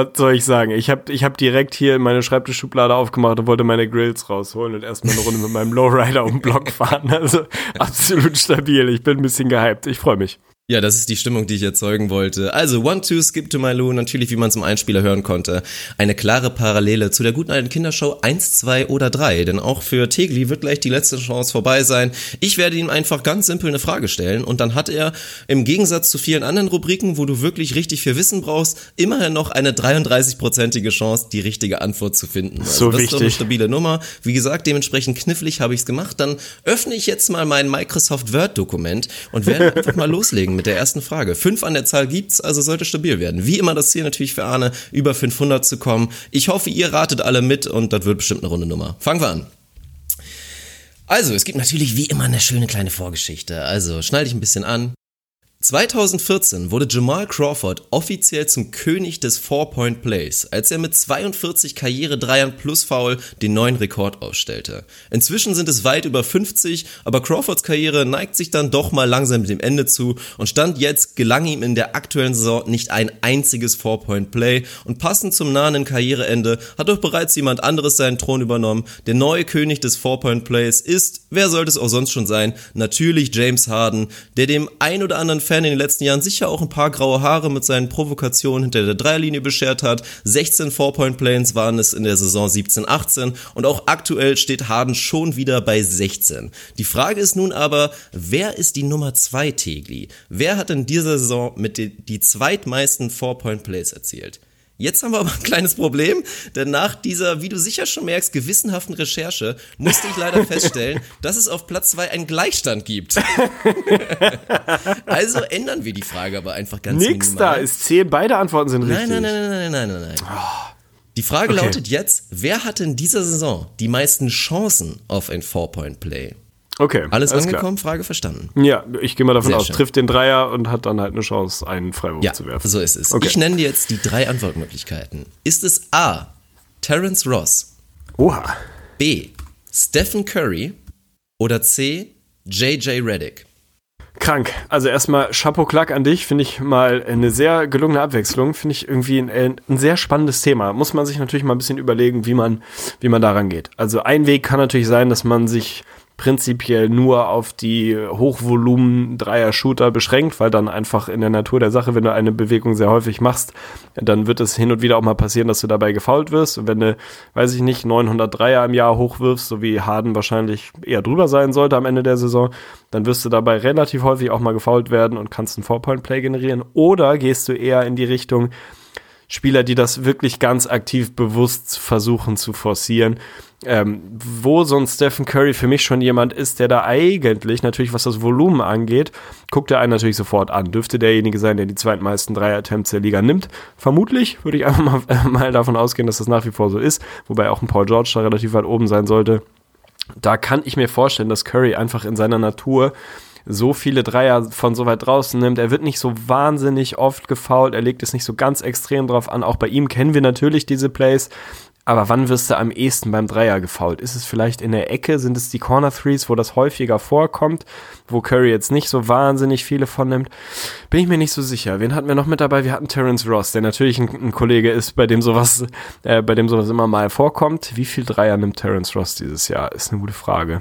Was 0.00 0.16
soll 0.16 0.34
ich 0.34 0.44
sagen? 0.44 0.70
Ich 0.70 0.88
habe 0.88 1.12
ich 1.12 1.24
hab 1.24 1.36
direkt 1.36 1.74
hier 1.74 1.98
meine 1.98 2.22
Schreibtischschublade 2.22 2.94
aufgemacht 2.94 3.38
und 3.38 3.46
wollte 3.46 3.64
meine 3.64 3.88
Grills 3.88 4.30
rausholen 4.30 4.74
und 4.74 4.82
erstmal 4.82 5.14
eine 5.14 5.22
Runde 5.22 5.40
mit 5.40 5.50
meinem 5.50 5.72
Lowrider 5.72 6.24
um 6.24 6.32
den 6.32 6.40
Block 6.40 6.70
fahren. 6.70 7.10
Also 7.10 7.42
absolut 7.78 8.38
stabil. 8.38 8.88
Ich 8.88 9.02
bin 9.02 9.18
ein 9.18 9.22
bisschen 9.22 9.48
gehypt. 9.48 9.86
Ich 9.86 9.98
freue 9.98 10.16
mich. 10.16 10.38
Ja, 10.70 10.80
das 10.80 10.94
ist 10.94 11.08
die 11.08 11.16
Stimmung, 11.16 11.48
die 11.48 11.56
ich 11.56 11.64
erzeugen 11.64 12.10
wollte. 12.10 12.54
Also, 12.54 12.84
One, 12.84 13.00
Two, 13.00 13.20
Skip 13.22 13.50
to 13.50 13.58
My 13.58 13.72
Lou, 13.72 13.92
natürlich, 13.92 14.30
wie 14.30 14.36
man 14.36 14.52
zum 14.52 14.62
Einspieler 14.62 15.02
hören 15.02 15.24
konnte. 15.24 15.64
Eine 15.98 16.14
klare 16.14 16.48
Parallele 16.48 17.10
zu 17.10 17.24
der 17.24 17.32
guten 17.32 17.50
alten 17.50 17.68
Kindershow 17.68 18.20
1, 18.22 18.52
2 18.52 18.86
oder 18.86 19.10
3. 19.10 19.42
Denn 19.46 19.58
auch 19.58 19.82
für 19.82 20.08
Tegli 20.08 20.48
wird 20.48 20.60
gleich 20.60 20.78
die 20.78 20.88
letzte 20.88 21.16
Chance 21.16 21.50
vorbei 21.50 21.82
sein. 21.82 22.12
Ich 22.38 22.56
werde 22.56 22.76
ihm 22.76 22.88
einfach 22.88 23.24
ganz 23.24 23.46
simpel 23.46 23.66
eine 23.68 23.80
Frage 23.80 24.06
stellen 24.06 24.44
und 24.44 24.60
dann 24.60 24.76
hat 24.76 24.88
er 24.88 25.12
im 25.48 25.64
Gegensatz 25.64 26.08
zu 26.08 26.18
vielen 26.18 26.44
anderen 26.44 26.68
Rubriken, 26.68 27.16
wo 27.16 27.26
du 27.26 27.40
wirklich 27.40 27.74
richtig 27.74 28.02
viel 28.02 28.14
Wissen 28.14 28.40
brauchst, 28.40 28.78
immerhin 28.94 29.32
noch 29.32 29.50
eine 29.50 29.72
33-prozentige 29.72 30.90
Chance, 30.90 31.26
die 31.32 31.40
richtige 31.40 31.80
Antwort 31.80 32.14
zu 32.14 32.28
finden. 32.28 32.60
Also, 32.60 32.70
So 32.70 32.90
das 32.92 33.00
ist 33.02 33.12
doch 33.12 33.16
eine 33.16 33.26
wichtig. 33.26 33.34
stabile 33.34 33.68
Nummer. 33.68 33.98
Wie 34.22 34.34
gesagt, 34.34 34.68
dementsprechend 34.68 35.18
knifflig 35.18 35.60
habe 35.60 35.74
ich 35.74 35.80
es 35.80 35.86
gemacht. 35.86 36.20
Dann 36.20 36.36
öffne 36.62 36.94
ich 36.94 37.08
jetzt 37.08 37.28
mal 37.28 37.44
mein 37.44 37.68
Microsoft 37.68 38.32
Word-Dokument 38.32 39.08
und 39.32 39.46
werde 39.46 39.74
einfach 39.74 39.96
mal 39.96 40.08
loslegen 40.08 40.59
mit 40.60 40.66
der 40.66 40.76
ersten 40.76 41.00
Frage. 41.00 41.34
Fünf 41.36 41.64
an 41.64 41.72
der 41.72 41.86
Zahl 41.86 42.06
gibt's, 42.06 42.38
also 42.38 42.60
sollte 42.60 42.84
stabil 42.84 43.18
werden. 43.18 43.46
Wie 43.46 43.58
immer 43.58 43.74
das 43.74 43.92
Ziel 43.92 44.02
natürlich 44.02 44.34
für 44.34 44.44
Arne, 44.44 44.72
über 44.92 45.14
500 45.14 45.64
zu 45.64 45.78
kommen. 45.78 46.12
Ich 46.30 46.48
hoffe, 46.48 46.68
ihr 46.68 46.92
ratet 46.92 47.22
alle 47.22 47.40
mit 47.40 47.66
und 47.66 47.94
das 47.94 48.04
wird 48.04 48.18
bestimmt 48.18 48.42
eine 48.42 48.48
runde 48.48 48.66
Nummer. 48.66 48.94
Fangen 48.98 49.22
wir 49.22 49.28
an. 49.28 49.46
Also, 51.06 51.32
es 51.32 51.44
gibt 51.44 51.56
natürlich 51.56 51.96
wie 51.96 52.04
immer 52.04 52.24
eine 52.24 52.40
schöne 52.40 52.66
kleine 52.66 52.90
Vorgeschichte. 52.90 53.62
Also, 53.62 54.02
schnall 54.02 54.24
dich 54.24 54.34
ein 54.34 54.40
bisschen 54.40 54.64
an. 54.64 54.92
2014 55.62 56.70
wurde 56.70 56.86
Jamal 56.88 57.26
Crawford 57.26 57.82
offiziell 57.90 58.46
zum 58.46 58.70
König 58.70 59.20
des 59.20 59.36
Four-Point-Plays, 59.36 60.46
als 60.46 60.70
er 60.70 60.78
mit 60.78 60.94
42 60.96 61.74
Karriere-Dreiern 61.74 62.56
plus 62.56 62.82
Foul 62.82 63.18
den 63.42 63.52
neuen 63.52 63.76
Rekord 63.76 64.22
aufstellte. 64.22 64.86
Inzwischen 65.10 65.54
sind 65.54 65.68
es 65.68 65.84
weit 65.84 66.06
über 66.06 66.24
50, 66.24 66.86
aber 67.04 67.22
Crawfords 67.22 67.62
Karriere 67.62 68.06
neigt 68.06 68.36
sich 68.36 68.50
dann 68.50 68.70
doch 68.70 68.90
mal 68.90 69.04
langsam 69.06 69.44
dem 69.44 69.60
Ende 69.60 69.84
zu 69.84 70.14
und 70.38 70.48
stand 70.48 70.78
jetzt 70.78 71.14
gelang 71.14 71.44
ihm 71.44 71.62
in 71.62 71.74
der 71.74 71.94
aktuellen 71.94 72.32
Saison 72.32 72.62
nicht 72.70 72.90
ein 72.90 73.12
einziges 73.20 73.74
Four-Point-Play 73.74 74.62
und 74.86 74.98
passend 74.98 75.34
zum 75.34 75.52
nahenden 75.52 75.84
Karriereende 75.84 76.58
hat 76.78 76.88
doch 76.88 77.02
bereits 77.02 77.36
jemand 77.36 77.62
anderes 77.62 77.98
seinen 77.98 78.16
Thron 78.16 78.40
übernommen. 78.40 78.86
Der 79.04 79.14
neue 79.14 79.44
König 79.44 79.80
des 79.80 79.96
Four-Point-Plays 79.96 80.80
ist, 80.80 81.26
wer 81.28 81.50
sollte 81.50 81.68
es 81.68 81.76
auch 81.76 81.88
sonst 81.88 82.12
schon 82.12 82.26
sein, 82.26 82.54
natürlich 82.72 83.34
James 83.34 83.68
Harden, 83.68 84.08
der 84.38 84.46
dem 84.46 84.70
ein 84.78 85.02
oder 85.02 85.18
anderen 85.18 85.49
Fan 85.50 85.64
in 85.64 85.70
den 85.70 85.78
letzten 85.80 86.04
Jahren 86.04 86.22
sicher 86.22 86.48
auch 86.48 86.62
ein 86.62 86.68
paar 86.68 86.92
graue 86.92 87.22
Haare 87.22 87.50
mit 87.50 87.64
seinen 87.64 87.88
Provokationen 87.88 88.62
hinter 88.62 88.86
der 88.86 88.94
Dreierlinie 88.94 89.40
beschert 89.40 89.82
hat. 89.82 90.04
16 90.22 90.70
Four-Point-Plays 90.70 91.56
waren 91.56 91.80
es 91.80 91.92
in 91.92 92.04
der 92.04 92.16
Saison 92.16 92.46
17-18 92.46 93.34
und 93.54 93.66
auch 93.66 93.82
aktuell 93.86 94.36
steht 94.36 94.68
Harden 94.68 94.94
schon 94.94 95.34
wieder 95.34 95.60
bei 95.60 95.82
16. 95.82 96.52
Die 96.78 96.84
Frage 96.84 97.20
ist 97.20 97.34
nun 97.34 97.50
aber, 97.50 97.90
wer 98.12 98.58
ist 98.58 98.76
die 98.76 98.84
Nummer 98.84 99.12
2 99.12 99.50
Tegli? 99.50 100.06
Wer 100.28 100.56
hat 100.56 100.70
in 100.70 100.86
dieser 100.86 101.18
Saison 101.18 101.52
mit 101.56 101.78
den, 101.78 102.04
die 102.06 102.20
zweitmeisten 102.20 103.10
Four-Point-Plays 103.10 103.92
erzielt? 103.92 104.38
Jetzt 104.80 105.02
haben 105.02 105.12
wir 105.12 105.20
aber 105.20 105.30
ein 105.30 105.42
kleines 105.42 105.74
Problem, 105.74 106.24
denn 106.56 106.70
nach 106.70 106.94
dieser, 106.94 107.42
wie 107.42 107.50
du 107.50 107.58
sicher 107.58 107.84
schon 107.84 108.06
merkst, 108.06 108.32
gewissenhaften 108.32 108.94
Recherche 108.94 109.56
musste 109.76 110.06
ich 110.08 110.16
leider 110.16 110.44
feststellen, 110.46 111.00
dass 111.22 111.36
es 111.36 111.48
auf 111.48 111.66
Platz 111.66 111.90
zwei 111.90 112.10
einen 112.10 112.26
Gleichstand 112.26 112.86
gibt. 112.86 113.16
also 115.06 115.40
ändern 115.42 115.84
wir 115.84 115.92
die 115.92 116.02
Frage 116.02 116.38
aber 116.38 116.54
einfach 116.54 116.80
ganz 116.82 116.98
Nix 117.04 117.34
da, 117.34 117.50
minimal. 117.50 117.64
es 117.64 117.78
zählen, 117.80 118.08
beide 118.08 118.36
Antworten 118.36 118.70
sind 118.70 118.82
richtig. 118.84 119.08
Nein, 119.08 119.22
nein, 119.22 119.32
nein, 119.32 119.50
nein, 119.50 119.70
nein, 119.72 119.88
nein, 119.88 120.00
nein, 120.00 120.14
nein. 120.18 120.28
Die 121.16 121.22
Frage 121.22 121.52
Okay. 121.52 121.64
lautet 121.64 121.88
jetzt, 121.88 122.24
wer 122.30 122.64
hatte 122.64 122.84
in 122.84 122.96
dieser 122.96 123.22
Saison 123.22 123.66
die 123.80 123.88
meisten 123.88 124.28
Chancen 124.28 125.00
auf 125.08 125.28
ein 125.28 125.42
Four-Point-Play? 125.42 126.36
Okay, 126.80 127.06
Alles, 127.10 127.30
klar. 127.30 127.42
angekommen? 127.42 127.76
Frage 127.78 128.04
verstanden. 128.04 128.48
Ja, 128.60 128.84
ich 129.02 129.14
gehe 129.16 129.26
mal 129.26 129.34
davon 129.34 129.48
Sehr 129.50 129.58
aus, 129.58 129.66
schön. 129.66 129.76
trifft 129.76 129.96
den 129.96 130.06
Dreier 130.06 130.50
und 130.50 130.68
hat 130.70 130.86
dann 130.86 131.00
halt 131.00 131.12
eine 131.12 131.20
Chance, 131.20 131.66
einen 131.66 131.92
Freiwurf 131.92 132.24
Ja, 132.24 132.32
zu 132.32 132.46
werfen. 132.46 132.68
so 132.68 132.80
ist 132.80 132.96
es. 132.96 133.12
Okay. 133.12 133.26
Ich 133.28 133.36
nenne 133.36 133.56
dir 133.56 133.66
jetzt 133.68 133.90
die 133.90 133.98
drei 134.00 134.28
Antwortmöglichkeiten. 134.28 135.26
Ist 135.44 135.62
es 135.62 135.88
A. 135.92 136.28
Terence 136.80 137.26
Ross, 137.26 137.76
Oha. 138.16 138.56
B. 138.98 139.28
Stephen 139.72 140.24
Curry 140.24 140.72
oder 141.38 141.60
C. 141.62 142.12
JJ 142.46 143.00
Reddick? 143.02 143.46
Krank. 144.18 144.52
Also 144.68 144.88
erstmal 144.88 145.30
Chapeau 145.30 145.64
Klack 145.66 145.90
an 145.90 146.04
dich, 146.04 146.26
finde 146.26 146.42
ich 146.42 146.60
mal 146.60 147.02
eine 147.04 147.30
sehr 147.30 147.66
gelungene 147.66 148.00
Abwechslung, 148.02 148.54
finde 148.54 148.72
ich 148.72 148.88
irgendwie 148.88 149.18
ein, 149.18 149.56
ein 149.68 149.78
sehr 149.78 149.96
spannendes 149.96 150.42
Thema. 150.42 150.72
Muss 150.72 150.92
man 150.94 151.06
sich 151.06 151.18
natürlich 151.18 151.44
mal 151.44 151.54
ein 151.54 151.58
bisschen 151.58 151.78
überlegen, 151.78 152.26
wie 152.26 152.34
man, 152.34 152.62
wie 153.00 153.08
man 153.08 153.22
daran 153.22 153.48
geht. 153.48 153.70
Also 153.76 154.02
ein 154.02 154.26
Weg 154.26 154.42
kann 154.42 154.58
natürlich 154.58 154.86
sein, 154.88 155.08
dass 155.08 155.24
man 155.24 155.48
sich 155.48 155.84
prinzipiell 156.20 156.90
nur 156.90 157.30
auf 157.30 157.54
die 157.54 157.96
Hochvolumen-Dreier-Shooter 157.96 159.90
beschränkt, 159.90 160.38
weil 160.38 160.50
dann 160.50 160.68
einfach 160.68 161.08
in 161.08 161.22
der 161.22 161.30
Natur 161.30 161.60
der 161.60 161.70
Sache, 161.70 161.94
wenn 161.94 162.04
du 162.04 162.12
eine 162.12 162.30
Bewegung 162.30 162.74
sehr 162.74 162.90
häufig 162.90 163.22
machst, 163.22 163.54
dann 163.94 164.26
wird 164.26 164.38
es 164.40 164.54
hin 164.54 164.70
und 164.70 164.82
wieder 164.82 164.98
auch 164.98 165.02
mal 165.02 165.14
passieren, 165.14 165.48
dass 165.48 165.62
du 165.62 165.66
dabei 165.66 165.92
gefault 165.92 166.30
wirst. 166.30 166.58
Und 166.58 166.68
wenn 166.68 166.80
du, 166.80 166.94
weiß 167.32 167.54
ich 167.54 167.62
nicht, 167.62 167.86
900 167.86 168.38
Dreier 168.38 168.66
im 168.66 168.74
Jahr 168.74 168.98
hochwirfst, 168.98 169.48
so 169.48 169.62
wie 169.62 169.80
Harden 169.80 170.14
wahrscheinlich 170.14 170.72
eher 170.84 171.00
drüber 171.00 171.26
sein 171.26 171.54
sollte 171.54 171.78
am 171.78 171.86
Ende 171.86 172.02
der 172.02 172.18
Saison, 172.18 172.50
dann 172.90 173.06
wirst 173.06 173.24
du 173.24 173.30
dabei 173.30 173.56
relativ 173.56 174.02
häufig 174.02 174.30
auch 174.30 174.40
mal 174.40 174.52
gefault 174.52 174.90
werden 174.90 175.16
und 175.16 175.30
kannst 175.30 175.56
ein 175.56 175.62
Four-Point-Play 175.62 176.20
generieren. 176.20 176.62
Oder 176.74 177.16
gehst 177.16 177.48
du 177.48 177.54
eher 177.54 177.86
in 177.86 177.96
die 177.96 178.04
Richtung, 178.04 178.50
Spieler, 179.32 179.62
die 179.62 179.76
das 179.76 180.04
wirklich 180.04 180.40
ganz 180.40 180.66
aktiv 180.66 181.14
bewusst 181.14 181.78
versuchen 181.78 182.36
zu 182.36 182.52
forcieren. 182.52 183.20
Ähm, 183.64 184.00
wo 184.18 184.64
so 184.64 184.76
ein 184.76 184.86
Stephen 184.86 185.26
Curry 185.26 185.52
für 185.52 185.68
mich 185.68 185.82
schon 185.82 186.00
jemand 186.00 186.32
ist, 186.32 186.58
der 186.60 186.66
da 186.66 186.82
eigentlich 186.82 187.62
natürlich, 187.62 187.92
was 187.92 188.04
das 188.04 188.22
Volumen 188.22 188.60
angeht, 188.62 189.12
guckt 189.50 189.70
er 189.70 189.80
einen 189.80 189.90
natürlich 189.90 190.16
sofort 190.16 190.50
an. 190.50 190.72
Dürfte 190.72 190.98
derjenige 190.98 191.38
sein, 191.38 191.58
der 191.58 191.66
die 191.66 191.74
zweitmeisten 191.74 192.34
Dreier-Attempts 192.34 192.90
der 192.90 193.00
Liga 193.00 193.22
nimmt. 193.22 193.48
Vermutlich 193.76 194.44
würde 194.44 194.58
ich 194.58 194.66
einfach 194.66 194.82
mal, 194.84 195.02
äh, 195.08 195.28
mal 195.28 195.52
davon 195.52 195.76
ausgehen, 195.76 196.06
dass 196.06 196.18
das 196.18 196.26
nach 196.26 196.44
wie 196.44 196.50
vor 196.50 196.70
so 196.70 196.78
ist, 196.78 197.00
wobei 197.28 197.50
auch 197.50 197.62
ein 197.62 197.68
Paul 197.68 197.86
George 197.86 198.10
da 198.14 198.20
relativ 198.22 198.52
weit 198.54 198.64
oben 198.64 198.88
sein 198.88 199.06
sollte. 199.06 199.42
Da 200.20 200.38
kann 200.38 200.62
ich 200.64 200.76
mir 200.76 200.88
vorstellen, 200.88 201.28
dass 201.28 201.44
Curry 201.44 201.76
einfach 201.76 202.04
in 202.04 202.16
seiner 202.16 202.38
Natur 202.38 202.94
so 203.46 203.72
viele 203.72 204.02
Dreier 204.02 204.50
von 204.50 204.74
so 204.74 204.86
weit 204.86 205.06
draußen 205.06 205.40
nimmt. 205.40 205.58
Er 205.58 205.70
wird 205.70 205.82
nicht 205.82 205.98
so 205.98 206.12
wahnsinnig 206.26 206.98
oft 206.98 207.28
gefoult, 207.28 207.74
er 207.74 207.82
legt 207.82 208.02
es 208.02 208.12
nicht 208.12 208.24
so 208.24 208.34
ganz 208.34 208.60
extrem 208.60 209.06
drauf 209.06 209.30
an. 209.30 209.42
Auch 209.42 209.56
bei 209.56 209.68
ihm 209.68 209.88
kennen 209.88 210.14
wir 210.14 210.20
natürlich 210.20 210.66
diese 210.66 210.88
Plays. 210.88 211.30
aber 211.86 212.08
wann 212.08 212.28
wirst 212.28 212.50
du 212.50 212.56
am 212.56 212.70
ehesten 212.70 213.10
beim 213.10 213.26
Dreier 213.26 213.60
gefoult? 213.60 214.00
Ist 214.00 214.14
es 214.14 214.24
vielleicht 214.24 214.60
in 214.60 214.70
der 214.70 214.92
Ecke? 214.92 215.18
Sind 215.18 215.36
es 215.36 215.48
die 215.50 215.58
Corner 215.58 215.90
Threes, 215.90 216.28
wo 216.28 216.36
das 216.36 216.54
häufiger 216.54 217.00
vorkommt, 217.00 217.64
wo 218.06 218.20
Curry 218.20 218.50
jetzt 218.50 218.70
nicht 218.70 218.88
so 218.88 219.08
wahnsinnig 219.08 219.64
viele 219.64 219.88
von 219.88 220.08
nimmt? 220.08 220.28
Bin 220.88 221.00
ich 221.00 221.08
mir 221.08 221.18
nicht 221.18 221.32
so 221.32 221.42
sicher. 221.42 221.80
Wen 221.80 221.94
hatten 221.94 222.06
wir 222.06 222.14
noch 222.14 222.26
mit 222.26 222.40
dabei? 222.40 222.64
Wir 222.64 222.72
hatten 222.72 222.86
Terence 222.86 223.26
Ross, 223.26 223.52
der 223.52 223.62
natürlich 223.62 223.98
ein, 223.98 224.08
ein 224.08 224.30
Kollege 224.30 224.70
ist, 224.70 224.92
bei 224.92 225.08
dem 225.08 225.20
sowas, 225.20 225.66
äh, 226.04 226.22
bei 226.22 226.36
dem 226.36 226.48
sowas 226.48 226.68
immer 226.68 226.86
mal 226.86 227.10
vorkommt. 227.10 227.72
Wie 227.74 227.84
viel 227.86 228.04
Dreier 228.04 228.36
nimmt 228.36 228.58
Terence 228.58 228.94
Ross 228.94 229.16
dieses 229.16 229.48
Jahr? 229.48 229.72
Ist 229.72 229.90
eine 229.90 230.00
gute 230.00 230.12
Frage. 230.12 230.60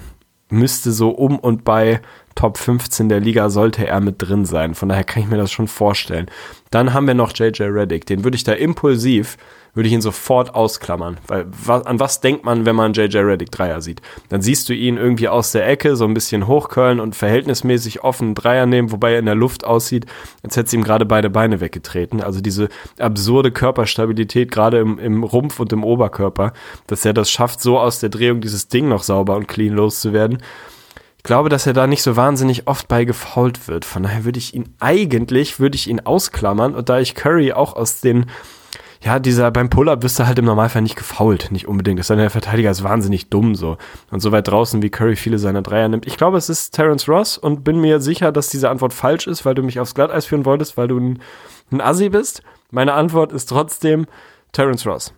Müsste 0.50 0.92
so 0.92 1.10
um 1.10 1.38
und 1.38 1.64
bei 1.64 2.02
Top 2.40 2.58
15 2.58 3.10
der 3.10 3.20
Liga 3.20 3.50
sollte 3.50 3.86
er 3.86 4.00
mit 4.00 4.16
drin 4.20 4.46
sein. 4.46 4.74
Von 4.74 4.88
daher 4.88 5.04
kann 5.04 5.22
ich 5.22 5.28
mir 5.28 5.36
das 5.36 5.52
schon 5.52 5.68
vorstellen. 5.68 6.28
Dann 6.72 6.94
haben 6.94 7.06
wir 7.06 7.14
noch 7.14 7.34
JJ 7.36 7.64
Reddick. 7.64 8.06
Den 8.06 8.24
würde 8.24 8.38
ich 8.38 8.46
da 8.46 8.54
impulsiv, 8.54 9.36
würde 9.74 9.88
ich 9.88 9.94
ihn 9.94 10.00
sofort 10.00 10.56
ausklammern. 10.56 11.18
Weil 11.28 11.48
wa 11.66 11.80
an 11.80 12.00
was 12.00 12.22
denkt 12.22 12.46
man, 12.46 12.66
wenn 12.66 12.78
man 12.78 12.94
JJ 12.94 13.18
Reddick 13.18 13.52
Dreier 13.52 13.82
sieht? 13.82 14.02
Dann 14.30 14.42
siehst 14.42 14.70
du 14.70 14.74
ihn 14.74 14.96
irgendwie 14.96 15.28
aus 15.28 15.52
der 15.52 15.68
Ecke 15.68 15.98
so 15.98 16.06
ein 16.06 16.14
bisschen 16.14 16.48
hochköln 16.48 17.02
und 17.02 17.14
verhältnismäßig 17.14 18.06
offen 18.06 18.36
Dreier 18.36 18.66
nehmen, 18.66 18.94
wobei 18.94 19.16
er 19.16 19.20
in 19.20 19.26
der 19.26 19.36
Luft 19.36 19.66
aussieht, 19.66 20.06
als 20.42 20.56
hätte 20.56 20.70
sie 20.70 20.78
ihm 20.78 20.86
gerade 20.86 21.06
beide 21.06 21.30
Beine 21.30 21.60
weggetreten. 21.60 22.22
Also 22.22 22.40
diese 22.40 22.70
absurde 23.00 23.52
Körperstabilität, 23.52 24.50
gerade 24.50 24.80
im, 24.80 24.98
im 24.98 25.26
Rumpf 25.26 25.60
und 25.60 25.74
im 25.74 25.84
Oberkörper, 25.84 26.54
dass 26.88 27.04
er 27.04 27.12
das 27.12 27.30
schafft, 27.30 27.60
so 27.60 27.78
aus 27.78 28.00
der 28.00 28.08
Drehung 28.08 28.40
dieses 28.40 28.70
Ding 28.70 28.88
noch 28.88 29.04
sauber 29.04 29.36
und 29.36 29.50
clean 29.50 29.74
loszuwerden. 29.74 30.38
Ich 31.30 31.32
glaube, 31.32 31.50
dass 31.50 31.68
er 31.68 31.74
da 31.74 31.86
nicht 31.86 32.02
so 32.02 32.16
wahnsinnig 32.16 32.68
oft 32.68 32.88
bei 32.88 33.06
gefault 33.06 33.68
wird. 33.68 33.86
Von 33.86 34.02
daher 34.02 34.26
würde 34.26 34.40
ich 34.40 34.56
ihn 34.56 34.74
eigentlich, 34.80 35.60
würde 35.60 35.76
ich 35.76 35.88
ihn 35.88 36.00
ausklammern. 36.00 36.74
Und 36.74 36.90
da 36.90 37.00
ich 37.00 37.14
Curry 37.14 37.54
auch 37.54 37.76
aus 37.76 38.02
den, 38.02 38.26
ja, 39.04 39.20
dieser, 39.20 39.52
beim 39.52 39.70
Pull-Up 39.70 40.02
wirst 40.02 40.18
du 40.18 40.26
halt 40.26 40.40
im 40.40 40.46
Normalfall 40.46 40.82
nicht 40.82 40.96
gefault. 40.96 41.52
Nicht 41.52 41.68
unbedingt. 41.68 42.00
Das 42.00 42.06
ist 42.06 42.10
dann 42.10 42.18
der 42.18 42.32
Verteidiger 42.32 42.72
ist 42.72 42.84
wahnsinnig 42.84 43.30
dumm 43.30 43.54
so. 43.54 43.78
Und 44.10 44.22
so 44.22 44.32
weit 44.32 44.48
draußen, 44.48 44.82
wie 44.82 44.90
Curry 44.90 45.16
viele 45.16 45.38
seiner 45.38 45.62
Dreier 45.62 45.88
nimmt. 45.88 46.08
Ich 46.08 46.18
glaube, 46.18 46.36
es 46.36 46.50
ist 46.50 46.72
Terence 46.72 47.08
Ross 47.08 47.38
und 47.38 47.64
bin 47.64 47.80
mir 47.80 48.00
sicher, 48.00 48.32
dass 48.32 48.50
diese 48.50 48.72
Antwort 48.72 48.96
falsch 48.96 49.28
ist, 49.28 49.46
weil 49.46 49.54
du 49.54 49.62
mich 49.62 49.80
aufs 49.80 49.94
Glatteis 49.94 50.26
führen 50.26 50.46
wolltest, 50.46 50.78
weil 50.78 50.88
du 50.88 50.98
ein, 50.98 51.20
ein 51.72 51.80
Assi 51.80 52.10
bist. 52.10 52.42
Meine 52.72 52.94
Antwort 52.94 53.34
ist 53.34 53.50
trotzdem 53.50 54.08
Terence 54.52 54.88
Ross. 54.88 55.14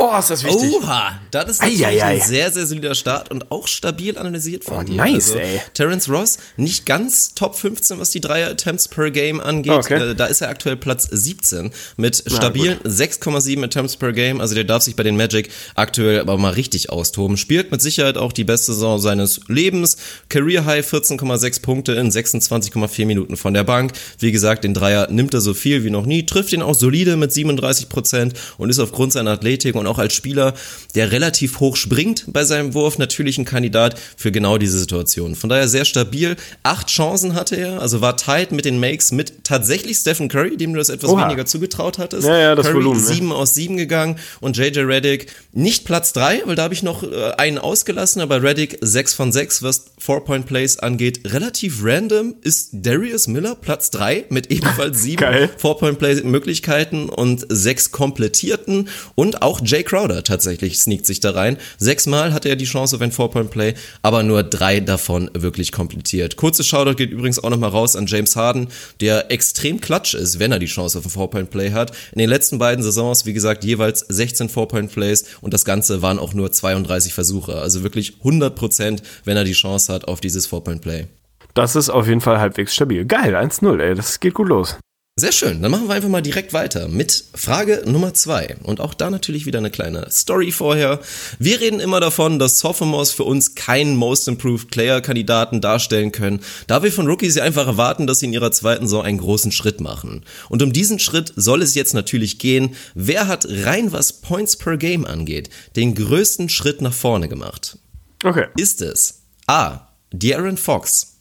Oh, 0.00 0.16
ist 0.16 0.30
das 0.30 0.44
wichtig. 0.44 0.72
Oha, 0.76 1.18
das 1.32 1.50
ist 1.50 1.60
natürlich 1.60 1.84
Eieiei. 1.84 2.04
ein 2.04 2.20
sehr, 2.20 2.52
sehr 2.52 2.66
solider 2.66 2.94
Start 2.94 3.32
und 3.32 3.50
auch 3.50 3.66
stabil 3.66 4.16
analysiert 4.16 4.62
von 4.62 4.76
Oh, 4.78 4.82
dir. 4.84 4.94
nice, 4.94 5.30
also, 5.32 5.38
ey. 5.40 5.60
Terence 5.74 6.08
Ross, 6.08 6.38
nicht 6.56 6.86
ganz 6.86 7.34
Top 7.34 7.56
15, 7.56 7.98
was 7.98 8.10
die 8.10 8.20
Dreier-Attempts 8.20 8.86
per 8.86 9.10
Game 9.10 9.40
angeht. 9.40 9.72
Okay. 9.72 10.10
Äh, 10.10 10.14
Da 10.14 10.26
ist 10.26 10.40
er 10.40 10.50
aktuell 10.50 10.76
Platz 10.76 11.08
17 11.10 11.72
mit 11.96 12.14
stabilen 12.28 12.78
6,7 12.84 13.64
Attempts 13.64 13.96
per 13.96 14.12
Game. 14.12 14.40
Also 14.40 14.54
der 14.54 14.62
darf 14.62 14.84
sich 14.84 14.94
bei 14.94 15.02
den 15.02 15.16
Magic 15.16 15.50
aktuell 15.74 16.20
aber 16.20 16.38
mal 16.38 16.52
richtig 16.52 16.90
austoben. 16.90 17.36
Spielt 17.36 17.72
mit 17.72 17.82
Sicherheit 17.82 18.18
auch 18.18 18.32
die 18.32 18.44
beste 18.44 18.72
Saison 18.74 19.00
seines 19.00 19.40
Lebens. 19.48 19.96
Career 20.28 20.64
High 20.64 20.86
14,6 20.86 21.60
Punkte 21.60 21.94
in 21.94 22.12
26,4 22.12 23.04
Minuten 23.04 23.36
von 23.36 23.52
der 23.52 23.64
Bank. 23.64 23.94
Wie 24.20 24.30
gesagt, 24.30 24.62
den 24.62 24.74
Dreier 24.74 25.10
nimmt 25.10 25.34
er 25.34 25.40
so 25.40 25.54
viel 25.54 25.82
wie 25.82 25.90
noch 25.90 26.06
nie, 26.06 26.24
trifft 26.24 26.52
ihn 26.52 26.62
auch 26.62 26.74
solide 26.76 27.16
mit 27.16 27.32
37 27.32 27.88
Prozent 27.88 28.34
und 28.58 28.70
ist 28.70 28.78
aufgrund 28.78 29.12
seiner 29.12 29.32
Athletik 29.32 29.74
und 29.74 29.87
auch 29.88 29.98
als 29.98 30.14
Spieler, 30.14 30.54
der 30.94 31.12
relativ 31.12 31.60
hoch 31.60 31.76
springt 31.76 32.24
bei 32.28 32.44
seinem 32.44 32.74
Wurf, 32.74 32.98
natürlich 32.98 33.38
ein 33.38 33.44
Kandidat 33.44 33.98
für 34.16 34.30
genau 34.30 34.58
diese 34.58 34.78
Situation. 34.78 35.34
Von 35.34 35.50
daher 35.50 35.68
sehr 35.68 35.84
stabil. 35.84 36.36
Acht 36.62 36.88
Chancen 36.88 37.34
hatte 37.34 37.56
er, 37.56 37.80
also 37.80 38.00
war 38.00 38.16
tight 38.16 38.52
mit 38.52 38.64
den 38.64 38.78
Makes 38.78 39.12
mit 39.12 39.44
tatsächlich 39.44 39.96
Stephen 39.96 40.28
Curry, 40.28 40.56
dem 40.56 40.72
du 40.72 40.78
das 40.78 40.88
etwas 40.88 41.10
Oha. 41.10 41.26
weniger 41.26 41.46
zugetraut 41.46 41.98
hattest. 41.98 42.26
Ja, 42.26 42.38
ja, 42.38 42.54
das 42.54 42.66
Curry 42.66 42.76
Volumen, 42.76 43.00
ne? 43.00 43.06
7 43.06 43.32
aus 43.32 43.54
7 43.54 43.76
gegangen 43.76 44.18
und 44.40 44.56
JJ 44.56 44.80
Reddick 44.80 45.32
nicht 45.52 45.84
Platz 45.84 46.12
3, 46.12 46.42
weil 46.44 46.56
da 46.56 46.64
habe 46.64 46.74
ich 46.74 46.82
noch 46.82 47.02
äh, 47.02 47.32
einen 47.36 47.58
ausgelassen, 47.58 48.22
aber 48.22 48.42
Reddick 48.42 48.78
6 48.80 49.14
von 49.14 49.32
6, 49.32 49.62
was 49.62 49.86
Four-Point-Plays 49.98 50.78
angeht. 50.78 51.20
Relativ 51.32 51.80
random 51.82 52.36
ist 52.42 52.70
Darius 52.72 53.26
Miller 53.28 53.54
Platz 53.54 53.90
3 53.90 54.26
mit 54.30 54.46
ebenfalls 54.50 55.02
7 55.02 55.16
Geil. 55.16 55.50
Four-Point-Play-Möglichkeiten 55.56 57.08
und 57.08 57.44
6 57.48 57.90
komplettierten 57.90 58.88
und 59.14 59.42
auch 59.42 59.60
Jay 59.64 59.82
Crowder 59.82 60.24
tatsächlich 60.24 60.78
sneakt 60.78 61.06
sich 61.06 61.20
da 61.20 61.32
rein. 61.32 61.58
Sechsmal 61.78 62.32
hatte 62.32 62.48
er 62.48 62.56
die 62.56 62.64
Chance 62.64 62.96
auf 62.96 63.02
ein 63.02 63.12
Four-Point-Play, 63.12 63.74
aber 64.02 64.22
nur 64.22 64.42
drei 64.42 64.80
davon 64.80 65.30
wirklich 65.34 65.72
komplettiert. 65.72 66.36
Kurzes 66.36 66.66
Shoutout 66.66 66.94
geht 66.94 67.10
übrigens 67.10 67.42
auch 67.42 67.50
nochmal 67.50 67.70
raus 67.70 67.96
an 67.96 68.06
James 68.06 68.36
Harden, 68.36 68.68
der 69.00 69.30
extrem 69.30 69.80
klatsch 69.80 70.14
ist, 70.14 70.38
wenn 70.38 70.52
er 70.52 70.58
die 70.58 70.66
Chance 70.66 70.98
auf 70.98 71.06
ein 71.06 71.10
Four-Point-Play 71.10 71.72
hat. 71.72 71.92
In 72.12 72.18
den 72.18 72.28
letzten 72.28 72.58
beiden 72.58 72.82
Saisons, 72.84 73.26
wie 73.26 73.32
gesagt, 73.32 73.64
jeweils 73.64 74.00
16 74.08 74.48
Four-Point-Plays 74.48 75.24
und 75.40 75.52
das 75.52 75.64
Ganze 75.64 76.02
waren 76.02 76.18
auch 76.18 76.34
nur 76.34 76.52
32 76.52 77.12
Versuche. 77.14 77.56
Also 77.56 77.82
wirklich 77.82 78.18
100 78.18 78.54
Prozent, 78.54 79.02
wenn 79.24 79.36
er 79.36 79.44
die 79.44 79.52
Chance 79.52 79.87
hat 79.88 80.06
auf 80.06 80.20
dieses 80.20 80.46
Four-Point-Play. 80.46 81.06
Das 81.54 81.76
ist 81.76 81.90
auf 81.90 82.06
jeden 82.06 82.20
Fall 82.20 82.38
halbwegs 82.38 82.74
stabil. 82.74 83.04
Geil, 83.04 83.34
1-0, 83.34 83.80
ey. 83.80 83.94
Das 83.94 84.20
geht 84.20 84.34
gut 84.34 84.48
los. 84.48 84.78
Sehr 85.18 85.32
schön, 85.32 85.62
dann 85.62 85.72
machen 85.72 85.88
wir 85.88 85.96
einfach 85.96 86.08
mal 86.08 86.22
direkt 86.22 86.52
weiter 86.52 86.86
mit 86.86 87.24
Frage 87.34 87.82
Nummer 87.86 88.14
zwei 88.14 88.54
Und 88.62 88.80
auch 88.80 88.94
da 88.94 89.10
natürlich 89.10 89.46
wieder 89.46 89.58
eine 89.58 89.72
kleine 89.72 90.08
Story 90.12 90.52
vorher. 90.52 91.00
Wir 91.40 91.60
reden 91.60 91.80
immer 91.80 91.98
davon, 91.98 92.38
dass 92.38 92.60
Sophomores 92.60 93.10
für 93.10 93.24
uns 93.24 93.56
keinen 93.56 93.96
Most 93.96 94.28
Improved 94.28 94.70
Player 94.70 95.00
Kandidaten 95.00 95.60
darstellen 95.60 96.12
können, 96.12 96.38
da 96.68 96.84
wir 96.84 96.92
von 96.92 97.08
Rookies 97.08 97.34
ja 97.34 97.42
einfach 97.42 97.66
erwarten, 97.66 98.06
dass 98.06 98.20
sie 98.20 98.26
in 98.26 98.32
ihrer 98.32 98.52
zweiten 98.52 98.86
Saison 98.86 99.02
einen 99.02 99.18
großen 99.18 99.50
Schritt 99.50 99.80
machen. 99.80 100.24
Und 100.50 100.62
um 100.62 100.72
diesen 100.72 101.00
Schritt 101.00 101.32
soll 101.34 101.62
es 101.62 101.74
jetzt 101.74 101.94
natürlich 101.94 102.38
gehen. 102.38 102.76
Wer 102.94 103.26
hat 103.26 103.44
rein 103.50 103.90
was 103.90 104.20
Points 104.20 104.56
per 104.56 104.76
Game 104.76 105.04
angeht, 105.04 105.50
den 105.74 105.96
größten 105.96 106.48
Schritt 106.48 106.80
nach 106.80 106.94
vorne 106.94 107.28
gemacht? 107.28 107.76
Okay. 108.22 108.46
Ist 108.56 108.82
es 108.82 109.17
A. 109.48 109.80
De'Aaron 110.12 110.58
Fox, 110.58 111.16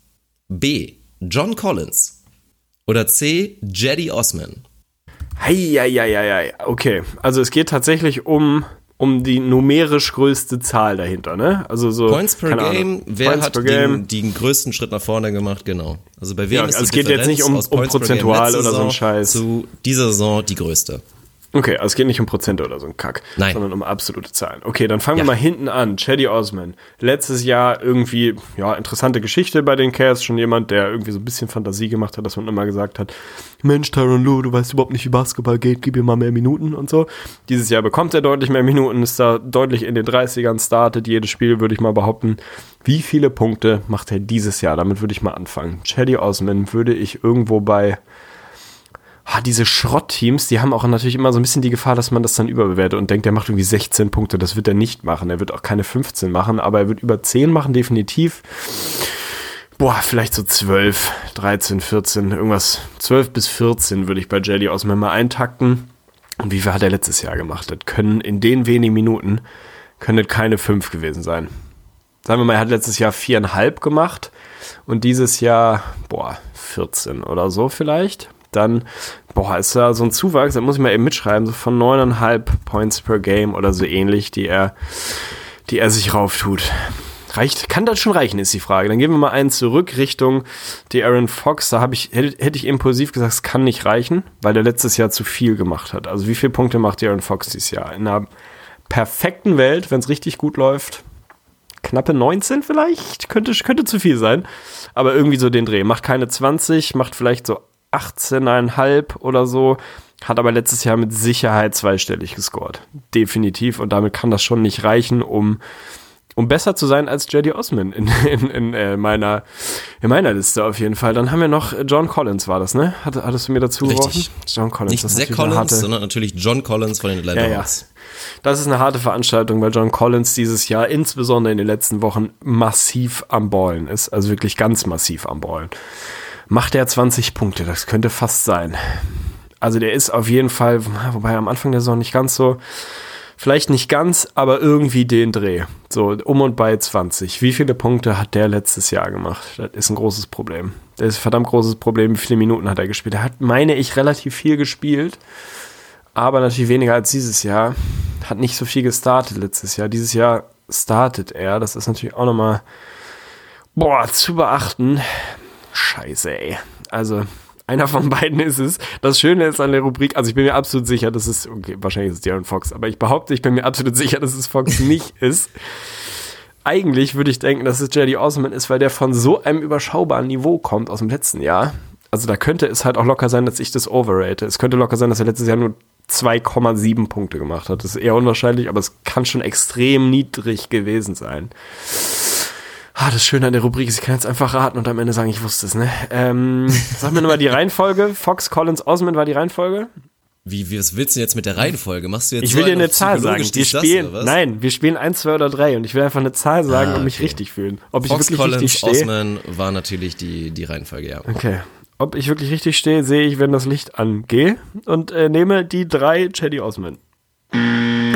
B. 0.50 0.96
John 1.22 1.56
Collins 1.56 2.24
oder 2.86 3.08
C. 3.08 3.58
Jedi 3.62 4.12
Osman? 4.12 4.66
Heieieiei. 5.40 6.54
Okay, 6.66 7.04
also 7.22 7.40
es 7.42 7.52
geht 7.52 7.70
tatsächlich 7.70 8.26
um, 8.26 8.66
um 8.98 9.24
die 9.24 9.40
numerisch 9.40 10.12
größte 10.12 10.60
Zahl 10.60 10.98
dahinter, 10.98 11.38
ne? 11.38 11.66
Also 11.70 11.90
so. 11.92 12.08
Points 12.08 12.36
per 12.36 12.50
Game, 12.58 12.60
Ahnung. 12.60 13.04
wer 13.06 13.30
Points 13.30 13.46
hat 13.46 13.54
per 13.54 13.64
Game. 13.64 14.08
Den, 14.08 14.24
den 14.24 14.34
größten 14.34 14.74
Schritt 14.74 14.92
nach 14.92 15.02
vorne 15.02 15.32
gemacht, 15.32 15.64
genau. 15.64 15.98
Also 16.20 16.36
bei 16.36 16.50
wem 16.50 16.58
Ja, 16.58 16.66
ist 16.66 16.76
also 16.76 16.92
die 16.92 17.00
es 17.00 17.06
geht 17.06 17.18
jetzt 17.18 17.28
nicht 17.28 17.44
um- 17.44 17.56
Differenz 17.56 17.68
um 17.94 18.00
prozentual 18.00 18.56
oder 18.56 18.72
so 18.72 18.82
ein 18.84 18.92
Scheiß. 18.92 19.32
Zu 19.32 19.68
dieser 19.86 20.08
Saison 20.08 20.44
die 20.46 20.56
größte. 20.56 21.02
Okay, 21.54 21.78
also 21.78 21.86
es 21.86 21.96
geht 21.96 22.08
nicht 22.08 22.20
um 22.20 22.26
Prozente 22.26 22.66
oder 22.66 22.78
so 22.80 22.88
ein 22.88 22.98
Kack, 22.98 23.24
Nein. 23.38 23.54
sondern 23.54 23.72
um 23.72 23.82
absolute 23.82 24.32
Zahlen. 24.34 24.62
Okay, 24.66 24.88
dann 24.88 25.00
fangen 25.00 25.20
Ja. 25.20 25.24
wir 25.24 25.28
mal 25.28 25.36
hinten 25.36 25.70
an. 25.70 25.96
Chaddy 25.96 26.28
Osman. 26.28 26.74
Letztes 27.00 27.46
Jahr 27.46 27.82
irgendwie, 27.82 28.36
ja, 28.58 28.74
interessante 28.74 29.22
Geschichte 29.22 29.64
bei 29.64 29.78
den 29.78 29.94
Cavs. 29.94 30.24
Schon 30.24 30.38
jemand, 30.38 30.72
der 30.72 30.90
irgendwie 30.90 31.12
so 31.12 31.20
ein 31.20 31.26
bisschen 31.26 31.48
Fantasie 31.48 31.88
gemacht 31.88 32.18
hat, 32.18 32.26
dass 32.26 32.36
man 32.36 32.48
immer 32.50 32.66
gesagt 32.66 33.00
hat, 33.00 33.14
Mensch, 33.64 33.90
Tyron 33.92 34.24
Lue, 34.26 34.44
du 34.44 34.52
weißt 34.52 34.74
überhaupt 34.74 34.92
nicht, 34.92 35.06
wie 35.06 35.10
Basketball 35.10 35.58
geht, 35.58 35.82
gib 35.82 35.96
ihm 35.96 36.06
mal 36.06 36.18
mehr 36.18 36.34
Minuten 36.34 36.74
und 36.74 36.90
so. 36.90 37.08
Dieses 37.48 37.70
Jahr 37.70 37.82
bekommt 37.82 38.14
er 38.14 38.22
deutlich 38.22 38.50
mehr 38.50 38.64
Minuten, 38.64 39.02
ist 39.02 39.18
da 39.20 39.40
deutlich 39.40 39.84
in 39.84 39.96
den 39.96 40.06
30ern, 40.06 40.60
startet 40.64 41.08
jedes 41.08 41.30
Spiel, 41.30 41.62
würde 41.62 41.74
ich 41.74 41.80
mal 41.82 41.94
behaupten. 41.94 42.38
Wie 42.84 43.02
viele 43.02 43.30
Punkte 43.30 43.82
macht 43.88 44.12
er 44.12 44.20
dieses 44.20 44.60
Jahr? 44.62 44.76
Damit 44.76 45.00
würde 45.02 45.14
ich 45.14 45.22
mal 45.22 45.32
anfangen. 45.32 45.82
Chaddy 45.84 46.18
Osman 46.18 46.72
würde 46.74 46.94
ich 46.94 47.24
irgendwo 47.24 47.62
bei 47.62 47.98
Ah, 49.30 49.42
diese 49.42 49.66
Schrottteams, 49.66 50.48
die 50.48 50.62
haben 50.62 50.74
auch 50.74 50.86
natürlich 50.88 51.16
immer 51.16 51.34
so 51.34 51.40
ein 51.40 51.42
bisschen 51.42 51.62
die 51.62 51.70
Gefahr, 51.70 51.96
dass 51.96 52.12
man 52.12 52.24
das 52.24 52.36
dann 52.36 52.48
überbewertet 52.48 52.98
und 52.98 53.12
denkt, 53.12 53.26
der 53.26 53.34
macht 53.34 53.50
irgendwie 53.50 53.64
16 53.64 54.10
Punkte. 54.10 54.38
Das 54.38 54.56
wird 54.56 54.70
er 54.70 54.74
nicht 54.74 55.04
machen. 55.04 55.30
Er 55.30 55.42
wird 55.42 55.54
auch 55.54 55.62
keine 55.62 55.84
15 55.84 56.32
machen, 56.32 56.62
aber 56.62 56.80
er 56.80 56.88
wird 56.88 57.02
über 57.02 57.22
10 57.22 57.52
machen, 57.52 57.74
definitiv. 57.74 58.42
Boah, 59.78 59.96
vielleicht 60.02 60.34
so 60.34 60.44
12, 60.44 61.12
13, 61.36 61.82
14, 61.82 62.32
irgendwas. 62.32 62.80
12 63.00 63.32
bis 63.32 63.48
14 63.48 64.08
würde 64.08 64.22
ich 64.22 64.30
bei 64.30 64.40
Jelly 64.40 64.70
aus 64.70 64.86
mal 64.86 65.12
eintakten. 65.12 65.90
Und 66.38 66.54
wie 66.54 66.62
viel 66.62 66.74
hat 66.74 66.82
er 66.82 66.90
letztes 66.90 67.22
Jahr 67.22 67.36
gemacht? 67.36 67.70
Das 67.70 67.80
können 67.86 68.22
in 68.22 68.40
den 68.40 68.66
wenigen 68.66 68.94
Minuten, 68.94 69.42
können 70.00 70.20
das 70.20 70.28
keine 70.28 70.58
5 70.58 70.90
gewesen 70.90 71.22
sein. 71.22 71.50
Sagen 72.26 72.40
wir 72.40 72.46
mal, 72.46 72.54
er 72.54 72.60
hat 72.60 72.70
letztes 72.70 72.98
Jahr 72.98 73.12
viereinhalb 73.12 73.82
gemacht 73.82 74.32
und 74.86 75.04
dieses 75.04 75.42
Jahr, 75.42 75.84
boah, 76.08 76.38
14 76.54 77.24
oder 77.24 77.52
so 77.52 77.68
vielleicht. 77.68 78.30
Dann, 78.52 78.84
boah, 79.34 79.58
ist 79.58 79.76
da 79.76 79.94
so 79.94 80.04
ein 80.04 80.12
Zuwachs, 80.12 80.54
da 80.54 80.62
muss 80.62 80.76
ich 80.76 80.82
mal 80.82 80.92
eben 80.92 81.04
mitschreiben, 81.04 81.46
so 81.46 81.52
von 81.52 81.78
9,5 81.80 82.46
Points 82.66 83.02
per 83.02 83.20
Game 83.20 83.54
oder 83.54 83.74
so 83.74 83.86
ähnlich, 83.86 84.32
die 84.32 84.48
er, 84.48 84.76
die 85.70 85.80
er 85.80 85.90
sich 85.90 86.14
rauftut. 86.14 86.72
Reicht, 87.32 87.70
kann 87.70 87.86
das 87.86 88.00
schon 88.00 88.14
reichen, 88.14 88.40
ist 88.40 88.54
die 88.54 88.60
Frage. 88.60 88.90
Dann 88.90 89.00
gehen 89.00 89.12
wir 89.12 89.18
mal 89.18 89.30
einen 89.30 89.52
zurück 89.52 89.98
Richtung 89.98 90.44
die 90.92 91.04
Aaron 91.04 91.28
Fox. 91.28 91.70
Da 91.70 91.80
habe 91.82 91.94
ich, 91.94 92.10
hätte, 92.14 92.44
hätte 92.44 92.58
ich 92.58 92.66
impulsiv 92.66 93.12
gesagt, 93.12 93.34
es 93.34 93.44
kann 93.44 93.64
nicht 93.64 93.86
reichen, 93.86 94.24
weil 94.42 94.54
der 94.54 94.64
letztes 94.64 94.98
Jahr 94.98 95.12
zu 95.12 95.24
viel 95.24 95.56
gemacht 95.56 95.94
hat. 95.94 96.08
Also 96.08 96.28
wie 96.28 96.36
viele 96.36 96.52
Punkte 96.52 96.80
macht 96.80 97.02
die 97.02 97.08
Aaron 97.08 97.22
Fox 97.22 97.50
dieses 97.50 97.70
Jahr? 97.70 97.94
In 97.94 98.08
einer 98.08 98.28
perfekten 98.90 99.58
Welt, 99.58 99.92
wenn 99.92 100.00
es 100.00 100.10
richtig 100.10 100.38
gut 100.38 100.58
läuft, 100.58 101.04
knappe 101.84 102.14
19 102.14 102.64
vielleicht, 102.64 103.30
könnte, 103.30 103.52
könnte 103.64 103.84
zu 103.84 104.00
viel 104.00 104.18
sein, 104.18 104.48
aber 104.94 105.14
irgendwie 105.14 105.38
so 105.38 105.50
den 105.50 105.66
Dreh. 105.66 105.84
Macht 105.84 106.04
keine 106.04 106.28
20, 106.28 106.96
macht 106.96 107.16
vielleicht 107.16 107.48
so 107.48 107.60
18,5 107.92 109.18
oder 109.20 109.46
so, 109.46 109.78
hat 110.24 110.40
aber 110.40 110.52
letztes 110.52 110.84
Jahr 110.84 110.98
mit 110.98 111.14
Sicherheit 111.14 111.76
zweistellig 111.76 112.36
gescored. 112.36 112.82
Definitiv. 113.14 113.80
Und 113.80 113.90
damit 113.90 114.14
kann 114.14 114.32
das 114.32 114.44
schon 114.44 114.62
nicht 114.62 114.84
reichen, 114.84 115.22
um, 115.22 115.60
um 116.36 116.48
besser 116.48 116.76
zu 116.76 116.88
sein 116.88 117.08
als 117.08 117.32
Jedi 117.32 117.52
Osman 117.52 117.92
in, 117.94 118.08
in, 118.30 118.50
in, 118.50 118.74
äh, 118.74 118.98
meiner, 118.98 119.44
in 120.02 120.10
meiner 120.10 120.34
Liste 120.34 120.66
auf 120.66 120.80
jeden 120.80 120.96
Fall. 120.96 121.14
Dann 121.14 121.32
haben 121.32 121.40
wir 121.40 121.48
noch 121.48 121.74
John 121.86 122.08
Collins, 122.08 122.48
war 122.48 122.60
das, 122.60 122.74
ne? 122.74 122.94
Hat, 123.06 123.16
hattest 123.16 123.48
du 123.48 123.52
mir 123.52 123.60
dazu 123.60 123.86
Richtig. 123.86 124.30
geworfen? 124.30 124.32
John 124.48 124.72
Collins. 124.72 125.04
Nicht 125.04 125.30
Zach 125.30 125.36
Collins, 125.36 125.80
sondern 125.80 126.02
natürlich 126.02 126.34
John 126.36 126.64
Collins 126.64 127.00
von 127.00 127.12
den 127.12 127.20
Atlanta 127.20 127.42
ja, 127.44 127.48
ja. 127.48 127.66
Das 128.42 128.60
ist 128.60 128.68
eine 128.68 128.80
harte 128.80 129.00
Veranstaltung, 129.00 129.62
weil 129.62 129.72
John 129.72 129.92
Collins 129.92 130.34
dieses 130.34 130.68
Jahr, 130.68 130.88
insbesondere 130.88 131.52
in 131.52 131.58
den 131.58 131.68
letzten 131.68 132.02
Wochen, 132.02 132.32
massiv 132.44 133.24
am 133.30 133.50
Ballen 133.50 133.88
ist. 133.88 134.10
Also 134.10 134.30
wirklich 134.30 134.58
ganz 134.58 134.86
massiv 134.86 135.28
am 135.28 135.42
Ballen. 135.42 135.70
Macht 136.48 136.76
er 136.76 136.88
20 136.88 137.34
Punkte, 137.34 137.66
das 137.66 137.88
könnte 137.88 138.10
fast 138.10 138.46
sein. 138.46 138.76
Also 139.60 139.80
der 139.80 139.94
ist 139.94 140.10
auf 140.10 140.30
jeden 140.30 140.50
Fall, 140.50 140.86
wobei 141.12 141.36
am 141.36 141.48
Anfang 141.48 141.72
der 141.72 141.82
Saison 141.82 141.98
nicht 141.98 142.14
ganz 142.14 142.36
so, 142.36 142.58
vielleicht 143.36 143.70
nicht 143.70 143.90
ganz, 143.90 144.28
aber 144.36 144.62
irgendwie 144.62 145.06
den 145.06 145.32
Dreh. 145.32 145.64
So 145.90 146.16
um 146.24 146.42
und 146.42 146.56
bei 146.56 146.78
20. 146.78 147.42
Wie 147.42 147.54
viele 147.54 147.74
Punkte 147.74 148.18
hat 148.18 148.36
der 148.36 148.48
letztes 148.48 148.92
Jahr 148.92 149.12
gemacht? 149.12 149.46
Das 149.58 149.70
ist 149.74 149.90
ein 149.90 149.96
großes 149.96 150.28
Problem. 150.28 150.74
Das 150.98 151.08
ist 151.08 151.18
ein 151.18 151.22
verdammt 151.22 151.48
großes 151.48 151.76
Problem. 151.76 152.16
Wie 152.16 152.20
viele 152.20 152.38
Minuten 152.38 152.70
hat 152.70 152.80
er 152.80 152.88
gespielt? 152.88 153.16
Er 153.16 153.24
hat, 153.24 153.42
meine 153.42 153.76
ich, 153.76 153.96
relativ 153.96 154.36
viel 154.36 154.58
gespielt 154.58 155.18
aber 156.18 156.40
natürlich 156.40 156.70
weniger 156.70 156.96
als 156.96 157.12
dieses 157.12 157.44
Jahr. 157.44 157.76
Hat 158.28 158.40
nicht 158.40 158.58
so 158.58 158.66
viel 158.66 158.82
gestartet 158.82 159.38
letztes 159.38 159.78
Jahr. 159.78 159.88
Dieses 159.88 160.14
Jahr 160.14 160.46
startet 160.68 161.32
er. 161.32 161.60
Das 161.60 161.76
ist 161.76 161.86
natürlich 161.86 162.16
auch 162.16 162.26
nochmal, 162.26 162.64
boah, 163.76 164.08
zu 164.08 164.36
beachten. 164.36 165.00
Scheiße, 165.78 166.40
ey. 166.40 166.58
Also, 166.90 167.24
einer 167.68 167.88
von 167.88 168.10
beiden 168.10 168.40
ist 168.40 168.58
es. 168.58 168.80
Das 169.02 169.20
Schöne 169.20 169.46
ist 169.46 169.62
an 169.62 169.72
der 169.72 169.82
Rubrik, 169.82 170.18
also 170.18 170.28
ich 170.28 170.36
bin 170.36 170.46
mir 170.46 170.56
absolut 170.56 170.88
sicher, 170.88 171.12
dass 171.12 171.28
es, 171.28 171.48
okay, 171.48 171.78
wahrscheinlich 171.80 172.14
ist 172.14 172.18
es 172.18 172.22
Darren 172.24 172.46
Fox, 172.46 172.74
aber 172.74 172.88
ich 172.88 172.98
behaupte, 172.98 173.36
ich 173.36 173.44
bin 173.44 173.54
mir 173.54 173.64
absolut 173.64 173.96
sicher, 173.96 174.20
dass 174.20 174.34
es 174.34 174.48
Fox 174.48 174.80
nicht 174.82 175.14
ist. 175.20 175.52
Eigentlich 176.64 177.14
würde 177.14 177.30
ich 177.30 177.38
denken, 177.38 177.64
dass 177.64 177.80
es 177.80 177.90
Jedi 177.94 178.18
Osman 178.18 178.54
ist, 178.54 178.72
weil 178.72 178.80
der 178.80 178.90
von 178.90 179.14
so 179.14 179.44
einem 179.44 179.62
überschaubaren 179.62 180.28
Niveau 180.28 180.58
kommt 180.58 180.90
aus 180.90 181.00
dem 181.00 181.10
letzten 181.10 181.42
Jahr. 181.42 181.76
Also 182.10 182.28
da 182.28 182.38
könnte 182.38 182.66
es 182.66 182.84
halt 182.84 182.98
auch 182.98 183.06
locker 183.06 183.30
sein, 183.30 183.46
dass 183.46 183.60
ich 183.60 183.72
das 183.72 183.88
overrate. 183.88 184.46
Es 184.46 184.58
könnte 184.58 184.78
locker 184.78 184.98
sein, 184.98 185.10
dass 185.10 185.20
er 185.20 185.28
letztes 185.28 185.48
Jahr 185.48 185.58
nur 185.58 185.76
2,7 186.10 187.08
Punkte 187.08 187.38
gemacht 187.38 187.70
hat. 187.70 187.84
Das 187.84 187.96
ist 187.96 188.02
eher 188.02 188.16
unwahrscheinlich, 188.16 188.68
aber 188.68 188.80
es 188.80 189.04
kann 189.04 189.26
schon 189.26 189.42
extrem 189.42 190.10
niedrig 190.10 190.70
gewesen 190.70 191.16
sein. 191.16 191.50
Ah, 193.00 193.12
das 193.12 193.24
Schöne 193.24 193.46
an 193.46 193.54
der 193.54 193.62
Rubrik 193.62 193.88
ist, 193.88 194.00
ich 194.00 194.04
kann 194.04 194.16
jetzt 194.16 194.26
einfach 194.26 194.56
raten 194.56 194.76
und 194.80 194.88
am 194.88 194.98
Ende 194.98 195.14
sagen, 195.14 195.30
ich 195.30 195.44
wusste 195.44 195.68
es, 195.68 195.76
ne? 195.76 195.88
Ähm, 196.10 196.66
sag 196.98 197.12
mir 197.12 197.22
nochmal 197.22 197.38
die 197.38 197.46
Reihenfolge. 197.48 198.16
Fox, 198.16 198.50
Collins, 198.50 198.86
Osman 198.88 199.16
war 199.16 199.24
die 199.26 199.34
Reihenfolge? 199.34 199.88
Wie, 200.46 200.72
wie, 200.72 200.80
was 200.80 200.96
willst 200.96 201.16
du 201.16 201.20
jetzt 201.20 201.36
mit 201.36 201.46
der 201.46 201.58
Reihenfolge? 201.58 202.08
Machst 202.08 202.32
du 202.32 202.38
jetzt 202.38 202.46
Ich 202.46 202.52
so 202.54 202.58
will 202.58 202.66
dir 202.66 202.72
einen 202.72 202.82
eine 202.82 202.90
Zahl 202.90 203.20
sagen. 203.20 203.44
Wir 203.44 203.52
das, 203.66 203.68
spielen, 203.70 204.14
was? 204.14 204.26
nein, 204.26 204.64
wir 204.64 204.72
spielen 204.72 204.98
1, 204.98 205.20
2 205.20 205.36
oder 205.36 205.50
3 205.50 205.78
und 205.78 205.84
ich 205.84 205.94
will 205.94 206.02
einfach 206.02 206.22
eine 206.22 206.32
Zahl 206.32 206.64
sagen 206.64 206.94
Ah, 206.94 206.96
und 206.96 207.04
mich 207.04 207.16
okay. 207.18 207.24
richtig 207.26 207.52
fühlen. 207.52 207.80
Ob 207.92 208.06
ich 208.06 208.12
Fox, 208.12 208.32
wirklich 208.32 208.40
Collins, 208.40 208.62
richtig 208.64 208.80
stehe. 208.80 208.94
Osman 208.94 209.40
war 209.46 209.72
natürlich 209.72 210.16
die, 210.16 210.50
die 210.50 210.64
Reihenfolge, 210.64 211.10
ja. 211.10 211.22
Okay. 211.28 211.60
Ob 212.00 212.16
ich 212.16 212.28
wirklich 212.30 212.50
richtig 212.50 212.78
stehe, 212.80 213.04
sehe 213.04 213.28
ich, 213.28 213.38
wenn 213.38 213.52
das 213.52 213.66
Licht 213.66 214.00
angehe 214.00 214.56
und 214.86 215.12
äh, 215.12 215.30
nehme 215.30 215.66
die 215.66 215.88
drei 215.88 216.30
Chedi 216.30 216.62
Osman. 216.62 216.98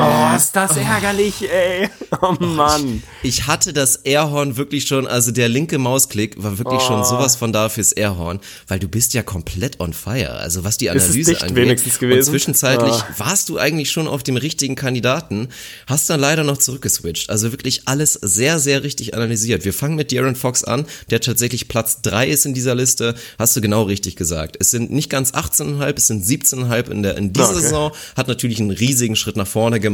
Oh, 0.02 0.36
ist 0.36 0.52
das 0.56 0.78
ärgerlich, 0.78 1.34
ey. 1.50 1.90
Oh 2.22 2.34
Mann. 2.40 3.02
Ich 3.24 3.48
hatte 3.48 3.72
das 3.72 3.96
Airhorn 3.98 4.58
wirklich 4.58 4.86
schon, 4.86 5.08
also 5.08 5.32
der 5.32 5.48
linke 5.48 5.78
Mausklick 5.78 6.42
war 6.44 6.58
wirklich 6.58 6.82
Oh. 6.82 6.88
schon 6.88 7.06
sowas 7.06 7.36
von 7.38 7.54
da 7.54 7.70
fürs 7.70 7.94
Airhorn, 7.94 8.40
weil 8.68 8.80
du 8.80 8.88
bist 8.90 9.14
ja 9.14 9.24
komplett 9.24 9.80
on 9.80 9.94
fire. 9.94 10.32
Also 10.34 10.64
was 10.66 10.78
die 10.78 10.88
es 10.88 11.06
Analyse 11.06 11.32
dicht 11.32 11.44
angeht. 11.44 11.56
wenigstens 11.56 12.00
gewesen? 12.00 12.18
Und 12.20 12.26
zwischenzeitlich 12.26 12.94
Ah. 12.94 13.08
warst 13.18 13.48
du 13.50 13.58
eigentlich 13.58 13.92
schon 13.92 14.08
auf 14.08 14.24
dem 14.24 14.36
richtigen 14.36 14.76
Kandidaten, 14.76 15.48
hast 15.88 16.10
dann 16.10 16.20
leider 16.20 16.44
noch 16.44 16.58
zurückgeswitcht. 16.58 17.30
Also 17.30 17.52
wirklich 17.54 17.88
alles 17.88 18.14
sehr, 18.14 18.60
sehr 18.60 18.84
richtig 18.84 19.14
analysiert. 19.14 19.64
Wir 19.64 19.74
fangen 19.74 19.96
mit 19.96 20.12
Darren 20.12 20.36
Fox 20.36 20.64
an, 20.66 20.86
der 21.12 21.22
tatsächlich 21.22 21.70
Platz 21.70 22.02
drei 22.02 22.28
ist 22.28 22.46
in 22.46 22.54
dieser 22.54 22.76
Liste. 22.76 23.16
Hast 23.40 23.56
du 23.56 23.62
genau 23.62 23.84
richtig 23.84 24.18
gesagt. 24.18 24.58
Es 24.60 24.70
sind 24.72 24.92
nicht 24.92 25.10
ganz 25.10 25.32
18,5, 25.32 25.94
es 25.98 26.08
sind 26.08 26.26
17,5 26.26 26.90
in 26.92 27.04
der 27.04 27.16
in 27.18 27.32
dieser 27.32 27.52
Okay. 27.52 27.62
Saison. 27.62 27.92
Hat 28.18 28.28
natürlich 28.28 28.60
einen 28.60 28.72
riesigen 28.72 29.16
Schritt 29.16 29.38
nach 29.38 29.48
vorne 29.48 29.80
gemacht. 29.80 29.91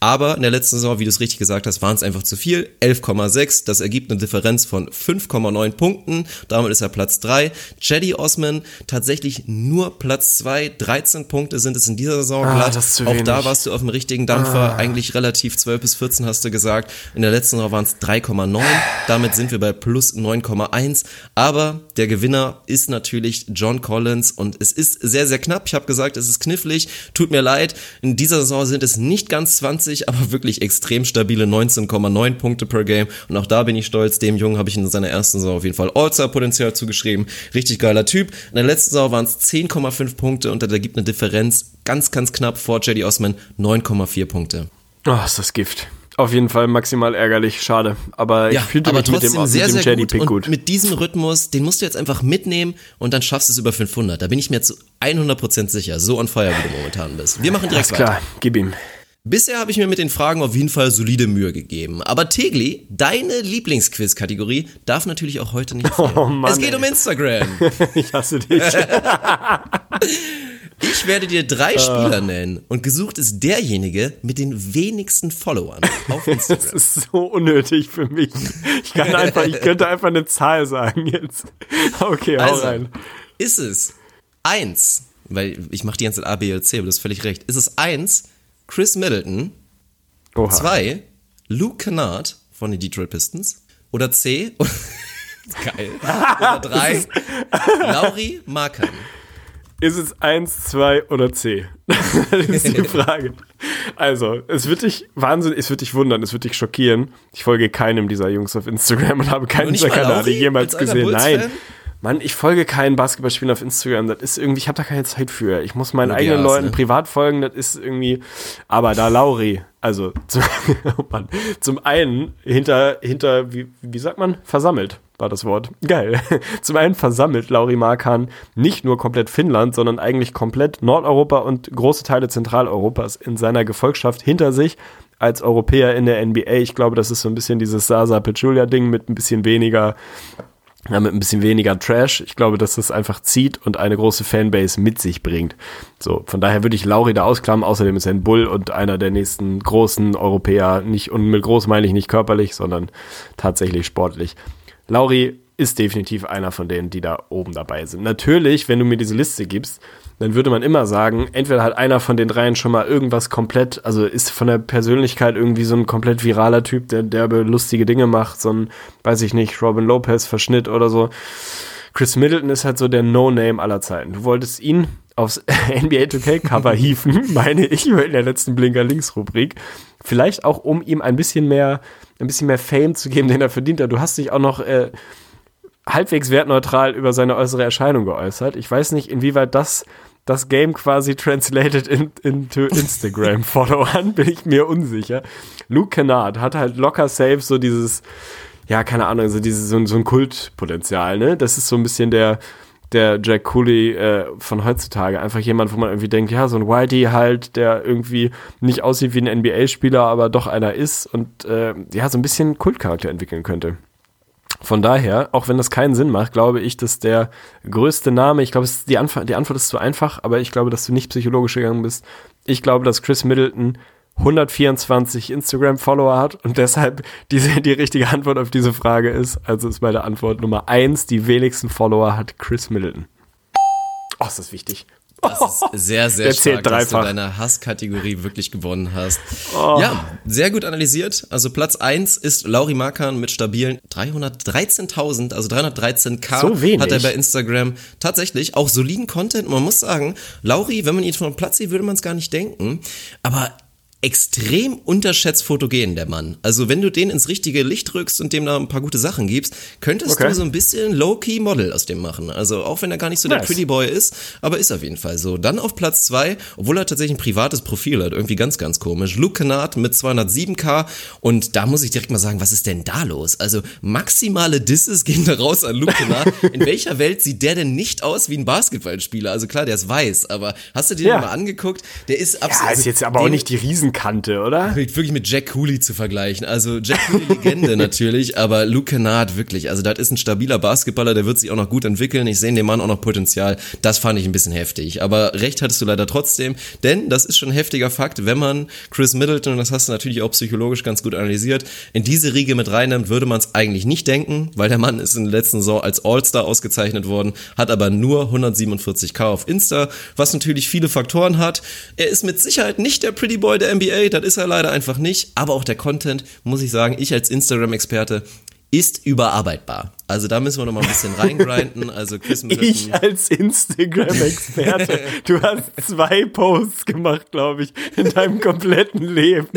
Aber 0.00 0.36
in 0.36 0.42
der 0.42 0.50
letzten 0.50 0.76
Saison, 0.76 0.98
wie 0.98 1.04
du 1.04 1.10
es 1.10 1.20
richtig 1.20 1.38
gesagt 1.38 1.66
hast, 1.66 1.82
waren 1.82 1.94
es 1.96 2.02
einfach 2.02 2.22
zu 2.22 2.36
viel. 2.36 2.68
11,6. 2.80 3.64
Das 3.66 3.80
ergibt 3.80 4.10
eine 4.10 4.20
Differenz 4.20 4.64
von 4.64 4.88
5,9 4.90 5.70
Punkten. 5.72 6.26
Damit 6.48 6.72
ist 6.72 6.80
er 6.80 6.88
Platz 6.88 7.20
3. 7.20 7.52
Jedi 7.80 8.14
Osman 8.14 8.62
tatsächlich 8.86 9.44
nur 9.46 9.98
Platz 9.98 10.38
2. 10.38 10.72
13 10.78 11.28
Punkte 11.28 11.58
sind 11.58 11.76
es 11.76 11.86
in 11.88 11.96
dieser 11.96 12.16
Saison 12.16 12.44
Ah, 12.44 12.54
glatt. 12.68 12.76
Auch 12.76 13.06
wenig. 13.12 13.24
da 13.24 13.44
warst 13.44 13.66
du 13.66 13.72
auf 13.72 13.80
dem 13.80 13.88
richtigen 13.88 14.26
Dampfer. 14.26 14.76
Eigentlich 14.76 15.14
relativ 15.14 15.56
12 15.56 15.80
bis 15.80 15.94
14 15.96 16.26
hast 16.26 16.44
du 16.44 16.50
gesagt. 16.50 16.90
In 17.14 17.22
der 17.22 17.30
letzten 17.30 17.56
Saison 17.56 17.72
waren 17.72 17.84
es 17.84 17.96
3,9. 18.00 18.62
Damit 19.06 19.34
sind 19.34 19.50
wir 19.50 19.58
bei 19.58 19.72
plus 19.72 20.14
9,1. 20.14 21.04
Aber 21.34 21.80
der 21.96 22.06
Gewinner 22.06 22.62
ist 22.66 22.90
natürlich 22.90 23.46
John 23.54 23.80
Collins 23.80 24.30
und 24.32 24.56
es 24.60 24.72
ist 24.72 25.00
sehr, 25.02 25.26
sehr 25.26 25.38
knapp. 25.38 25.64
Ich 25.66 25.74
habe 25.74 25.86
gesagt, 25.86 26.16
es 26.16 26.28
ist 26.28 26.40
knifflig. 26.40 26.88
Tut 27.14 27.30
mir 27.30 27.40
leid. 27.40 27.74
In 28.02 28.16
dieser 28.16 28.40
Saison 28.40 28.64
sind 28.66 28.82
es 28.82 28.96
nicht 28.96 29.17
ganz 29.26 29.58
20, 29.58 30.08
aber 30.08 30.30
wirklich 30.32 30.62
extrem 30.62 31.04
stabile 31.04 31.44
19,9 31.44 32.34
Punkte 32.34 32.66
per 32.66 32.84
Game. 32.84 33.08
Und 33.28 33.36
auch 33.36 33.46
da 33.46 33.62
bin 33.62 33.76
ich 33.76 33.86
stolz. 33.86 34.18
Dem 34.18 34.36
Jungen 34.36 34.58
habe 34.58 34.68
ich 34.68 34.76
in 34.76 34.88
seiner 34.88 35.08
ersten 35.08 35.40
Saison 35.40 35.56
auf 35.56 35.64
jeden 35.64 35.76
Fall 35.76 35.90
All-Star-Potenzial 35.94 36.74
zugeschrieben. 36.74 37.26
Richtig 37.54 37.78
geiler 37.78 38.04
Typ. 38.04 38.30
In 38.50 38.56
der 38.56 38.64
letzten 38.64 38.90
Saison 38.92 39.12
waren 39.12 39.24
es 39.24 39.38
10,5 39.40 40.16
Punkte 40.16 40.52
und 40.52 40.62
da 40.62 40.78
gibt 40.78 40.96
eine 40.96 41.04
Differenz 41.04 41.72
ganz, 41.84 42.10
ganz 42.10 42.32
knapp 42.32 42.58
vor 42.58 42.80
Jedi 42.82 43.04
Osman 43.04 43.34
9,4 43.58 44.26
Punkte. 44.26 44.68
Oh, 45.06 45.16
ist 45.24 45.38
das 45.38 45.52
Gift. 45.52 45.88
Auf 46.18 46.32
jeden 46.32 46.48
Fall 46.48 46.66
maximal 46.66 47.14
ärgerlich, 47.14 47.62
schade. 47.62 47.96
Aber 48.16 48.50
ich 48.50 48.58
fühlte 48.58 48.90
aber 48.90 48.98
mich 48.98 49.08
mit 49.08 49.20
trotzdem 49.20 49.40
dem, 49.40 49.46
sehr, 49.46 49.68
mit 49.68 49.86
dem 49.86 49.98
gut. 50.00 50.10
Pick 50.10 50.20
Und 50.20 50.26
gut. 50.26 50.48
mit 50.48 50.66
diesem 50.66 50.92
Rhythmus, 50.94 51.50
den 51.50 51.62
musst 51.62 51.80
du 51.80 51.84
jetzt 51.84 51.96
einfach 51.96 52.22
mitnehmen 52.22 52.74
und 52.98 53.14
dann 53.14 53.22
schaffst 53.22 53.48
du 53.48 53.52
es 53.52 53.58
über 53.58 53.72
500. 53.72 54.20
Da 54.20 54.26
bin 54.26 54.40
ich 54.40 54.50
mir 54.50 54.60
zu 54.60 54.74
100% 55.00 55.68
sicher. 55.68 56.00
So 56.00 56.18
on 56.18 56.26
fire, 56.26 56.50
wie 56.50 56.68
du 56.68 56.76
momentan 56.76 57.16
bist. 57.16 57.40
Wir 57.40 57.52
machen 57.52 57.68
direkt 57.68 57.92
Alles 57.92 58.00
weiter. 58.00 58.04
klar, 58.14 58.22
gib 58.40 58.56
ihm. 58.56 58.72
Bisher 59.30 59.58
habe 59.58 59.70
ich 59.70 59.76
mir 59.76 59.86
mit 59.86 59.98
den 59.98 60.08
Fragen 60.10 60.42
auf 60.42 60.54
jeden 60.56 60.68
Fall 60.68 60.90
solide 60.90 61.26
Mühe 61.26 61.52
gegeben. 61.52 62.02
Aber 62.02 62.28
Tegli, 62.28 62.86
deine 62.90 63.40
Lieblingsquiz-Kategorie 63.40 64.68
darf 64.86 65.04
natürlich 65.06 65.40
auch 65.40 65.52
heute 65.52 65.74
nicht 65.76 65.92
fehlen. 65.94 66.12
Oh 66.16 66.26
Mann, 66.26 66.50
es 66.50 66.58
geht 66.58 66.70
ey. 66.70 66.76
um 66.76 66.84
Instagram. 66.84 67.48
Ich 67.94 68.12
hasse 68.12 68.38
dich. 68.38 68.62
Ich 70.80 71.06
werde 71.08 71.26
dir 71.26 71.42
drei 71.44 71.74
Ah. 71.74 71.78
Spieler 71.80 72.20
nennen 72.20 72.60
und 72.68 72.84
gesucht 72.84 73.18
ist 73.18 73.40
derjenige 73.40 74.12
mit 74.22 74.38
den 74.38 74.74
wenigsten 74.74 75.32
Followern 75.32 75.80
auf 76.08 76.24
Das 76.26 76.48
Instagram. 76.50 76.76
ist 76.76 76.94
so 77.10 77.18
unnötig 77.26 77.88
für 77.88 78.06
mich. 78.06 78.30
Ich 78.84 78.92
kann 78.94 79.12
einfach, 79.14 79.44
ich 79.44 79.60
könnte 79.60 79.88
einfach 79.88 80.06
eine 80.06 80.24
Zahl 80.24 80.66
sagen 80.66 81.06
jetzt. 81.08 81.46
Okay, 81.98 82.38
hau 82.38 82.44
Also, 82.52 82.62
rein. 82.62 82.88
ist 83.38 83.58
es 83.58 83.94
eins, 84.44 85.06
weil 85.28 85.58
ich 85.72 85.82
mache 85.82 85.96
die 85.96 86.04
ganze 86.04 86.20
Zeit 86.22 86.30
A, 86.30 86.36
B 86.36 86.52
oder 86.52 86.62
C, 86.62 86.76
aber 86.78 86.84
du 86.84 86.88
hast 86.90 87.00
völlig 87.00 87.24
recht. 87.24 87.42
Ist 87.44 87.56
es 87.56 87.76
eins, 87.76 88.24
Chris 88.68 88.96
Middleton, 88.96 89.52
Oha. 90.36 90.50
zwei, 90.50 91.02
Luke 91.48 91.78
Kennard 91.78 92.36
von 92.52 92.70
den 92.70 92.78
Detroit 92.78 93.10
Pistons 93.10 93.64
oder 93.90 94.12
C, 94.12 94.52
geil, 95.64 95.90
oder 96.02 96.60
drei, 96.60 97.04
Lauri 97.80 98.42
Markan. 98.44 98.90
Ist 99.80 99.96
es 99.96 100.20
eins, 100.20 100.64
zwei 100.64 101.02
oder 101.08 101.32
C? 101.32 101.64
das 101.86 102.48
ist 102.48 102.76
die 102.76 102.84
Frage. 102.84 103.32
Also, 103.96 104.42
es 104.48 104.68
wird 104.68 104.82
dich 104.82 105.06
Wahnsinn, 105.14 105.54
es 105.54 105.70
wird 105.70 105.80
dich 105.80 105.94
wundern, 105.94 106.22
es 106.22 106.32
wird 106.32 106.44
dich 106.44 106.54
schockieren. 106.54 107.14
Ich 107.32 107.44
folge 107.44 107.70
keinem 107.70 108.08
dieser 108.08 108.28
Jungs 108.28 108.54
auf 108.54 108.66
Instagram 108.66 109.20
und 109.20 109.30
habe 109.30 109.46
keinen 109.46 109.72
dieser 109.72 109.88
Kanäle 109.88 110.30
jemals 110.30 110.76
gesehen. 110.76 111.10
Nein. 111.10 111.50
Mann, 112.00 112.20
ich 112.20 112.34
folge 112.34 112.64
keinen 112.64 112.94
Basketballspielern 112.94 113.52
auf 113.52 113.62
Instagram. 113.62 114.06
Das 114.06 114.20
ist 114.20 114.38
irgendwie, 114.38 114.58
ich 114.58 114.68
habe 114.68 114.76
da 114.76 114.84
keine 114.84 115.02
Zeit 115.04 115.30
für. 115.30 115.62
Ich 115.62 115.74
muss 115.74 115.92
meinen 115.92 116.08
Nur 116.08 116.16
eigenen 116.16 116.42
GAs, 116.42 116.52
Leuten 116.52 116.64
ne? 116.66 116.70
privat 116.70 117.08
folgen, 117.08 117.40
das 117.40 117.54
ist 117.54 117.76
irgendwie. 117.76 118.20
Aber 118.68 118.94
da 118.94 119.08
Lauri, 119.08 119.62
also 119.80 120.12
zum, 120.28 120.42
oh 120.96 121.04
Mann, 121.10 121.28
zum 121.60 121.84
einen 121.84 122.34
hinter, 122.44 122.98
hinter, 123.02 123.52
wie, 123.52 123.68
wie 123.82 123.98
sagt 123.98 124.18
man? 124.18 124.38
Versammelt 124.44 125.00
war 125.18 125.28
das 125.28 125.44
Wort. 125.44 125.70
Geil. 125.84 126.20
Zum 126.62 126.76
einen 126.76 126.94
versammelt 126.94 127.50
Lauri 127.50 127.74
Markan 127.74 128.28
nicht 128.54 128.84
nur 128.84 128.96
komplett 128.96 129.28
Finnland, 129.28 129.74
sondern 129.74 129.98
eigentlich 129.98 130.32
komplett 130.32 130.80
Nordeuropa 130.80 131.38
und 131.38 131.70
große 131.74 132.04
Teile 132.04 132.28
Zentraleuropas 132.28 133.16
in 133.16 133.36
seiner 133.36 133.64
Gefolgschaft 133.64 134.22
hinter 134.22 134.52
sich 134.52 134.76
als 135.18 135.42
Europäer 135.42 135.96
in 135.96 136.06
der 136.06 136.24
NBA. 136.24 136.52
Ich 136.52 136.76
glaube, 136.76 136.94
das 136.94 137.10
ist 137.10 137.22
so 137.22 137.28
ein 137.28 137.34
bisschen 137.34 137.58
dieses 137.58 137.88
Sasa 137.88 138.20
Pechulia-Ding 138.20 138.88
mit 138.88 139.08
ein 139.08 139.16
bisschen 139.16 139.44
weniger 139.44 139.96
ja, 140.88 141.00
mit 141.00 141.12
ein 141.12 141.18
bisschen 141.18 141.42
weniger 141.42 141.78
Trash. 141.78 142.20
Ich 142.20 142.36
glaube, 142.36 142.56
dass 142.56 142.76
das 142.76 142.90
einfach 142.90 143.20
zieht 143.20 143.58
und 143.66 143.76
eine 143.76 143.96
große 143.96 144.24
Fanbase 144.24 144.80
mit 144.80 145.00
sich 145.00 145.22
bringt. 145.22 145.56
So, 145.98 146.22
von 146.26 146.40
daher 146.40 146.62
würde 146.62 146.76
ich 146.76 146.84
Lauri 146.84 147.14
da 147.14 147.24
ausklammern. 147.24 147.68
Außerdem 147.68 147.96
ist 147.96 148.06
er 148.06 148.14
ein 148.14 148.22
Bull 148.22 148.46
und 148.46 148.70
einer 148.70 148.96
der 148.96 149.10
nächsten 149.10 149.58
großen 149.58 150.16
Europäer. 150.16 150.82
Nicht, 150.82 151.10
und 151.10 151.28
mit 151.28 151.42
groß 151.42 151.66
meine 151.66 151.86
ich 151.86 151.92
nicht 151.92 152.08
körperlich, 152.08 152.54
sondern 152.54 152.90
tatsächlich 153.36 153.86
sportlich. 153.86 154.36
Lauri 154.86 155.38
ist 155.56 155.78
definitiv 155.78 156.24
einer 156.24 156.52
von 156.52 156.68
denen, 156.68 156.88
die 156.88 157.00
da 157.00 157.24
oben 157.28 157.52
dabei 157.52 157.84
sind. 157.84 158.02
Natürlich, 158.02 158.68
wenn 158.68 158.78
du 158.78 158.84
mir 158.84 158.96
diese 158.96 159.16
Liste 159.16 159.46
gibst, 159.46 159.82
dann 160.18 160.34
würde 160.34 160.50
man 160.50 160.62
immer 160.62 160.86
sagen, 160.86 161.28
entweder 161.32 161.62
hat 161.62 161.78
einer 161.78 162.00
von 162.00 162.16
den 162.16 162.28
dreien 162.28 162.56
schon 162.56 162.72
mal 162.72 162.86
irgendwas 162.86 163.30
komplett, 163.30 163.84
also 163.84 164.04
ist 164.04 164.30
von 164.30 164.48
der 164.48 164.58
Persönlichkeit 164.58 165.36
irgendwie 165.36 165.64
so 165.64 165.76
ein 165.76 165.86
komplett 165.86 166.24
viraler 166.24 166.62
Typ, 166.62 166.88
der 166.88 167.02
derbe 167.04 167.42
lustige 167.42 167.86
Dinge 167.86 168.06
macht, 168.06 168.40
so 168.40 168.52
ein, 168.52 168.70
weiß 169.04 169.22
ich 169.22 169.32
nicht, 169.32 169.62
Robin 169.62 169.84
Lopez 169.84 170.26
Verschnitt 170.26 170.68
oder 170.68 170.88
so. 170.88 171.10
Chris 171.94 172.16
Middleton 172.16 172.50
ist 172.50 172.64
halt 172.64 172.78
so 172.78 172.88
der 172.88 173.02
No-Name 173.02 173.60
aller 173.60 173.80
Zeiten. 173.80 174.12
Du 174.12 174.24
wolltest 174.24 174.60
ihn 174.60 174.88
aufs 175.16 175.38
NBA 175.68 176.04
2K 176.04 176.40
Cover 176.40 176.72
hieven, 176.72 177.32
meine 177.32 177.66
ich, 177.66 177.86
in 177.90 178.12
der 178.12 178.22
letzten 178.22 178.54
Blinker 178.54 178.84
Links 178.84 179.16
Rubrik. 179.16 179.54
Vielleicht 180.04 180.44
auch, 180.44 180.58
um 180.58 180.82
ihm 180.82 181.00
ein 181.00 181.16
bisschen 181.16 181.48
mehr, 181.48 181.80
ein 182.20 182.26
bisschen 182.26 182.46
mehr 182.46 182.58
Fame 182.58 182.94
zu 182.94 183.08
geben, 183.08 183.28
den 183.28 183.40
er 183.40 183.50
verdient 183.50 183.80
hat. 183.80 183.90
Du 183.90 184.00
hast 184.00 184.18
dich 184.18 184.30
auch 184.30 184.38
noch 184.38 184.60
äh, 184.60 184.90
halbwegs 185.88 186.30
wertneutral 186.30 186.94
über 186.94 187.12
seine 187.12 187.36
äußere 187.36 187.64
Erscheinung 187.64 188.04
geäußert. 188.04 188.56
Ich 188.56 188.70
weiß 188.70 188.92
nicht, 188.92 189.10
inwieweit 189.10 189.54
das 189.54 189.84
das 190.28 190.50
Game 190.50 190.74
quasi 190.74 191.16
translated 191.16 191.88
in, 191.88 192.12
into 192.22 192.66
Instagram-Followern, 192.66 194.12
bin 194.14 194.28
ich 194.28 194.44
mir 194.44 194.66
unsicher. 194.66 195.22
Luke 195.68 195.88
Kennard 195.88 196.38
hat 196.38 196.54
halt 196.54 196.76
locker 196.76 197.08
safe 197.08 197.40
so 197.40 197.56
dieses, 197.56 198.02
ja, 198.68 198.84
keine 198.84 199.06
Ahnung, 199.06 199.30
so 199.30 199.40
dieses, 199.40 199.70
so, 199.70 199.86
so 199.86 199.96
ein 199.96 200.04
Kultpotenzial, 200.04 201.16
ne? 201.16 201.38
Das 201.38 201.56
ist 201.56 201.68
so 201.68 201.76
ein 201.76 201.82
bisschen 201.82 202.10
der, 202.10 202.40
der 202.92 203.18
Jack 203.22 203.44
Cooley 203.44 203.92
äh, 203.92 204.26
von 204.38 204.66
heutzutage. 204.66 205.18
Einfach 205.18 205.40
jemand, 205.40 205.72
wo 205.72 205.78
man 205.78 205.88
irgendwie 205.88 206.10
denkt, 206.10 206.30
ja, 206.30 206.46
so 206.46 206.56
ein 206.56 206.68
Whitey 206.68 207.04
halt, 207.04 207.56
der 207.56 207.82
irgendwie 207.82 208.30
nicht 208.60 208.84
aussieht 208.84 209.14
wie 209.14 209.26
ein 209.26 209.38
NBA-Spieler, 209.38 210.02
aber 210.02 210.28
doch 210.28 210.46
einer 210.46 210.74
ist 210.74 211.06
und 211.06 211.46
äh, 211.46 211.74
ja, 211.94 212.06
so 212.10 212.18
ein 212.18 212.22
bisschen 212.22 212.58
Kultcharakter 212.58 213.08
entwickeln 213.08 213.42
könnte. 213.42 213.78
Von 214.60 214.82
daher, 214.82 215.28
auch 215.32 215.46
wenn 215.46 215.56
das 215.56 215.70
keinen 215.70 215.94
Sinn 215.94 216.10
macht, 216.10 216.32
glaube 216.32 216.60
ich, 216.60 216.76
dass 216.76 216.98
der 216.98 217.30
größte 217.68 218.10
Name, 218.10 218.42
ich 218.42 218.50
glaube, 218.50 218.68
die, 218.88 218.98
Antwort, 218.98 219.28
die 219.28 219.36
Antwort 219.36 219.56
ist 219.56 219.68
zu 219.68 219.78
einfach, 219.78 220.20
aber 220.24 220.40
ich 220.40 220.50
glaube, 220.50 220.70
dass 220.70 220.86
du 220.86 220.92
nicht 220.92 221.10
psychologisch 221.10 221.54
gegangen 221.54 221.82
bist. 221.82 222.04
Ich 222.44 222.62
glaube, 222.62 222.84
dass 222.84 223.02
Chris 223.02 223.24
Middleton 223.24 223.78
124 224.16 225.30
Instagram-Follower 225.30 226.18
hat 226.18 226.44
und 226.44 226.58
deshalb 226.58 227.02
diese, 227.30 227.60
die 227.60 227.72
richtige 227.72 228.08
Antwort 228.08 228.38
auf 228.38 228.50
diese 228.50 228.72
Frage 228.72 229.10
ist. 229.10 229.40
Also 229.44 229.68
ist 229.68 229.80
meine 229.80 230.02
Antwort 230.02 230.40
Nummer 230.40 230.68
eins, 230.68 231.06
die 231.06 231.26
wenigsten 231.26 231.68
Follower 231.68 232.16
hat 232.16 232.38
Chris 232.38 232.68
Middleton. 232.68 233.06
Oh, 234.18 234.26
ist 234.26 234.40
das 234.40 234.52
wichtig. 234.52 234.86
Das 235.20 235.40
ist 235.72 235.86
sehr, 235.86 236.10
sehr 236.10 236.26
Der 236.26 236.32
stark, 236.34 236.62
dass 236.64 236.88
du 236.88 236.96
deine 236.96 237.36
Hasskategorie 237.36 238.22
wirklich 238.22 238.50
gewonnen 238.50 238.92
hast. 238.94 239.20
Ja, 239.52 240.06
sehr 240.24 240.50
gut 240.50 240.64
analysiert. 240.64 241.26
Also 241.30 241.50
Platz 241.50 241.76
eins 241.76 242.16
ist 242.16 242.46
Lauri 242.46 242.74
Markan 242.74 243.18
mit 243.18 243.30
stabilen 243.30 243.78
313.000, 243.92 245.34
also 245.34 245.48
313k 245.48 246.40
So 246.40 246.62
wenig. 246.62 246.80
hat 246.80 246.92
er 246.92 247.00
bei 247.00 247.12
Instagram. 247.12 247.74
Tatsächlich 248.00 248.56
auch 248.56 248.68
soliden 248.68 249.06
Content. 249.06 249.48
Man 249.48 249.62
muss 249.62 249.80
sagen, 249.80 250.14
Lauri, 250.42 250.84
wenn 250.84 250.94
man 250.94 251.04
ihn 251.04 251.14
von 251.14 251.34
Platz 251.34 251.56
sieht, 251.56 251.70
würde 251.70 251.84
man 251.84 251.94
es 251.94 252.02
gar 252.02 252.14
nicht 252.14 252.32
denken. 252.32 252.80
Aber 253.22 253.52
extrem 254.00 254.74
unterschätzt 254.74 255.42
fotogen, 255.42 255.96
der 255.96 256.08
Mann. 256.08 256.36
Also 256.42 256.68
wenn 256.68 256.80
du 256.80 256.90
den 256.90 257.10
ins 257.10 257.26
richtige 257.28 257.64
Licht 257.64 257.94
rückst 257.94 258.20
und 258.20 258.32
dem 258.32 258.46
da 258.46 258.56
ein 258.56 258.68
paar 258.68 258.80
gute 258.80 258.96
Sachen 258.98 259.26
gibst, 259.26 259.56
könntest 259.80 260.12
Okay. 260.12 260.28
du 260.28 260.34
so 260.36 260.42
ein 260.42 260.52
bisschen 260.52 260.92
Low-Key 260.94 261.40
Model 261.40 261.72
aus 261.72 261.84
dem 261.84 261.98
machen. 261.98 262.30
Also 262.30 262.62
auch 262.62 262.80
wenn 262.82 262.92
er 262.92 262.98
gar 262.98 263.10
nicht 263.10 263.18
so 263.18 263.28
der 263.28 263.38
Nice. 263.38 263.46
Pretty 263.48 263.64
Boy 263.64 263.88
ist, 263.90 264.14
aber 264.40 264.58
ist 264.58 264.70
auf 264.70 264.84
jeden 264.84 264.96
Fall 264.98 265.18
so. 265.18 265.36
Dann 265.36 265.58
auf 265.58 265.74
Platz 265.74 266.04
zwei, 266.04 266.36
obwohl 266.56 266.78
er 266.78 266.86
tatsächlich 266.86 267.16
ein 267.18 267.20
privates 267.20 267.62
Profil 267.62 268.04
hat, 268.04 268.12
irgendwie 268.12 268.36
ganz, 268.36 268.56
ganz 268.56 268.78
komisch. 268.78 269.16
Luke 269.16 269.34
Kennard 269.34 269.76
mit 269.76 269.94
207k 269.94 270.86
und 271.20 271.56
da 271.56 271.66
muss 271.66 271.82
ich 271.82 271.90
direkt 271.90 272.12
mal 272.12 272.18
sagen, 272.18 272.40
was 272.40 272.52
ist 272.52 272.66
denn 272.66 272.84
da 272.84 273.02
los? 273.02 273.40
Also 273.40 273.62
maximale 273.80 274.60
Disses 274.60 275.04
gehen 275.04 275.24
da 275.24 275.34
raus 275.34 275.64
an 275.64 275.74
Luke 275.74 275.92
Kennard. 275.94 276.32
In 276.52 276.64
welcher 276.64 276.98
Welt 276.98 277.20
sieht 277.22 277.42
der 277.42 277.56
denn 277.56 277.74
nicht 277.74 278.04
aus 278.04 278.28
wie 278.28 278.38
ein 278.38 278.44
Basketballspieler? 278.44 279.32
Also 279.32 279.48
klar, 279.48 279.64
der 279.66 279.74
ist 279.74 279.88
weiß, 279.88 280.26
aber 280.30 280.54
hast 280.72 280.92
du 280.92 280.94
dir 280.94 281.08
Ja. 281.08 281.16
den 281.16 281.22
mal 281.22 281.30
angeguckt? 281.32 281.82
Der 282.06 282.18
ist 282.18 282.40
absolut... 282.44 282.70
Ja, 282.72 282.78
ist 282.78 282.86
jetzt 282.86 283.02
aber 283.02 283.20
auch 283.20 283.28
nicht 283.28 283.48
die 283.48 283.56
Riesenkante, 283.88 284.40
oder? 284.40 284.76
wirklich 284.76 285.12
mit 285.12 285.28
Jack 285.28 285.52
Cooley 285.52 285.80
zu 285.80 285.94
vergleichen. 285.94 286.46
Also 286.46 286.78
Jack 286.78 286.98
Cooley 287.10 287.24
Legende 287.28 287.76
natürlich, 287.76 288.38
aber 288.38 288.66
Luke 288.66 288.92
Kennard 288.92 289.36
wirklich. 289.36 289.70
Also 289.70 289.82
das 289.82 289.98
ist 289.98 290.10
ein 290.10 290.16
stabiler 290.16 290.58
Basketballer, 290.58 291.14
der 291.14 291.26
wird 291.26 291.38
sich 291.38 291.50
auch 291.50 291.56
noch 291.56 291.68
gut 291.68 291.84
entwickeln. 291.84 292.26
Ich 292.26 292.40
sehe 292.40 292.50
in 292.50 292.54
dem 292.54 292.66
Mann 292.66 292.80
auch 292.80 292.86
noch 292.86 293.00
Potenzial. 293.00 293.56
Das 293.82 293.98
fand 293.98 294.18
ich 294.18 294.24
ein 294.24 294.32
bisschen 294.32 294.52
heftig. 294.52 295.02
Aber 295.02 295.34
recht 295.34 295.62
hattest 295.62 295.80
du 295.80 295.84
leider 295.84 296.06
trotzdem, 296.06 296.56
denn 296.82 297.08
das 297.08 297.24
ist 297.24 297.38
schon 297.38 297.50
ein 297.50 297.54
heftiger 297.54 297.90
Fakt, 297.90 298.24
wenn 298.24 298.38
man 298.38 298.68
Chris 298.90 299.14
Middleton, 299.14 299.54
und 299.54 299.58
das 299.58 299.70
hast 299.70 299.88
du 299.88 299.92
natürlich 299.92 300.22
auch 300.22 300.30
psychologisch 300.30 300.82
ganz 300.82 301.02
gut 301.02 301.14
analysiert, 301.14 301.64
in 301.92 302.04
diese 302.04 302.34
Riege 302.34 302.54
mit 302.54 302.70
reinnimmt, 302.70 303.08
würde 303.08 303.26
man 303.26 303.38
es 303.38 303.54
eigentlich 303.54 303.86
nicht 303.86 304.06
denken, 304.06 304.50
weil 304.54 304.68
der 304.68 304.78
Mann 304.78 305.00
ist 305.00 305.14
in 305.14 305.24
der 305.24 305.32
letzten 305.32 305.58
Saison 305.58 305.80
als 305.80 306.04
All-Star 306.04 306.44
ausgezeichnet 306.44 307.06
worden, 307.06 307.32
hat 307.56 307.70
aber 307.70 307.90
nur 307.90 308.32
147k 308.32 309.24
auf 309.24 309.48
Insta, 309.48 309.88
was 310.16 310.32
natürlich 310.32 310.68
viele 310.68 310.88
Faktoren 310.88 311.38
hat. 311.38 311.62
Er 311.96 312.08
ist 312.08 312.24
mit 312.24 312.40
Sicherheit 312.40 312.78
nicht 312.78 313.02
der 313.02 313.12
Pretty 313.12 313.36
Boy 313.36 313.58
der 313.58 313.70
NBA, 313.78 314.08
das 314.10 314.24
ist 314.24 314.36
er 314.36 314.46
leider 314.46 314.70
einfach 314.70 314.98
nicht, 314.98 315.32
aber 315.34 315.54
auch 315.54 315.64
der 315.64 315.76
Content, 315.76 316.24
muss 316.44 316.62
ich 316.62 316.70
sagen, 316.70 316.96
ich 316.98 317.12
als 317.12 317.30
Instagram-Experte, 317.30 318.22
ist 318.70 319.06
überarbeitbar. 319.06 319.92
Also 320.06 320.28
da 320.28 320.40
müssen 320.40 320.58
wir 320.58 320.66
noch 320.66 320.72
mal 320.72 320.82
ein 320.82 320.88
bisschen 320.88 321.14
reingrinden. 321.14 321.88
Also 321.90 322.18
Chris. 322.18 322.44
Ich 322.48 322.92
als 322.92 323.30
Instagram-Experte. 323.30 325.00
Du 325.24 325.40
hast 325.40 325.70
zwei 325.86 326.26
Posts 326.26 326.84
gemacht, 326.84 327.30
glaube 327.30 327.64
ich, 327.64 327.72
in 327.96 328.10
deinem 328.10 328.40
kompletten 328.40 329.02
Leben. 329.02 329.48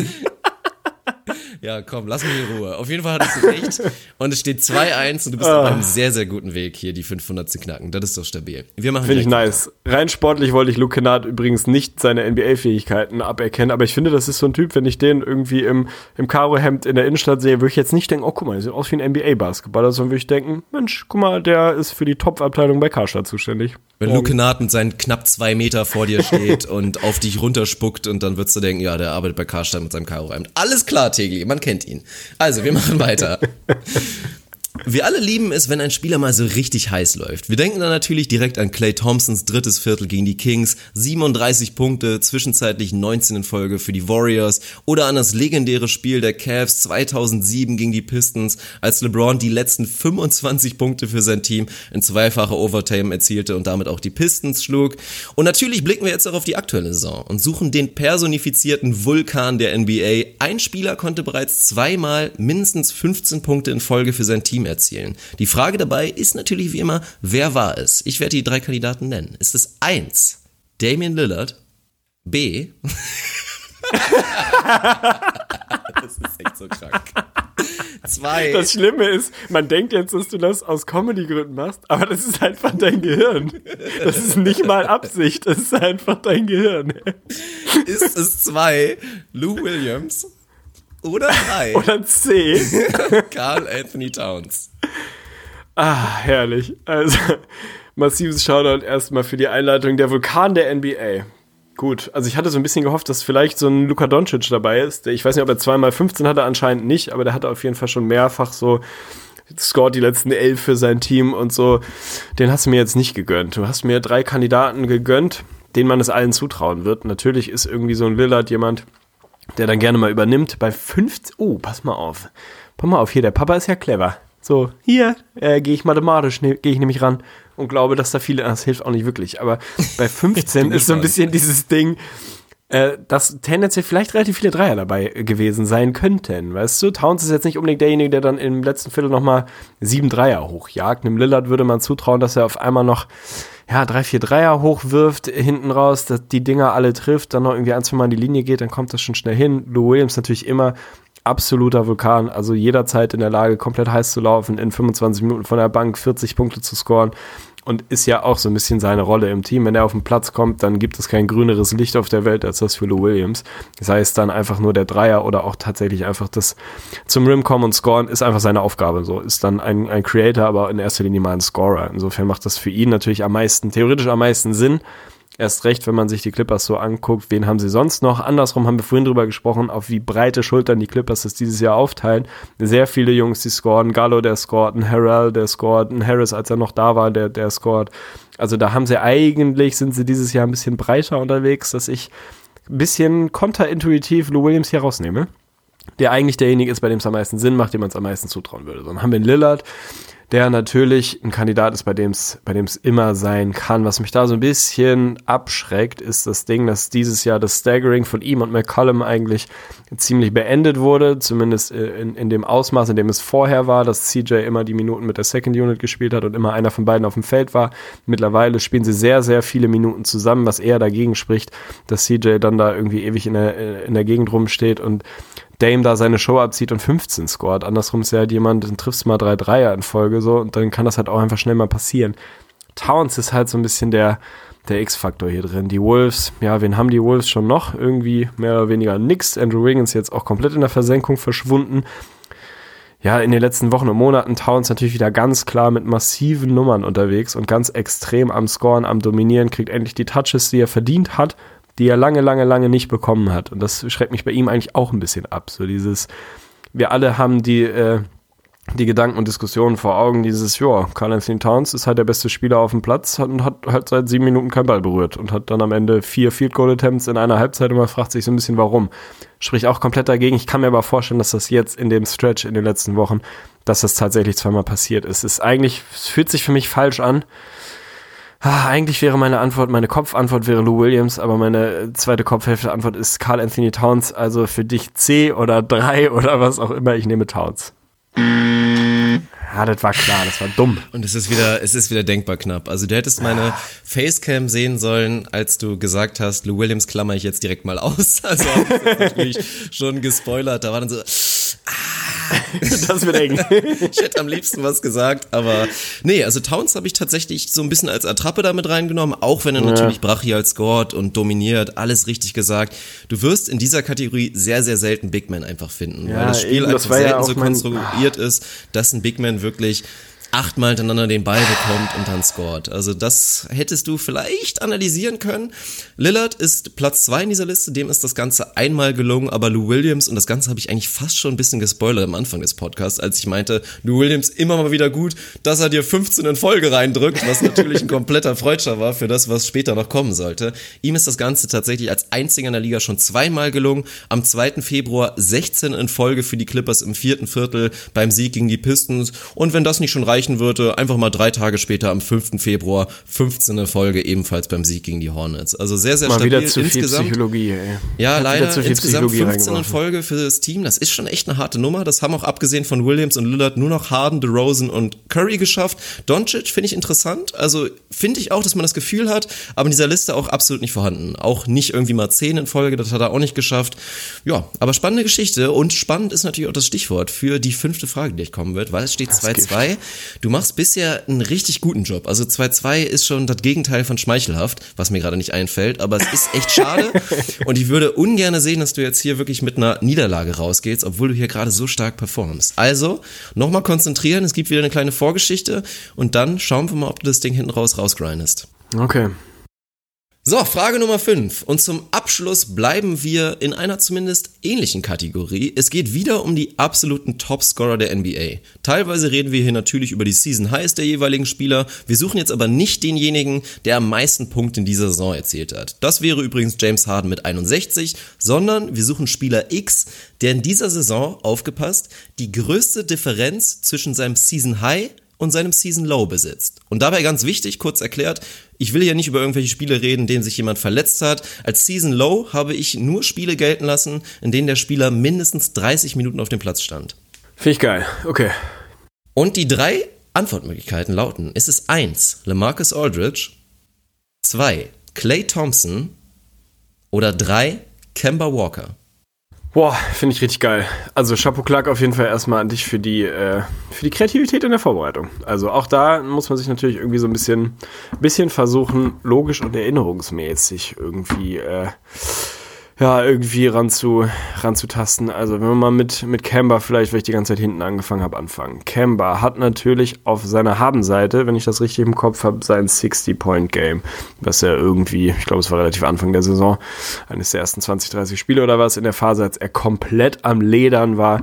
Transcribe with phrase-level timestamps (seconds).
[1.64, 2.76] Ja, komm, lass mich in Ruhe.
[2.76, 3.82] Auf jeden Fall hattest du recht.
[4.18, 5.72] Und es steht 2-1 und du bist auf Ah.
[5.74, 7.92] einem sehr, sehr guten Weg, hier die 500 zu knacken.
[7.92, 8.66] Das ist doch stabil.
[8.78, 9.72] Wir machen Finde ich nice.
[9.86, 14.28] Rein sportlich wollte ich Luke Kennard übrigens nicht seine NBA-Fähigkeiten aberkennen, aber ich finde, das
[14.28, 17.62] ist so ein Typ, wenn ich den irgendwie im, im Karo-Hemd in der Innenstadt sehe,
[17.62, 20.10] würde ich jetzt nicht denken, oh, guck mal, der sieht aus wie ein NBA-Basketballer, sondern
[20.12, 23.76] würde ich denken, Mensch, guck mal, der ist für die Top-Abteilung bei Karstadt zuständig.
[24.00, 28.08] Wenn Luke Kennard mit seinen knapp zwei Meter vor dir steht und auf dich runterspuckt
[28.08, 30.50] und dann würdest du denken, ja, der arbeitet bei Karstadt mit seinem Karo-Hemd.
[30.56, 32.02] Alles klar, Tegli, man kennt ihn.
[32.38, 33.40] Also, wir machen weiter.
[34.86, 37.50] Wir alle lieben es, wenn ein Spieler mal so richtig heiß läuft.
[37.50, 42.20] Wir denken dann natürlich direkt an Clay Thompsons drittes Viertel gegen die Kings, 37 Punkte,
[42.20, 47.78] zwischenzeitlich 19 in Folge für die Warriors oder an das legendäre Spiel der Cavs 2007
[47.78, 53.14] gegen die Pistons, als LeBron die letzten 25 Punkte für sein Team in zweifacher Overtime
[53.14, 54.96] erzielte und damit auch die Pistons schlug.
[55.36, 59.60] Und natürlich blicken wir jetzt auch auf die aktuelle Saison und suchen den personifizierten Vulkan
[59.60, 60.38] der NBA.
[60.40, 65.16] Ein Spieler konnte bereits zweimal mindestens 15 Punkte in Folge für sein Team erzielen.
[65.40, 68.02] Die Frage dabei ist natürlich wie immer, wer war es?
[68.06, 69.36] Ich werde die drei Kandidaten nennen.
[69.40, 70.42] Ist es eins
[70.80, 71.62] Damian Lillard,
[72.24, 72.70] B.
[76.02, 77.04] das ist echt so krank.
[78.06, 78.52] Zwei.
[78.52, 82.42] Das Schlimme ist, man denkt jetzt, dass du das aus Comedy-Gründen machst, aber das ist
[82.42, 83.52] einfach dein Gehirn.
[84.04, 86.94] Das ist nicht mal Absicht, das ist einfach dein Gehirn.
[87.86, 88.98] ist es zwei
[89.34, 90.28] Lou Williams
[91.04, 92.62] oder drei Oder C.
[93.32, 94.72] Carl Anthony Towns?
[95.76, 96.76] Ah, herrlich.
[96.86, 97.18] Also,
[97.96, 99.98] massives Shoutout erstmal für die Einleitung.
[99.98, 101.26] Der Vulkan der NBA.
[101.78, 104.82] Gut, also ich hatte so ein bisschen gehofft, dass vielleicht so ein Luka Doncic dabei
[104.82, 105.06] ist.
[105.06, 107.64] Der- Ich weiß nicht, ob er zweimal 15 hatte, anscheinend nicht, aber der hatte auf
[107.64, 108.82] jeden Fall schon mehrfach so
[109.58, 111.80] scored die letzten elf für sein Team und so.
[112.40, 113.58] Den hast du mir jetzt nicht gegönnt.
[113.58, 115.44] Du hast mir drei Kandidaten gegönnt,
[115.76, 117.04] denen man es allen zutrauen wird.
[117.06, 118.86] Natürlich ist irgendwie so ein Lillard jemand,
[119.58, 120.60] der dann gerne mal übernimmt.
[120.60, 122.30] Bei 15, oh, pass mal auf.
[122.78, 124.18] Pass mal auf, hier, der Papa ist ja clever.
[124.42, 127.22] So, hier äh, gehe ich mathematisch, ne, gehe ich nämlich ran
[127.58, 129.60] und glaube, dass da viele, das hilft auch nicht wirklich, aber
[129.98, 131.98] bei 15 ist so ein bisschen dieses Ding,
[132.70, 136.92] äh, dass tendenziell vielleicht relativ viele Dreier dabei gewesen sein könnten, weißt du?
[136.92, 139.46] Towns ist jetzt nicht unbedingt derjenige, der dann im letzten Viertel nochmal
[139.80, 141.06] sieben Dreier hochjagt.
[141.06, 143.08] Einem Lillard würde man zutrauen, dass er auf einmal noch
[143.72, 147.74] ja, drei, vier Dreier hochwirft, hinten raus, dass die Dinger alle trifft, dann noch irgendwie
[147.74, 149.64] ein, zwei Mal in die Linie geht, dann kommt das schon schnell hin.
[149.68, 150.74] Lou Williams natürlich immer
[151.24, 155.58] absoluter Vulkan, also jederzeit in der Lage, komplett heiß zu laufen, in 25 Minuten von
[155.58, 157.12] der Bank 40 Punkte zu scoren
[157.64, 159.66] und ist ja auch so ein bisschen seine Rolle im Team.
[159.66, 162.44] Wenn er auf den Platz kommt, dann gibt es kein grüneres Licht auf der Welt
[162.44, 163.44] als das für Lou Williams.
[163.80, 166.56] Sei es dann einfach nur der Dreier oder auch tatsächlich einfach das
[167.06, 169.04] zum Rim kommen und scoren, ist einfach seine Aufgabe.
[169.06, 171.90] So ist dann ein, ein Creator, aber in erster Linie mal ein Scorer.
[171.92, 174.82] Insofern macht das für ihn natürlich am meisten, theoretisch am meisten Sinn.
[175.42, 178.20] Erst recht, wenn man sich die Clippers so anguckt, wen haben sie sonst noch?
[178.20, 181.78] Andersrum haben wir vorhin drüber gesprochen, auf wie breite Schultern die Clippers das dieses Jahr
[181.78, 182.28] aufteilen.
[182.60, 183.92] Sehr viele Jungs, die scoren.
[183.92, 187.28] Gallo, der scored, ein Harrell, der scored, ein Harris, als er noch da war, der,
[187.28, 187.90] der scored.
[188.38, 192.12] Also da haben sie eigentlich, sind sie dieses Jahr ein bisschen breiter unterwegs, dass ich
[192.70, 195.28] ein bisschen konterintuitiv Lou Williams hier rausnehme.
[195.98, 198.04] Der eigentlich derjenige ist, bei dem es am meisten Sinn macht, dem man es am
[198.04, 198.84] meisten zutrauen würde.
[198.84, 199.64] Dann haben wir einen Lillard,
[200.32, 203.84] der natürlich ein Kandidat ist, bei dem es bei dem es immer sein kann.
[203.84, 208.06] Was mich da so ein bisschen abschreckt, ist das Ding, dass dieses Jahr das Staggering
[208.06, 209.48] von ihm und McCollum eigentlich
[209.98, 214.10] ziemlich beendet wurde, zumindest äh, in, in dem Ausmaß, in dem es vorher war, dass
[214.10, 217.06] CJ immer die Minuten mit der Second Unit gespielt hat und immer einer von beiden
[217.06, 217.72] auf dem Feld war.
[218.06, 221.52] Mittlerweile spielen sie sehr, sehr viele Minuten zusammen, was eher dagegen spricht,
[221.88, 225.04] dass CJ dann da irgendwie ewig in der, in der Gegend rumsteht und
[225.62, 227.64] Dame da seine Show abzieht und 15 scored.
[227.64, 230.56] Andersrum ist ja halt jemand, dann triffst du mal drei Dreier in Folge so und
[230.56, 232.16] dann kann das halt auch einfach schnell mal passieren.
[232.76, 234.20] Towns ist halt so ein bisschen der,
[234.70, 235.68] der X-Faktor hier drin.
[235.68, 237.76] Die Wolves, ja, wen haben die Wolves schon noch?
[237.76, 239.38] Irgendwie mehr oder weniger nix.
[239.38, 241.84] Andrew Wiggins jetzt auch komplett in der Versenkung verschwunden.
[243.04, 246.84] Ja, in den letzten Wochen und Monaten Towns natürlich wieder ganz klar mit massiven Nummern
[246.84, 251.18] unterwegs und ganz extrem am Scoren, am Dominieren, kriegt endlich die Touches, die er verdient
[251.18, 251.36] hat
[251.82, 253.52] die er lange, lange, lange nicht bekommen hat.
[253.52, 255.50] Und das schreckt mich bei ihm eigentlich auch ein bisschen ab.
[255.50, 256.08] So dieses,
[256.74, 258.02] wir alle haben die, äh,
[258.76, 262.30] die Gedanken und Diskussionen vor Augen, dieses, ja, Carl Anthony Towns ist halt der beste
[262.30, 265.50] Spieler auf dem Platz und hat halt seit sieben Minuten keinen Ball berührt und hat
[265.50, 268.32] dann am Ende vier Field Goal Attempts in einer Halbzeit und man fragt sich so
[268.32, 268.92] ein bisschen, warum.
[269.40, 270.36] Sprich auch komplett dagegen.
[270.36, 273.22] Ich kann mir aber vorstellen, dass das jetzt in dem Stretch in den letzten Wochen,
[273.66, 275.24] dass das tatsächlich zweimal passiert ist.
[275.24, 277.26] Es ist eigentlich, es fühlt sich für mich falsch an.
[278.44, 282.96] Ah, eigentlich wäre meine Antwort, meine Kopfantwort wäre Lou Williams, aber meine zweite Kopfhälfte Antwort
[282.96, 284.12] ist Carl Anthony Towns.
[284.14, 287.74] Also für dich C oder 3 oder was auch immer, ich nehme Towns.
[289.54, 290.80] Ja, das war klar, das war dumm.
[290.92, 292.68] Und es ist wieder, es ist wieder denkbar knapp.
[292.68, 293.54] Also du hättest meine
[293.84, 298.22] Facecam sehen sollen, als du gesagt hast, Lou Williams klammer ich jetzt direkt mal aus.
[298.32, 298.46] Also
[298.98, 299.38] natürlich
[299.72, 300.64] schon gespoilert.
[300.64, 300.98] Da war dann so,
[302.88, 303.40] Das wird eng.
[303.92, 305.68] ich hätte am liebsten was gesagt, aber
[306.04, 309.56] nee, also Towns habe ich tatsächlich so ein bisschen als Attrappe damit reingenommen, auch wenn
[309.56, 312.76] er natürlich brachial scored und dominiert, alles richtig gesagt.
[313.08, 316.42] Du wirst in dieser Kategorie sehr, sehr selten Big Man einfach finden, Ja, weil das
[316.42, 319.42] Spiel eben, das einfach ja selten auch so mein- konstruiert ist, dass ein Big Man
[319.42, 319.84] wirklich
[320.32, 322.70] achtmal hintereinander den Ball bekommt und dann scored.
[322.70, 325.54] Also das hättest du vielleicht analysieren können.
[325.98, 329.68] Lillard ist Platz zwei in dieser Liste, dem ist das Ganze einmal gelungen, aber Lou
[329.68, 332.54] Williams, und das Ganze habe ich eigentlich fast schon ein bisschen gespoilert am Anfang des
[332.54, 336.36] Podcasts, als ich meinte, Lou Williams immer mal wieder gut, dass er dir 15 in
[336.36, 340.54] Folge reindrückt, was natürlich ein kompletter Freudscher war für das, was später noch kommen sollte.
[340.82, 343.84] Ihm ist das Ganze tatsächlich als einziger in der Liga schon zweimal gelungen.
[344.10, 344.62] Am 2.
[344.62, 349.12] Februar 16 in Folge für die Clippers im vierten Viertel beim Sieg gegen die Pistons.
[349.36, 352.42] Und wenn das nicht schon reichen würde, einfach mal drei Tage später am 5.
[352.42, 355.56] Februar 15 in Folge ebenfalls beim Sieg gegen die Hornets.
[355.56, 357.08] Also sehr, sehr Mal stabil wieder zu viel insgesamt.
[357.08, 357.78] Psychologie, ey.
[357.98, 359.72] Ja, leider zu viel insgesamt Psychologie 15 in reingeworfen.
[359.72, 360.64] Folge für das Team.
[360.64, 361.84] Das ist schon echt eine harte Nummer.
[361.84, 365.78] Das haben auch abgesehen von Williams und Lillard nur noch Harden, DeRozan und Curry geschafft.
[366.06, 367.36] Doncic finde ich interessant.
[367.36, 370.62] Also finde ich auch, dass man das Gefühl hat, aber in dieser Liste auch absolut
[370.62, 371.16] nicht vorhanden.
[371.16, 373.76] Auch nicht irgendwie mal 10 in Folge, das hat er auch nicht geschafft.
[374.26, 378.14] Ja, aber spannende Geschichte und spannend ist natürlich auch das Stichwort für die fünfte Frage,
[378.14, 379.78] die gleich kommen wird, weil es steht 2-2.
[380.20, 382.08] Du machst bisher einen richtig guten Job.
[382.08, 386.14] Also 2-2 ist schon das Gegenteil von schmeichelhaft, was mir gerade nicht einfällt, aber es
[386.14, 386.92] ist echt schade
[387.46, 391.10] und ich würde ungern sehen, dass du jetzt hier wirklich mit einer Niederlage rausgehst, obwohl
[391.10, 392.54] du hier gerade so stark performst.
[392.58, 393.02] Also,
[393.36, 395.64] nochmal konzentrieren, es gibt wieder eine kleine Vorgeschichte
[395.96, 398.48] und dann schauen wir mal, ob du das Ding hinten raus rausgrindest.
[398.78, 399.10] Okay.
[400.24, 401.42] So, Frage Nummer 5.
[401.42, 405.52] Und zum Abschluss bleiben wir in einer zumindest ähnlichen Kategorie.
[405.56, 408.38] Es geht wieder um die absoluten Topscorer der NBA.
[408.62, 411.66] Teilweise reden wir hier natürlich über die Season Highs der jeweiligen Spieler.
[411.88, 415.78] Wir suchen jetzt aber nicht denjenigen, der am meisten Punkte in dieser Saison erzielt hat.
[415.80, 419.88] Das wäre übrigens James Harden mit 61, sondern wir suchen Spieler X,
[420.22, 421.90] der in dieser Saison, aufgepasst,
[422.20, 424.92] die größte Differenz zwischen seinem Season High
[425.22, 426.62] und seinem Season Low besitzt.
[426.70, 428.22] Und dabei ganz wichtig, kurz erklärt,
[428.58, 431.22] ich will hier nicht über irgendwelche Spiele reden, in denen sich jemand verletzt hat.
[431.44, 435.96] Als Season Low habe ich nur Spiele gelten lassen, in denen der Spieler mindestens 30
[435.96, 436.96] Minuten auf dem Platz stand.
[437.36, 437.86] Finde ich geil.
[438.04, 438.32] Okay.
[439.14, 443.30] Und die drei Antwortmöglichkeiten lauten, ist es 1, LaMarcus Aldridge,
[444.24, 445.96] 2, Clay Thompson
[446.90, 447.60] oder 3,
[447.94, 448.76] Kemba Walker?
[449.54, 450.66] Boah, finde ich richtig geil.
[450.96, 454.46] Also Chapeau Clark auf jeden Fall erstmal an dich für die, äh, für die Kreativität
[454.46, 455.10] in der Vorbereitung.
[455.26, 457.58] Also auch da muss man sich natürlich irgendwie so ein bisschen,
[458.00, 461.68] bisschen versuchen, logisch und erinnerungsmäßig irgendwie, äh,
[462.82, 465.12] ja, irgendwie ranzu, ranzutasten.
[465.12, 468.02] Also wenn wir mal mit, mit Kemba vielleicht, weil ich die ganze Zeit hinten angefangen
[468.02, 468.66] habe, anfangen.
[468.66, 473.84] Kemba hat natürlich auf seiner Habenseite, wenn ich das richtig im Kopf habe, sein 60-Point-Game,
[474.20, 476.58] was er irgendwie, ich glaube, es war relativ Anfang der Saison,
[477.08, 480.42] eines der ersten 20, 30 Spiele oder was, in der Phase, als er komplett am
[480.42, 481.22] Ledern war,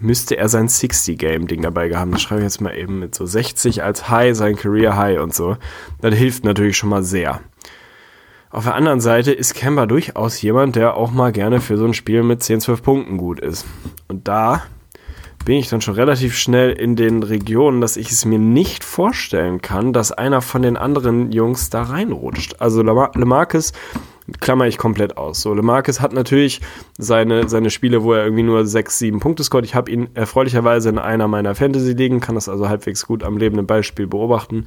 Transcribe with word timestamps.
müsste 0.00 0.38
er 0.38 0.48
sein 0.48 0.68
60-Game-Ding 0.68 1.60
dabei 1.60 1.88
gehabt. 1.88 2.14
Das 2.14 2.22
schreibe 2.22 2.40
ich 2.40 2.46
jetzt 2.46 2.62
mal 2.62 2.74
eben 2.74 3.00
mit 3.00 3.14
so 3.14 3.26
60 3.26 3.82
als 3.82 4.08
High, 4.08 4.34
sein 4.34 4.56
Career-High 4.56 5.20
und 5.20 5.34
so. 5.34 5.58
Das 6.00 6.14
hilft 6.14 6.44
natürlich 6.44 6.78
schon 6.78 6.88
mal 6.88 7.02
sehr. 7.02 7.40
Auf 8.50 8.64
der 8.64 8.74
anderen 8.74 9.00
Seite 9.00 9.32
ist 9.32 9.54
Kemba 9.54 9.86
durchaus 9.86 10.40
jemand, 10.40 10.76
der 10.76 10.96
auch 10.96 11.10
mal 11.10 11.32
gerne 11.32 11.60
für 11.60 11.76
so 11.76 11.84
ein 11.84 11.94
Spiel 11.94 12.22
mit 12.22 12.42
10, 12.42 12.60
12 12.60 12.82
Punkten 12.82 13.16
gut 13.18 13.40
ist. 13.40 13.66
Und 14.08 14.28
da 14.28 14.62
bin 15.44 15.56
ich 15.56 15.68
dann 15.68 15.80
schon 15.80 15.94
relativ 15.94 16.36
schnell 16.36 16.72
in 16.72 16.96
den 16.96 17.22
Regionen, 17.22 17.80
dass 17.80 17.96
ich 17.96 18.10
es 18.10 18.24
mir 18.24 18.38
nicht 18.38 18.84
vorstellen 18.84 19.62
kann, 19.62 19.92
dass 19.92 20.12
einer 20.12 20.42
von 20.42 20.62
den 20.62 20.76
anderen 20.76 21.32
Jungs 21.32 21.70
da 21.70 21.82
reinrutscht. 21.82 22.60
Also 22.60 22.82
Lemarcus 22.82 23.72
klammer 24.40 24.66
ich 24.66 24.78
komplett 24.78 25.16
aus. 25.16 25.42
So, 25.42 25.54
Lemarcus 25.54 26.00
hat 26.00 26.12
natürlich 26.12 26.60
seine, 26.98 27.48
seine 27.48 27.70
Spiele, 27.70 28.02
wo 28.02 28.12
er 28.12 28.24
irgendwie 28.24 28.42
nur 28.42 28.66
6, 28.66 28.98
7 28.98 29.20
Punkte 29.20 29.44
scoret. 29.44 29.64
Ich 29.64 29.74
habe 29.74 29.90
ihn 29.90 30.08
erfreulicherweise 30.14 30.88
in 30.88 30.98
einer 30.98 31.28
meiner 31.28 31.54
Fantasy-Ligen, 31.54 32.20
kann 32.20 32.34
das 32.34 32.48
also 32.48 32.68
halbwegs 32.68 33.06
gut 33.06 33.22
am 33.22 33.36
lebenden 33.38 33.66
Beispiel 33.66 34.06
beobachten 34.06 34.66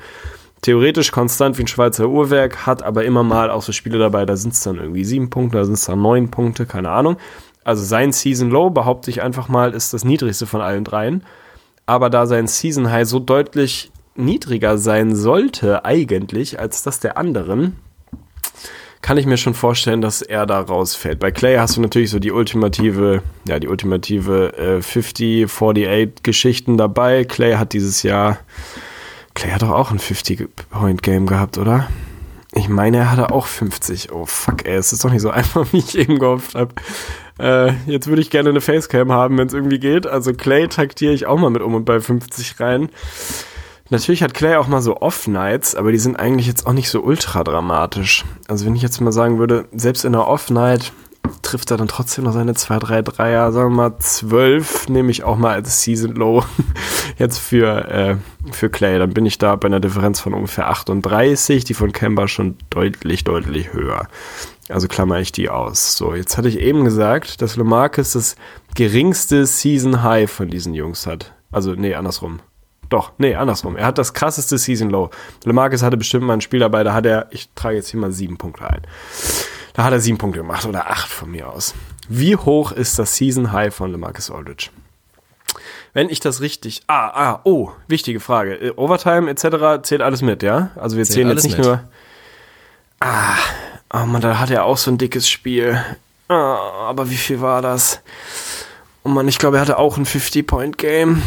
theoretisch 0.61 1.11
konstant 1.11 1.57
wie 1.57 1.63
ein 1.63 1.67
Schweizer 1.67 2.07
Uhrwerk, 2.09 2.65
hat 2.65 2.83
aber 2.83 3.05
immer 3.05 3.23
mal 3.23 3.49
auch 3.49 3.61
so 3.61 3.71
Spiele 3.71 3.99
dabei, 3.99 4.25
da 4.25 4.35
sind 4.35 4.53
es 4.53 4.61
dann 4.61 4.77
irgendwie 4.77 5.05
sieben 5.05 5.29
Punkte, 5.29 5.57
da 5.57 5.65
sind 5.65 5.75
es 5.75 5.85
dann 5.85 6.01
neun 6.01 6.31
Punkte, 6.31 6.65
keine 6.65 6.89
Ahnung. 6.89 7.17
Also 7.63 7.83
sein 7.83 8.11
Season 8.11 8.49
Low, 8.49 8.69
behaupte 8.69 9.11
ich 9.11 9.21
einfach 9.21 9.47
mal, 9.47 9.73
ist 9.73 9.93
das 9.93 10.03
niedrigste 10.03 10.47
von 10.47 10.61
allen 10.61 10.83
dreien. 10.83 11.23
Aber 11.85 12.09
da 12.09 12.25
sein 12.25 12.47
Season 12.47 12.91
High 12.91 13.07
so 13.07 13.19
deutlich 13.19 13.91
niedriger 14.15 14.77
sein 14.77 15.15
sollte 15.15 15.85
eigentlich 15.85 16.59
als 16.59 16.83
das 16.83 16.99
der 16.99 17.17
anderen, 17.17 17.77
kann 19.01 19.17
ich 19.17 19.25
mir 19.25 19.37
schon 19.37 19.53
vorstellen, 19.53 20.01
dass 20.01 20.21
er 20.21 20.45
da 20.45 20.59
rausfällt. 20.59 21.19
Bei 21.19 21.31
Clay 21.31 21.55
hast 21.57 21.77
du 21.77 21.81
natürlich 21.81 22.09
so 22.09 22.19
die 22.19 22.31
ultimative, 22.31 23.23
ja, 23.47 23.59
die 23.59 23.67
ultimative 23.67 24.57
äh, 24.57 24.81
50, 24.81 25.45
48 25.45 26.21
Geschichten 26.21 26.77
dabei. 26.77 27.23
Clay 27.23 27.53
hat 27.53 27.73
dieses 27.73 28.03
Jahr 28.03 28.39
Clay 29.39 29.51
hat 29.51 29.61
doch 29.61 29.71
auch 29.71 29.91
ein 29.91 29.99
50-Point-Game 29.99 31.25
gehabt, 31.25 31.57
oder? 31.57 31.87
Ich 32.51 32.67
meine, 32.67 32.97
er 32.97 33.11
hatte 33.11 33.31
auch 33.31 33.45
50. 33.45 34.11
Oh 34.11 34.25
fuck, 34.25 34.65
ey, 34.65 34.75
es 34.75 34.91
ist 34.91 35.05
doch 35.05 35.11
nicht 35.11 35.21
so 35.21 35.29
einfach, 35.29 35.65
wie 35.71 35.77
ich 35.77 35.97
eben 35.97 36.19
gehofft 36.19 36.55
habe. 36.55 36.73
Äh, 37.39 37.71
jetzt 37.85 38.07
würde 38.07 38.21
ich 38.21 38.31
gerne 38.31 38.49
eine 38.49 38.59
Facecam 38.59 39.13
haben, 39.13 39.37
wenn 39.37 39.47
es 39.47 39.53
irgendwie 39.53 39.79
geht. 39.79 40.05
Also 40.05 40.33
Clay 40.33 40.67
taktiere 40.67 41.13
ich 41.13 41.25
auch 41.25 41.39
mal 41.39 41.51
mit 41.51 41.61
um 41.61 41.73
und 41.73 41.85
bei 41.85 42.01
50 42.01 42.59
rein. 42.59 42.89
Natürlich 43.89 44.23
hat 44.23 44.33
Clay 44.33 44.57
auch 44.57 44.67
mal 44.67 44.81
so 44.81 44.97
Off-Nights, 44.97 45.73
aber 45.73 45.93
die 45.93 45.99
sind 45.99 46.19
eigentlich 46.19 46.47
jetzt 46.47 46.67
auch 46.67 46.73
nicht 46.73 46.89
so 46.89 46.99
ultra 46.99 47.45
dramatisch. 47.45 48.25
Also 48.49 48.65
wenn 48.65 48.75
ich 48.75 48.81
jetzt 48.81 48.99
mal 48.99 49.13
sagen 49.13 49.39
würde, 49.39 49.69
selbst 49.71 50.03
in 50.03 50.13
einer 50.13 50.27
Off-Night 50.27 50.91
trifft 51.41 51.71
er 51.71 51.77
dann 51.77 51.87
trotzdem 51.87 52.25
noch 52.25 52.33
seine 52.33 52.53
2, 52.53 52.79
3 52.79 53.01
Dreier, 53.01 53.51
sagen 53.51 53.71
wir 53.71 53.89
mal 53.89 53.97
12, 53.97 54.89
nehme 54.89 55.11
ich 55.11 55.23
auch 55.23 55.37
mal 55.37 55.53
als 55.53 55.81
Season 55.83 56.13
Low 56.15 56.43
jetzt 57.17 57.39
für, 57.39 57.89
äh, 57.89 58.15
für 58.51 58.69
Clay. 58.69 58.99
Dann 58.99 59.13
bin 59.13 59.25
ich 59.25 59.37
da 59.37 59.55
bei 59.55 59.67
einer 59.67 59.79
Differenz 59.79 60.19
von 60.19 60.33
ungefähr 60.33 60.69
38, 60.69 61.63
die 61.63 61.73
von 61.73 61.91
Kemba 61.91 62.27
schon 62.27 62.57
deutlich, 62.69 63.23
deutlich 63.23 63.73
höher. 63.73 64.07
Also 64.69 64.87
klammer 64.87 65.19
ich 65.19 65.31
die 65.31 65.49
aus. 65.49 65.97
So, 65.97 66.13
jetzt 66.13 66.37
hatte 66.37 66.47
ich 66.47 66.59
eben 66.59 66.85
gesagt, 66.85 67.41
dass 67.41 67.55
Lamarcus 67.55 68.13
das 68.13 68.35
geringste 68.75 69.45
Season 69.45 70.03
High 70.03 70.31
von 70.31 70.49
diesen 70.49 70.73
Jungs 70.73 71.07
hat. 71.07 71.33
Also, 71.51 71.73
nee, 71.73 71.95
andersrum. 71.95 72.39
Doch, 72.89 73.11
nee, 73.17 73.35
andersrum. 73.35 73.77
Er 73.77 73.87
hat 73.87 73.97
das 73.97 74.13
krasseste 74.13 74.57
Season 74.57 74.89
Low. 74.89 75.09
Lamarcus 75.43 75.83
hatte 75.83 75.97
bestimmt 75.97 76.25
mal 76.25 76.33
ein 76.33 76.41
Spiel 76.41 76.59
dabei, 76.59 76.83
da 76.83 76.93
hat 76.93 77.05
er, 77.05 77.27
ich 77.31 77.49
trage 77.53 77.77
jetzt 77.77 77.89
hier 77.89 77.99
mal 77.99 78.11
sieben 78.11 78.37
Punkte 78.37 78.67
ein. 78.67 78.81
Da 79.79 79.85
hat 79.85 79.93
er 79.93 80.01
sieben 80.01 80.17
Punkte 80.17 80.39
gemacht 80.39 80.65
oder 80.65 80.89
acht 80.89 81.07
von 81.07 81.31
mir 81.31 81.49
aus. 81.49 81.73
Wie 82.09 82.35
hoch 82.35 82.73
ist 82.73 82.99
das 82.99 83.15
Season 83.15 83.53
High 83.53 83.73
von 83.73 83.89
LeMarcus 83.93 84.29
Aldridge? 84.29 84.71
Wenn 85.93 86.09
ich 86.09 86.19
das 86.19 86.41
richtig. 86.41 86.81
Ah, 86.87 87.07
ah, 87.07 87.39
oh, 87.45 87.71
wichtige 87.87 88.19
Frage. 88.19 88.55
Äh, 88.55 88.71
Overtime 88.75 89.29
etc. 89.29 89.81
zählt 89.83 90.01
alles 90.01 90.21
mit, 90.21 90.43
ja? 90.43 90.71
Also 90.75 90.97
wir 90.97 91.05
zählen 91.05 91.29
jetzt 91.29 91.45
nicht 91.45 91.57
mit. 91.57 91.65
nur. 91.65 91.81
Ah, 92.99 93.37
oh 93.93 94.05
Mann, 94.05 94.19
da 94.19 94.37
hat 94.37 94.51
er 94.51 94.65
auch 94.65 94.75
so 94.75 94.91
ein 94.91 94.97
dickes 94.97 95.29
Spiel. 95.29 95.81
Ah, 96.27 96.57
aber 96.89 97.09
wie 97.09 97.15
viel 97.15 97.39
war 97.39 97.61
das? 97.61 98.01
Oh 99.05 99.09
Mann, 99.09 99.29
ich 99.29 99.39
glaube, 99.39 99.59
er 99.59 99.61
hatte 99.61 99.77
auch 99.77 99.95
ein 99.95 100.05
50-Point-Game. 100.05 101.21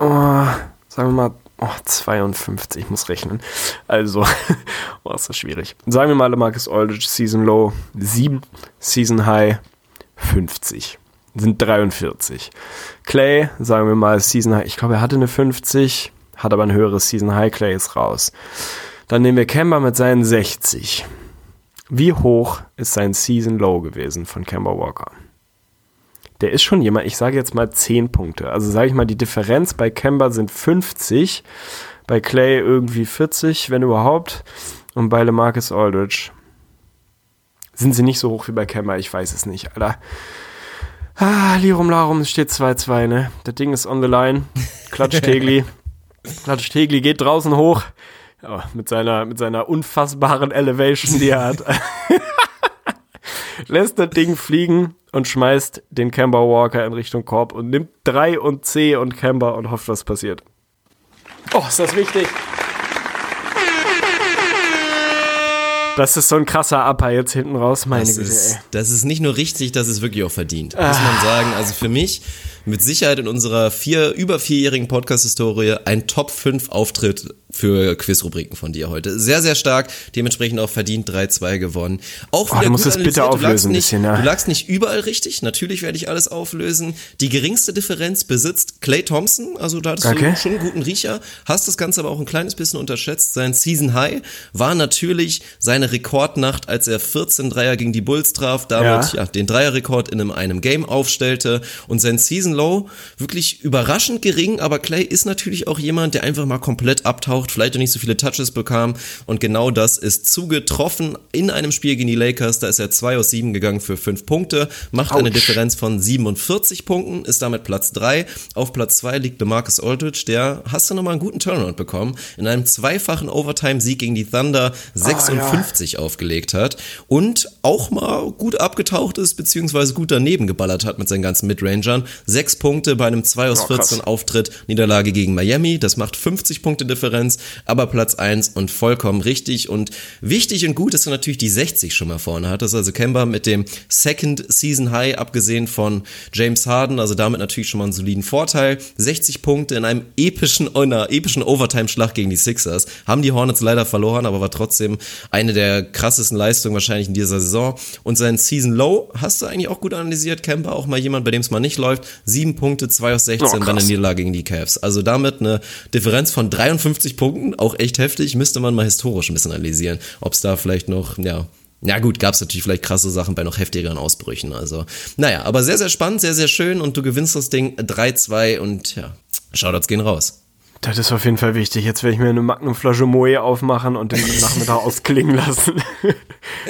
Oh, 0.00 0.46
sagen 0.88 1.08
wir 1.10 1.12
mal, 1.12 1.30
oh, 1.62 1.70
52, 1.84 2.84
ich 2.84 2.90
muss 2.90 3.08
rechnen. 3.08 3.40
Also, 3.86 4.26
oh, 5.04 5.14
ist 5.14 5.28
das 5.28 5.36
schwierig. 5.36 5.76
Sagen 5.86 6.10
wir 6.10 6.14
mal, 6.14 6.30
Marcus 6.30 6.68
Aldridge, 6.68 7.06
Season 7.08 7.44
Low 7.44 7.72
7, 7.94 8.40
Season 8.78 9.24
High 9.26 9.58
50. 10.16 10.98
Sind 11.34 11.62
43. 11.62 12.50
Clay, 13.04 13.48
sagen 13.58 13.88
wir 13.88 13.94
mal, 13.94 14.20
Season 14.20 14.54
High, 14.54 14.66
ich 14.66 14.76
glaube, 14.76 14.94
er 14.94 15.00
hatte 15.00 15.16
eine 15.16 15.28
50, 15.28 16.12
hat 16.36 16.52
aber 16.52 16.64
ein 16.64 16.72
höheres 16.72 17.08
Season 17.08 17.34
High, 17.34 17.52
Clay 17.52 17.74
ist 17.74 17.96
raus. 17.96 18.32
Dann 19.08 19.22
nehmen 19.22 19.38
wir 19.38 19.46
Kemba 19.46 19.80
mit 19.80 19.96
seinen 19.96 20.24
60. 20.24 21.06
Wie 21.88 22.12
hoch 22.12 22.62
ist 22.76 22.92
sein 22.94 23.14
Season 23.14 23.58
Low 23.58 23.80
gewesen 23.80 24.26
von 24.26 24.44
Kemba 24.44 24.76
Walker? 24.76 25.10
Der 26.42 26.50
ist 26.50 26.62
schon 26.62 26.82
jemand, 26.82 27.06
ich 27.06 27.16
sage 27.16 27.36
jetzt 27.36 27.54
mal 27.54 27.70
10 27.70 28.10
Punkte. 28.10 28.50
Also 28.50 28.70
sage 28.70 28.88
ich 28.88 28.94
mal, 28.94 29.06
die 29.06 29.16
Differenz 29.16 29.74
bei 29.74 29.90
Kemba 29.90 30.30
sind 30.30 30.50
50, 30.50 31.44
bei 32.08 32.20
Clay 32.20 32.58
irgendwie 32.58 33.06
40, 33.06 33.70
wenn 33.70 33.82
überhaupt. 33.82 34.42
Und 34.94 35.08
bei 35.08 35.22
LeMarcus 35.22 35.70
Aldridge 35.70 36.32
sind 37.74 37.94
sie 37.94 38.02
nicht 38.02 38.18
so 38.18 38.30
hoch 38.30 38.48
wie 38.48 38.52
bei 38.52 38.66
Kemba, 38.66 38.96
ich 38.96 39.12
weiß 39.12 39.32
es 39.32 39.46
nicht, 39.46 39.74
Alter. 39.74 39.98
Ah, 41.14 41.56
Lirum 41.60 41.90
Larum, 41.90 42.20
es 42.22 42.30
steht 42.30 42.50
2-2, 42.50 43.06
ne? 43.06 43.30
Das 43.44 43.54
Ding 43.54 43.72
ist 43.72 43.86
on 43.86 44.02
the 44.02 44.08
line. 44.08 44.42
Klatsch 44.90 45.20
Tegli. 45.20 45.64
Klatsch 46.44 46.70
Tegli 46.70 47.00
geht 47.00 47.20
draußen 47.20 47.54
hoch. 47.56 47.84
Ja, 48.42 48.64
mit 48.74 48.88
seiner, 48.88 49.24
mit 49.24 49.38
seiner 49.38 49.68
unfassbaren 49.68 50.50
Elevation, 50.50 51.20
die 51.20 51.30
er 51.30 51.44
hat. 51.44 51.64
Lässt 53.68 53.98
das 53.98 54.10
Ding 54.10 54.36
fliegen 54.36 54.94
und 55.12 55.28
schmeißt 55.28 55.82
den 55.90 56.10
Kemba 56.10 56.38
Walker 56.38 56.84
in 56.84 56.92
Richtung 56.92 57.24
Korb 57.24 57.52
und 57.52 57.70
nimmt 57.70 57.90
3 58.04 58.40
und 58.40 58.64
C 58.64 58.96
und 58.96 59.16
Kemba 59.16 59.50
und 59.50 59.70
hofft, 59.70 59.88
was 59.88 60.04
passiert. 60.04 60.42
Oh, 61.54 61.62
ist 61.68 61.78
das 61.78 61.94
wichtig. 61.94 62.26
Das 65.96 66.16
ist 66.16 66.28
so 66.28 66.36
ein 66.36 66.46
krasser 66.46 66.88
Upper 66.88 67.10
jetzt 67.10 67.32
hinten 67.32 67.54
raus, 67.54 67.84
meine 67.84 68.06
Das 68.06 68.16
Güte, 68.16 68.28
ist, 68.28 68.58
das 68.70 68.90
ist 68.90 69.04
nicht 69.04 69.20
nur 69.20 69.36
richtig, 69.36 69.72
das 69.72 69.88
ist 69.88 70.00
wirklich 70.00 70.24
auch 70.24 70.30
verdient. 70.30 70.74
Muss 70.74 70.82
man 70.82 71.20
sagen. 71.22 71.52
Also 71.54 71.74
für 71.74 71.90
mich 71.90 72.22
mit 72.64 72.82
Sicherheit 72.82 73.18
in 73.18 73.28
unserer 73.28 73.70
vier, 73.70 74.12
über 74.14 74.38
vierjährigen 74.38 74.88
Podcast-Historie 74.88 75.76
ein 75.84 76.06
Top 76.06 76.30
5 76.30 76.70
Auftritt 76.70 77.34
für 77.52 77.94
Quizrubriken 77.96 78.56
von 78.56 78.72
dir 78.72 78.88
heute. 78.90 79.18
Sehr, 79.20 79.42
sehr 79.42 79.54
stark, 79.54 79.88
dementsprechend 80.16 80.58
auch 80.58 80.70
verdient 80.70 81.08
3-2 81.08 81.58
gewonnen. 81.58 82.00
Auch 82.30 82.50
Oh, 82.52 82.60
du 82.62 82.70
musst 82.70 82.86
es 82.86 82.96
bitte. 82.96 83.12
Du 83.20 83.22
auflösen 83.24 83.68
ein 83.68 83.72
nicht, 83.72 83.84
bisschen, 83.86 84.04
ja. 84.04 84.16
Du 84.16 84.22
lagst 84.22 84.48
nicht 84.48 84.68
überall 84.68 85.00
richtig, 85.00 85.42
natürlich 85.42 85.82
werde 85.82 85.96
ich 85.96 86.08
alles 86.08 86.28
auflösen. 86.28 86.94
Die 87.20 87.28
geringste 87.28 87.72
Differenz 87.72 88.24
besitzt 88.24 88.80
Clay 88.80 89.02
Thompson, 89.04 89.56
also 89.58 89.80
da 89.80 89.90
hattest 89.90 90.06
Okay. 90.08 90.30
du 90.30 90.36
schon 90.36 90.52
einen 90.52 90.60
guten 90.60 90.82
Riecher, 90.82 91.20
hast 91.44 91.68
das 91.68 91.76
Ganze 91.76 92.00
aber 92.00 92.10
auch 92.10 92.18
ein 92.18 92.24
kleines 92.26 92.54
bisschen 92.54 92.78
unterschätzt. 92.80 93.34
Sein 93.34 93.54
Season 93.54 93.94
High 93.94 94.22
war 94.52 94.74
natürlich 94.74 95.42
seine 95.58 95.92
Rekordnacht, 95.92 96.68
als 96.68 96.88
er 96.88 96.98
14 97.00 97.50
Dreier 97.50 97.76
gegen 97.76 97.92
die 97.92 98.00
Bulls 98.00 98.32
traf, 98.32 98.66
damit 98.68 99.12
Ja. 99.12 99.22
ja, 99.24 99.26
den 99.26 99.46
Dreierrekord 99.46 100.08
in 100.08 100.20
einem, 100.20 100.30
einem 100.30 100.60
Game 100.60 100.84
aufstellte 100.84 101.60
und 101.88 102.00
sein 102.00 102.18
Season 102.18 102.52
Low 102.52 102.88
wirklich 103.18 103.60
überraschend 103.62 104.22
gering, 104.22 104.60
aber 104.60 104.78
Clay 104.78 105.02
ist 105.02 105.26
natürlich 105.26 105.68
auch 105.68 105.78
jemand, 105.78 106.14
der 106.14 106.22
einfach 106.24 106.46
mal 106.46 106.58
komplett 106.58 107.04
abtaucht, 107.06 107.41
vielleicht 107.50 107.74
auch 107.74 107.78
nicht 107.78 107.90
so 107.92 107.98
viele 107.98 108.16
Touches 108.16 108.50
bekam 108.50 108.94
und 109.26 109.40
genau 109.40 109.70
das 109.70 109.98
ist 109.98 110.32
zugetroffen 110.32 111.16
in 111.32 111.50
einem 111.50 111.72
Spiel 111.72 111.96
gegen 111.96 112.08
die 112.08 112.14
Lakers, 112.14 112.58
da 112.58 112.68
ist 112.68 112.78
er 112.78 112.90
2 112.90 113.16
aus 113.16 113.30
7 113.30 113.52
gegangen 113.52 113.80
für 113.80 113.96
5 113.96 114.26
Punkte, 114.26 114.68
macht 114.90 115.12
eine 115.12 115.28
Autsch. 115.28 115.34
Differenz 115.34 115.74
von 115.74 116.00
47 116.00 116.84
Punkten, 116.84 117.24
ist 117.24 117.42
damit 117.42 117.64
Platz 117.64 117.92
3. 117.92 118.26
Auf 118.54 118.72
Platz 118.72 118.98
2 118.98 119.18
liegt 119.18 119.40
DeMarcus 119.40 119.80
Aldridge, 119.80 120.24
der 120.26 120.62
hast 120.70 120.90
du 120.90 120.94
nochmal 120.94 121.12
einen 121.12 121.20
guten 121.20 121.38
Turnaround 121.38 121.76
bekommen, 121.76 122.16
in 122.36 122.46
einem 122.46 122.66
zweifachen 122.66 123.28
Overtime-Sieg 123.28 123.98
gegen 123.98 124.14
die 124.14 124.24
Thunder 124.24 124.72
56 124.94 125.98
aufgelegt 125.98 126.54
hat 126.54 126.76
und 127.08 127.48
auch 127.62 127.90
mal 127.90 128.30
gut 128.32 128.60
abgetaucht 128.60 129.18
ist, 129.18 129.34
beziehungsweise 129.34 129.94
gut 129.94 130.10
daneben 130.10 130.46
geballert 130.46 130.84
hat 130.84 130.98
mit 130.98 131.08
seinen 131.08 131.22
ganzen 131.22 131.46
Midrangern. 131.46 132.04
Sechs 132.26 132.56
Punkte 132.56 132.96
bei 132.96 133.06
einem 133.06 133.24
2 133.24 133.50
aus 133.50 133.62
Oh, 133.62 133.66
krass. 133.66 133.88
14 133.88 134.00
Auftritt, 134.02 134.50
Niederlage 134.66 135.12
gegen 135.12 135.34
Miami, 135.34 135.78
das 135.78 135.96
macht 135.96 136.16
50 136.16 136.62
Punkte 136.62 136.84
Differenz, 136.84 137.31
aber 137.64 137.86
Platz 137.86 138.14
1 138.14 138.50
und 138.50 138.70
vollkommen 138.70 139.20
richtig 139.20 139.68
und 139.68 139.90
wichtig 140.20 140.66
und 140.66 140.74
gut, 140.74 140.94
dass 140.94 141.02
du 141.02 141.10
natürlich 141.10 141.38
die 141.38 141.48
60 141.48 141.94
schon 141.94 142.08
mal 142.08 142.18
vorne 142.18 142.48
hattest, 142.48 142.74
also 142.74 142.92
Kemba 142.92 143.26
mit 143.26 143.46
dem 143.46 143.64
Second 143.88 144.44
Season 144.48 144.90
High, 144.90 145.18
abgesehen 145.18 145.66
von 145.66 146.02
James 146.32 146.66
Harden, 146.66 147.00
also 147.00 147.14
damit 147.14 147.40
natürlich 147.40 147.68
schon 147.68 147.78
mal 147.78 147.84
einen 147.84 147.92
soliden 147.92 148.22
Vorteil. 148.22 148.78
60 148.96 149.42
Punkte 149.42 149.74
in 149.74 149.84
einem 149.84 150.02
epischen, 150.16 150.66
in 150.68 150.76
einer 150.92 151.10
epischen 151.10 151.42
Overtime-Schlag 151.42 152.14
gegen 152.14 152.30
die 152.30 152.36
Sixers. 152.36 152.86
Haben 153.06 153.22
die 153.22 153.32
Hornets 153.32 153.60
leider 153.60 153.84
verloren, 153.86 154.26
aber 154.26 154.40
war 154.40 154.50
trotzdem 154.50 154.98
eine 155.30 155.52
der 155.52 155.82
krassesten 155.82 156.36
Leistungen 156.36 156.74
wahrscheinlich 156.74 157.08
in 157.08 157.14
dieser 157.14 157.40
Saison. 157.40 157.78
Und 158.02 158.16
sein 158.16 158.38
Season 158.38 158.72
Low 158.72 159.10
hast 159.16 159.42
du 159.42 159.46
eigentlich 159.46 159.68
auch 159.68 159.80
gut 159.80 159.94
analysiert. 159.94 160.42
Kemba 160.42 160.72
auch 160.72 160.86
mal 160.86 160.98
jemand, 160.98 161.24
bei 161.24 161.30
dem 161.30 161.40
es 161.40 161.50
mal 161.50 161.60
nicht 161.60 161.78
läuft. 161.78 162.04
Sieben 162.24 162.56
Punkte, 162.56 162.88
2 162.88 163.14
aus 163.14 163.24
16 163.26 163.48
Oh, 163.48 163.58
bei 163.64 163.72
krass. 163.72 163.84
Niederlage 163.86 164.22
gegen 164.22 164.32
die 164.32 164.44
Cavs. 164.44 164.78
Also 164.78 165.02
damit 165.02 165.40
eine 165.40 165.60
Differenz 165.94 166.30
von 166.30 166.50
53 166.50 167.16
Punkten, 167.22 167.54
auch 167.54 167.78
echt 167.78 167.98
heftig. 167.98 168.34
Müsste 168.34 168.58
man 168.58 168.74
mal 168.74 168.84
historisch 168.84 169.30
ein 169.30 169.34
bisschen 169.34 169.52
analysieren, 169.52 170.00
ob 170.20 170.32
es 170.32 170.40
da 170.40 170.56
vielleicht 170.56 170.88
noch, 170.88 171.18
ja, 171.18 171.46
ja 171.80 172.00
gut, 172.00 172.18
gab 172.18 172.34
es 172.34 172.40
natürlich 172.40 172.64
vielleicht 172.64 172.82
krasse 172.82 173.12
Sachen 173.12 173.36
bei 173.36 173.44
noch 173.44 173.58
heftigeren 173.58 173.96
Ausbrüchen. 173.96 174.52
Also, 174.52 174.86
naja, 175.16 175.44
aber 175.44 175.62
sehr, 175.62 175.78
sehr 175.78 175.88
spannend, 175.88 176.20
sehr, 176.20 176.34
sehr 176.34 176.48
schön 176.48 176.80
und 176.80 176.96
du 176.96 177.02
gewinnst 177.02 177.36
das 177.36 177.48
Ding 177.48 177.76
3-2 177.76 178.58
und 178.58 178.96
ja, 178.96 179.14
Shoutouts 179.54 179.86
gehen 179.86 180.00
raus. 180.00 180.41
Das 180.82 180.98
ist 180.98 181.12
auf 181.12 181.24
jeden 181.24 181.38
Fall 181.38 181.54
wichtig. 181.54 181.84
Jetzt 181.84 182.02
werde 182.02 182.14
ich 182.14 182.20
mir 182.20 182.28
eine 182.28 182.42
Magnumflasche 182.42 183.06
Moe 183.06 183.40
aufmachen 183.40 183.94
und 183.94 184.10
den 184.10 184.20
Nachmittag 184.40 184.74
ausklingen 184.84 185.36
lassen. 185.36 185.80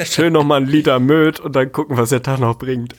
Schön 0.04 0.34
nochmal 0.34 0.60
ein 0.60 0.66
Liter 0.66 1.00
Möd 1.00 1.40
und 1.40 1.56
dann 1.56 1.72
gucken, 1.72 1.96
was 1.96 2.10
der 2.10 2.22
Tag 2.22 2.38
noch 2.38 2.58
bringt. 2.58 2.94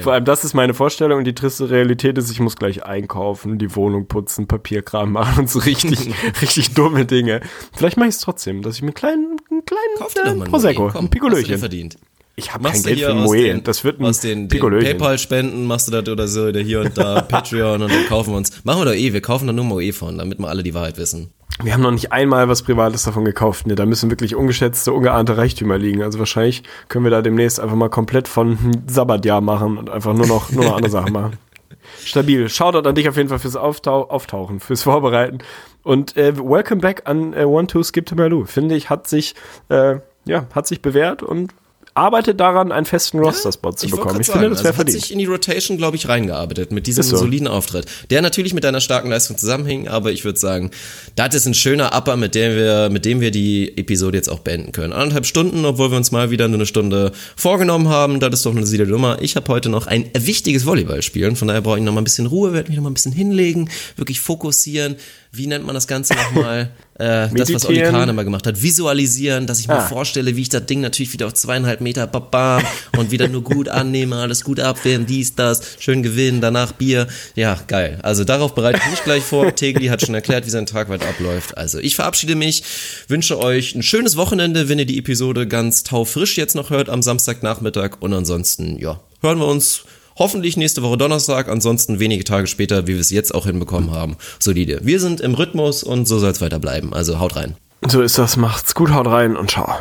Vor 0.00 0.14
allem, 0.14 0.24
das 0.24 0.42
ist 0.42 0.54
meine 0.54 0.72
Vorstellung 0.72 1.18
und 1.18 1.24
die 1.24 1.34
triste 1.34 1.68
Realität 1.68 2.16
ist, 2.16 2.30
ich 2.30 2.40
muss 2.40 2.56
gleich 2.56 2.86
einkaufen, 2.86 3.58
die 3.58 3.76
Wohnung 3.76 4.06
putzen, 4.06 4.46
Papierkram 4.46 5.12
machen 5.12 5.40
und 5.40 5.50
so 5.50 5.58
richtig, 5.58 6.14
richtig 6.40 6.72
dumme 6.72 7.04
Dinge. 7.04 7.42
Vielleicht 7.74 7.98
mache 7.98 8.08
ich 8.08 8.14
es 8.14 8.20
trotzdem, 8.22 8.62
dass 8.62 8.76
ich 8.76 8.82
mir 8.82 8.88
einen 8.88 8.94
kleinen, 8.94 9.36
einen 9.50 9.64
kleinen 9.66 10.40
äh, 10.40 10.48
Prosecco, 10.48 10.88
ein 10.88 11.10
Picolöchen. 11.10 11.58
verdient. 11.58 11.98
Ich 12.36 12.52
habe 12.52 12.68
kein 12.68 12.82
Geld 12.82 13.00
für 13.00 13.10
ein 13.10 13.22
Moe. 13.22 13.36
den, 13.36 13.62
Das 13.62 13.84
wird 13.84 14.00
ein 14.00 14.06
aus 14.06 14.20
den, 14.20 14.48
den. 14.48 14.60
PayPal-Spenden, 14.60 15.66
machst 15.66 15.86
du 15.86 15.92
das 15.92 16.08
oder 16.08 16.26
so, 16.26 16.46
oder 16.46 16.60
hier 16.60 16.80
und 16.80 16.98
da 16.98 17.20
Patreon 17.28 17.82
und 17.82 17.92
dann 17.92 18.06
kaufen 18.06 18.32
wir 18.32 18.36
uns. 18.38 18.64
Machen 18.64 18.80
wir 18.80 18.86
doch 18.86 18.94
eh, 18.94 19.12
wir 19.12 19.20
kaufen 19.20 19.46
da 19.46 19.52
nur 19.52 19.64
Moe 19.64 19.92
von, 19.92 20.18
damit 20.18 20.38
wir 20.40 20.48
alle 20.48 20.64
die 20.64 20.74
Wahrheit 20.74 20.98
wissen. 20.98 21.30
Wir 21.62 21.72
haben 21.72 21.82
noch 21.82 21.92
nicht 21.92 22.10
einmal 22.10 22.48
was 22.48 22.62
Privates 22.62 23.04
davon 23.04 23.24
gekauft. 23.24 23.68
Ne, 23.68 23.76
da 23.76 23.86
müssen 23.86 24.10
wirklich 24.10 24.34
ungeschätzte, 24.34 24.92
ungeahnte 24.92 25.36
Reichtümer 25.36 25.78
liegen. 25.78 26.02
Also 26.02 26.18
wahrscheinlich 26.18 26.64
können 26.88 27.04
wir 27.04 27.10
da 27.10 27.22
demnächst 27.22 27.60
einfach 27.60 27.76
mal 27.76 27.88
komplett 27.90 28.26
von 28.26 28.58
Sabbatjahr 28.88 29.40
machen 29.40 29.78
und 29.78 29.88
einfach 29.88 30.14
nur 30.14 30.26
noch, 30.26 30.50
nur 30.50 30.64
noch 30.64 30.76
andere 30.76 30.90
Sachen 30.90 31.12
machen. 31.12 31.36
Stabil. 32.04 32.48
Shoutout 32.48 32.88
an 32.88 32.96
dich 32.96 33.08
auf 33.08 33.16
jeden 33.16 33.28
Fall 33.28 33.38
fürs 33.38 33.54
Auftau 33.56 34.08
Auftauchen, 34.08 34.58
fürs 34.58 34.82
Vorbereiten. 34.82 35.38
Und 35.84 36.16
äh, 36.16 36.36
welcome 36.36 36.80
back 36.80 37.02
an 37.04 37.34
äh, 37.34 37.44
One 37.44 37.68
Two 37.68 37.84
Skip 37.84 38.06
to 38.06 38.16
Malou. 38.16 38.46
Finde 38.46 38.74
ich, 38.74 38.90
hat 38.90 39.06
sich, 39.06 39.36
äh, 39.68 39.96
ja, 40.24 40.46
hat 40.52 40.66
sich 40.66 40.82
bewährt 40.82 41.22
und 41.22 41.52
arbeitet 41.94 42.40
daran, 42.40 42.72
einen 42.72 42.86
festen 42.86 43.18
Roster-Spot 43.18 43.72
zu 43.72 43.86
Ich 43.86 43.92
bekommen. 43.92 44.20
Ich 44.20 44.26
finde, 44.26 44.50
das 44.50 44.58
sagen, 44.58 44.64
wäre 44.64 44.68
also 44.68 44.68
hat 44.68 44.74
verdient. 44.74 45.00
sich 45.00 45.12
in 45.12 45.18
die 45.20 45.24
Rotation, 45.26 45.78
glaube 45.78 45.96
ich, 45.96 46.08
reingearbeitet 46.08 46.72
mit 46.72 46.86
diesem 46.86 47.04
so. 47.04 47.16
soliden 47.16 47.46
Auftritt, 47.46 47.86
der 48.10 48.20
natürlich 48.20 48.52
mit 48.52 48.64
deiner 48.64 48.80
starken 48.80 49.10
Leistung 49.10 49.38
zusammenhing, 49.38 49.88
aber 49.88 50.10
ich 50.10 50.24
würde 50.24 50.38
sagen, 50.38 50.70
das 51.14 51.34
ist 51.34 51.46
ein 51.46 51.54
schöner 51.54 51.96
Upper, 51.96 52.16
mit 52.16 52.34
dem 52.34 52.56
wir, 52.56 52.90
mit 52.90 53.04
dem 53.04 53.20
wir 53.20 53.30
die 53.30 53.76
Episode 53.78 54.16
jetzt 54.18 54.28
auch 54.28 54.40
beenden 54.40 54.72
können. 54.72 54.92
Anderthalb 54.92 55.26
Stunden, 55.26 55.64
obwohl 55.64 55.90
wir 55.90 55.96
uns 55.96 56.10
mal 56.10 56.30
wieder 56.30 56.48
nur 56.48 56.58
eine 56.58 56.66
Stunde 56.66 57.12
vorgenommen 57.36 57.88
haben, 57.88 58.18
das 58.18 58.34
ist 58.34 58.46
doch 58.46 58.54
eine 58.54 58.66
solide 58.66 58.86
Nummer. 58.86 59.18
Ich 59.20 59.36
habe 59.36 59.46
heute 59.48 59.68
noch 59.68 59.86
ein 59.86 60.10
wichtiges 60.18 60.66
Volleyball 60.66 61.02
spielen, 61.02 61.36
von 61.36 61.48
daher 61.48 61.62
brauche 61.62 61.78
ich 61.78 61.84
noch 61.84 61.92
mal 61.92 62.00
ein 62.00 62.04
bisschen 62.04 62.26
Ruhe, 62.26 62.52
werde 62.52 62.68
mich 62.68 62.76
noch 62.76 62.84
mal 62.84 62.90
ein 62.90 62.94
bisschen 62.94 63.12
hinlegen, 63.12 63.70
wirklich 63.96 64.20
fokussieren. 64.20 64.96
Wie 65.36 65.46
nennt 65.46 65.64
man 65.66 65.74
das 65.74 65.86
Ganze 65.86 66.14
nochmal? 66.14 66.70
äh, 66.98 67.28
das, 67.34 67.52
was 67.52 67.66
Oli. 67.66 67.82
Kahn 67.82 68.08
immer 68.08 68.24
gemacht 68.24 68.46
hat. 68.46 68.62
Visualisieren, 68.62 69.46
dass 69.46 69.60
ich 69.60 69.68
mir 69.68 69.74
Ah. 69.78 69.88
vorstelle, 69.88 70.36
wie 70.36 70.42
ich 70.42 70.48
das 70.48 70.66
Ding 70.66 70.80
natürlich 70.80 71.12
wieder 71.12 71.26
auf 71.26 71.34
zweieinhalb 71.34 71.80
Meter 71.80 72.06
babam 72.06 72.62
und 72.96 73.10
wieder 73.10 73.28
nur 73.28 73.42
gut 73.42 73.68
annehme, 73.68 74.16
alles 74.16 74.44
gut 74.44 74.60
abwehren, 74.60 75.06
dies, 75.06 75.34
das, 75.34 75.76
schön 75.80 76.02
gewinnen, 76.02 76.40
danach 76.40 76.72
Bier. 76.72 77.06
Ja, 77.34 77.58
geil. 77.66 77.98
Also 78.02 78.24
darauf 78.24 78.54
bereite 78.54 78.80
ich 78.84 78.90
mich 78.90 79.02
gleich 79.04 79.22
vor. 79.22 79.54
Tegli 79.54 79.86
hat 79.88 80.02
schon 80.02 80.14
erklärt, 80.14 80.46
wie 80.46 80.50
sein 80.50 80.66
Tag 80.66 80.88
weiter 80.88 81.08
abläuft. 81.08 81.56
Also 81.56 81.78
ich 81.78 81.96
verabschiede 81.96 82.34
mich, 82.36 82.62
wünsche 83.08 83.38
euch 83.38 83.74
ein 83.74 83.82
schönes 83.82 84.16
Wochenende, 84.16 84.68
wenn 84.68 84.78
ihr 84.78 84.86
die 84.86 84.98
Episode 84.98 85.46
ganz 85.48 85.82
taufrisch 85.82 86.36
jetzt 86.36 86.54
noch 86.54 86.70
hört 86.70 86.88
am 86.88 87.02
Samstagnachmittag 87.02 87.96
und 88.00 88.12
ansonsten, 88.12 88.78
ja, 88.78 89.00
hören 89.20 89.38
wir 89.38 89.46
uns 89.46 89.82
Hoffentlich 90.16 90.56
nächste 90.56 90.82
Woche 90.82 90.96
Donnerstag, 90.96 91.48
ansonsten 91.48 91.98
wenige 91.98 92.24
Tage 92.24 92.46
später, 92.46 92.86
wie 92.86 92.94
wir 92.94 93.00
es 93.00 93.10
jetzt 93.10 93.34
auch 93.34 93.46
hinbekommen 93.46 93.90
haben. 93.90 94.16
Solide. 94.38 94.80
Wir 94.82 95.00
sind 95.00 95.20
im 95.20 95.34
Rhythmus 95.34 95.82
und 95.82 96.06
so 96.06 96.18
soll 96.18 96.30
es 96.30 96.40
weiter 96.40 96.58
bleiben. 96.58 96.94
Also 96.94 97.18
haut 97.18 97.36
rein. 97.36 97.56
So 97.86 98.00
ist 98.00 98.16
das. 98.18 98.36
Macht's 98.36 98.74
gut, 98.74 98.92
haut 98.92 99.06
rein 99.06 99.36
und 99.36 99.50
ciao. 99.50 99.74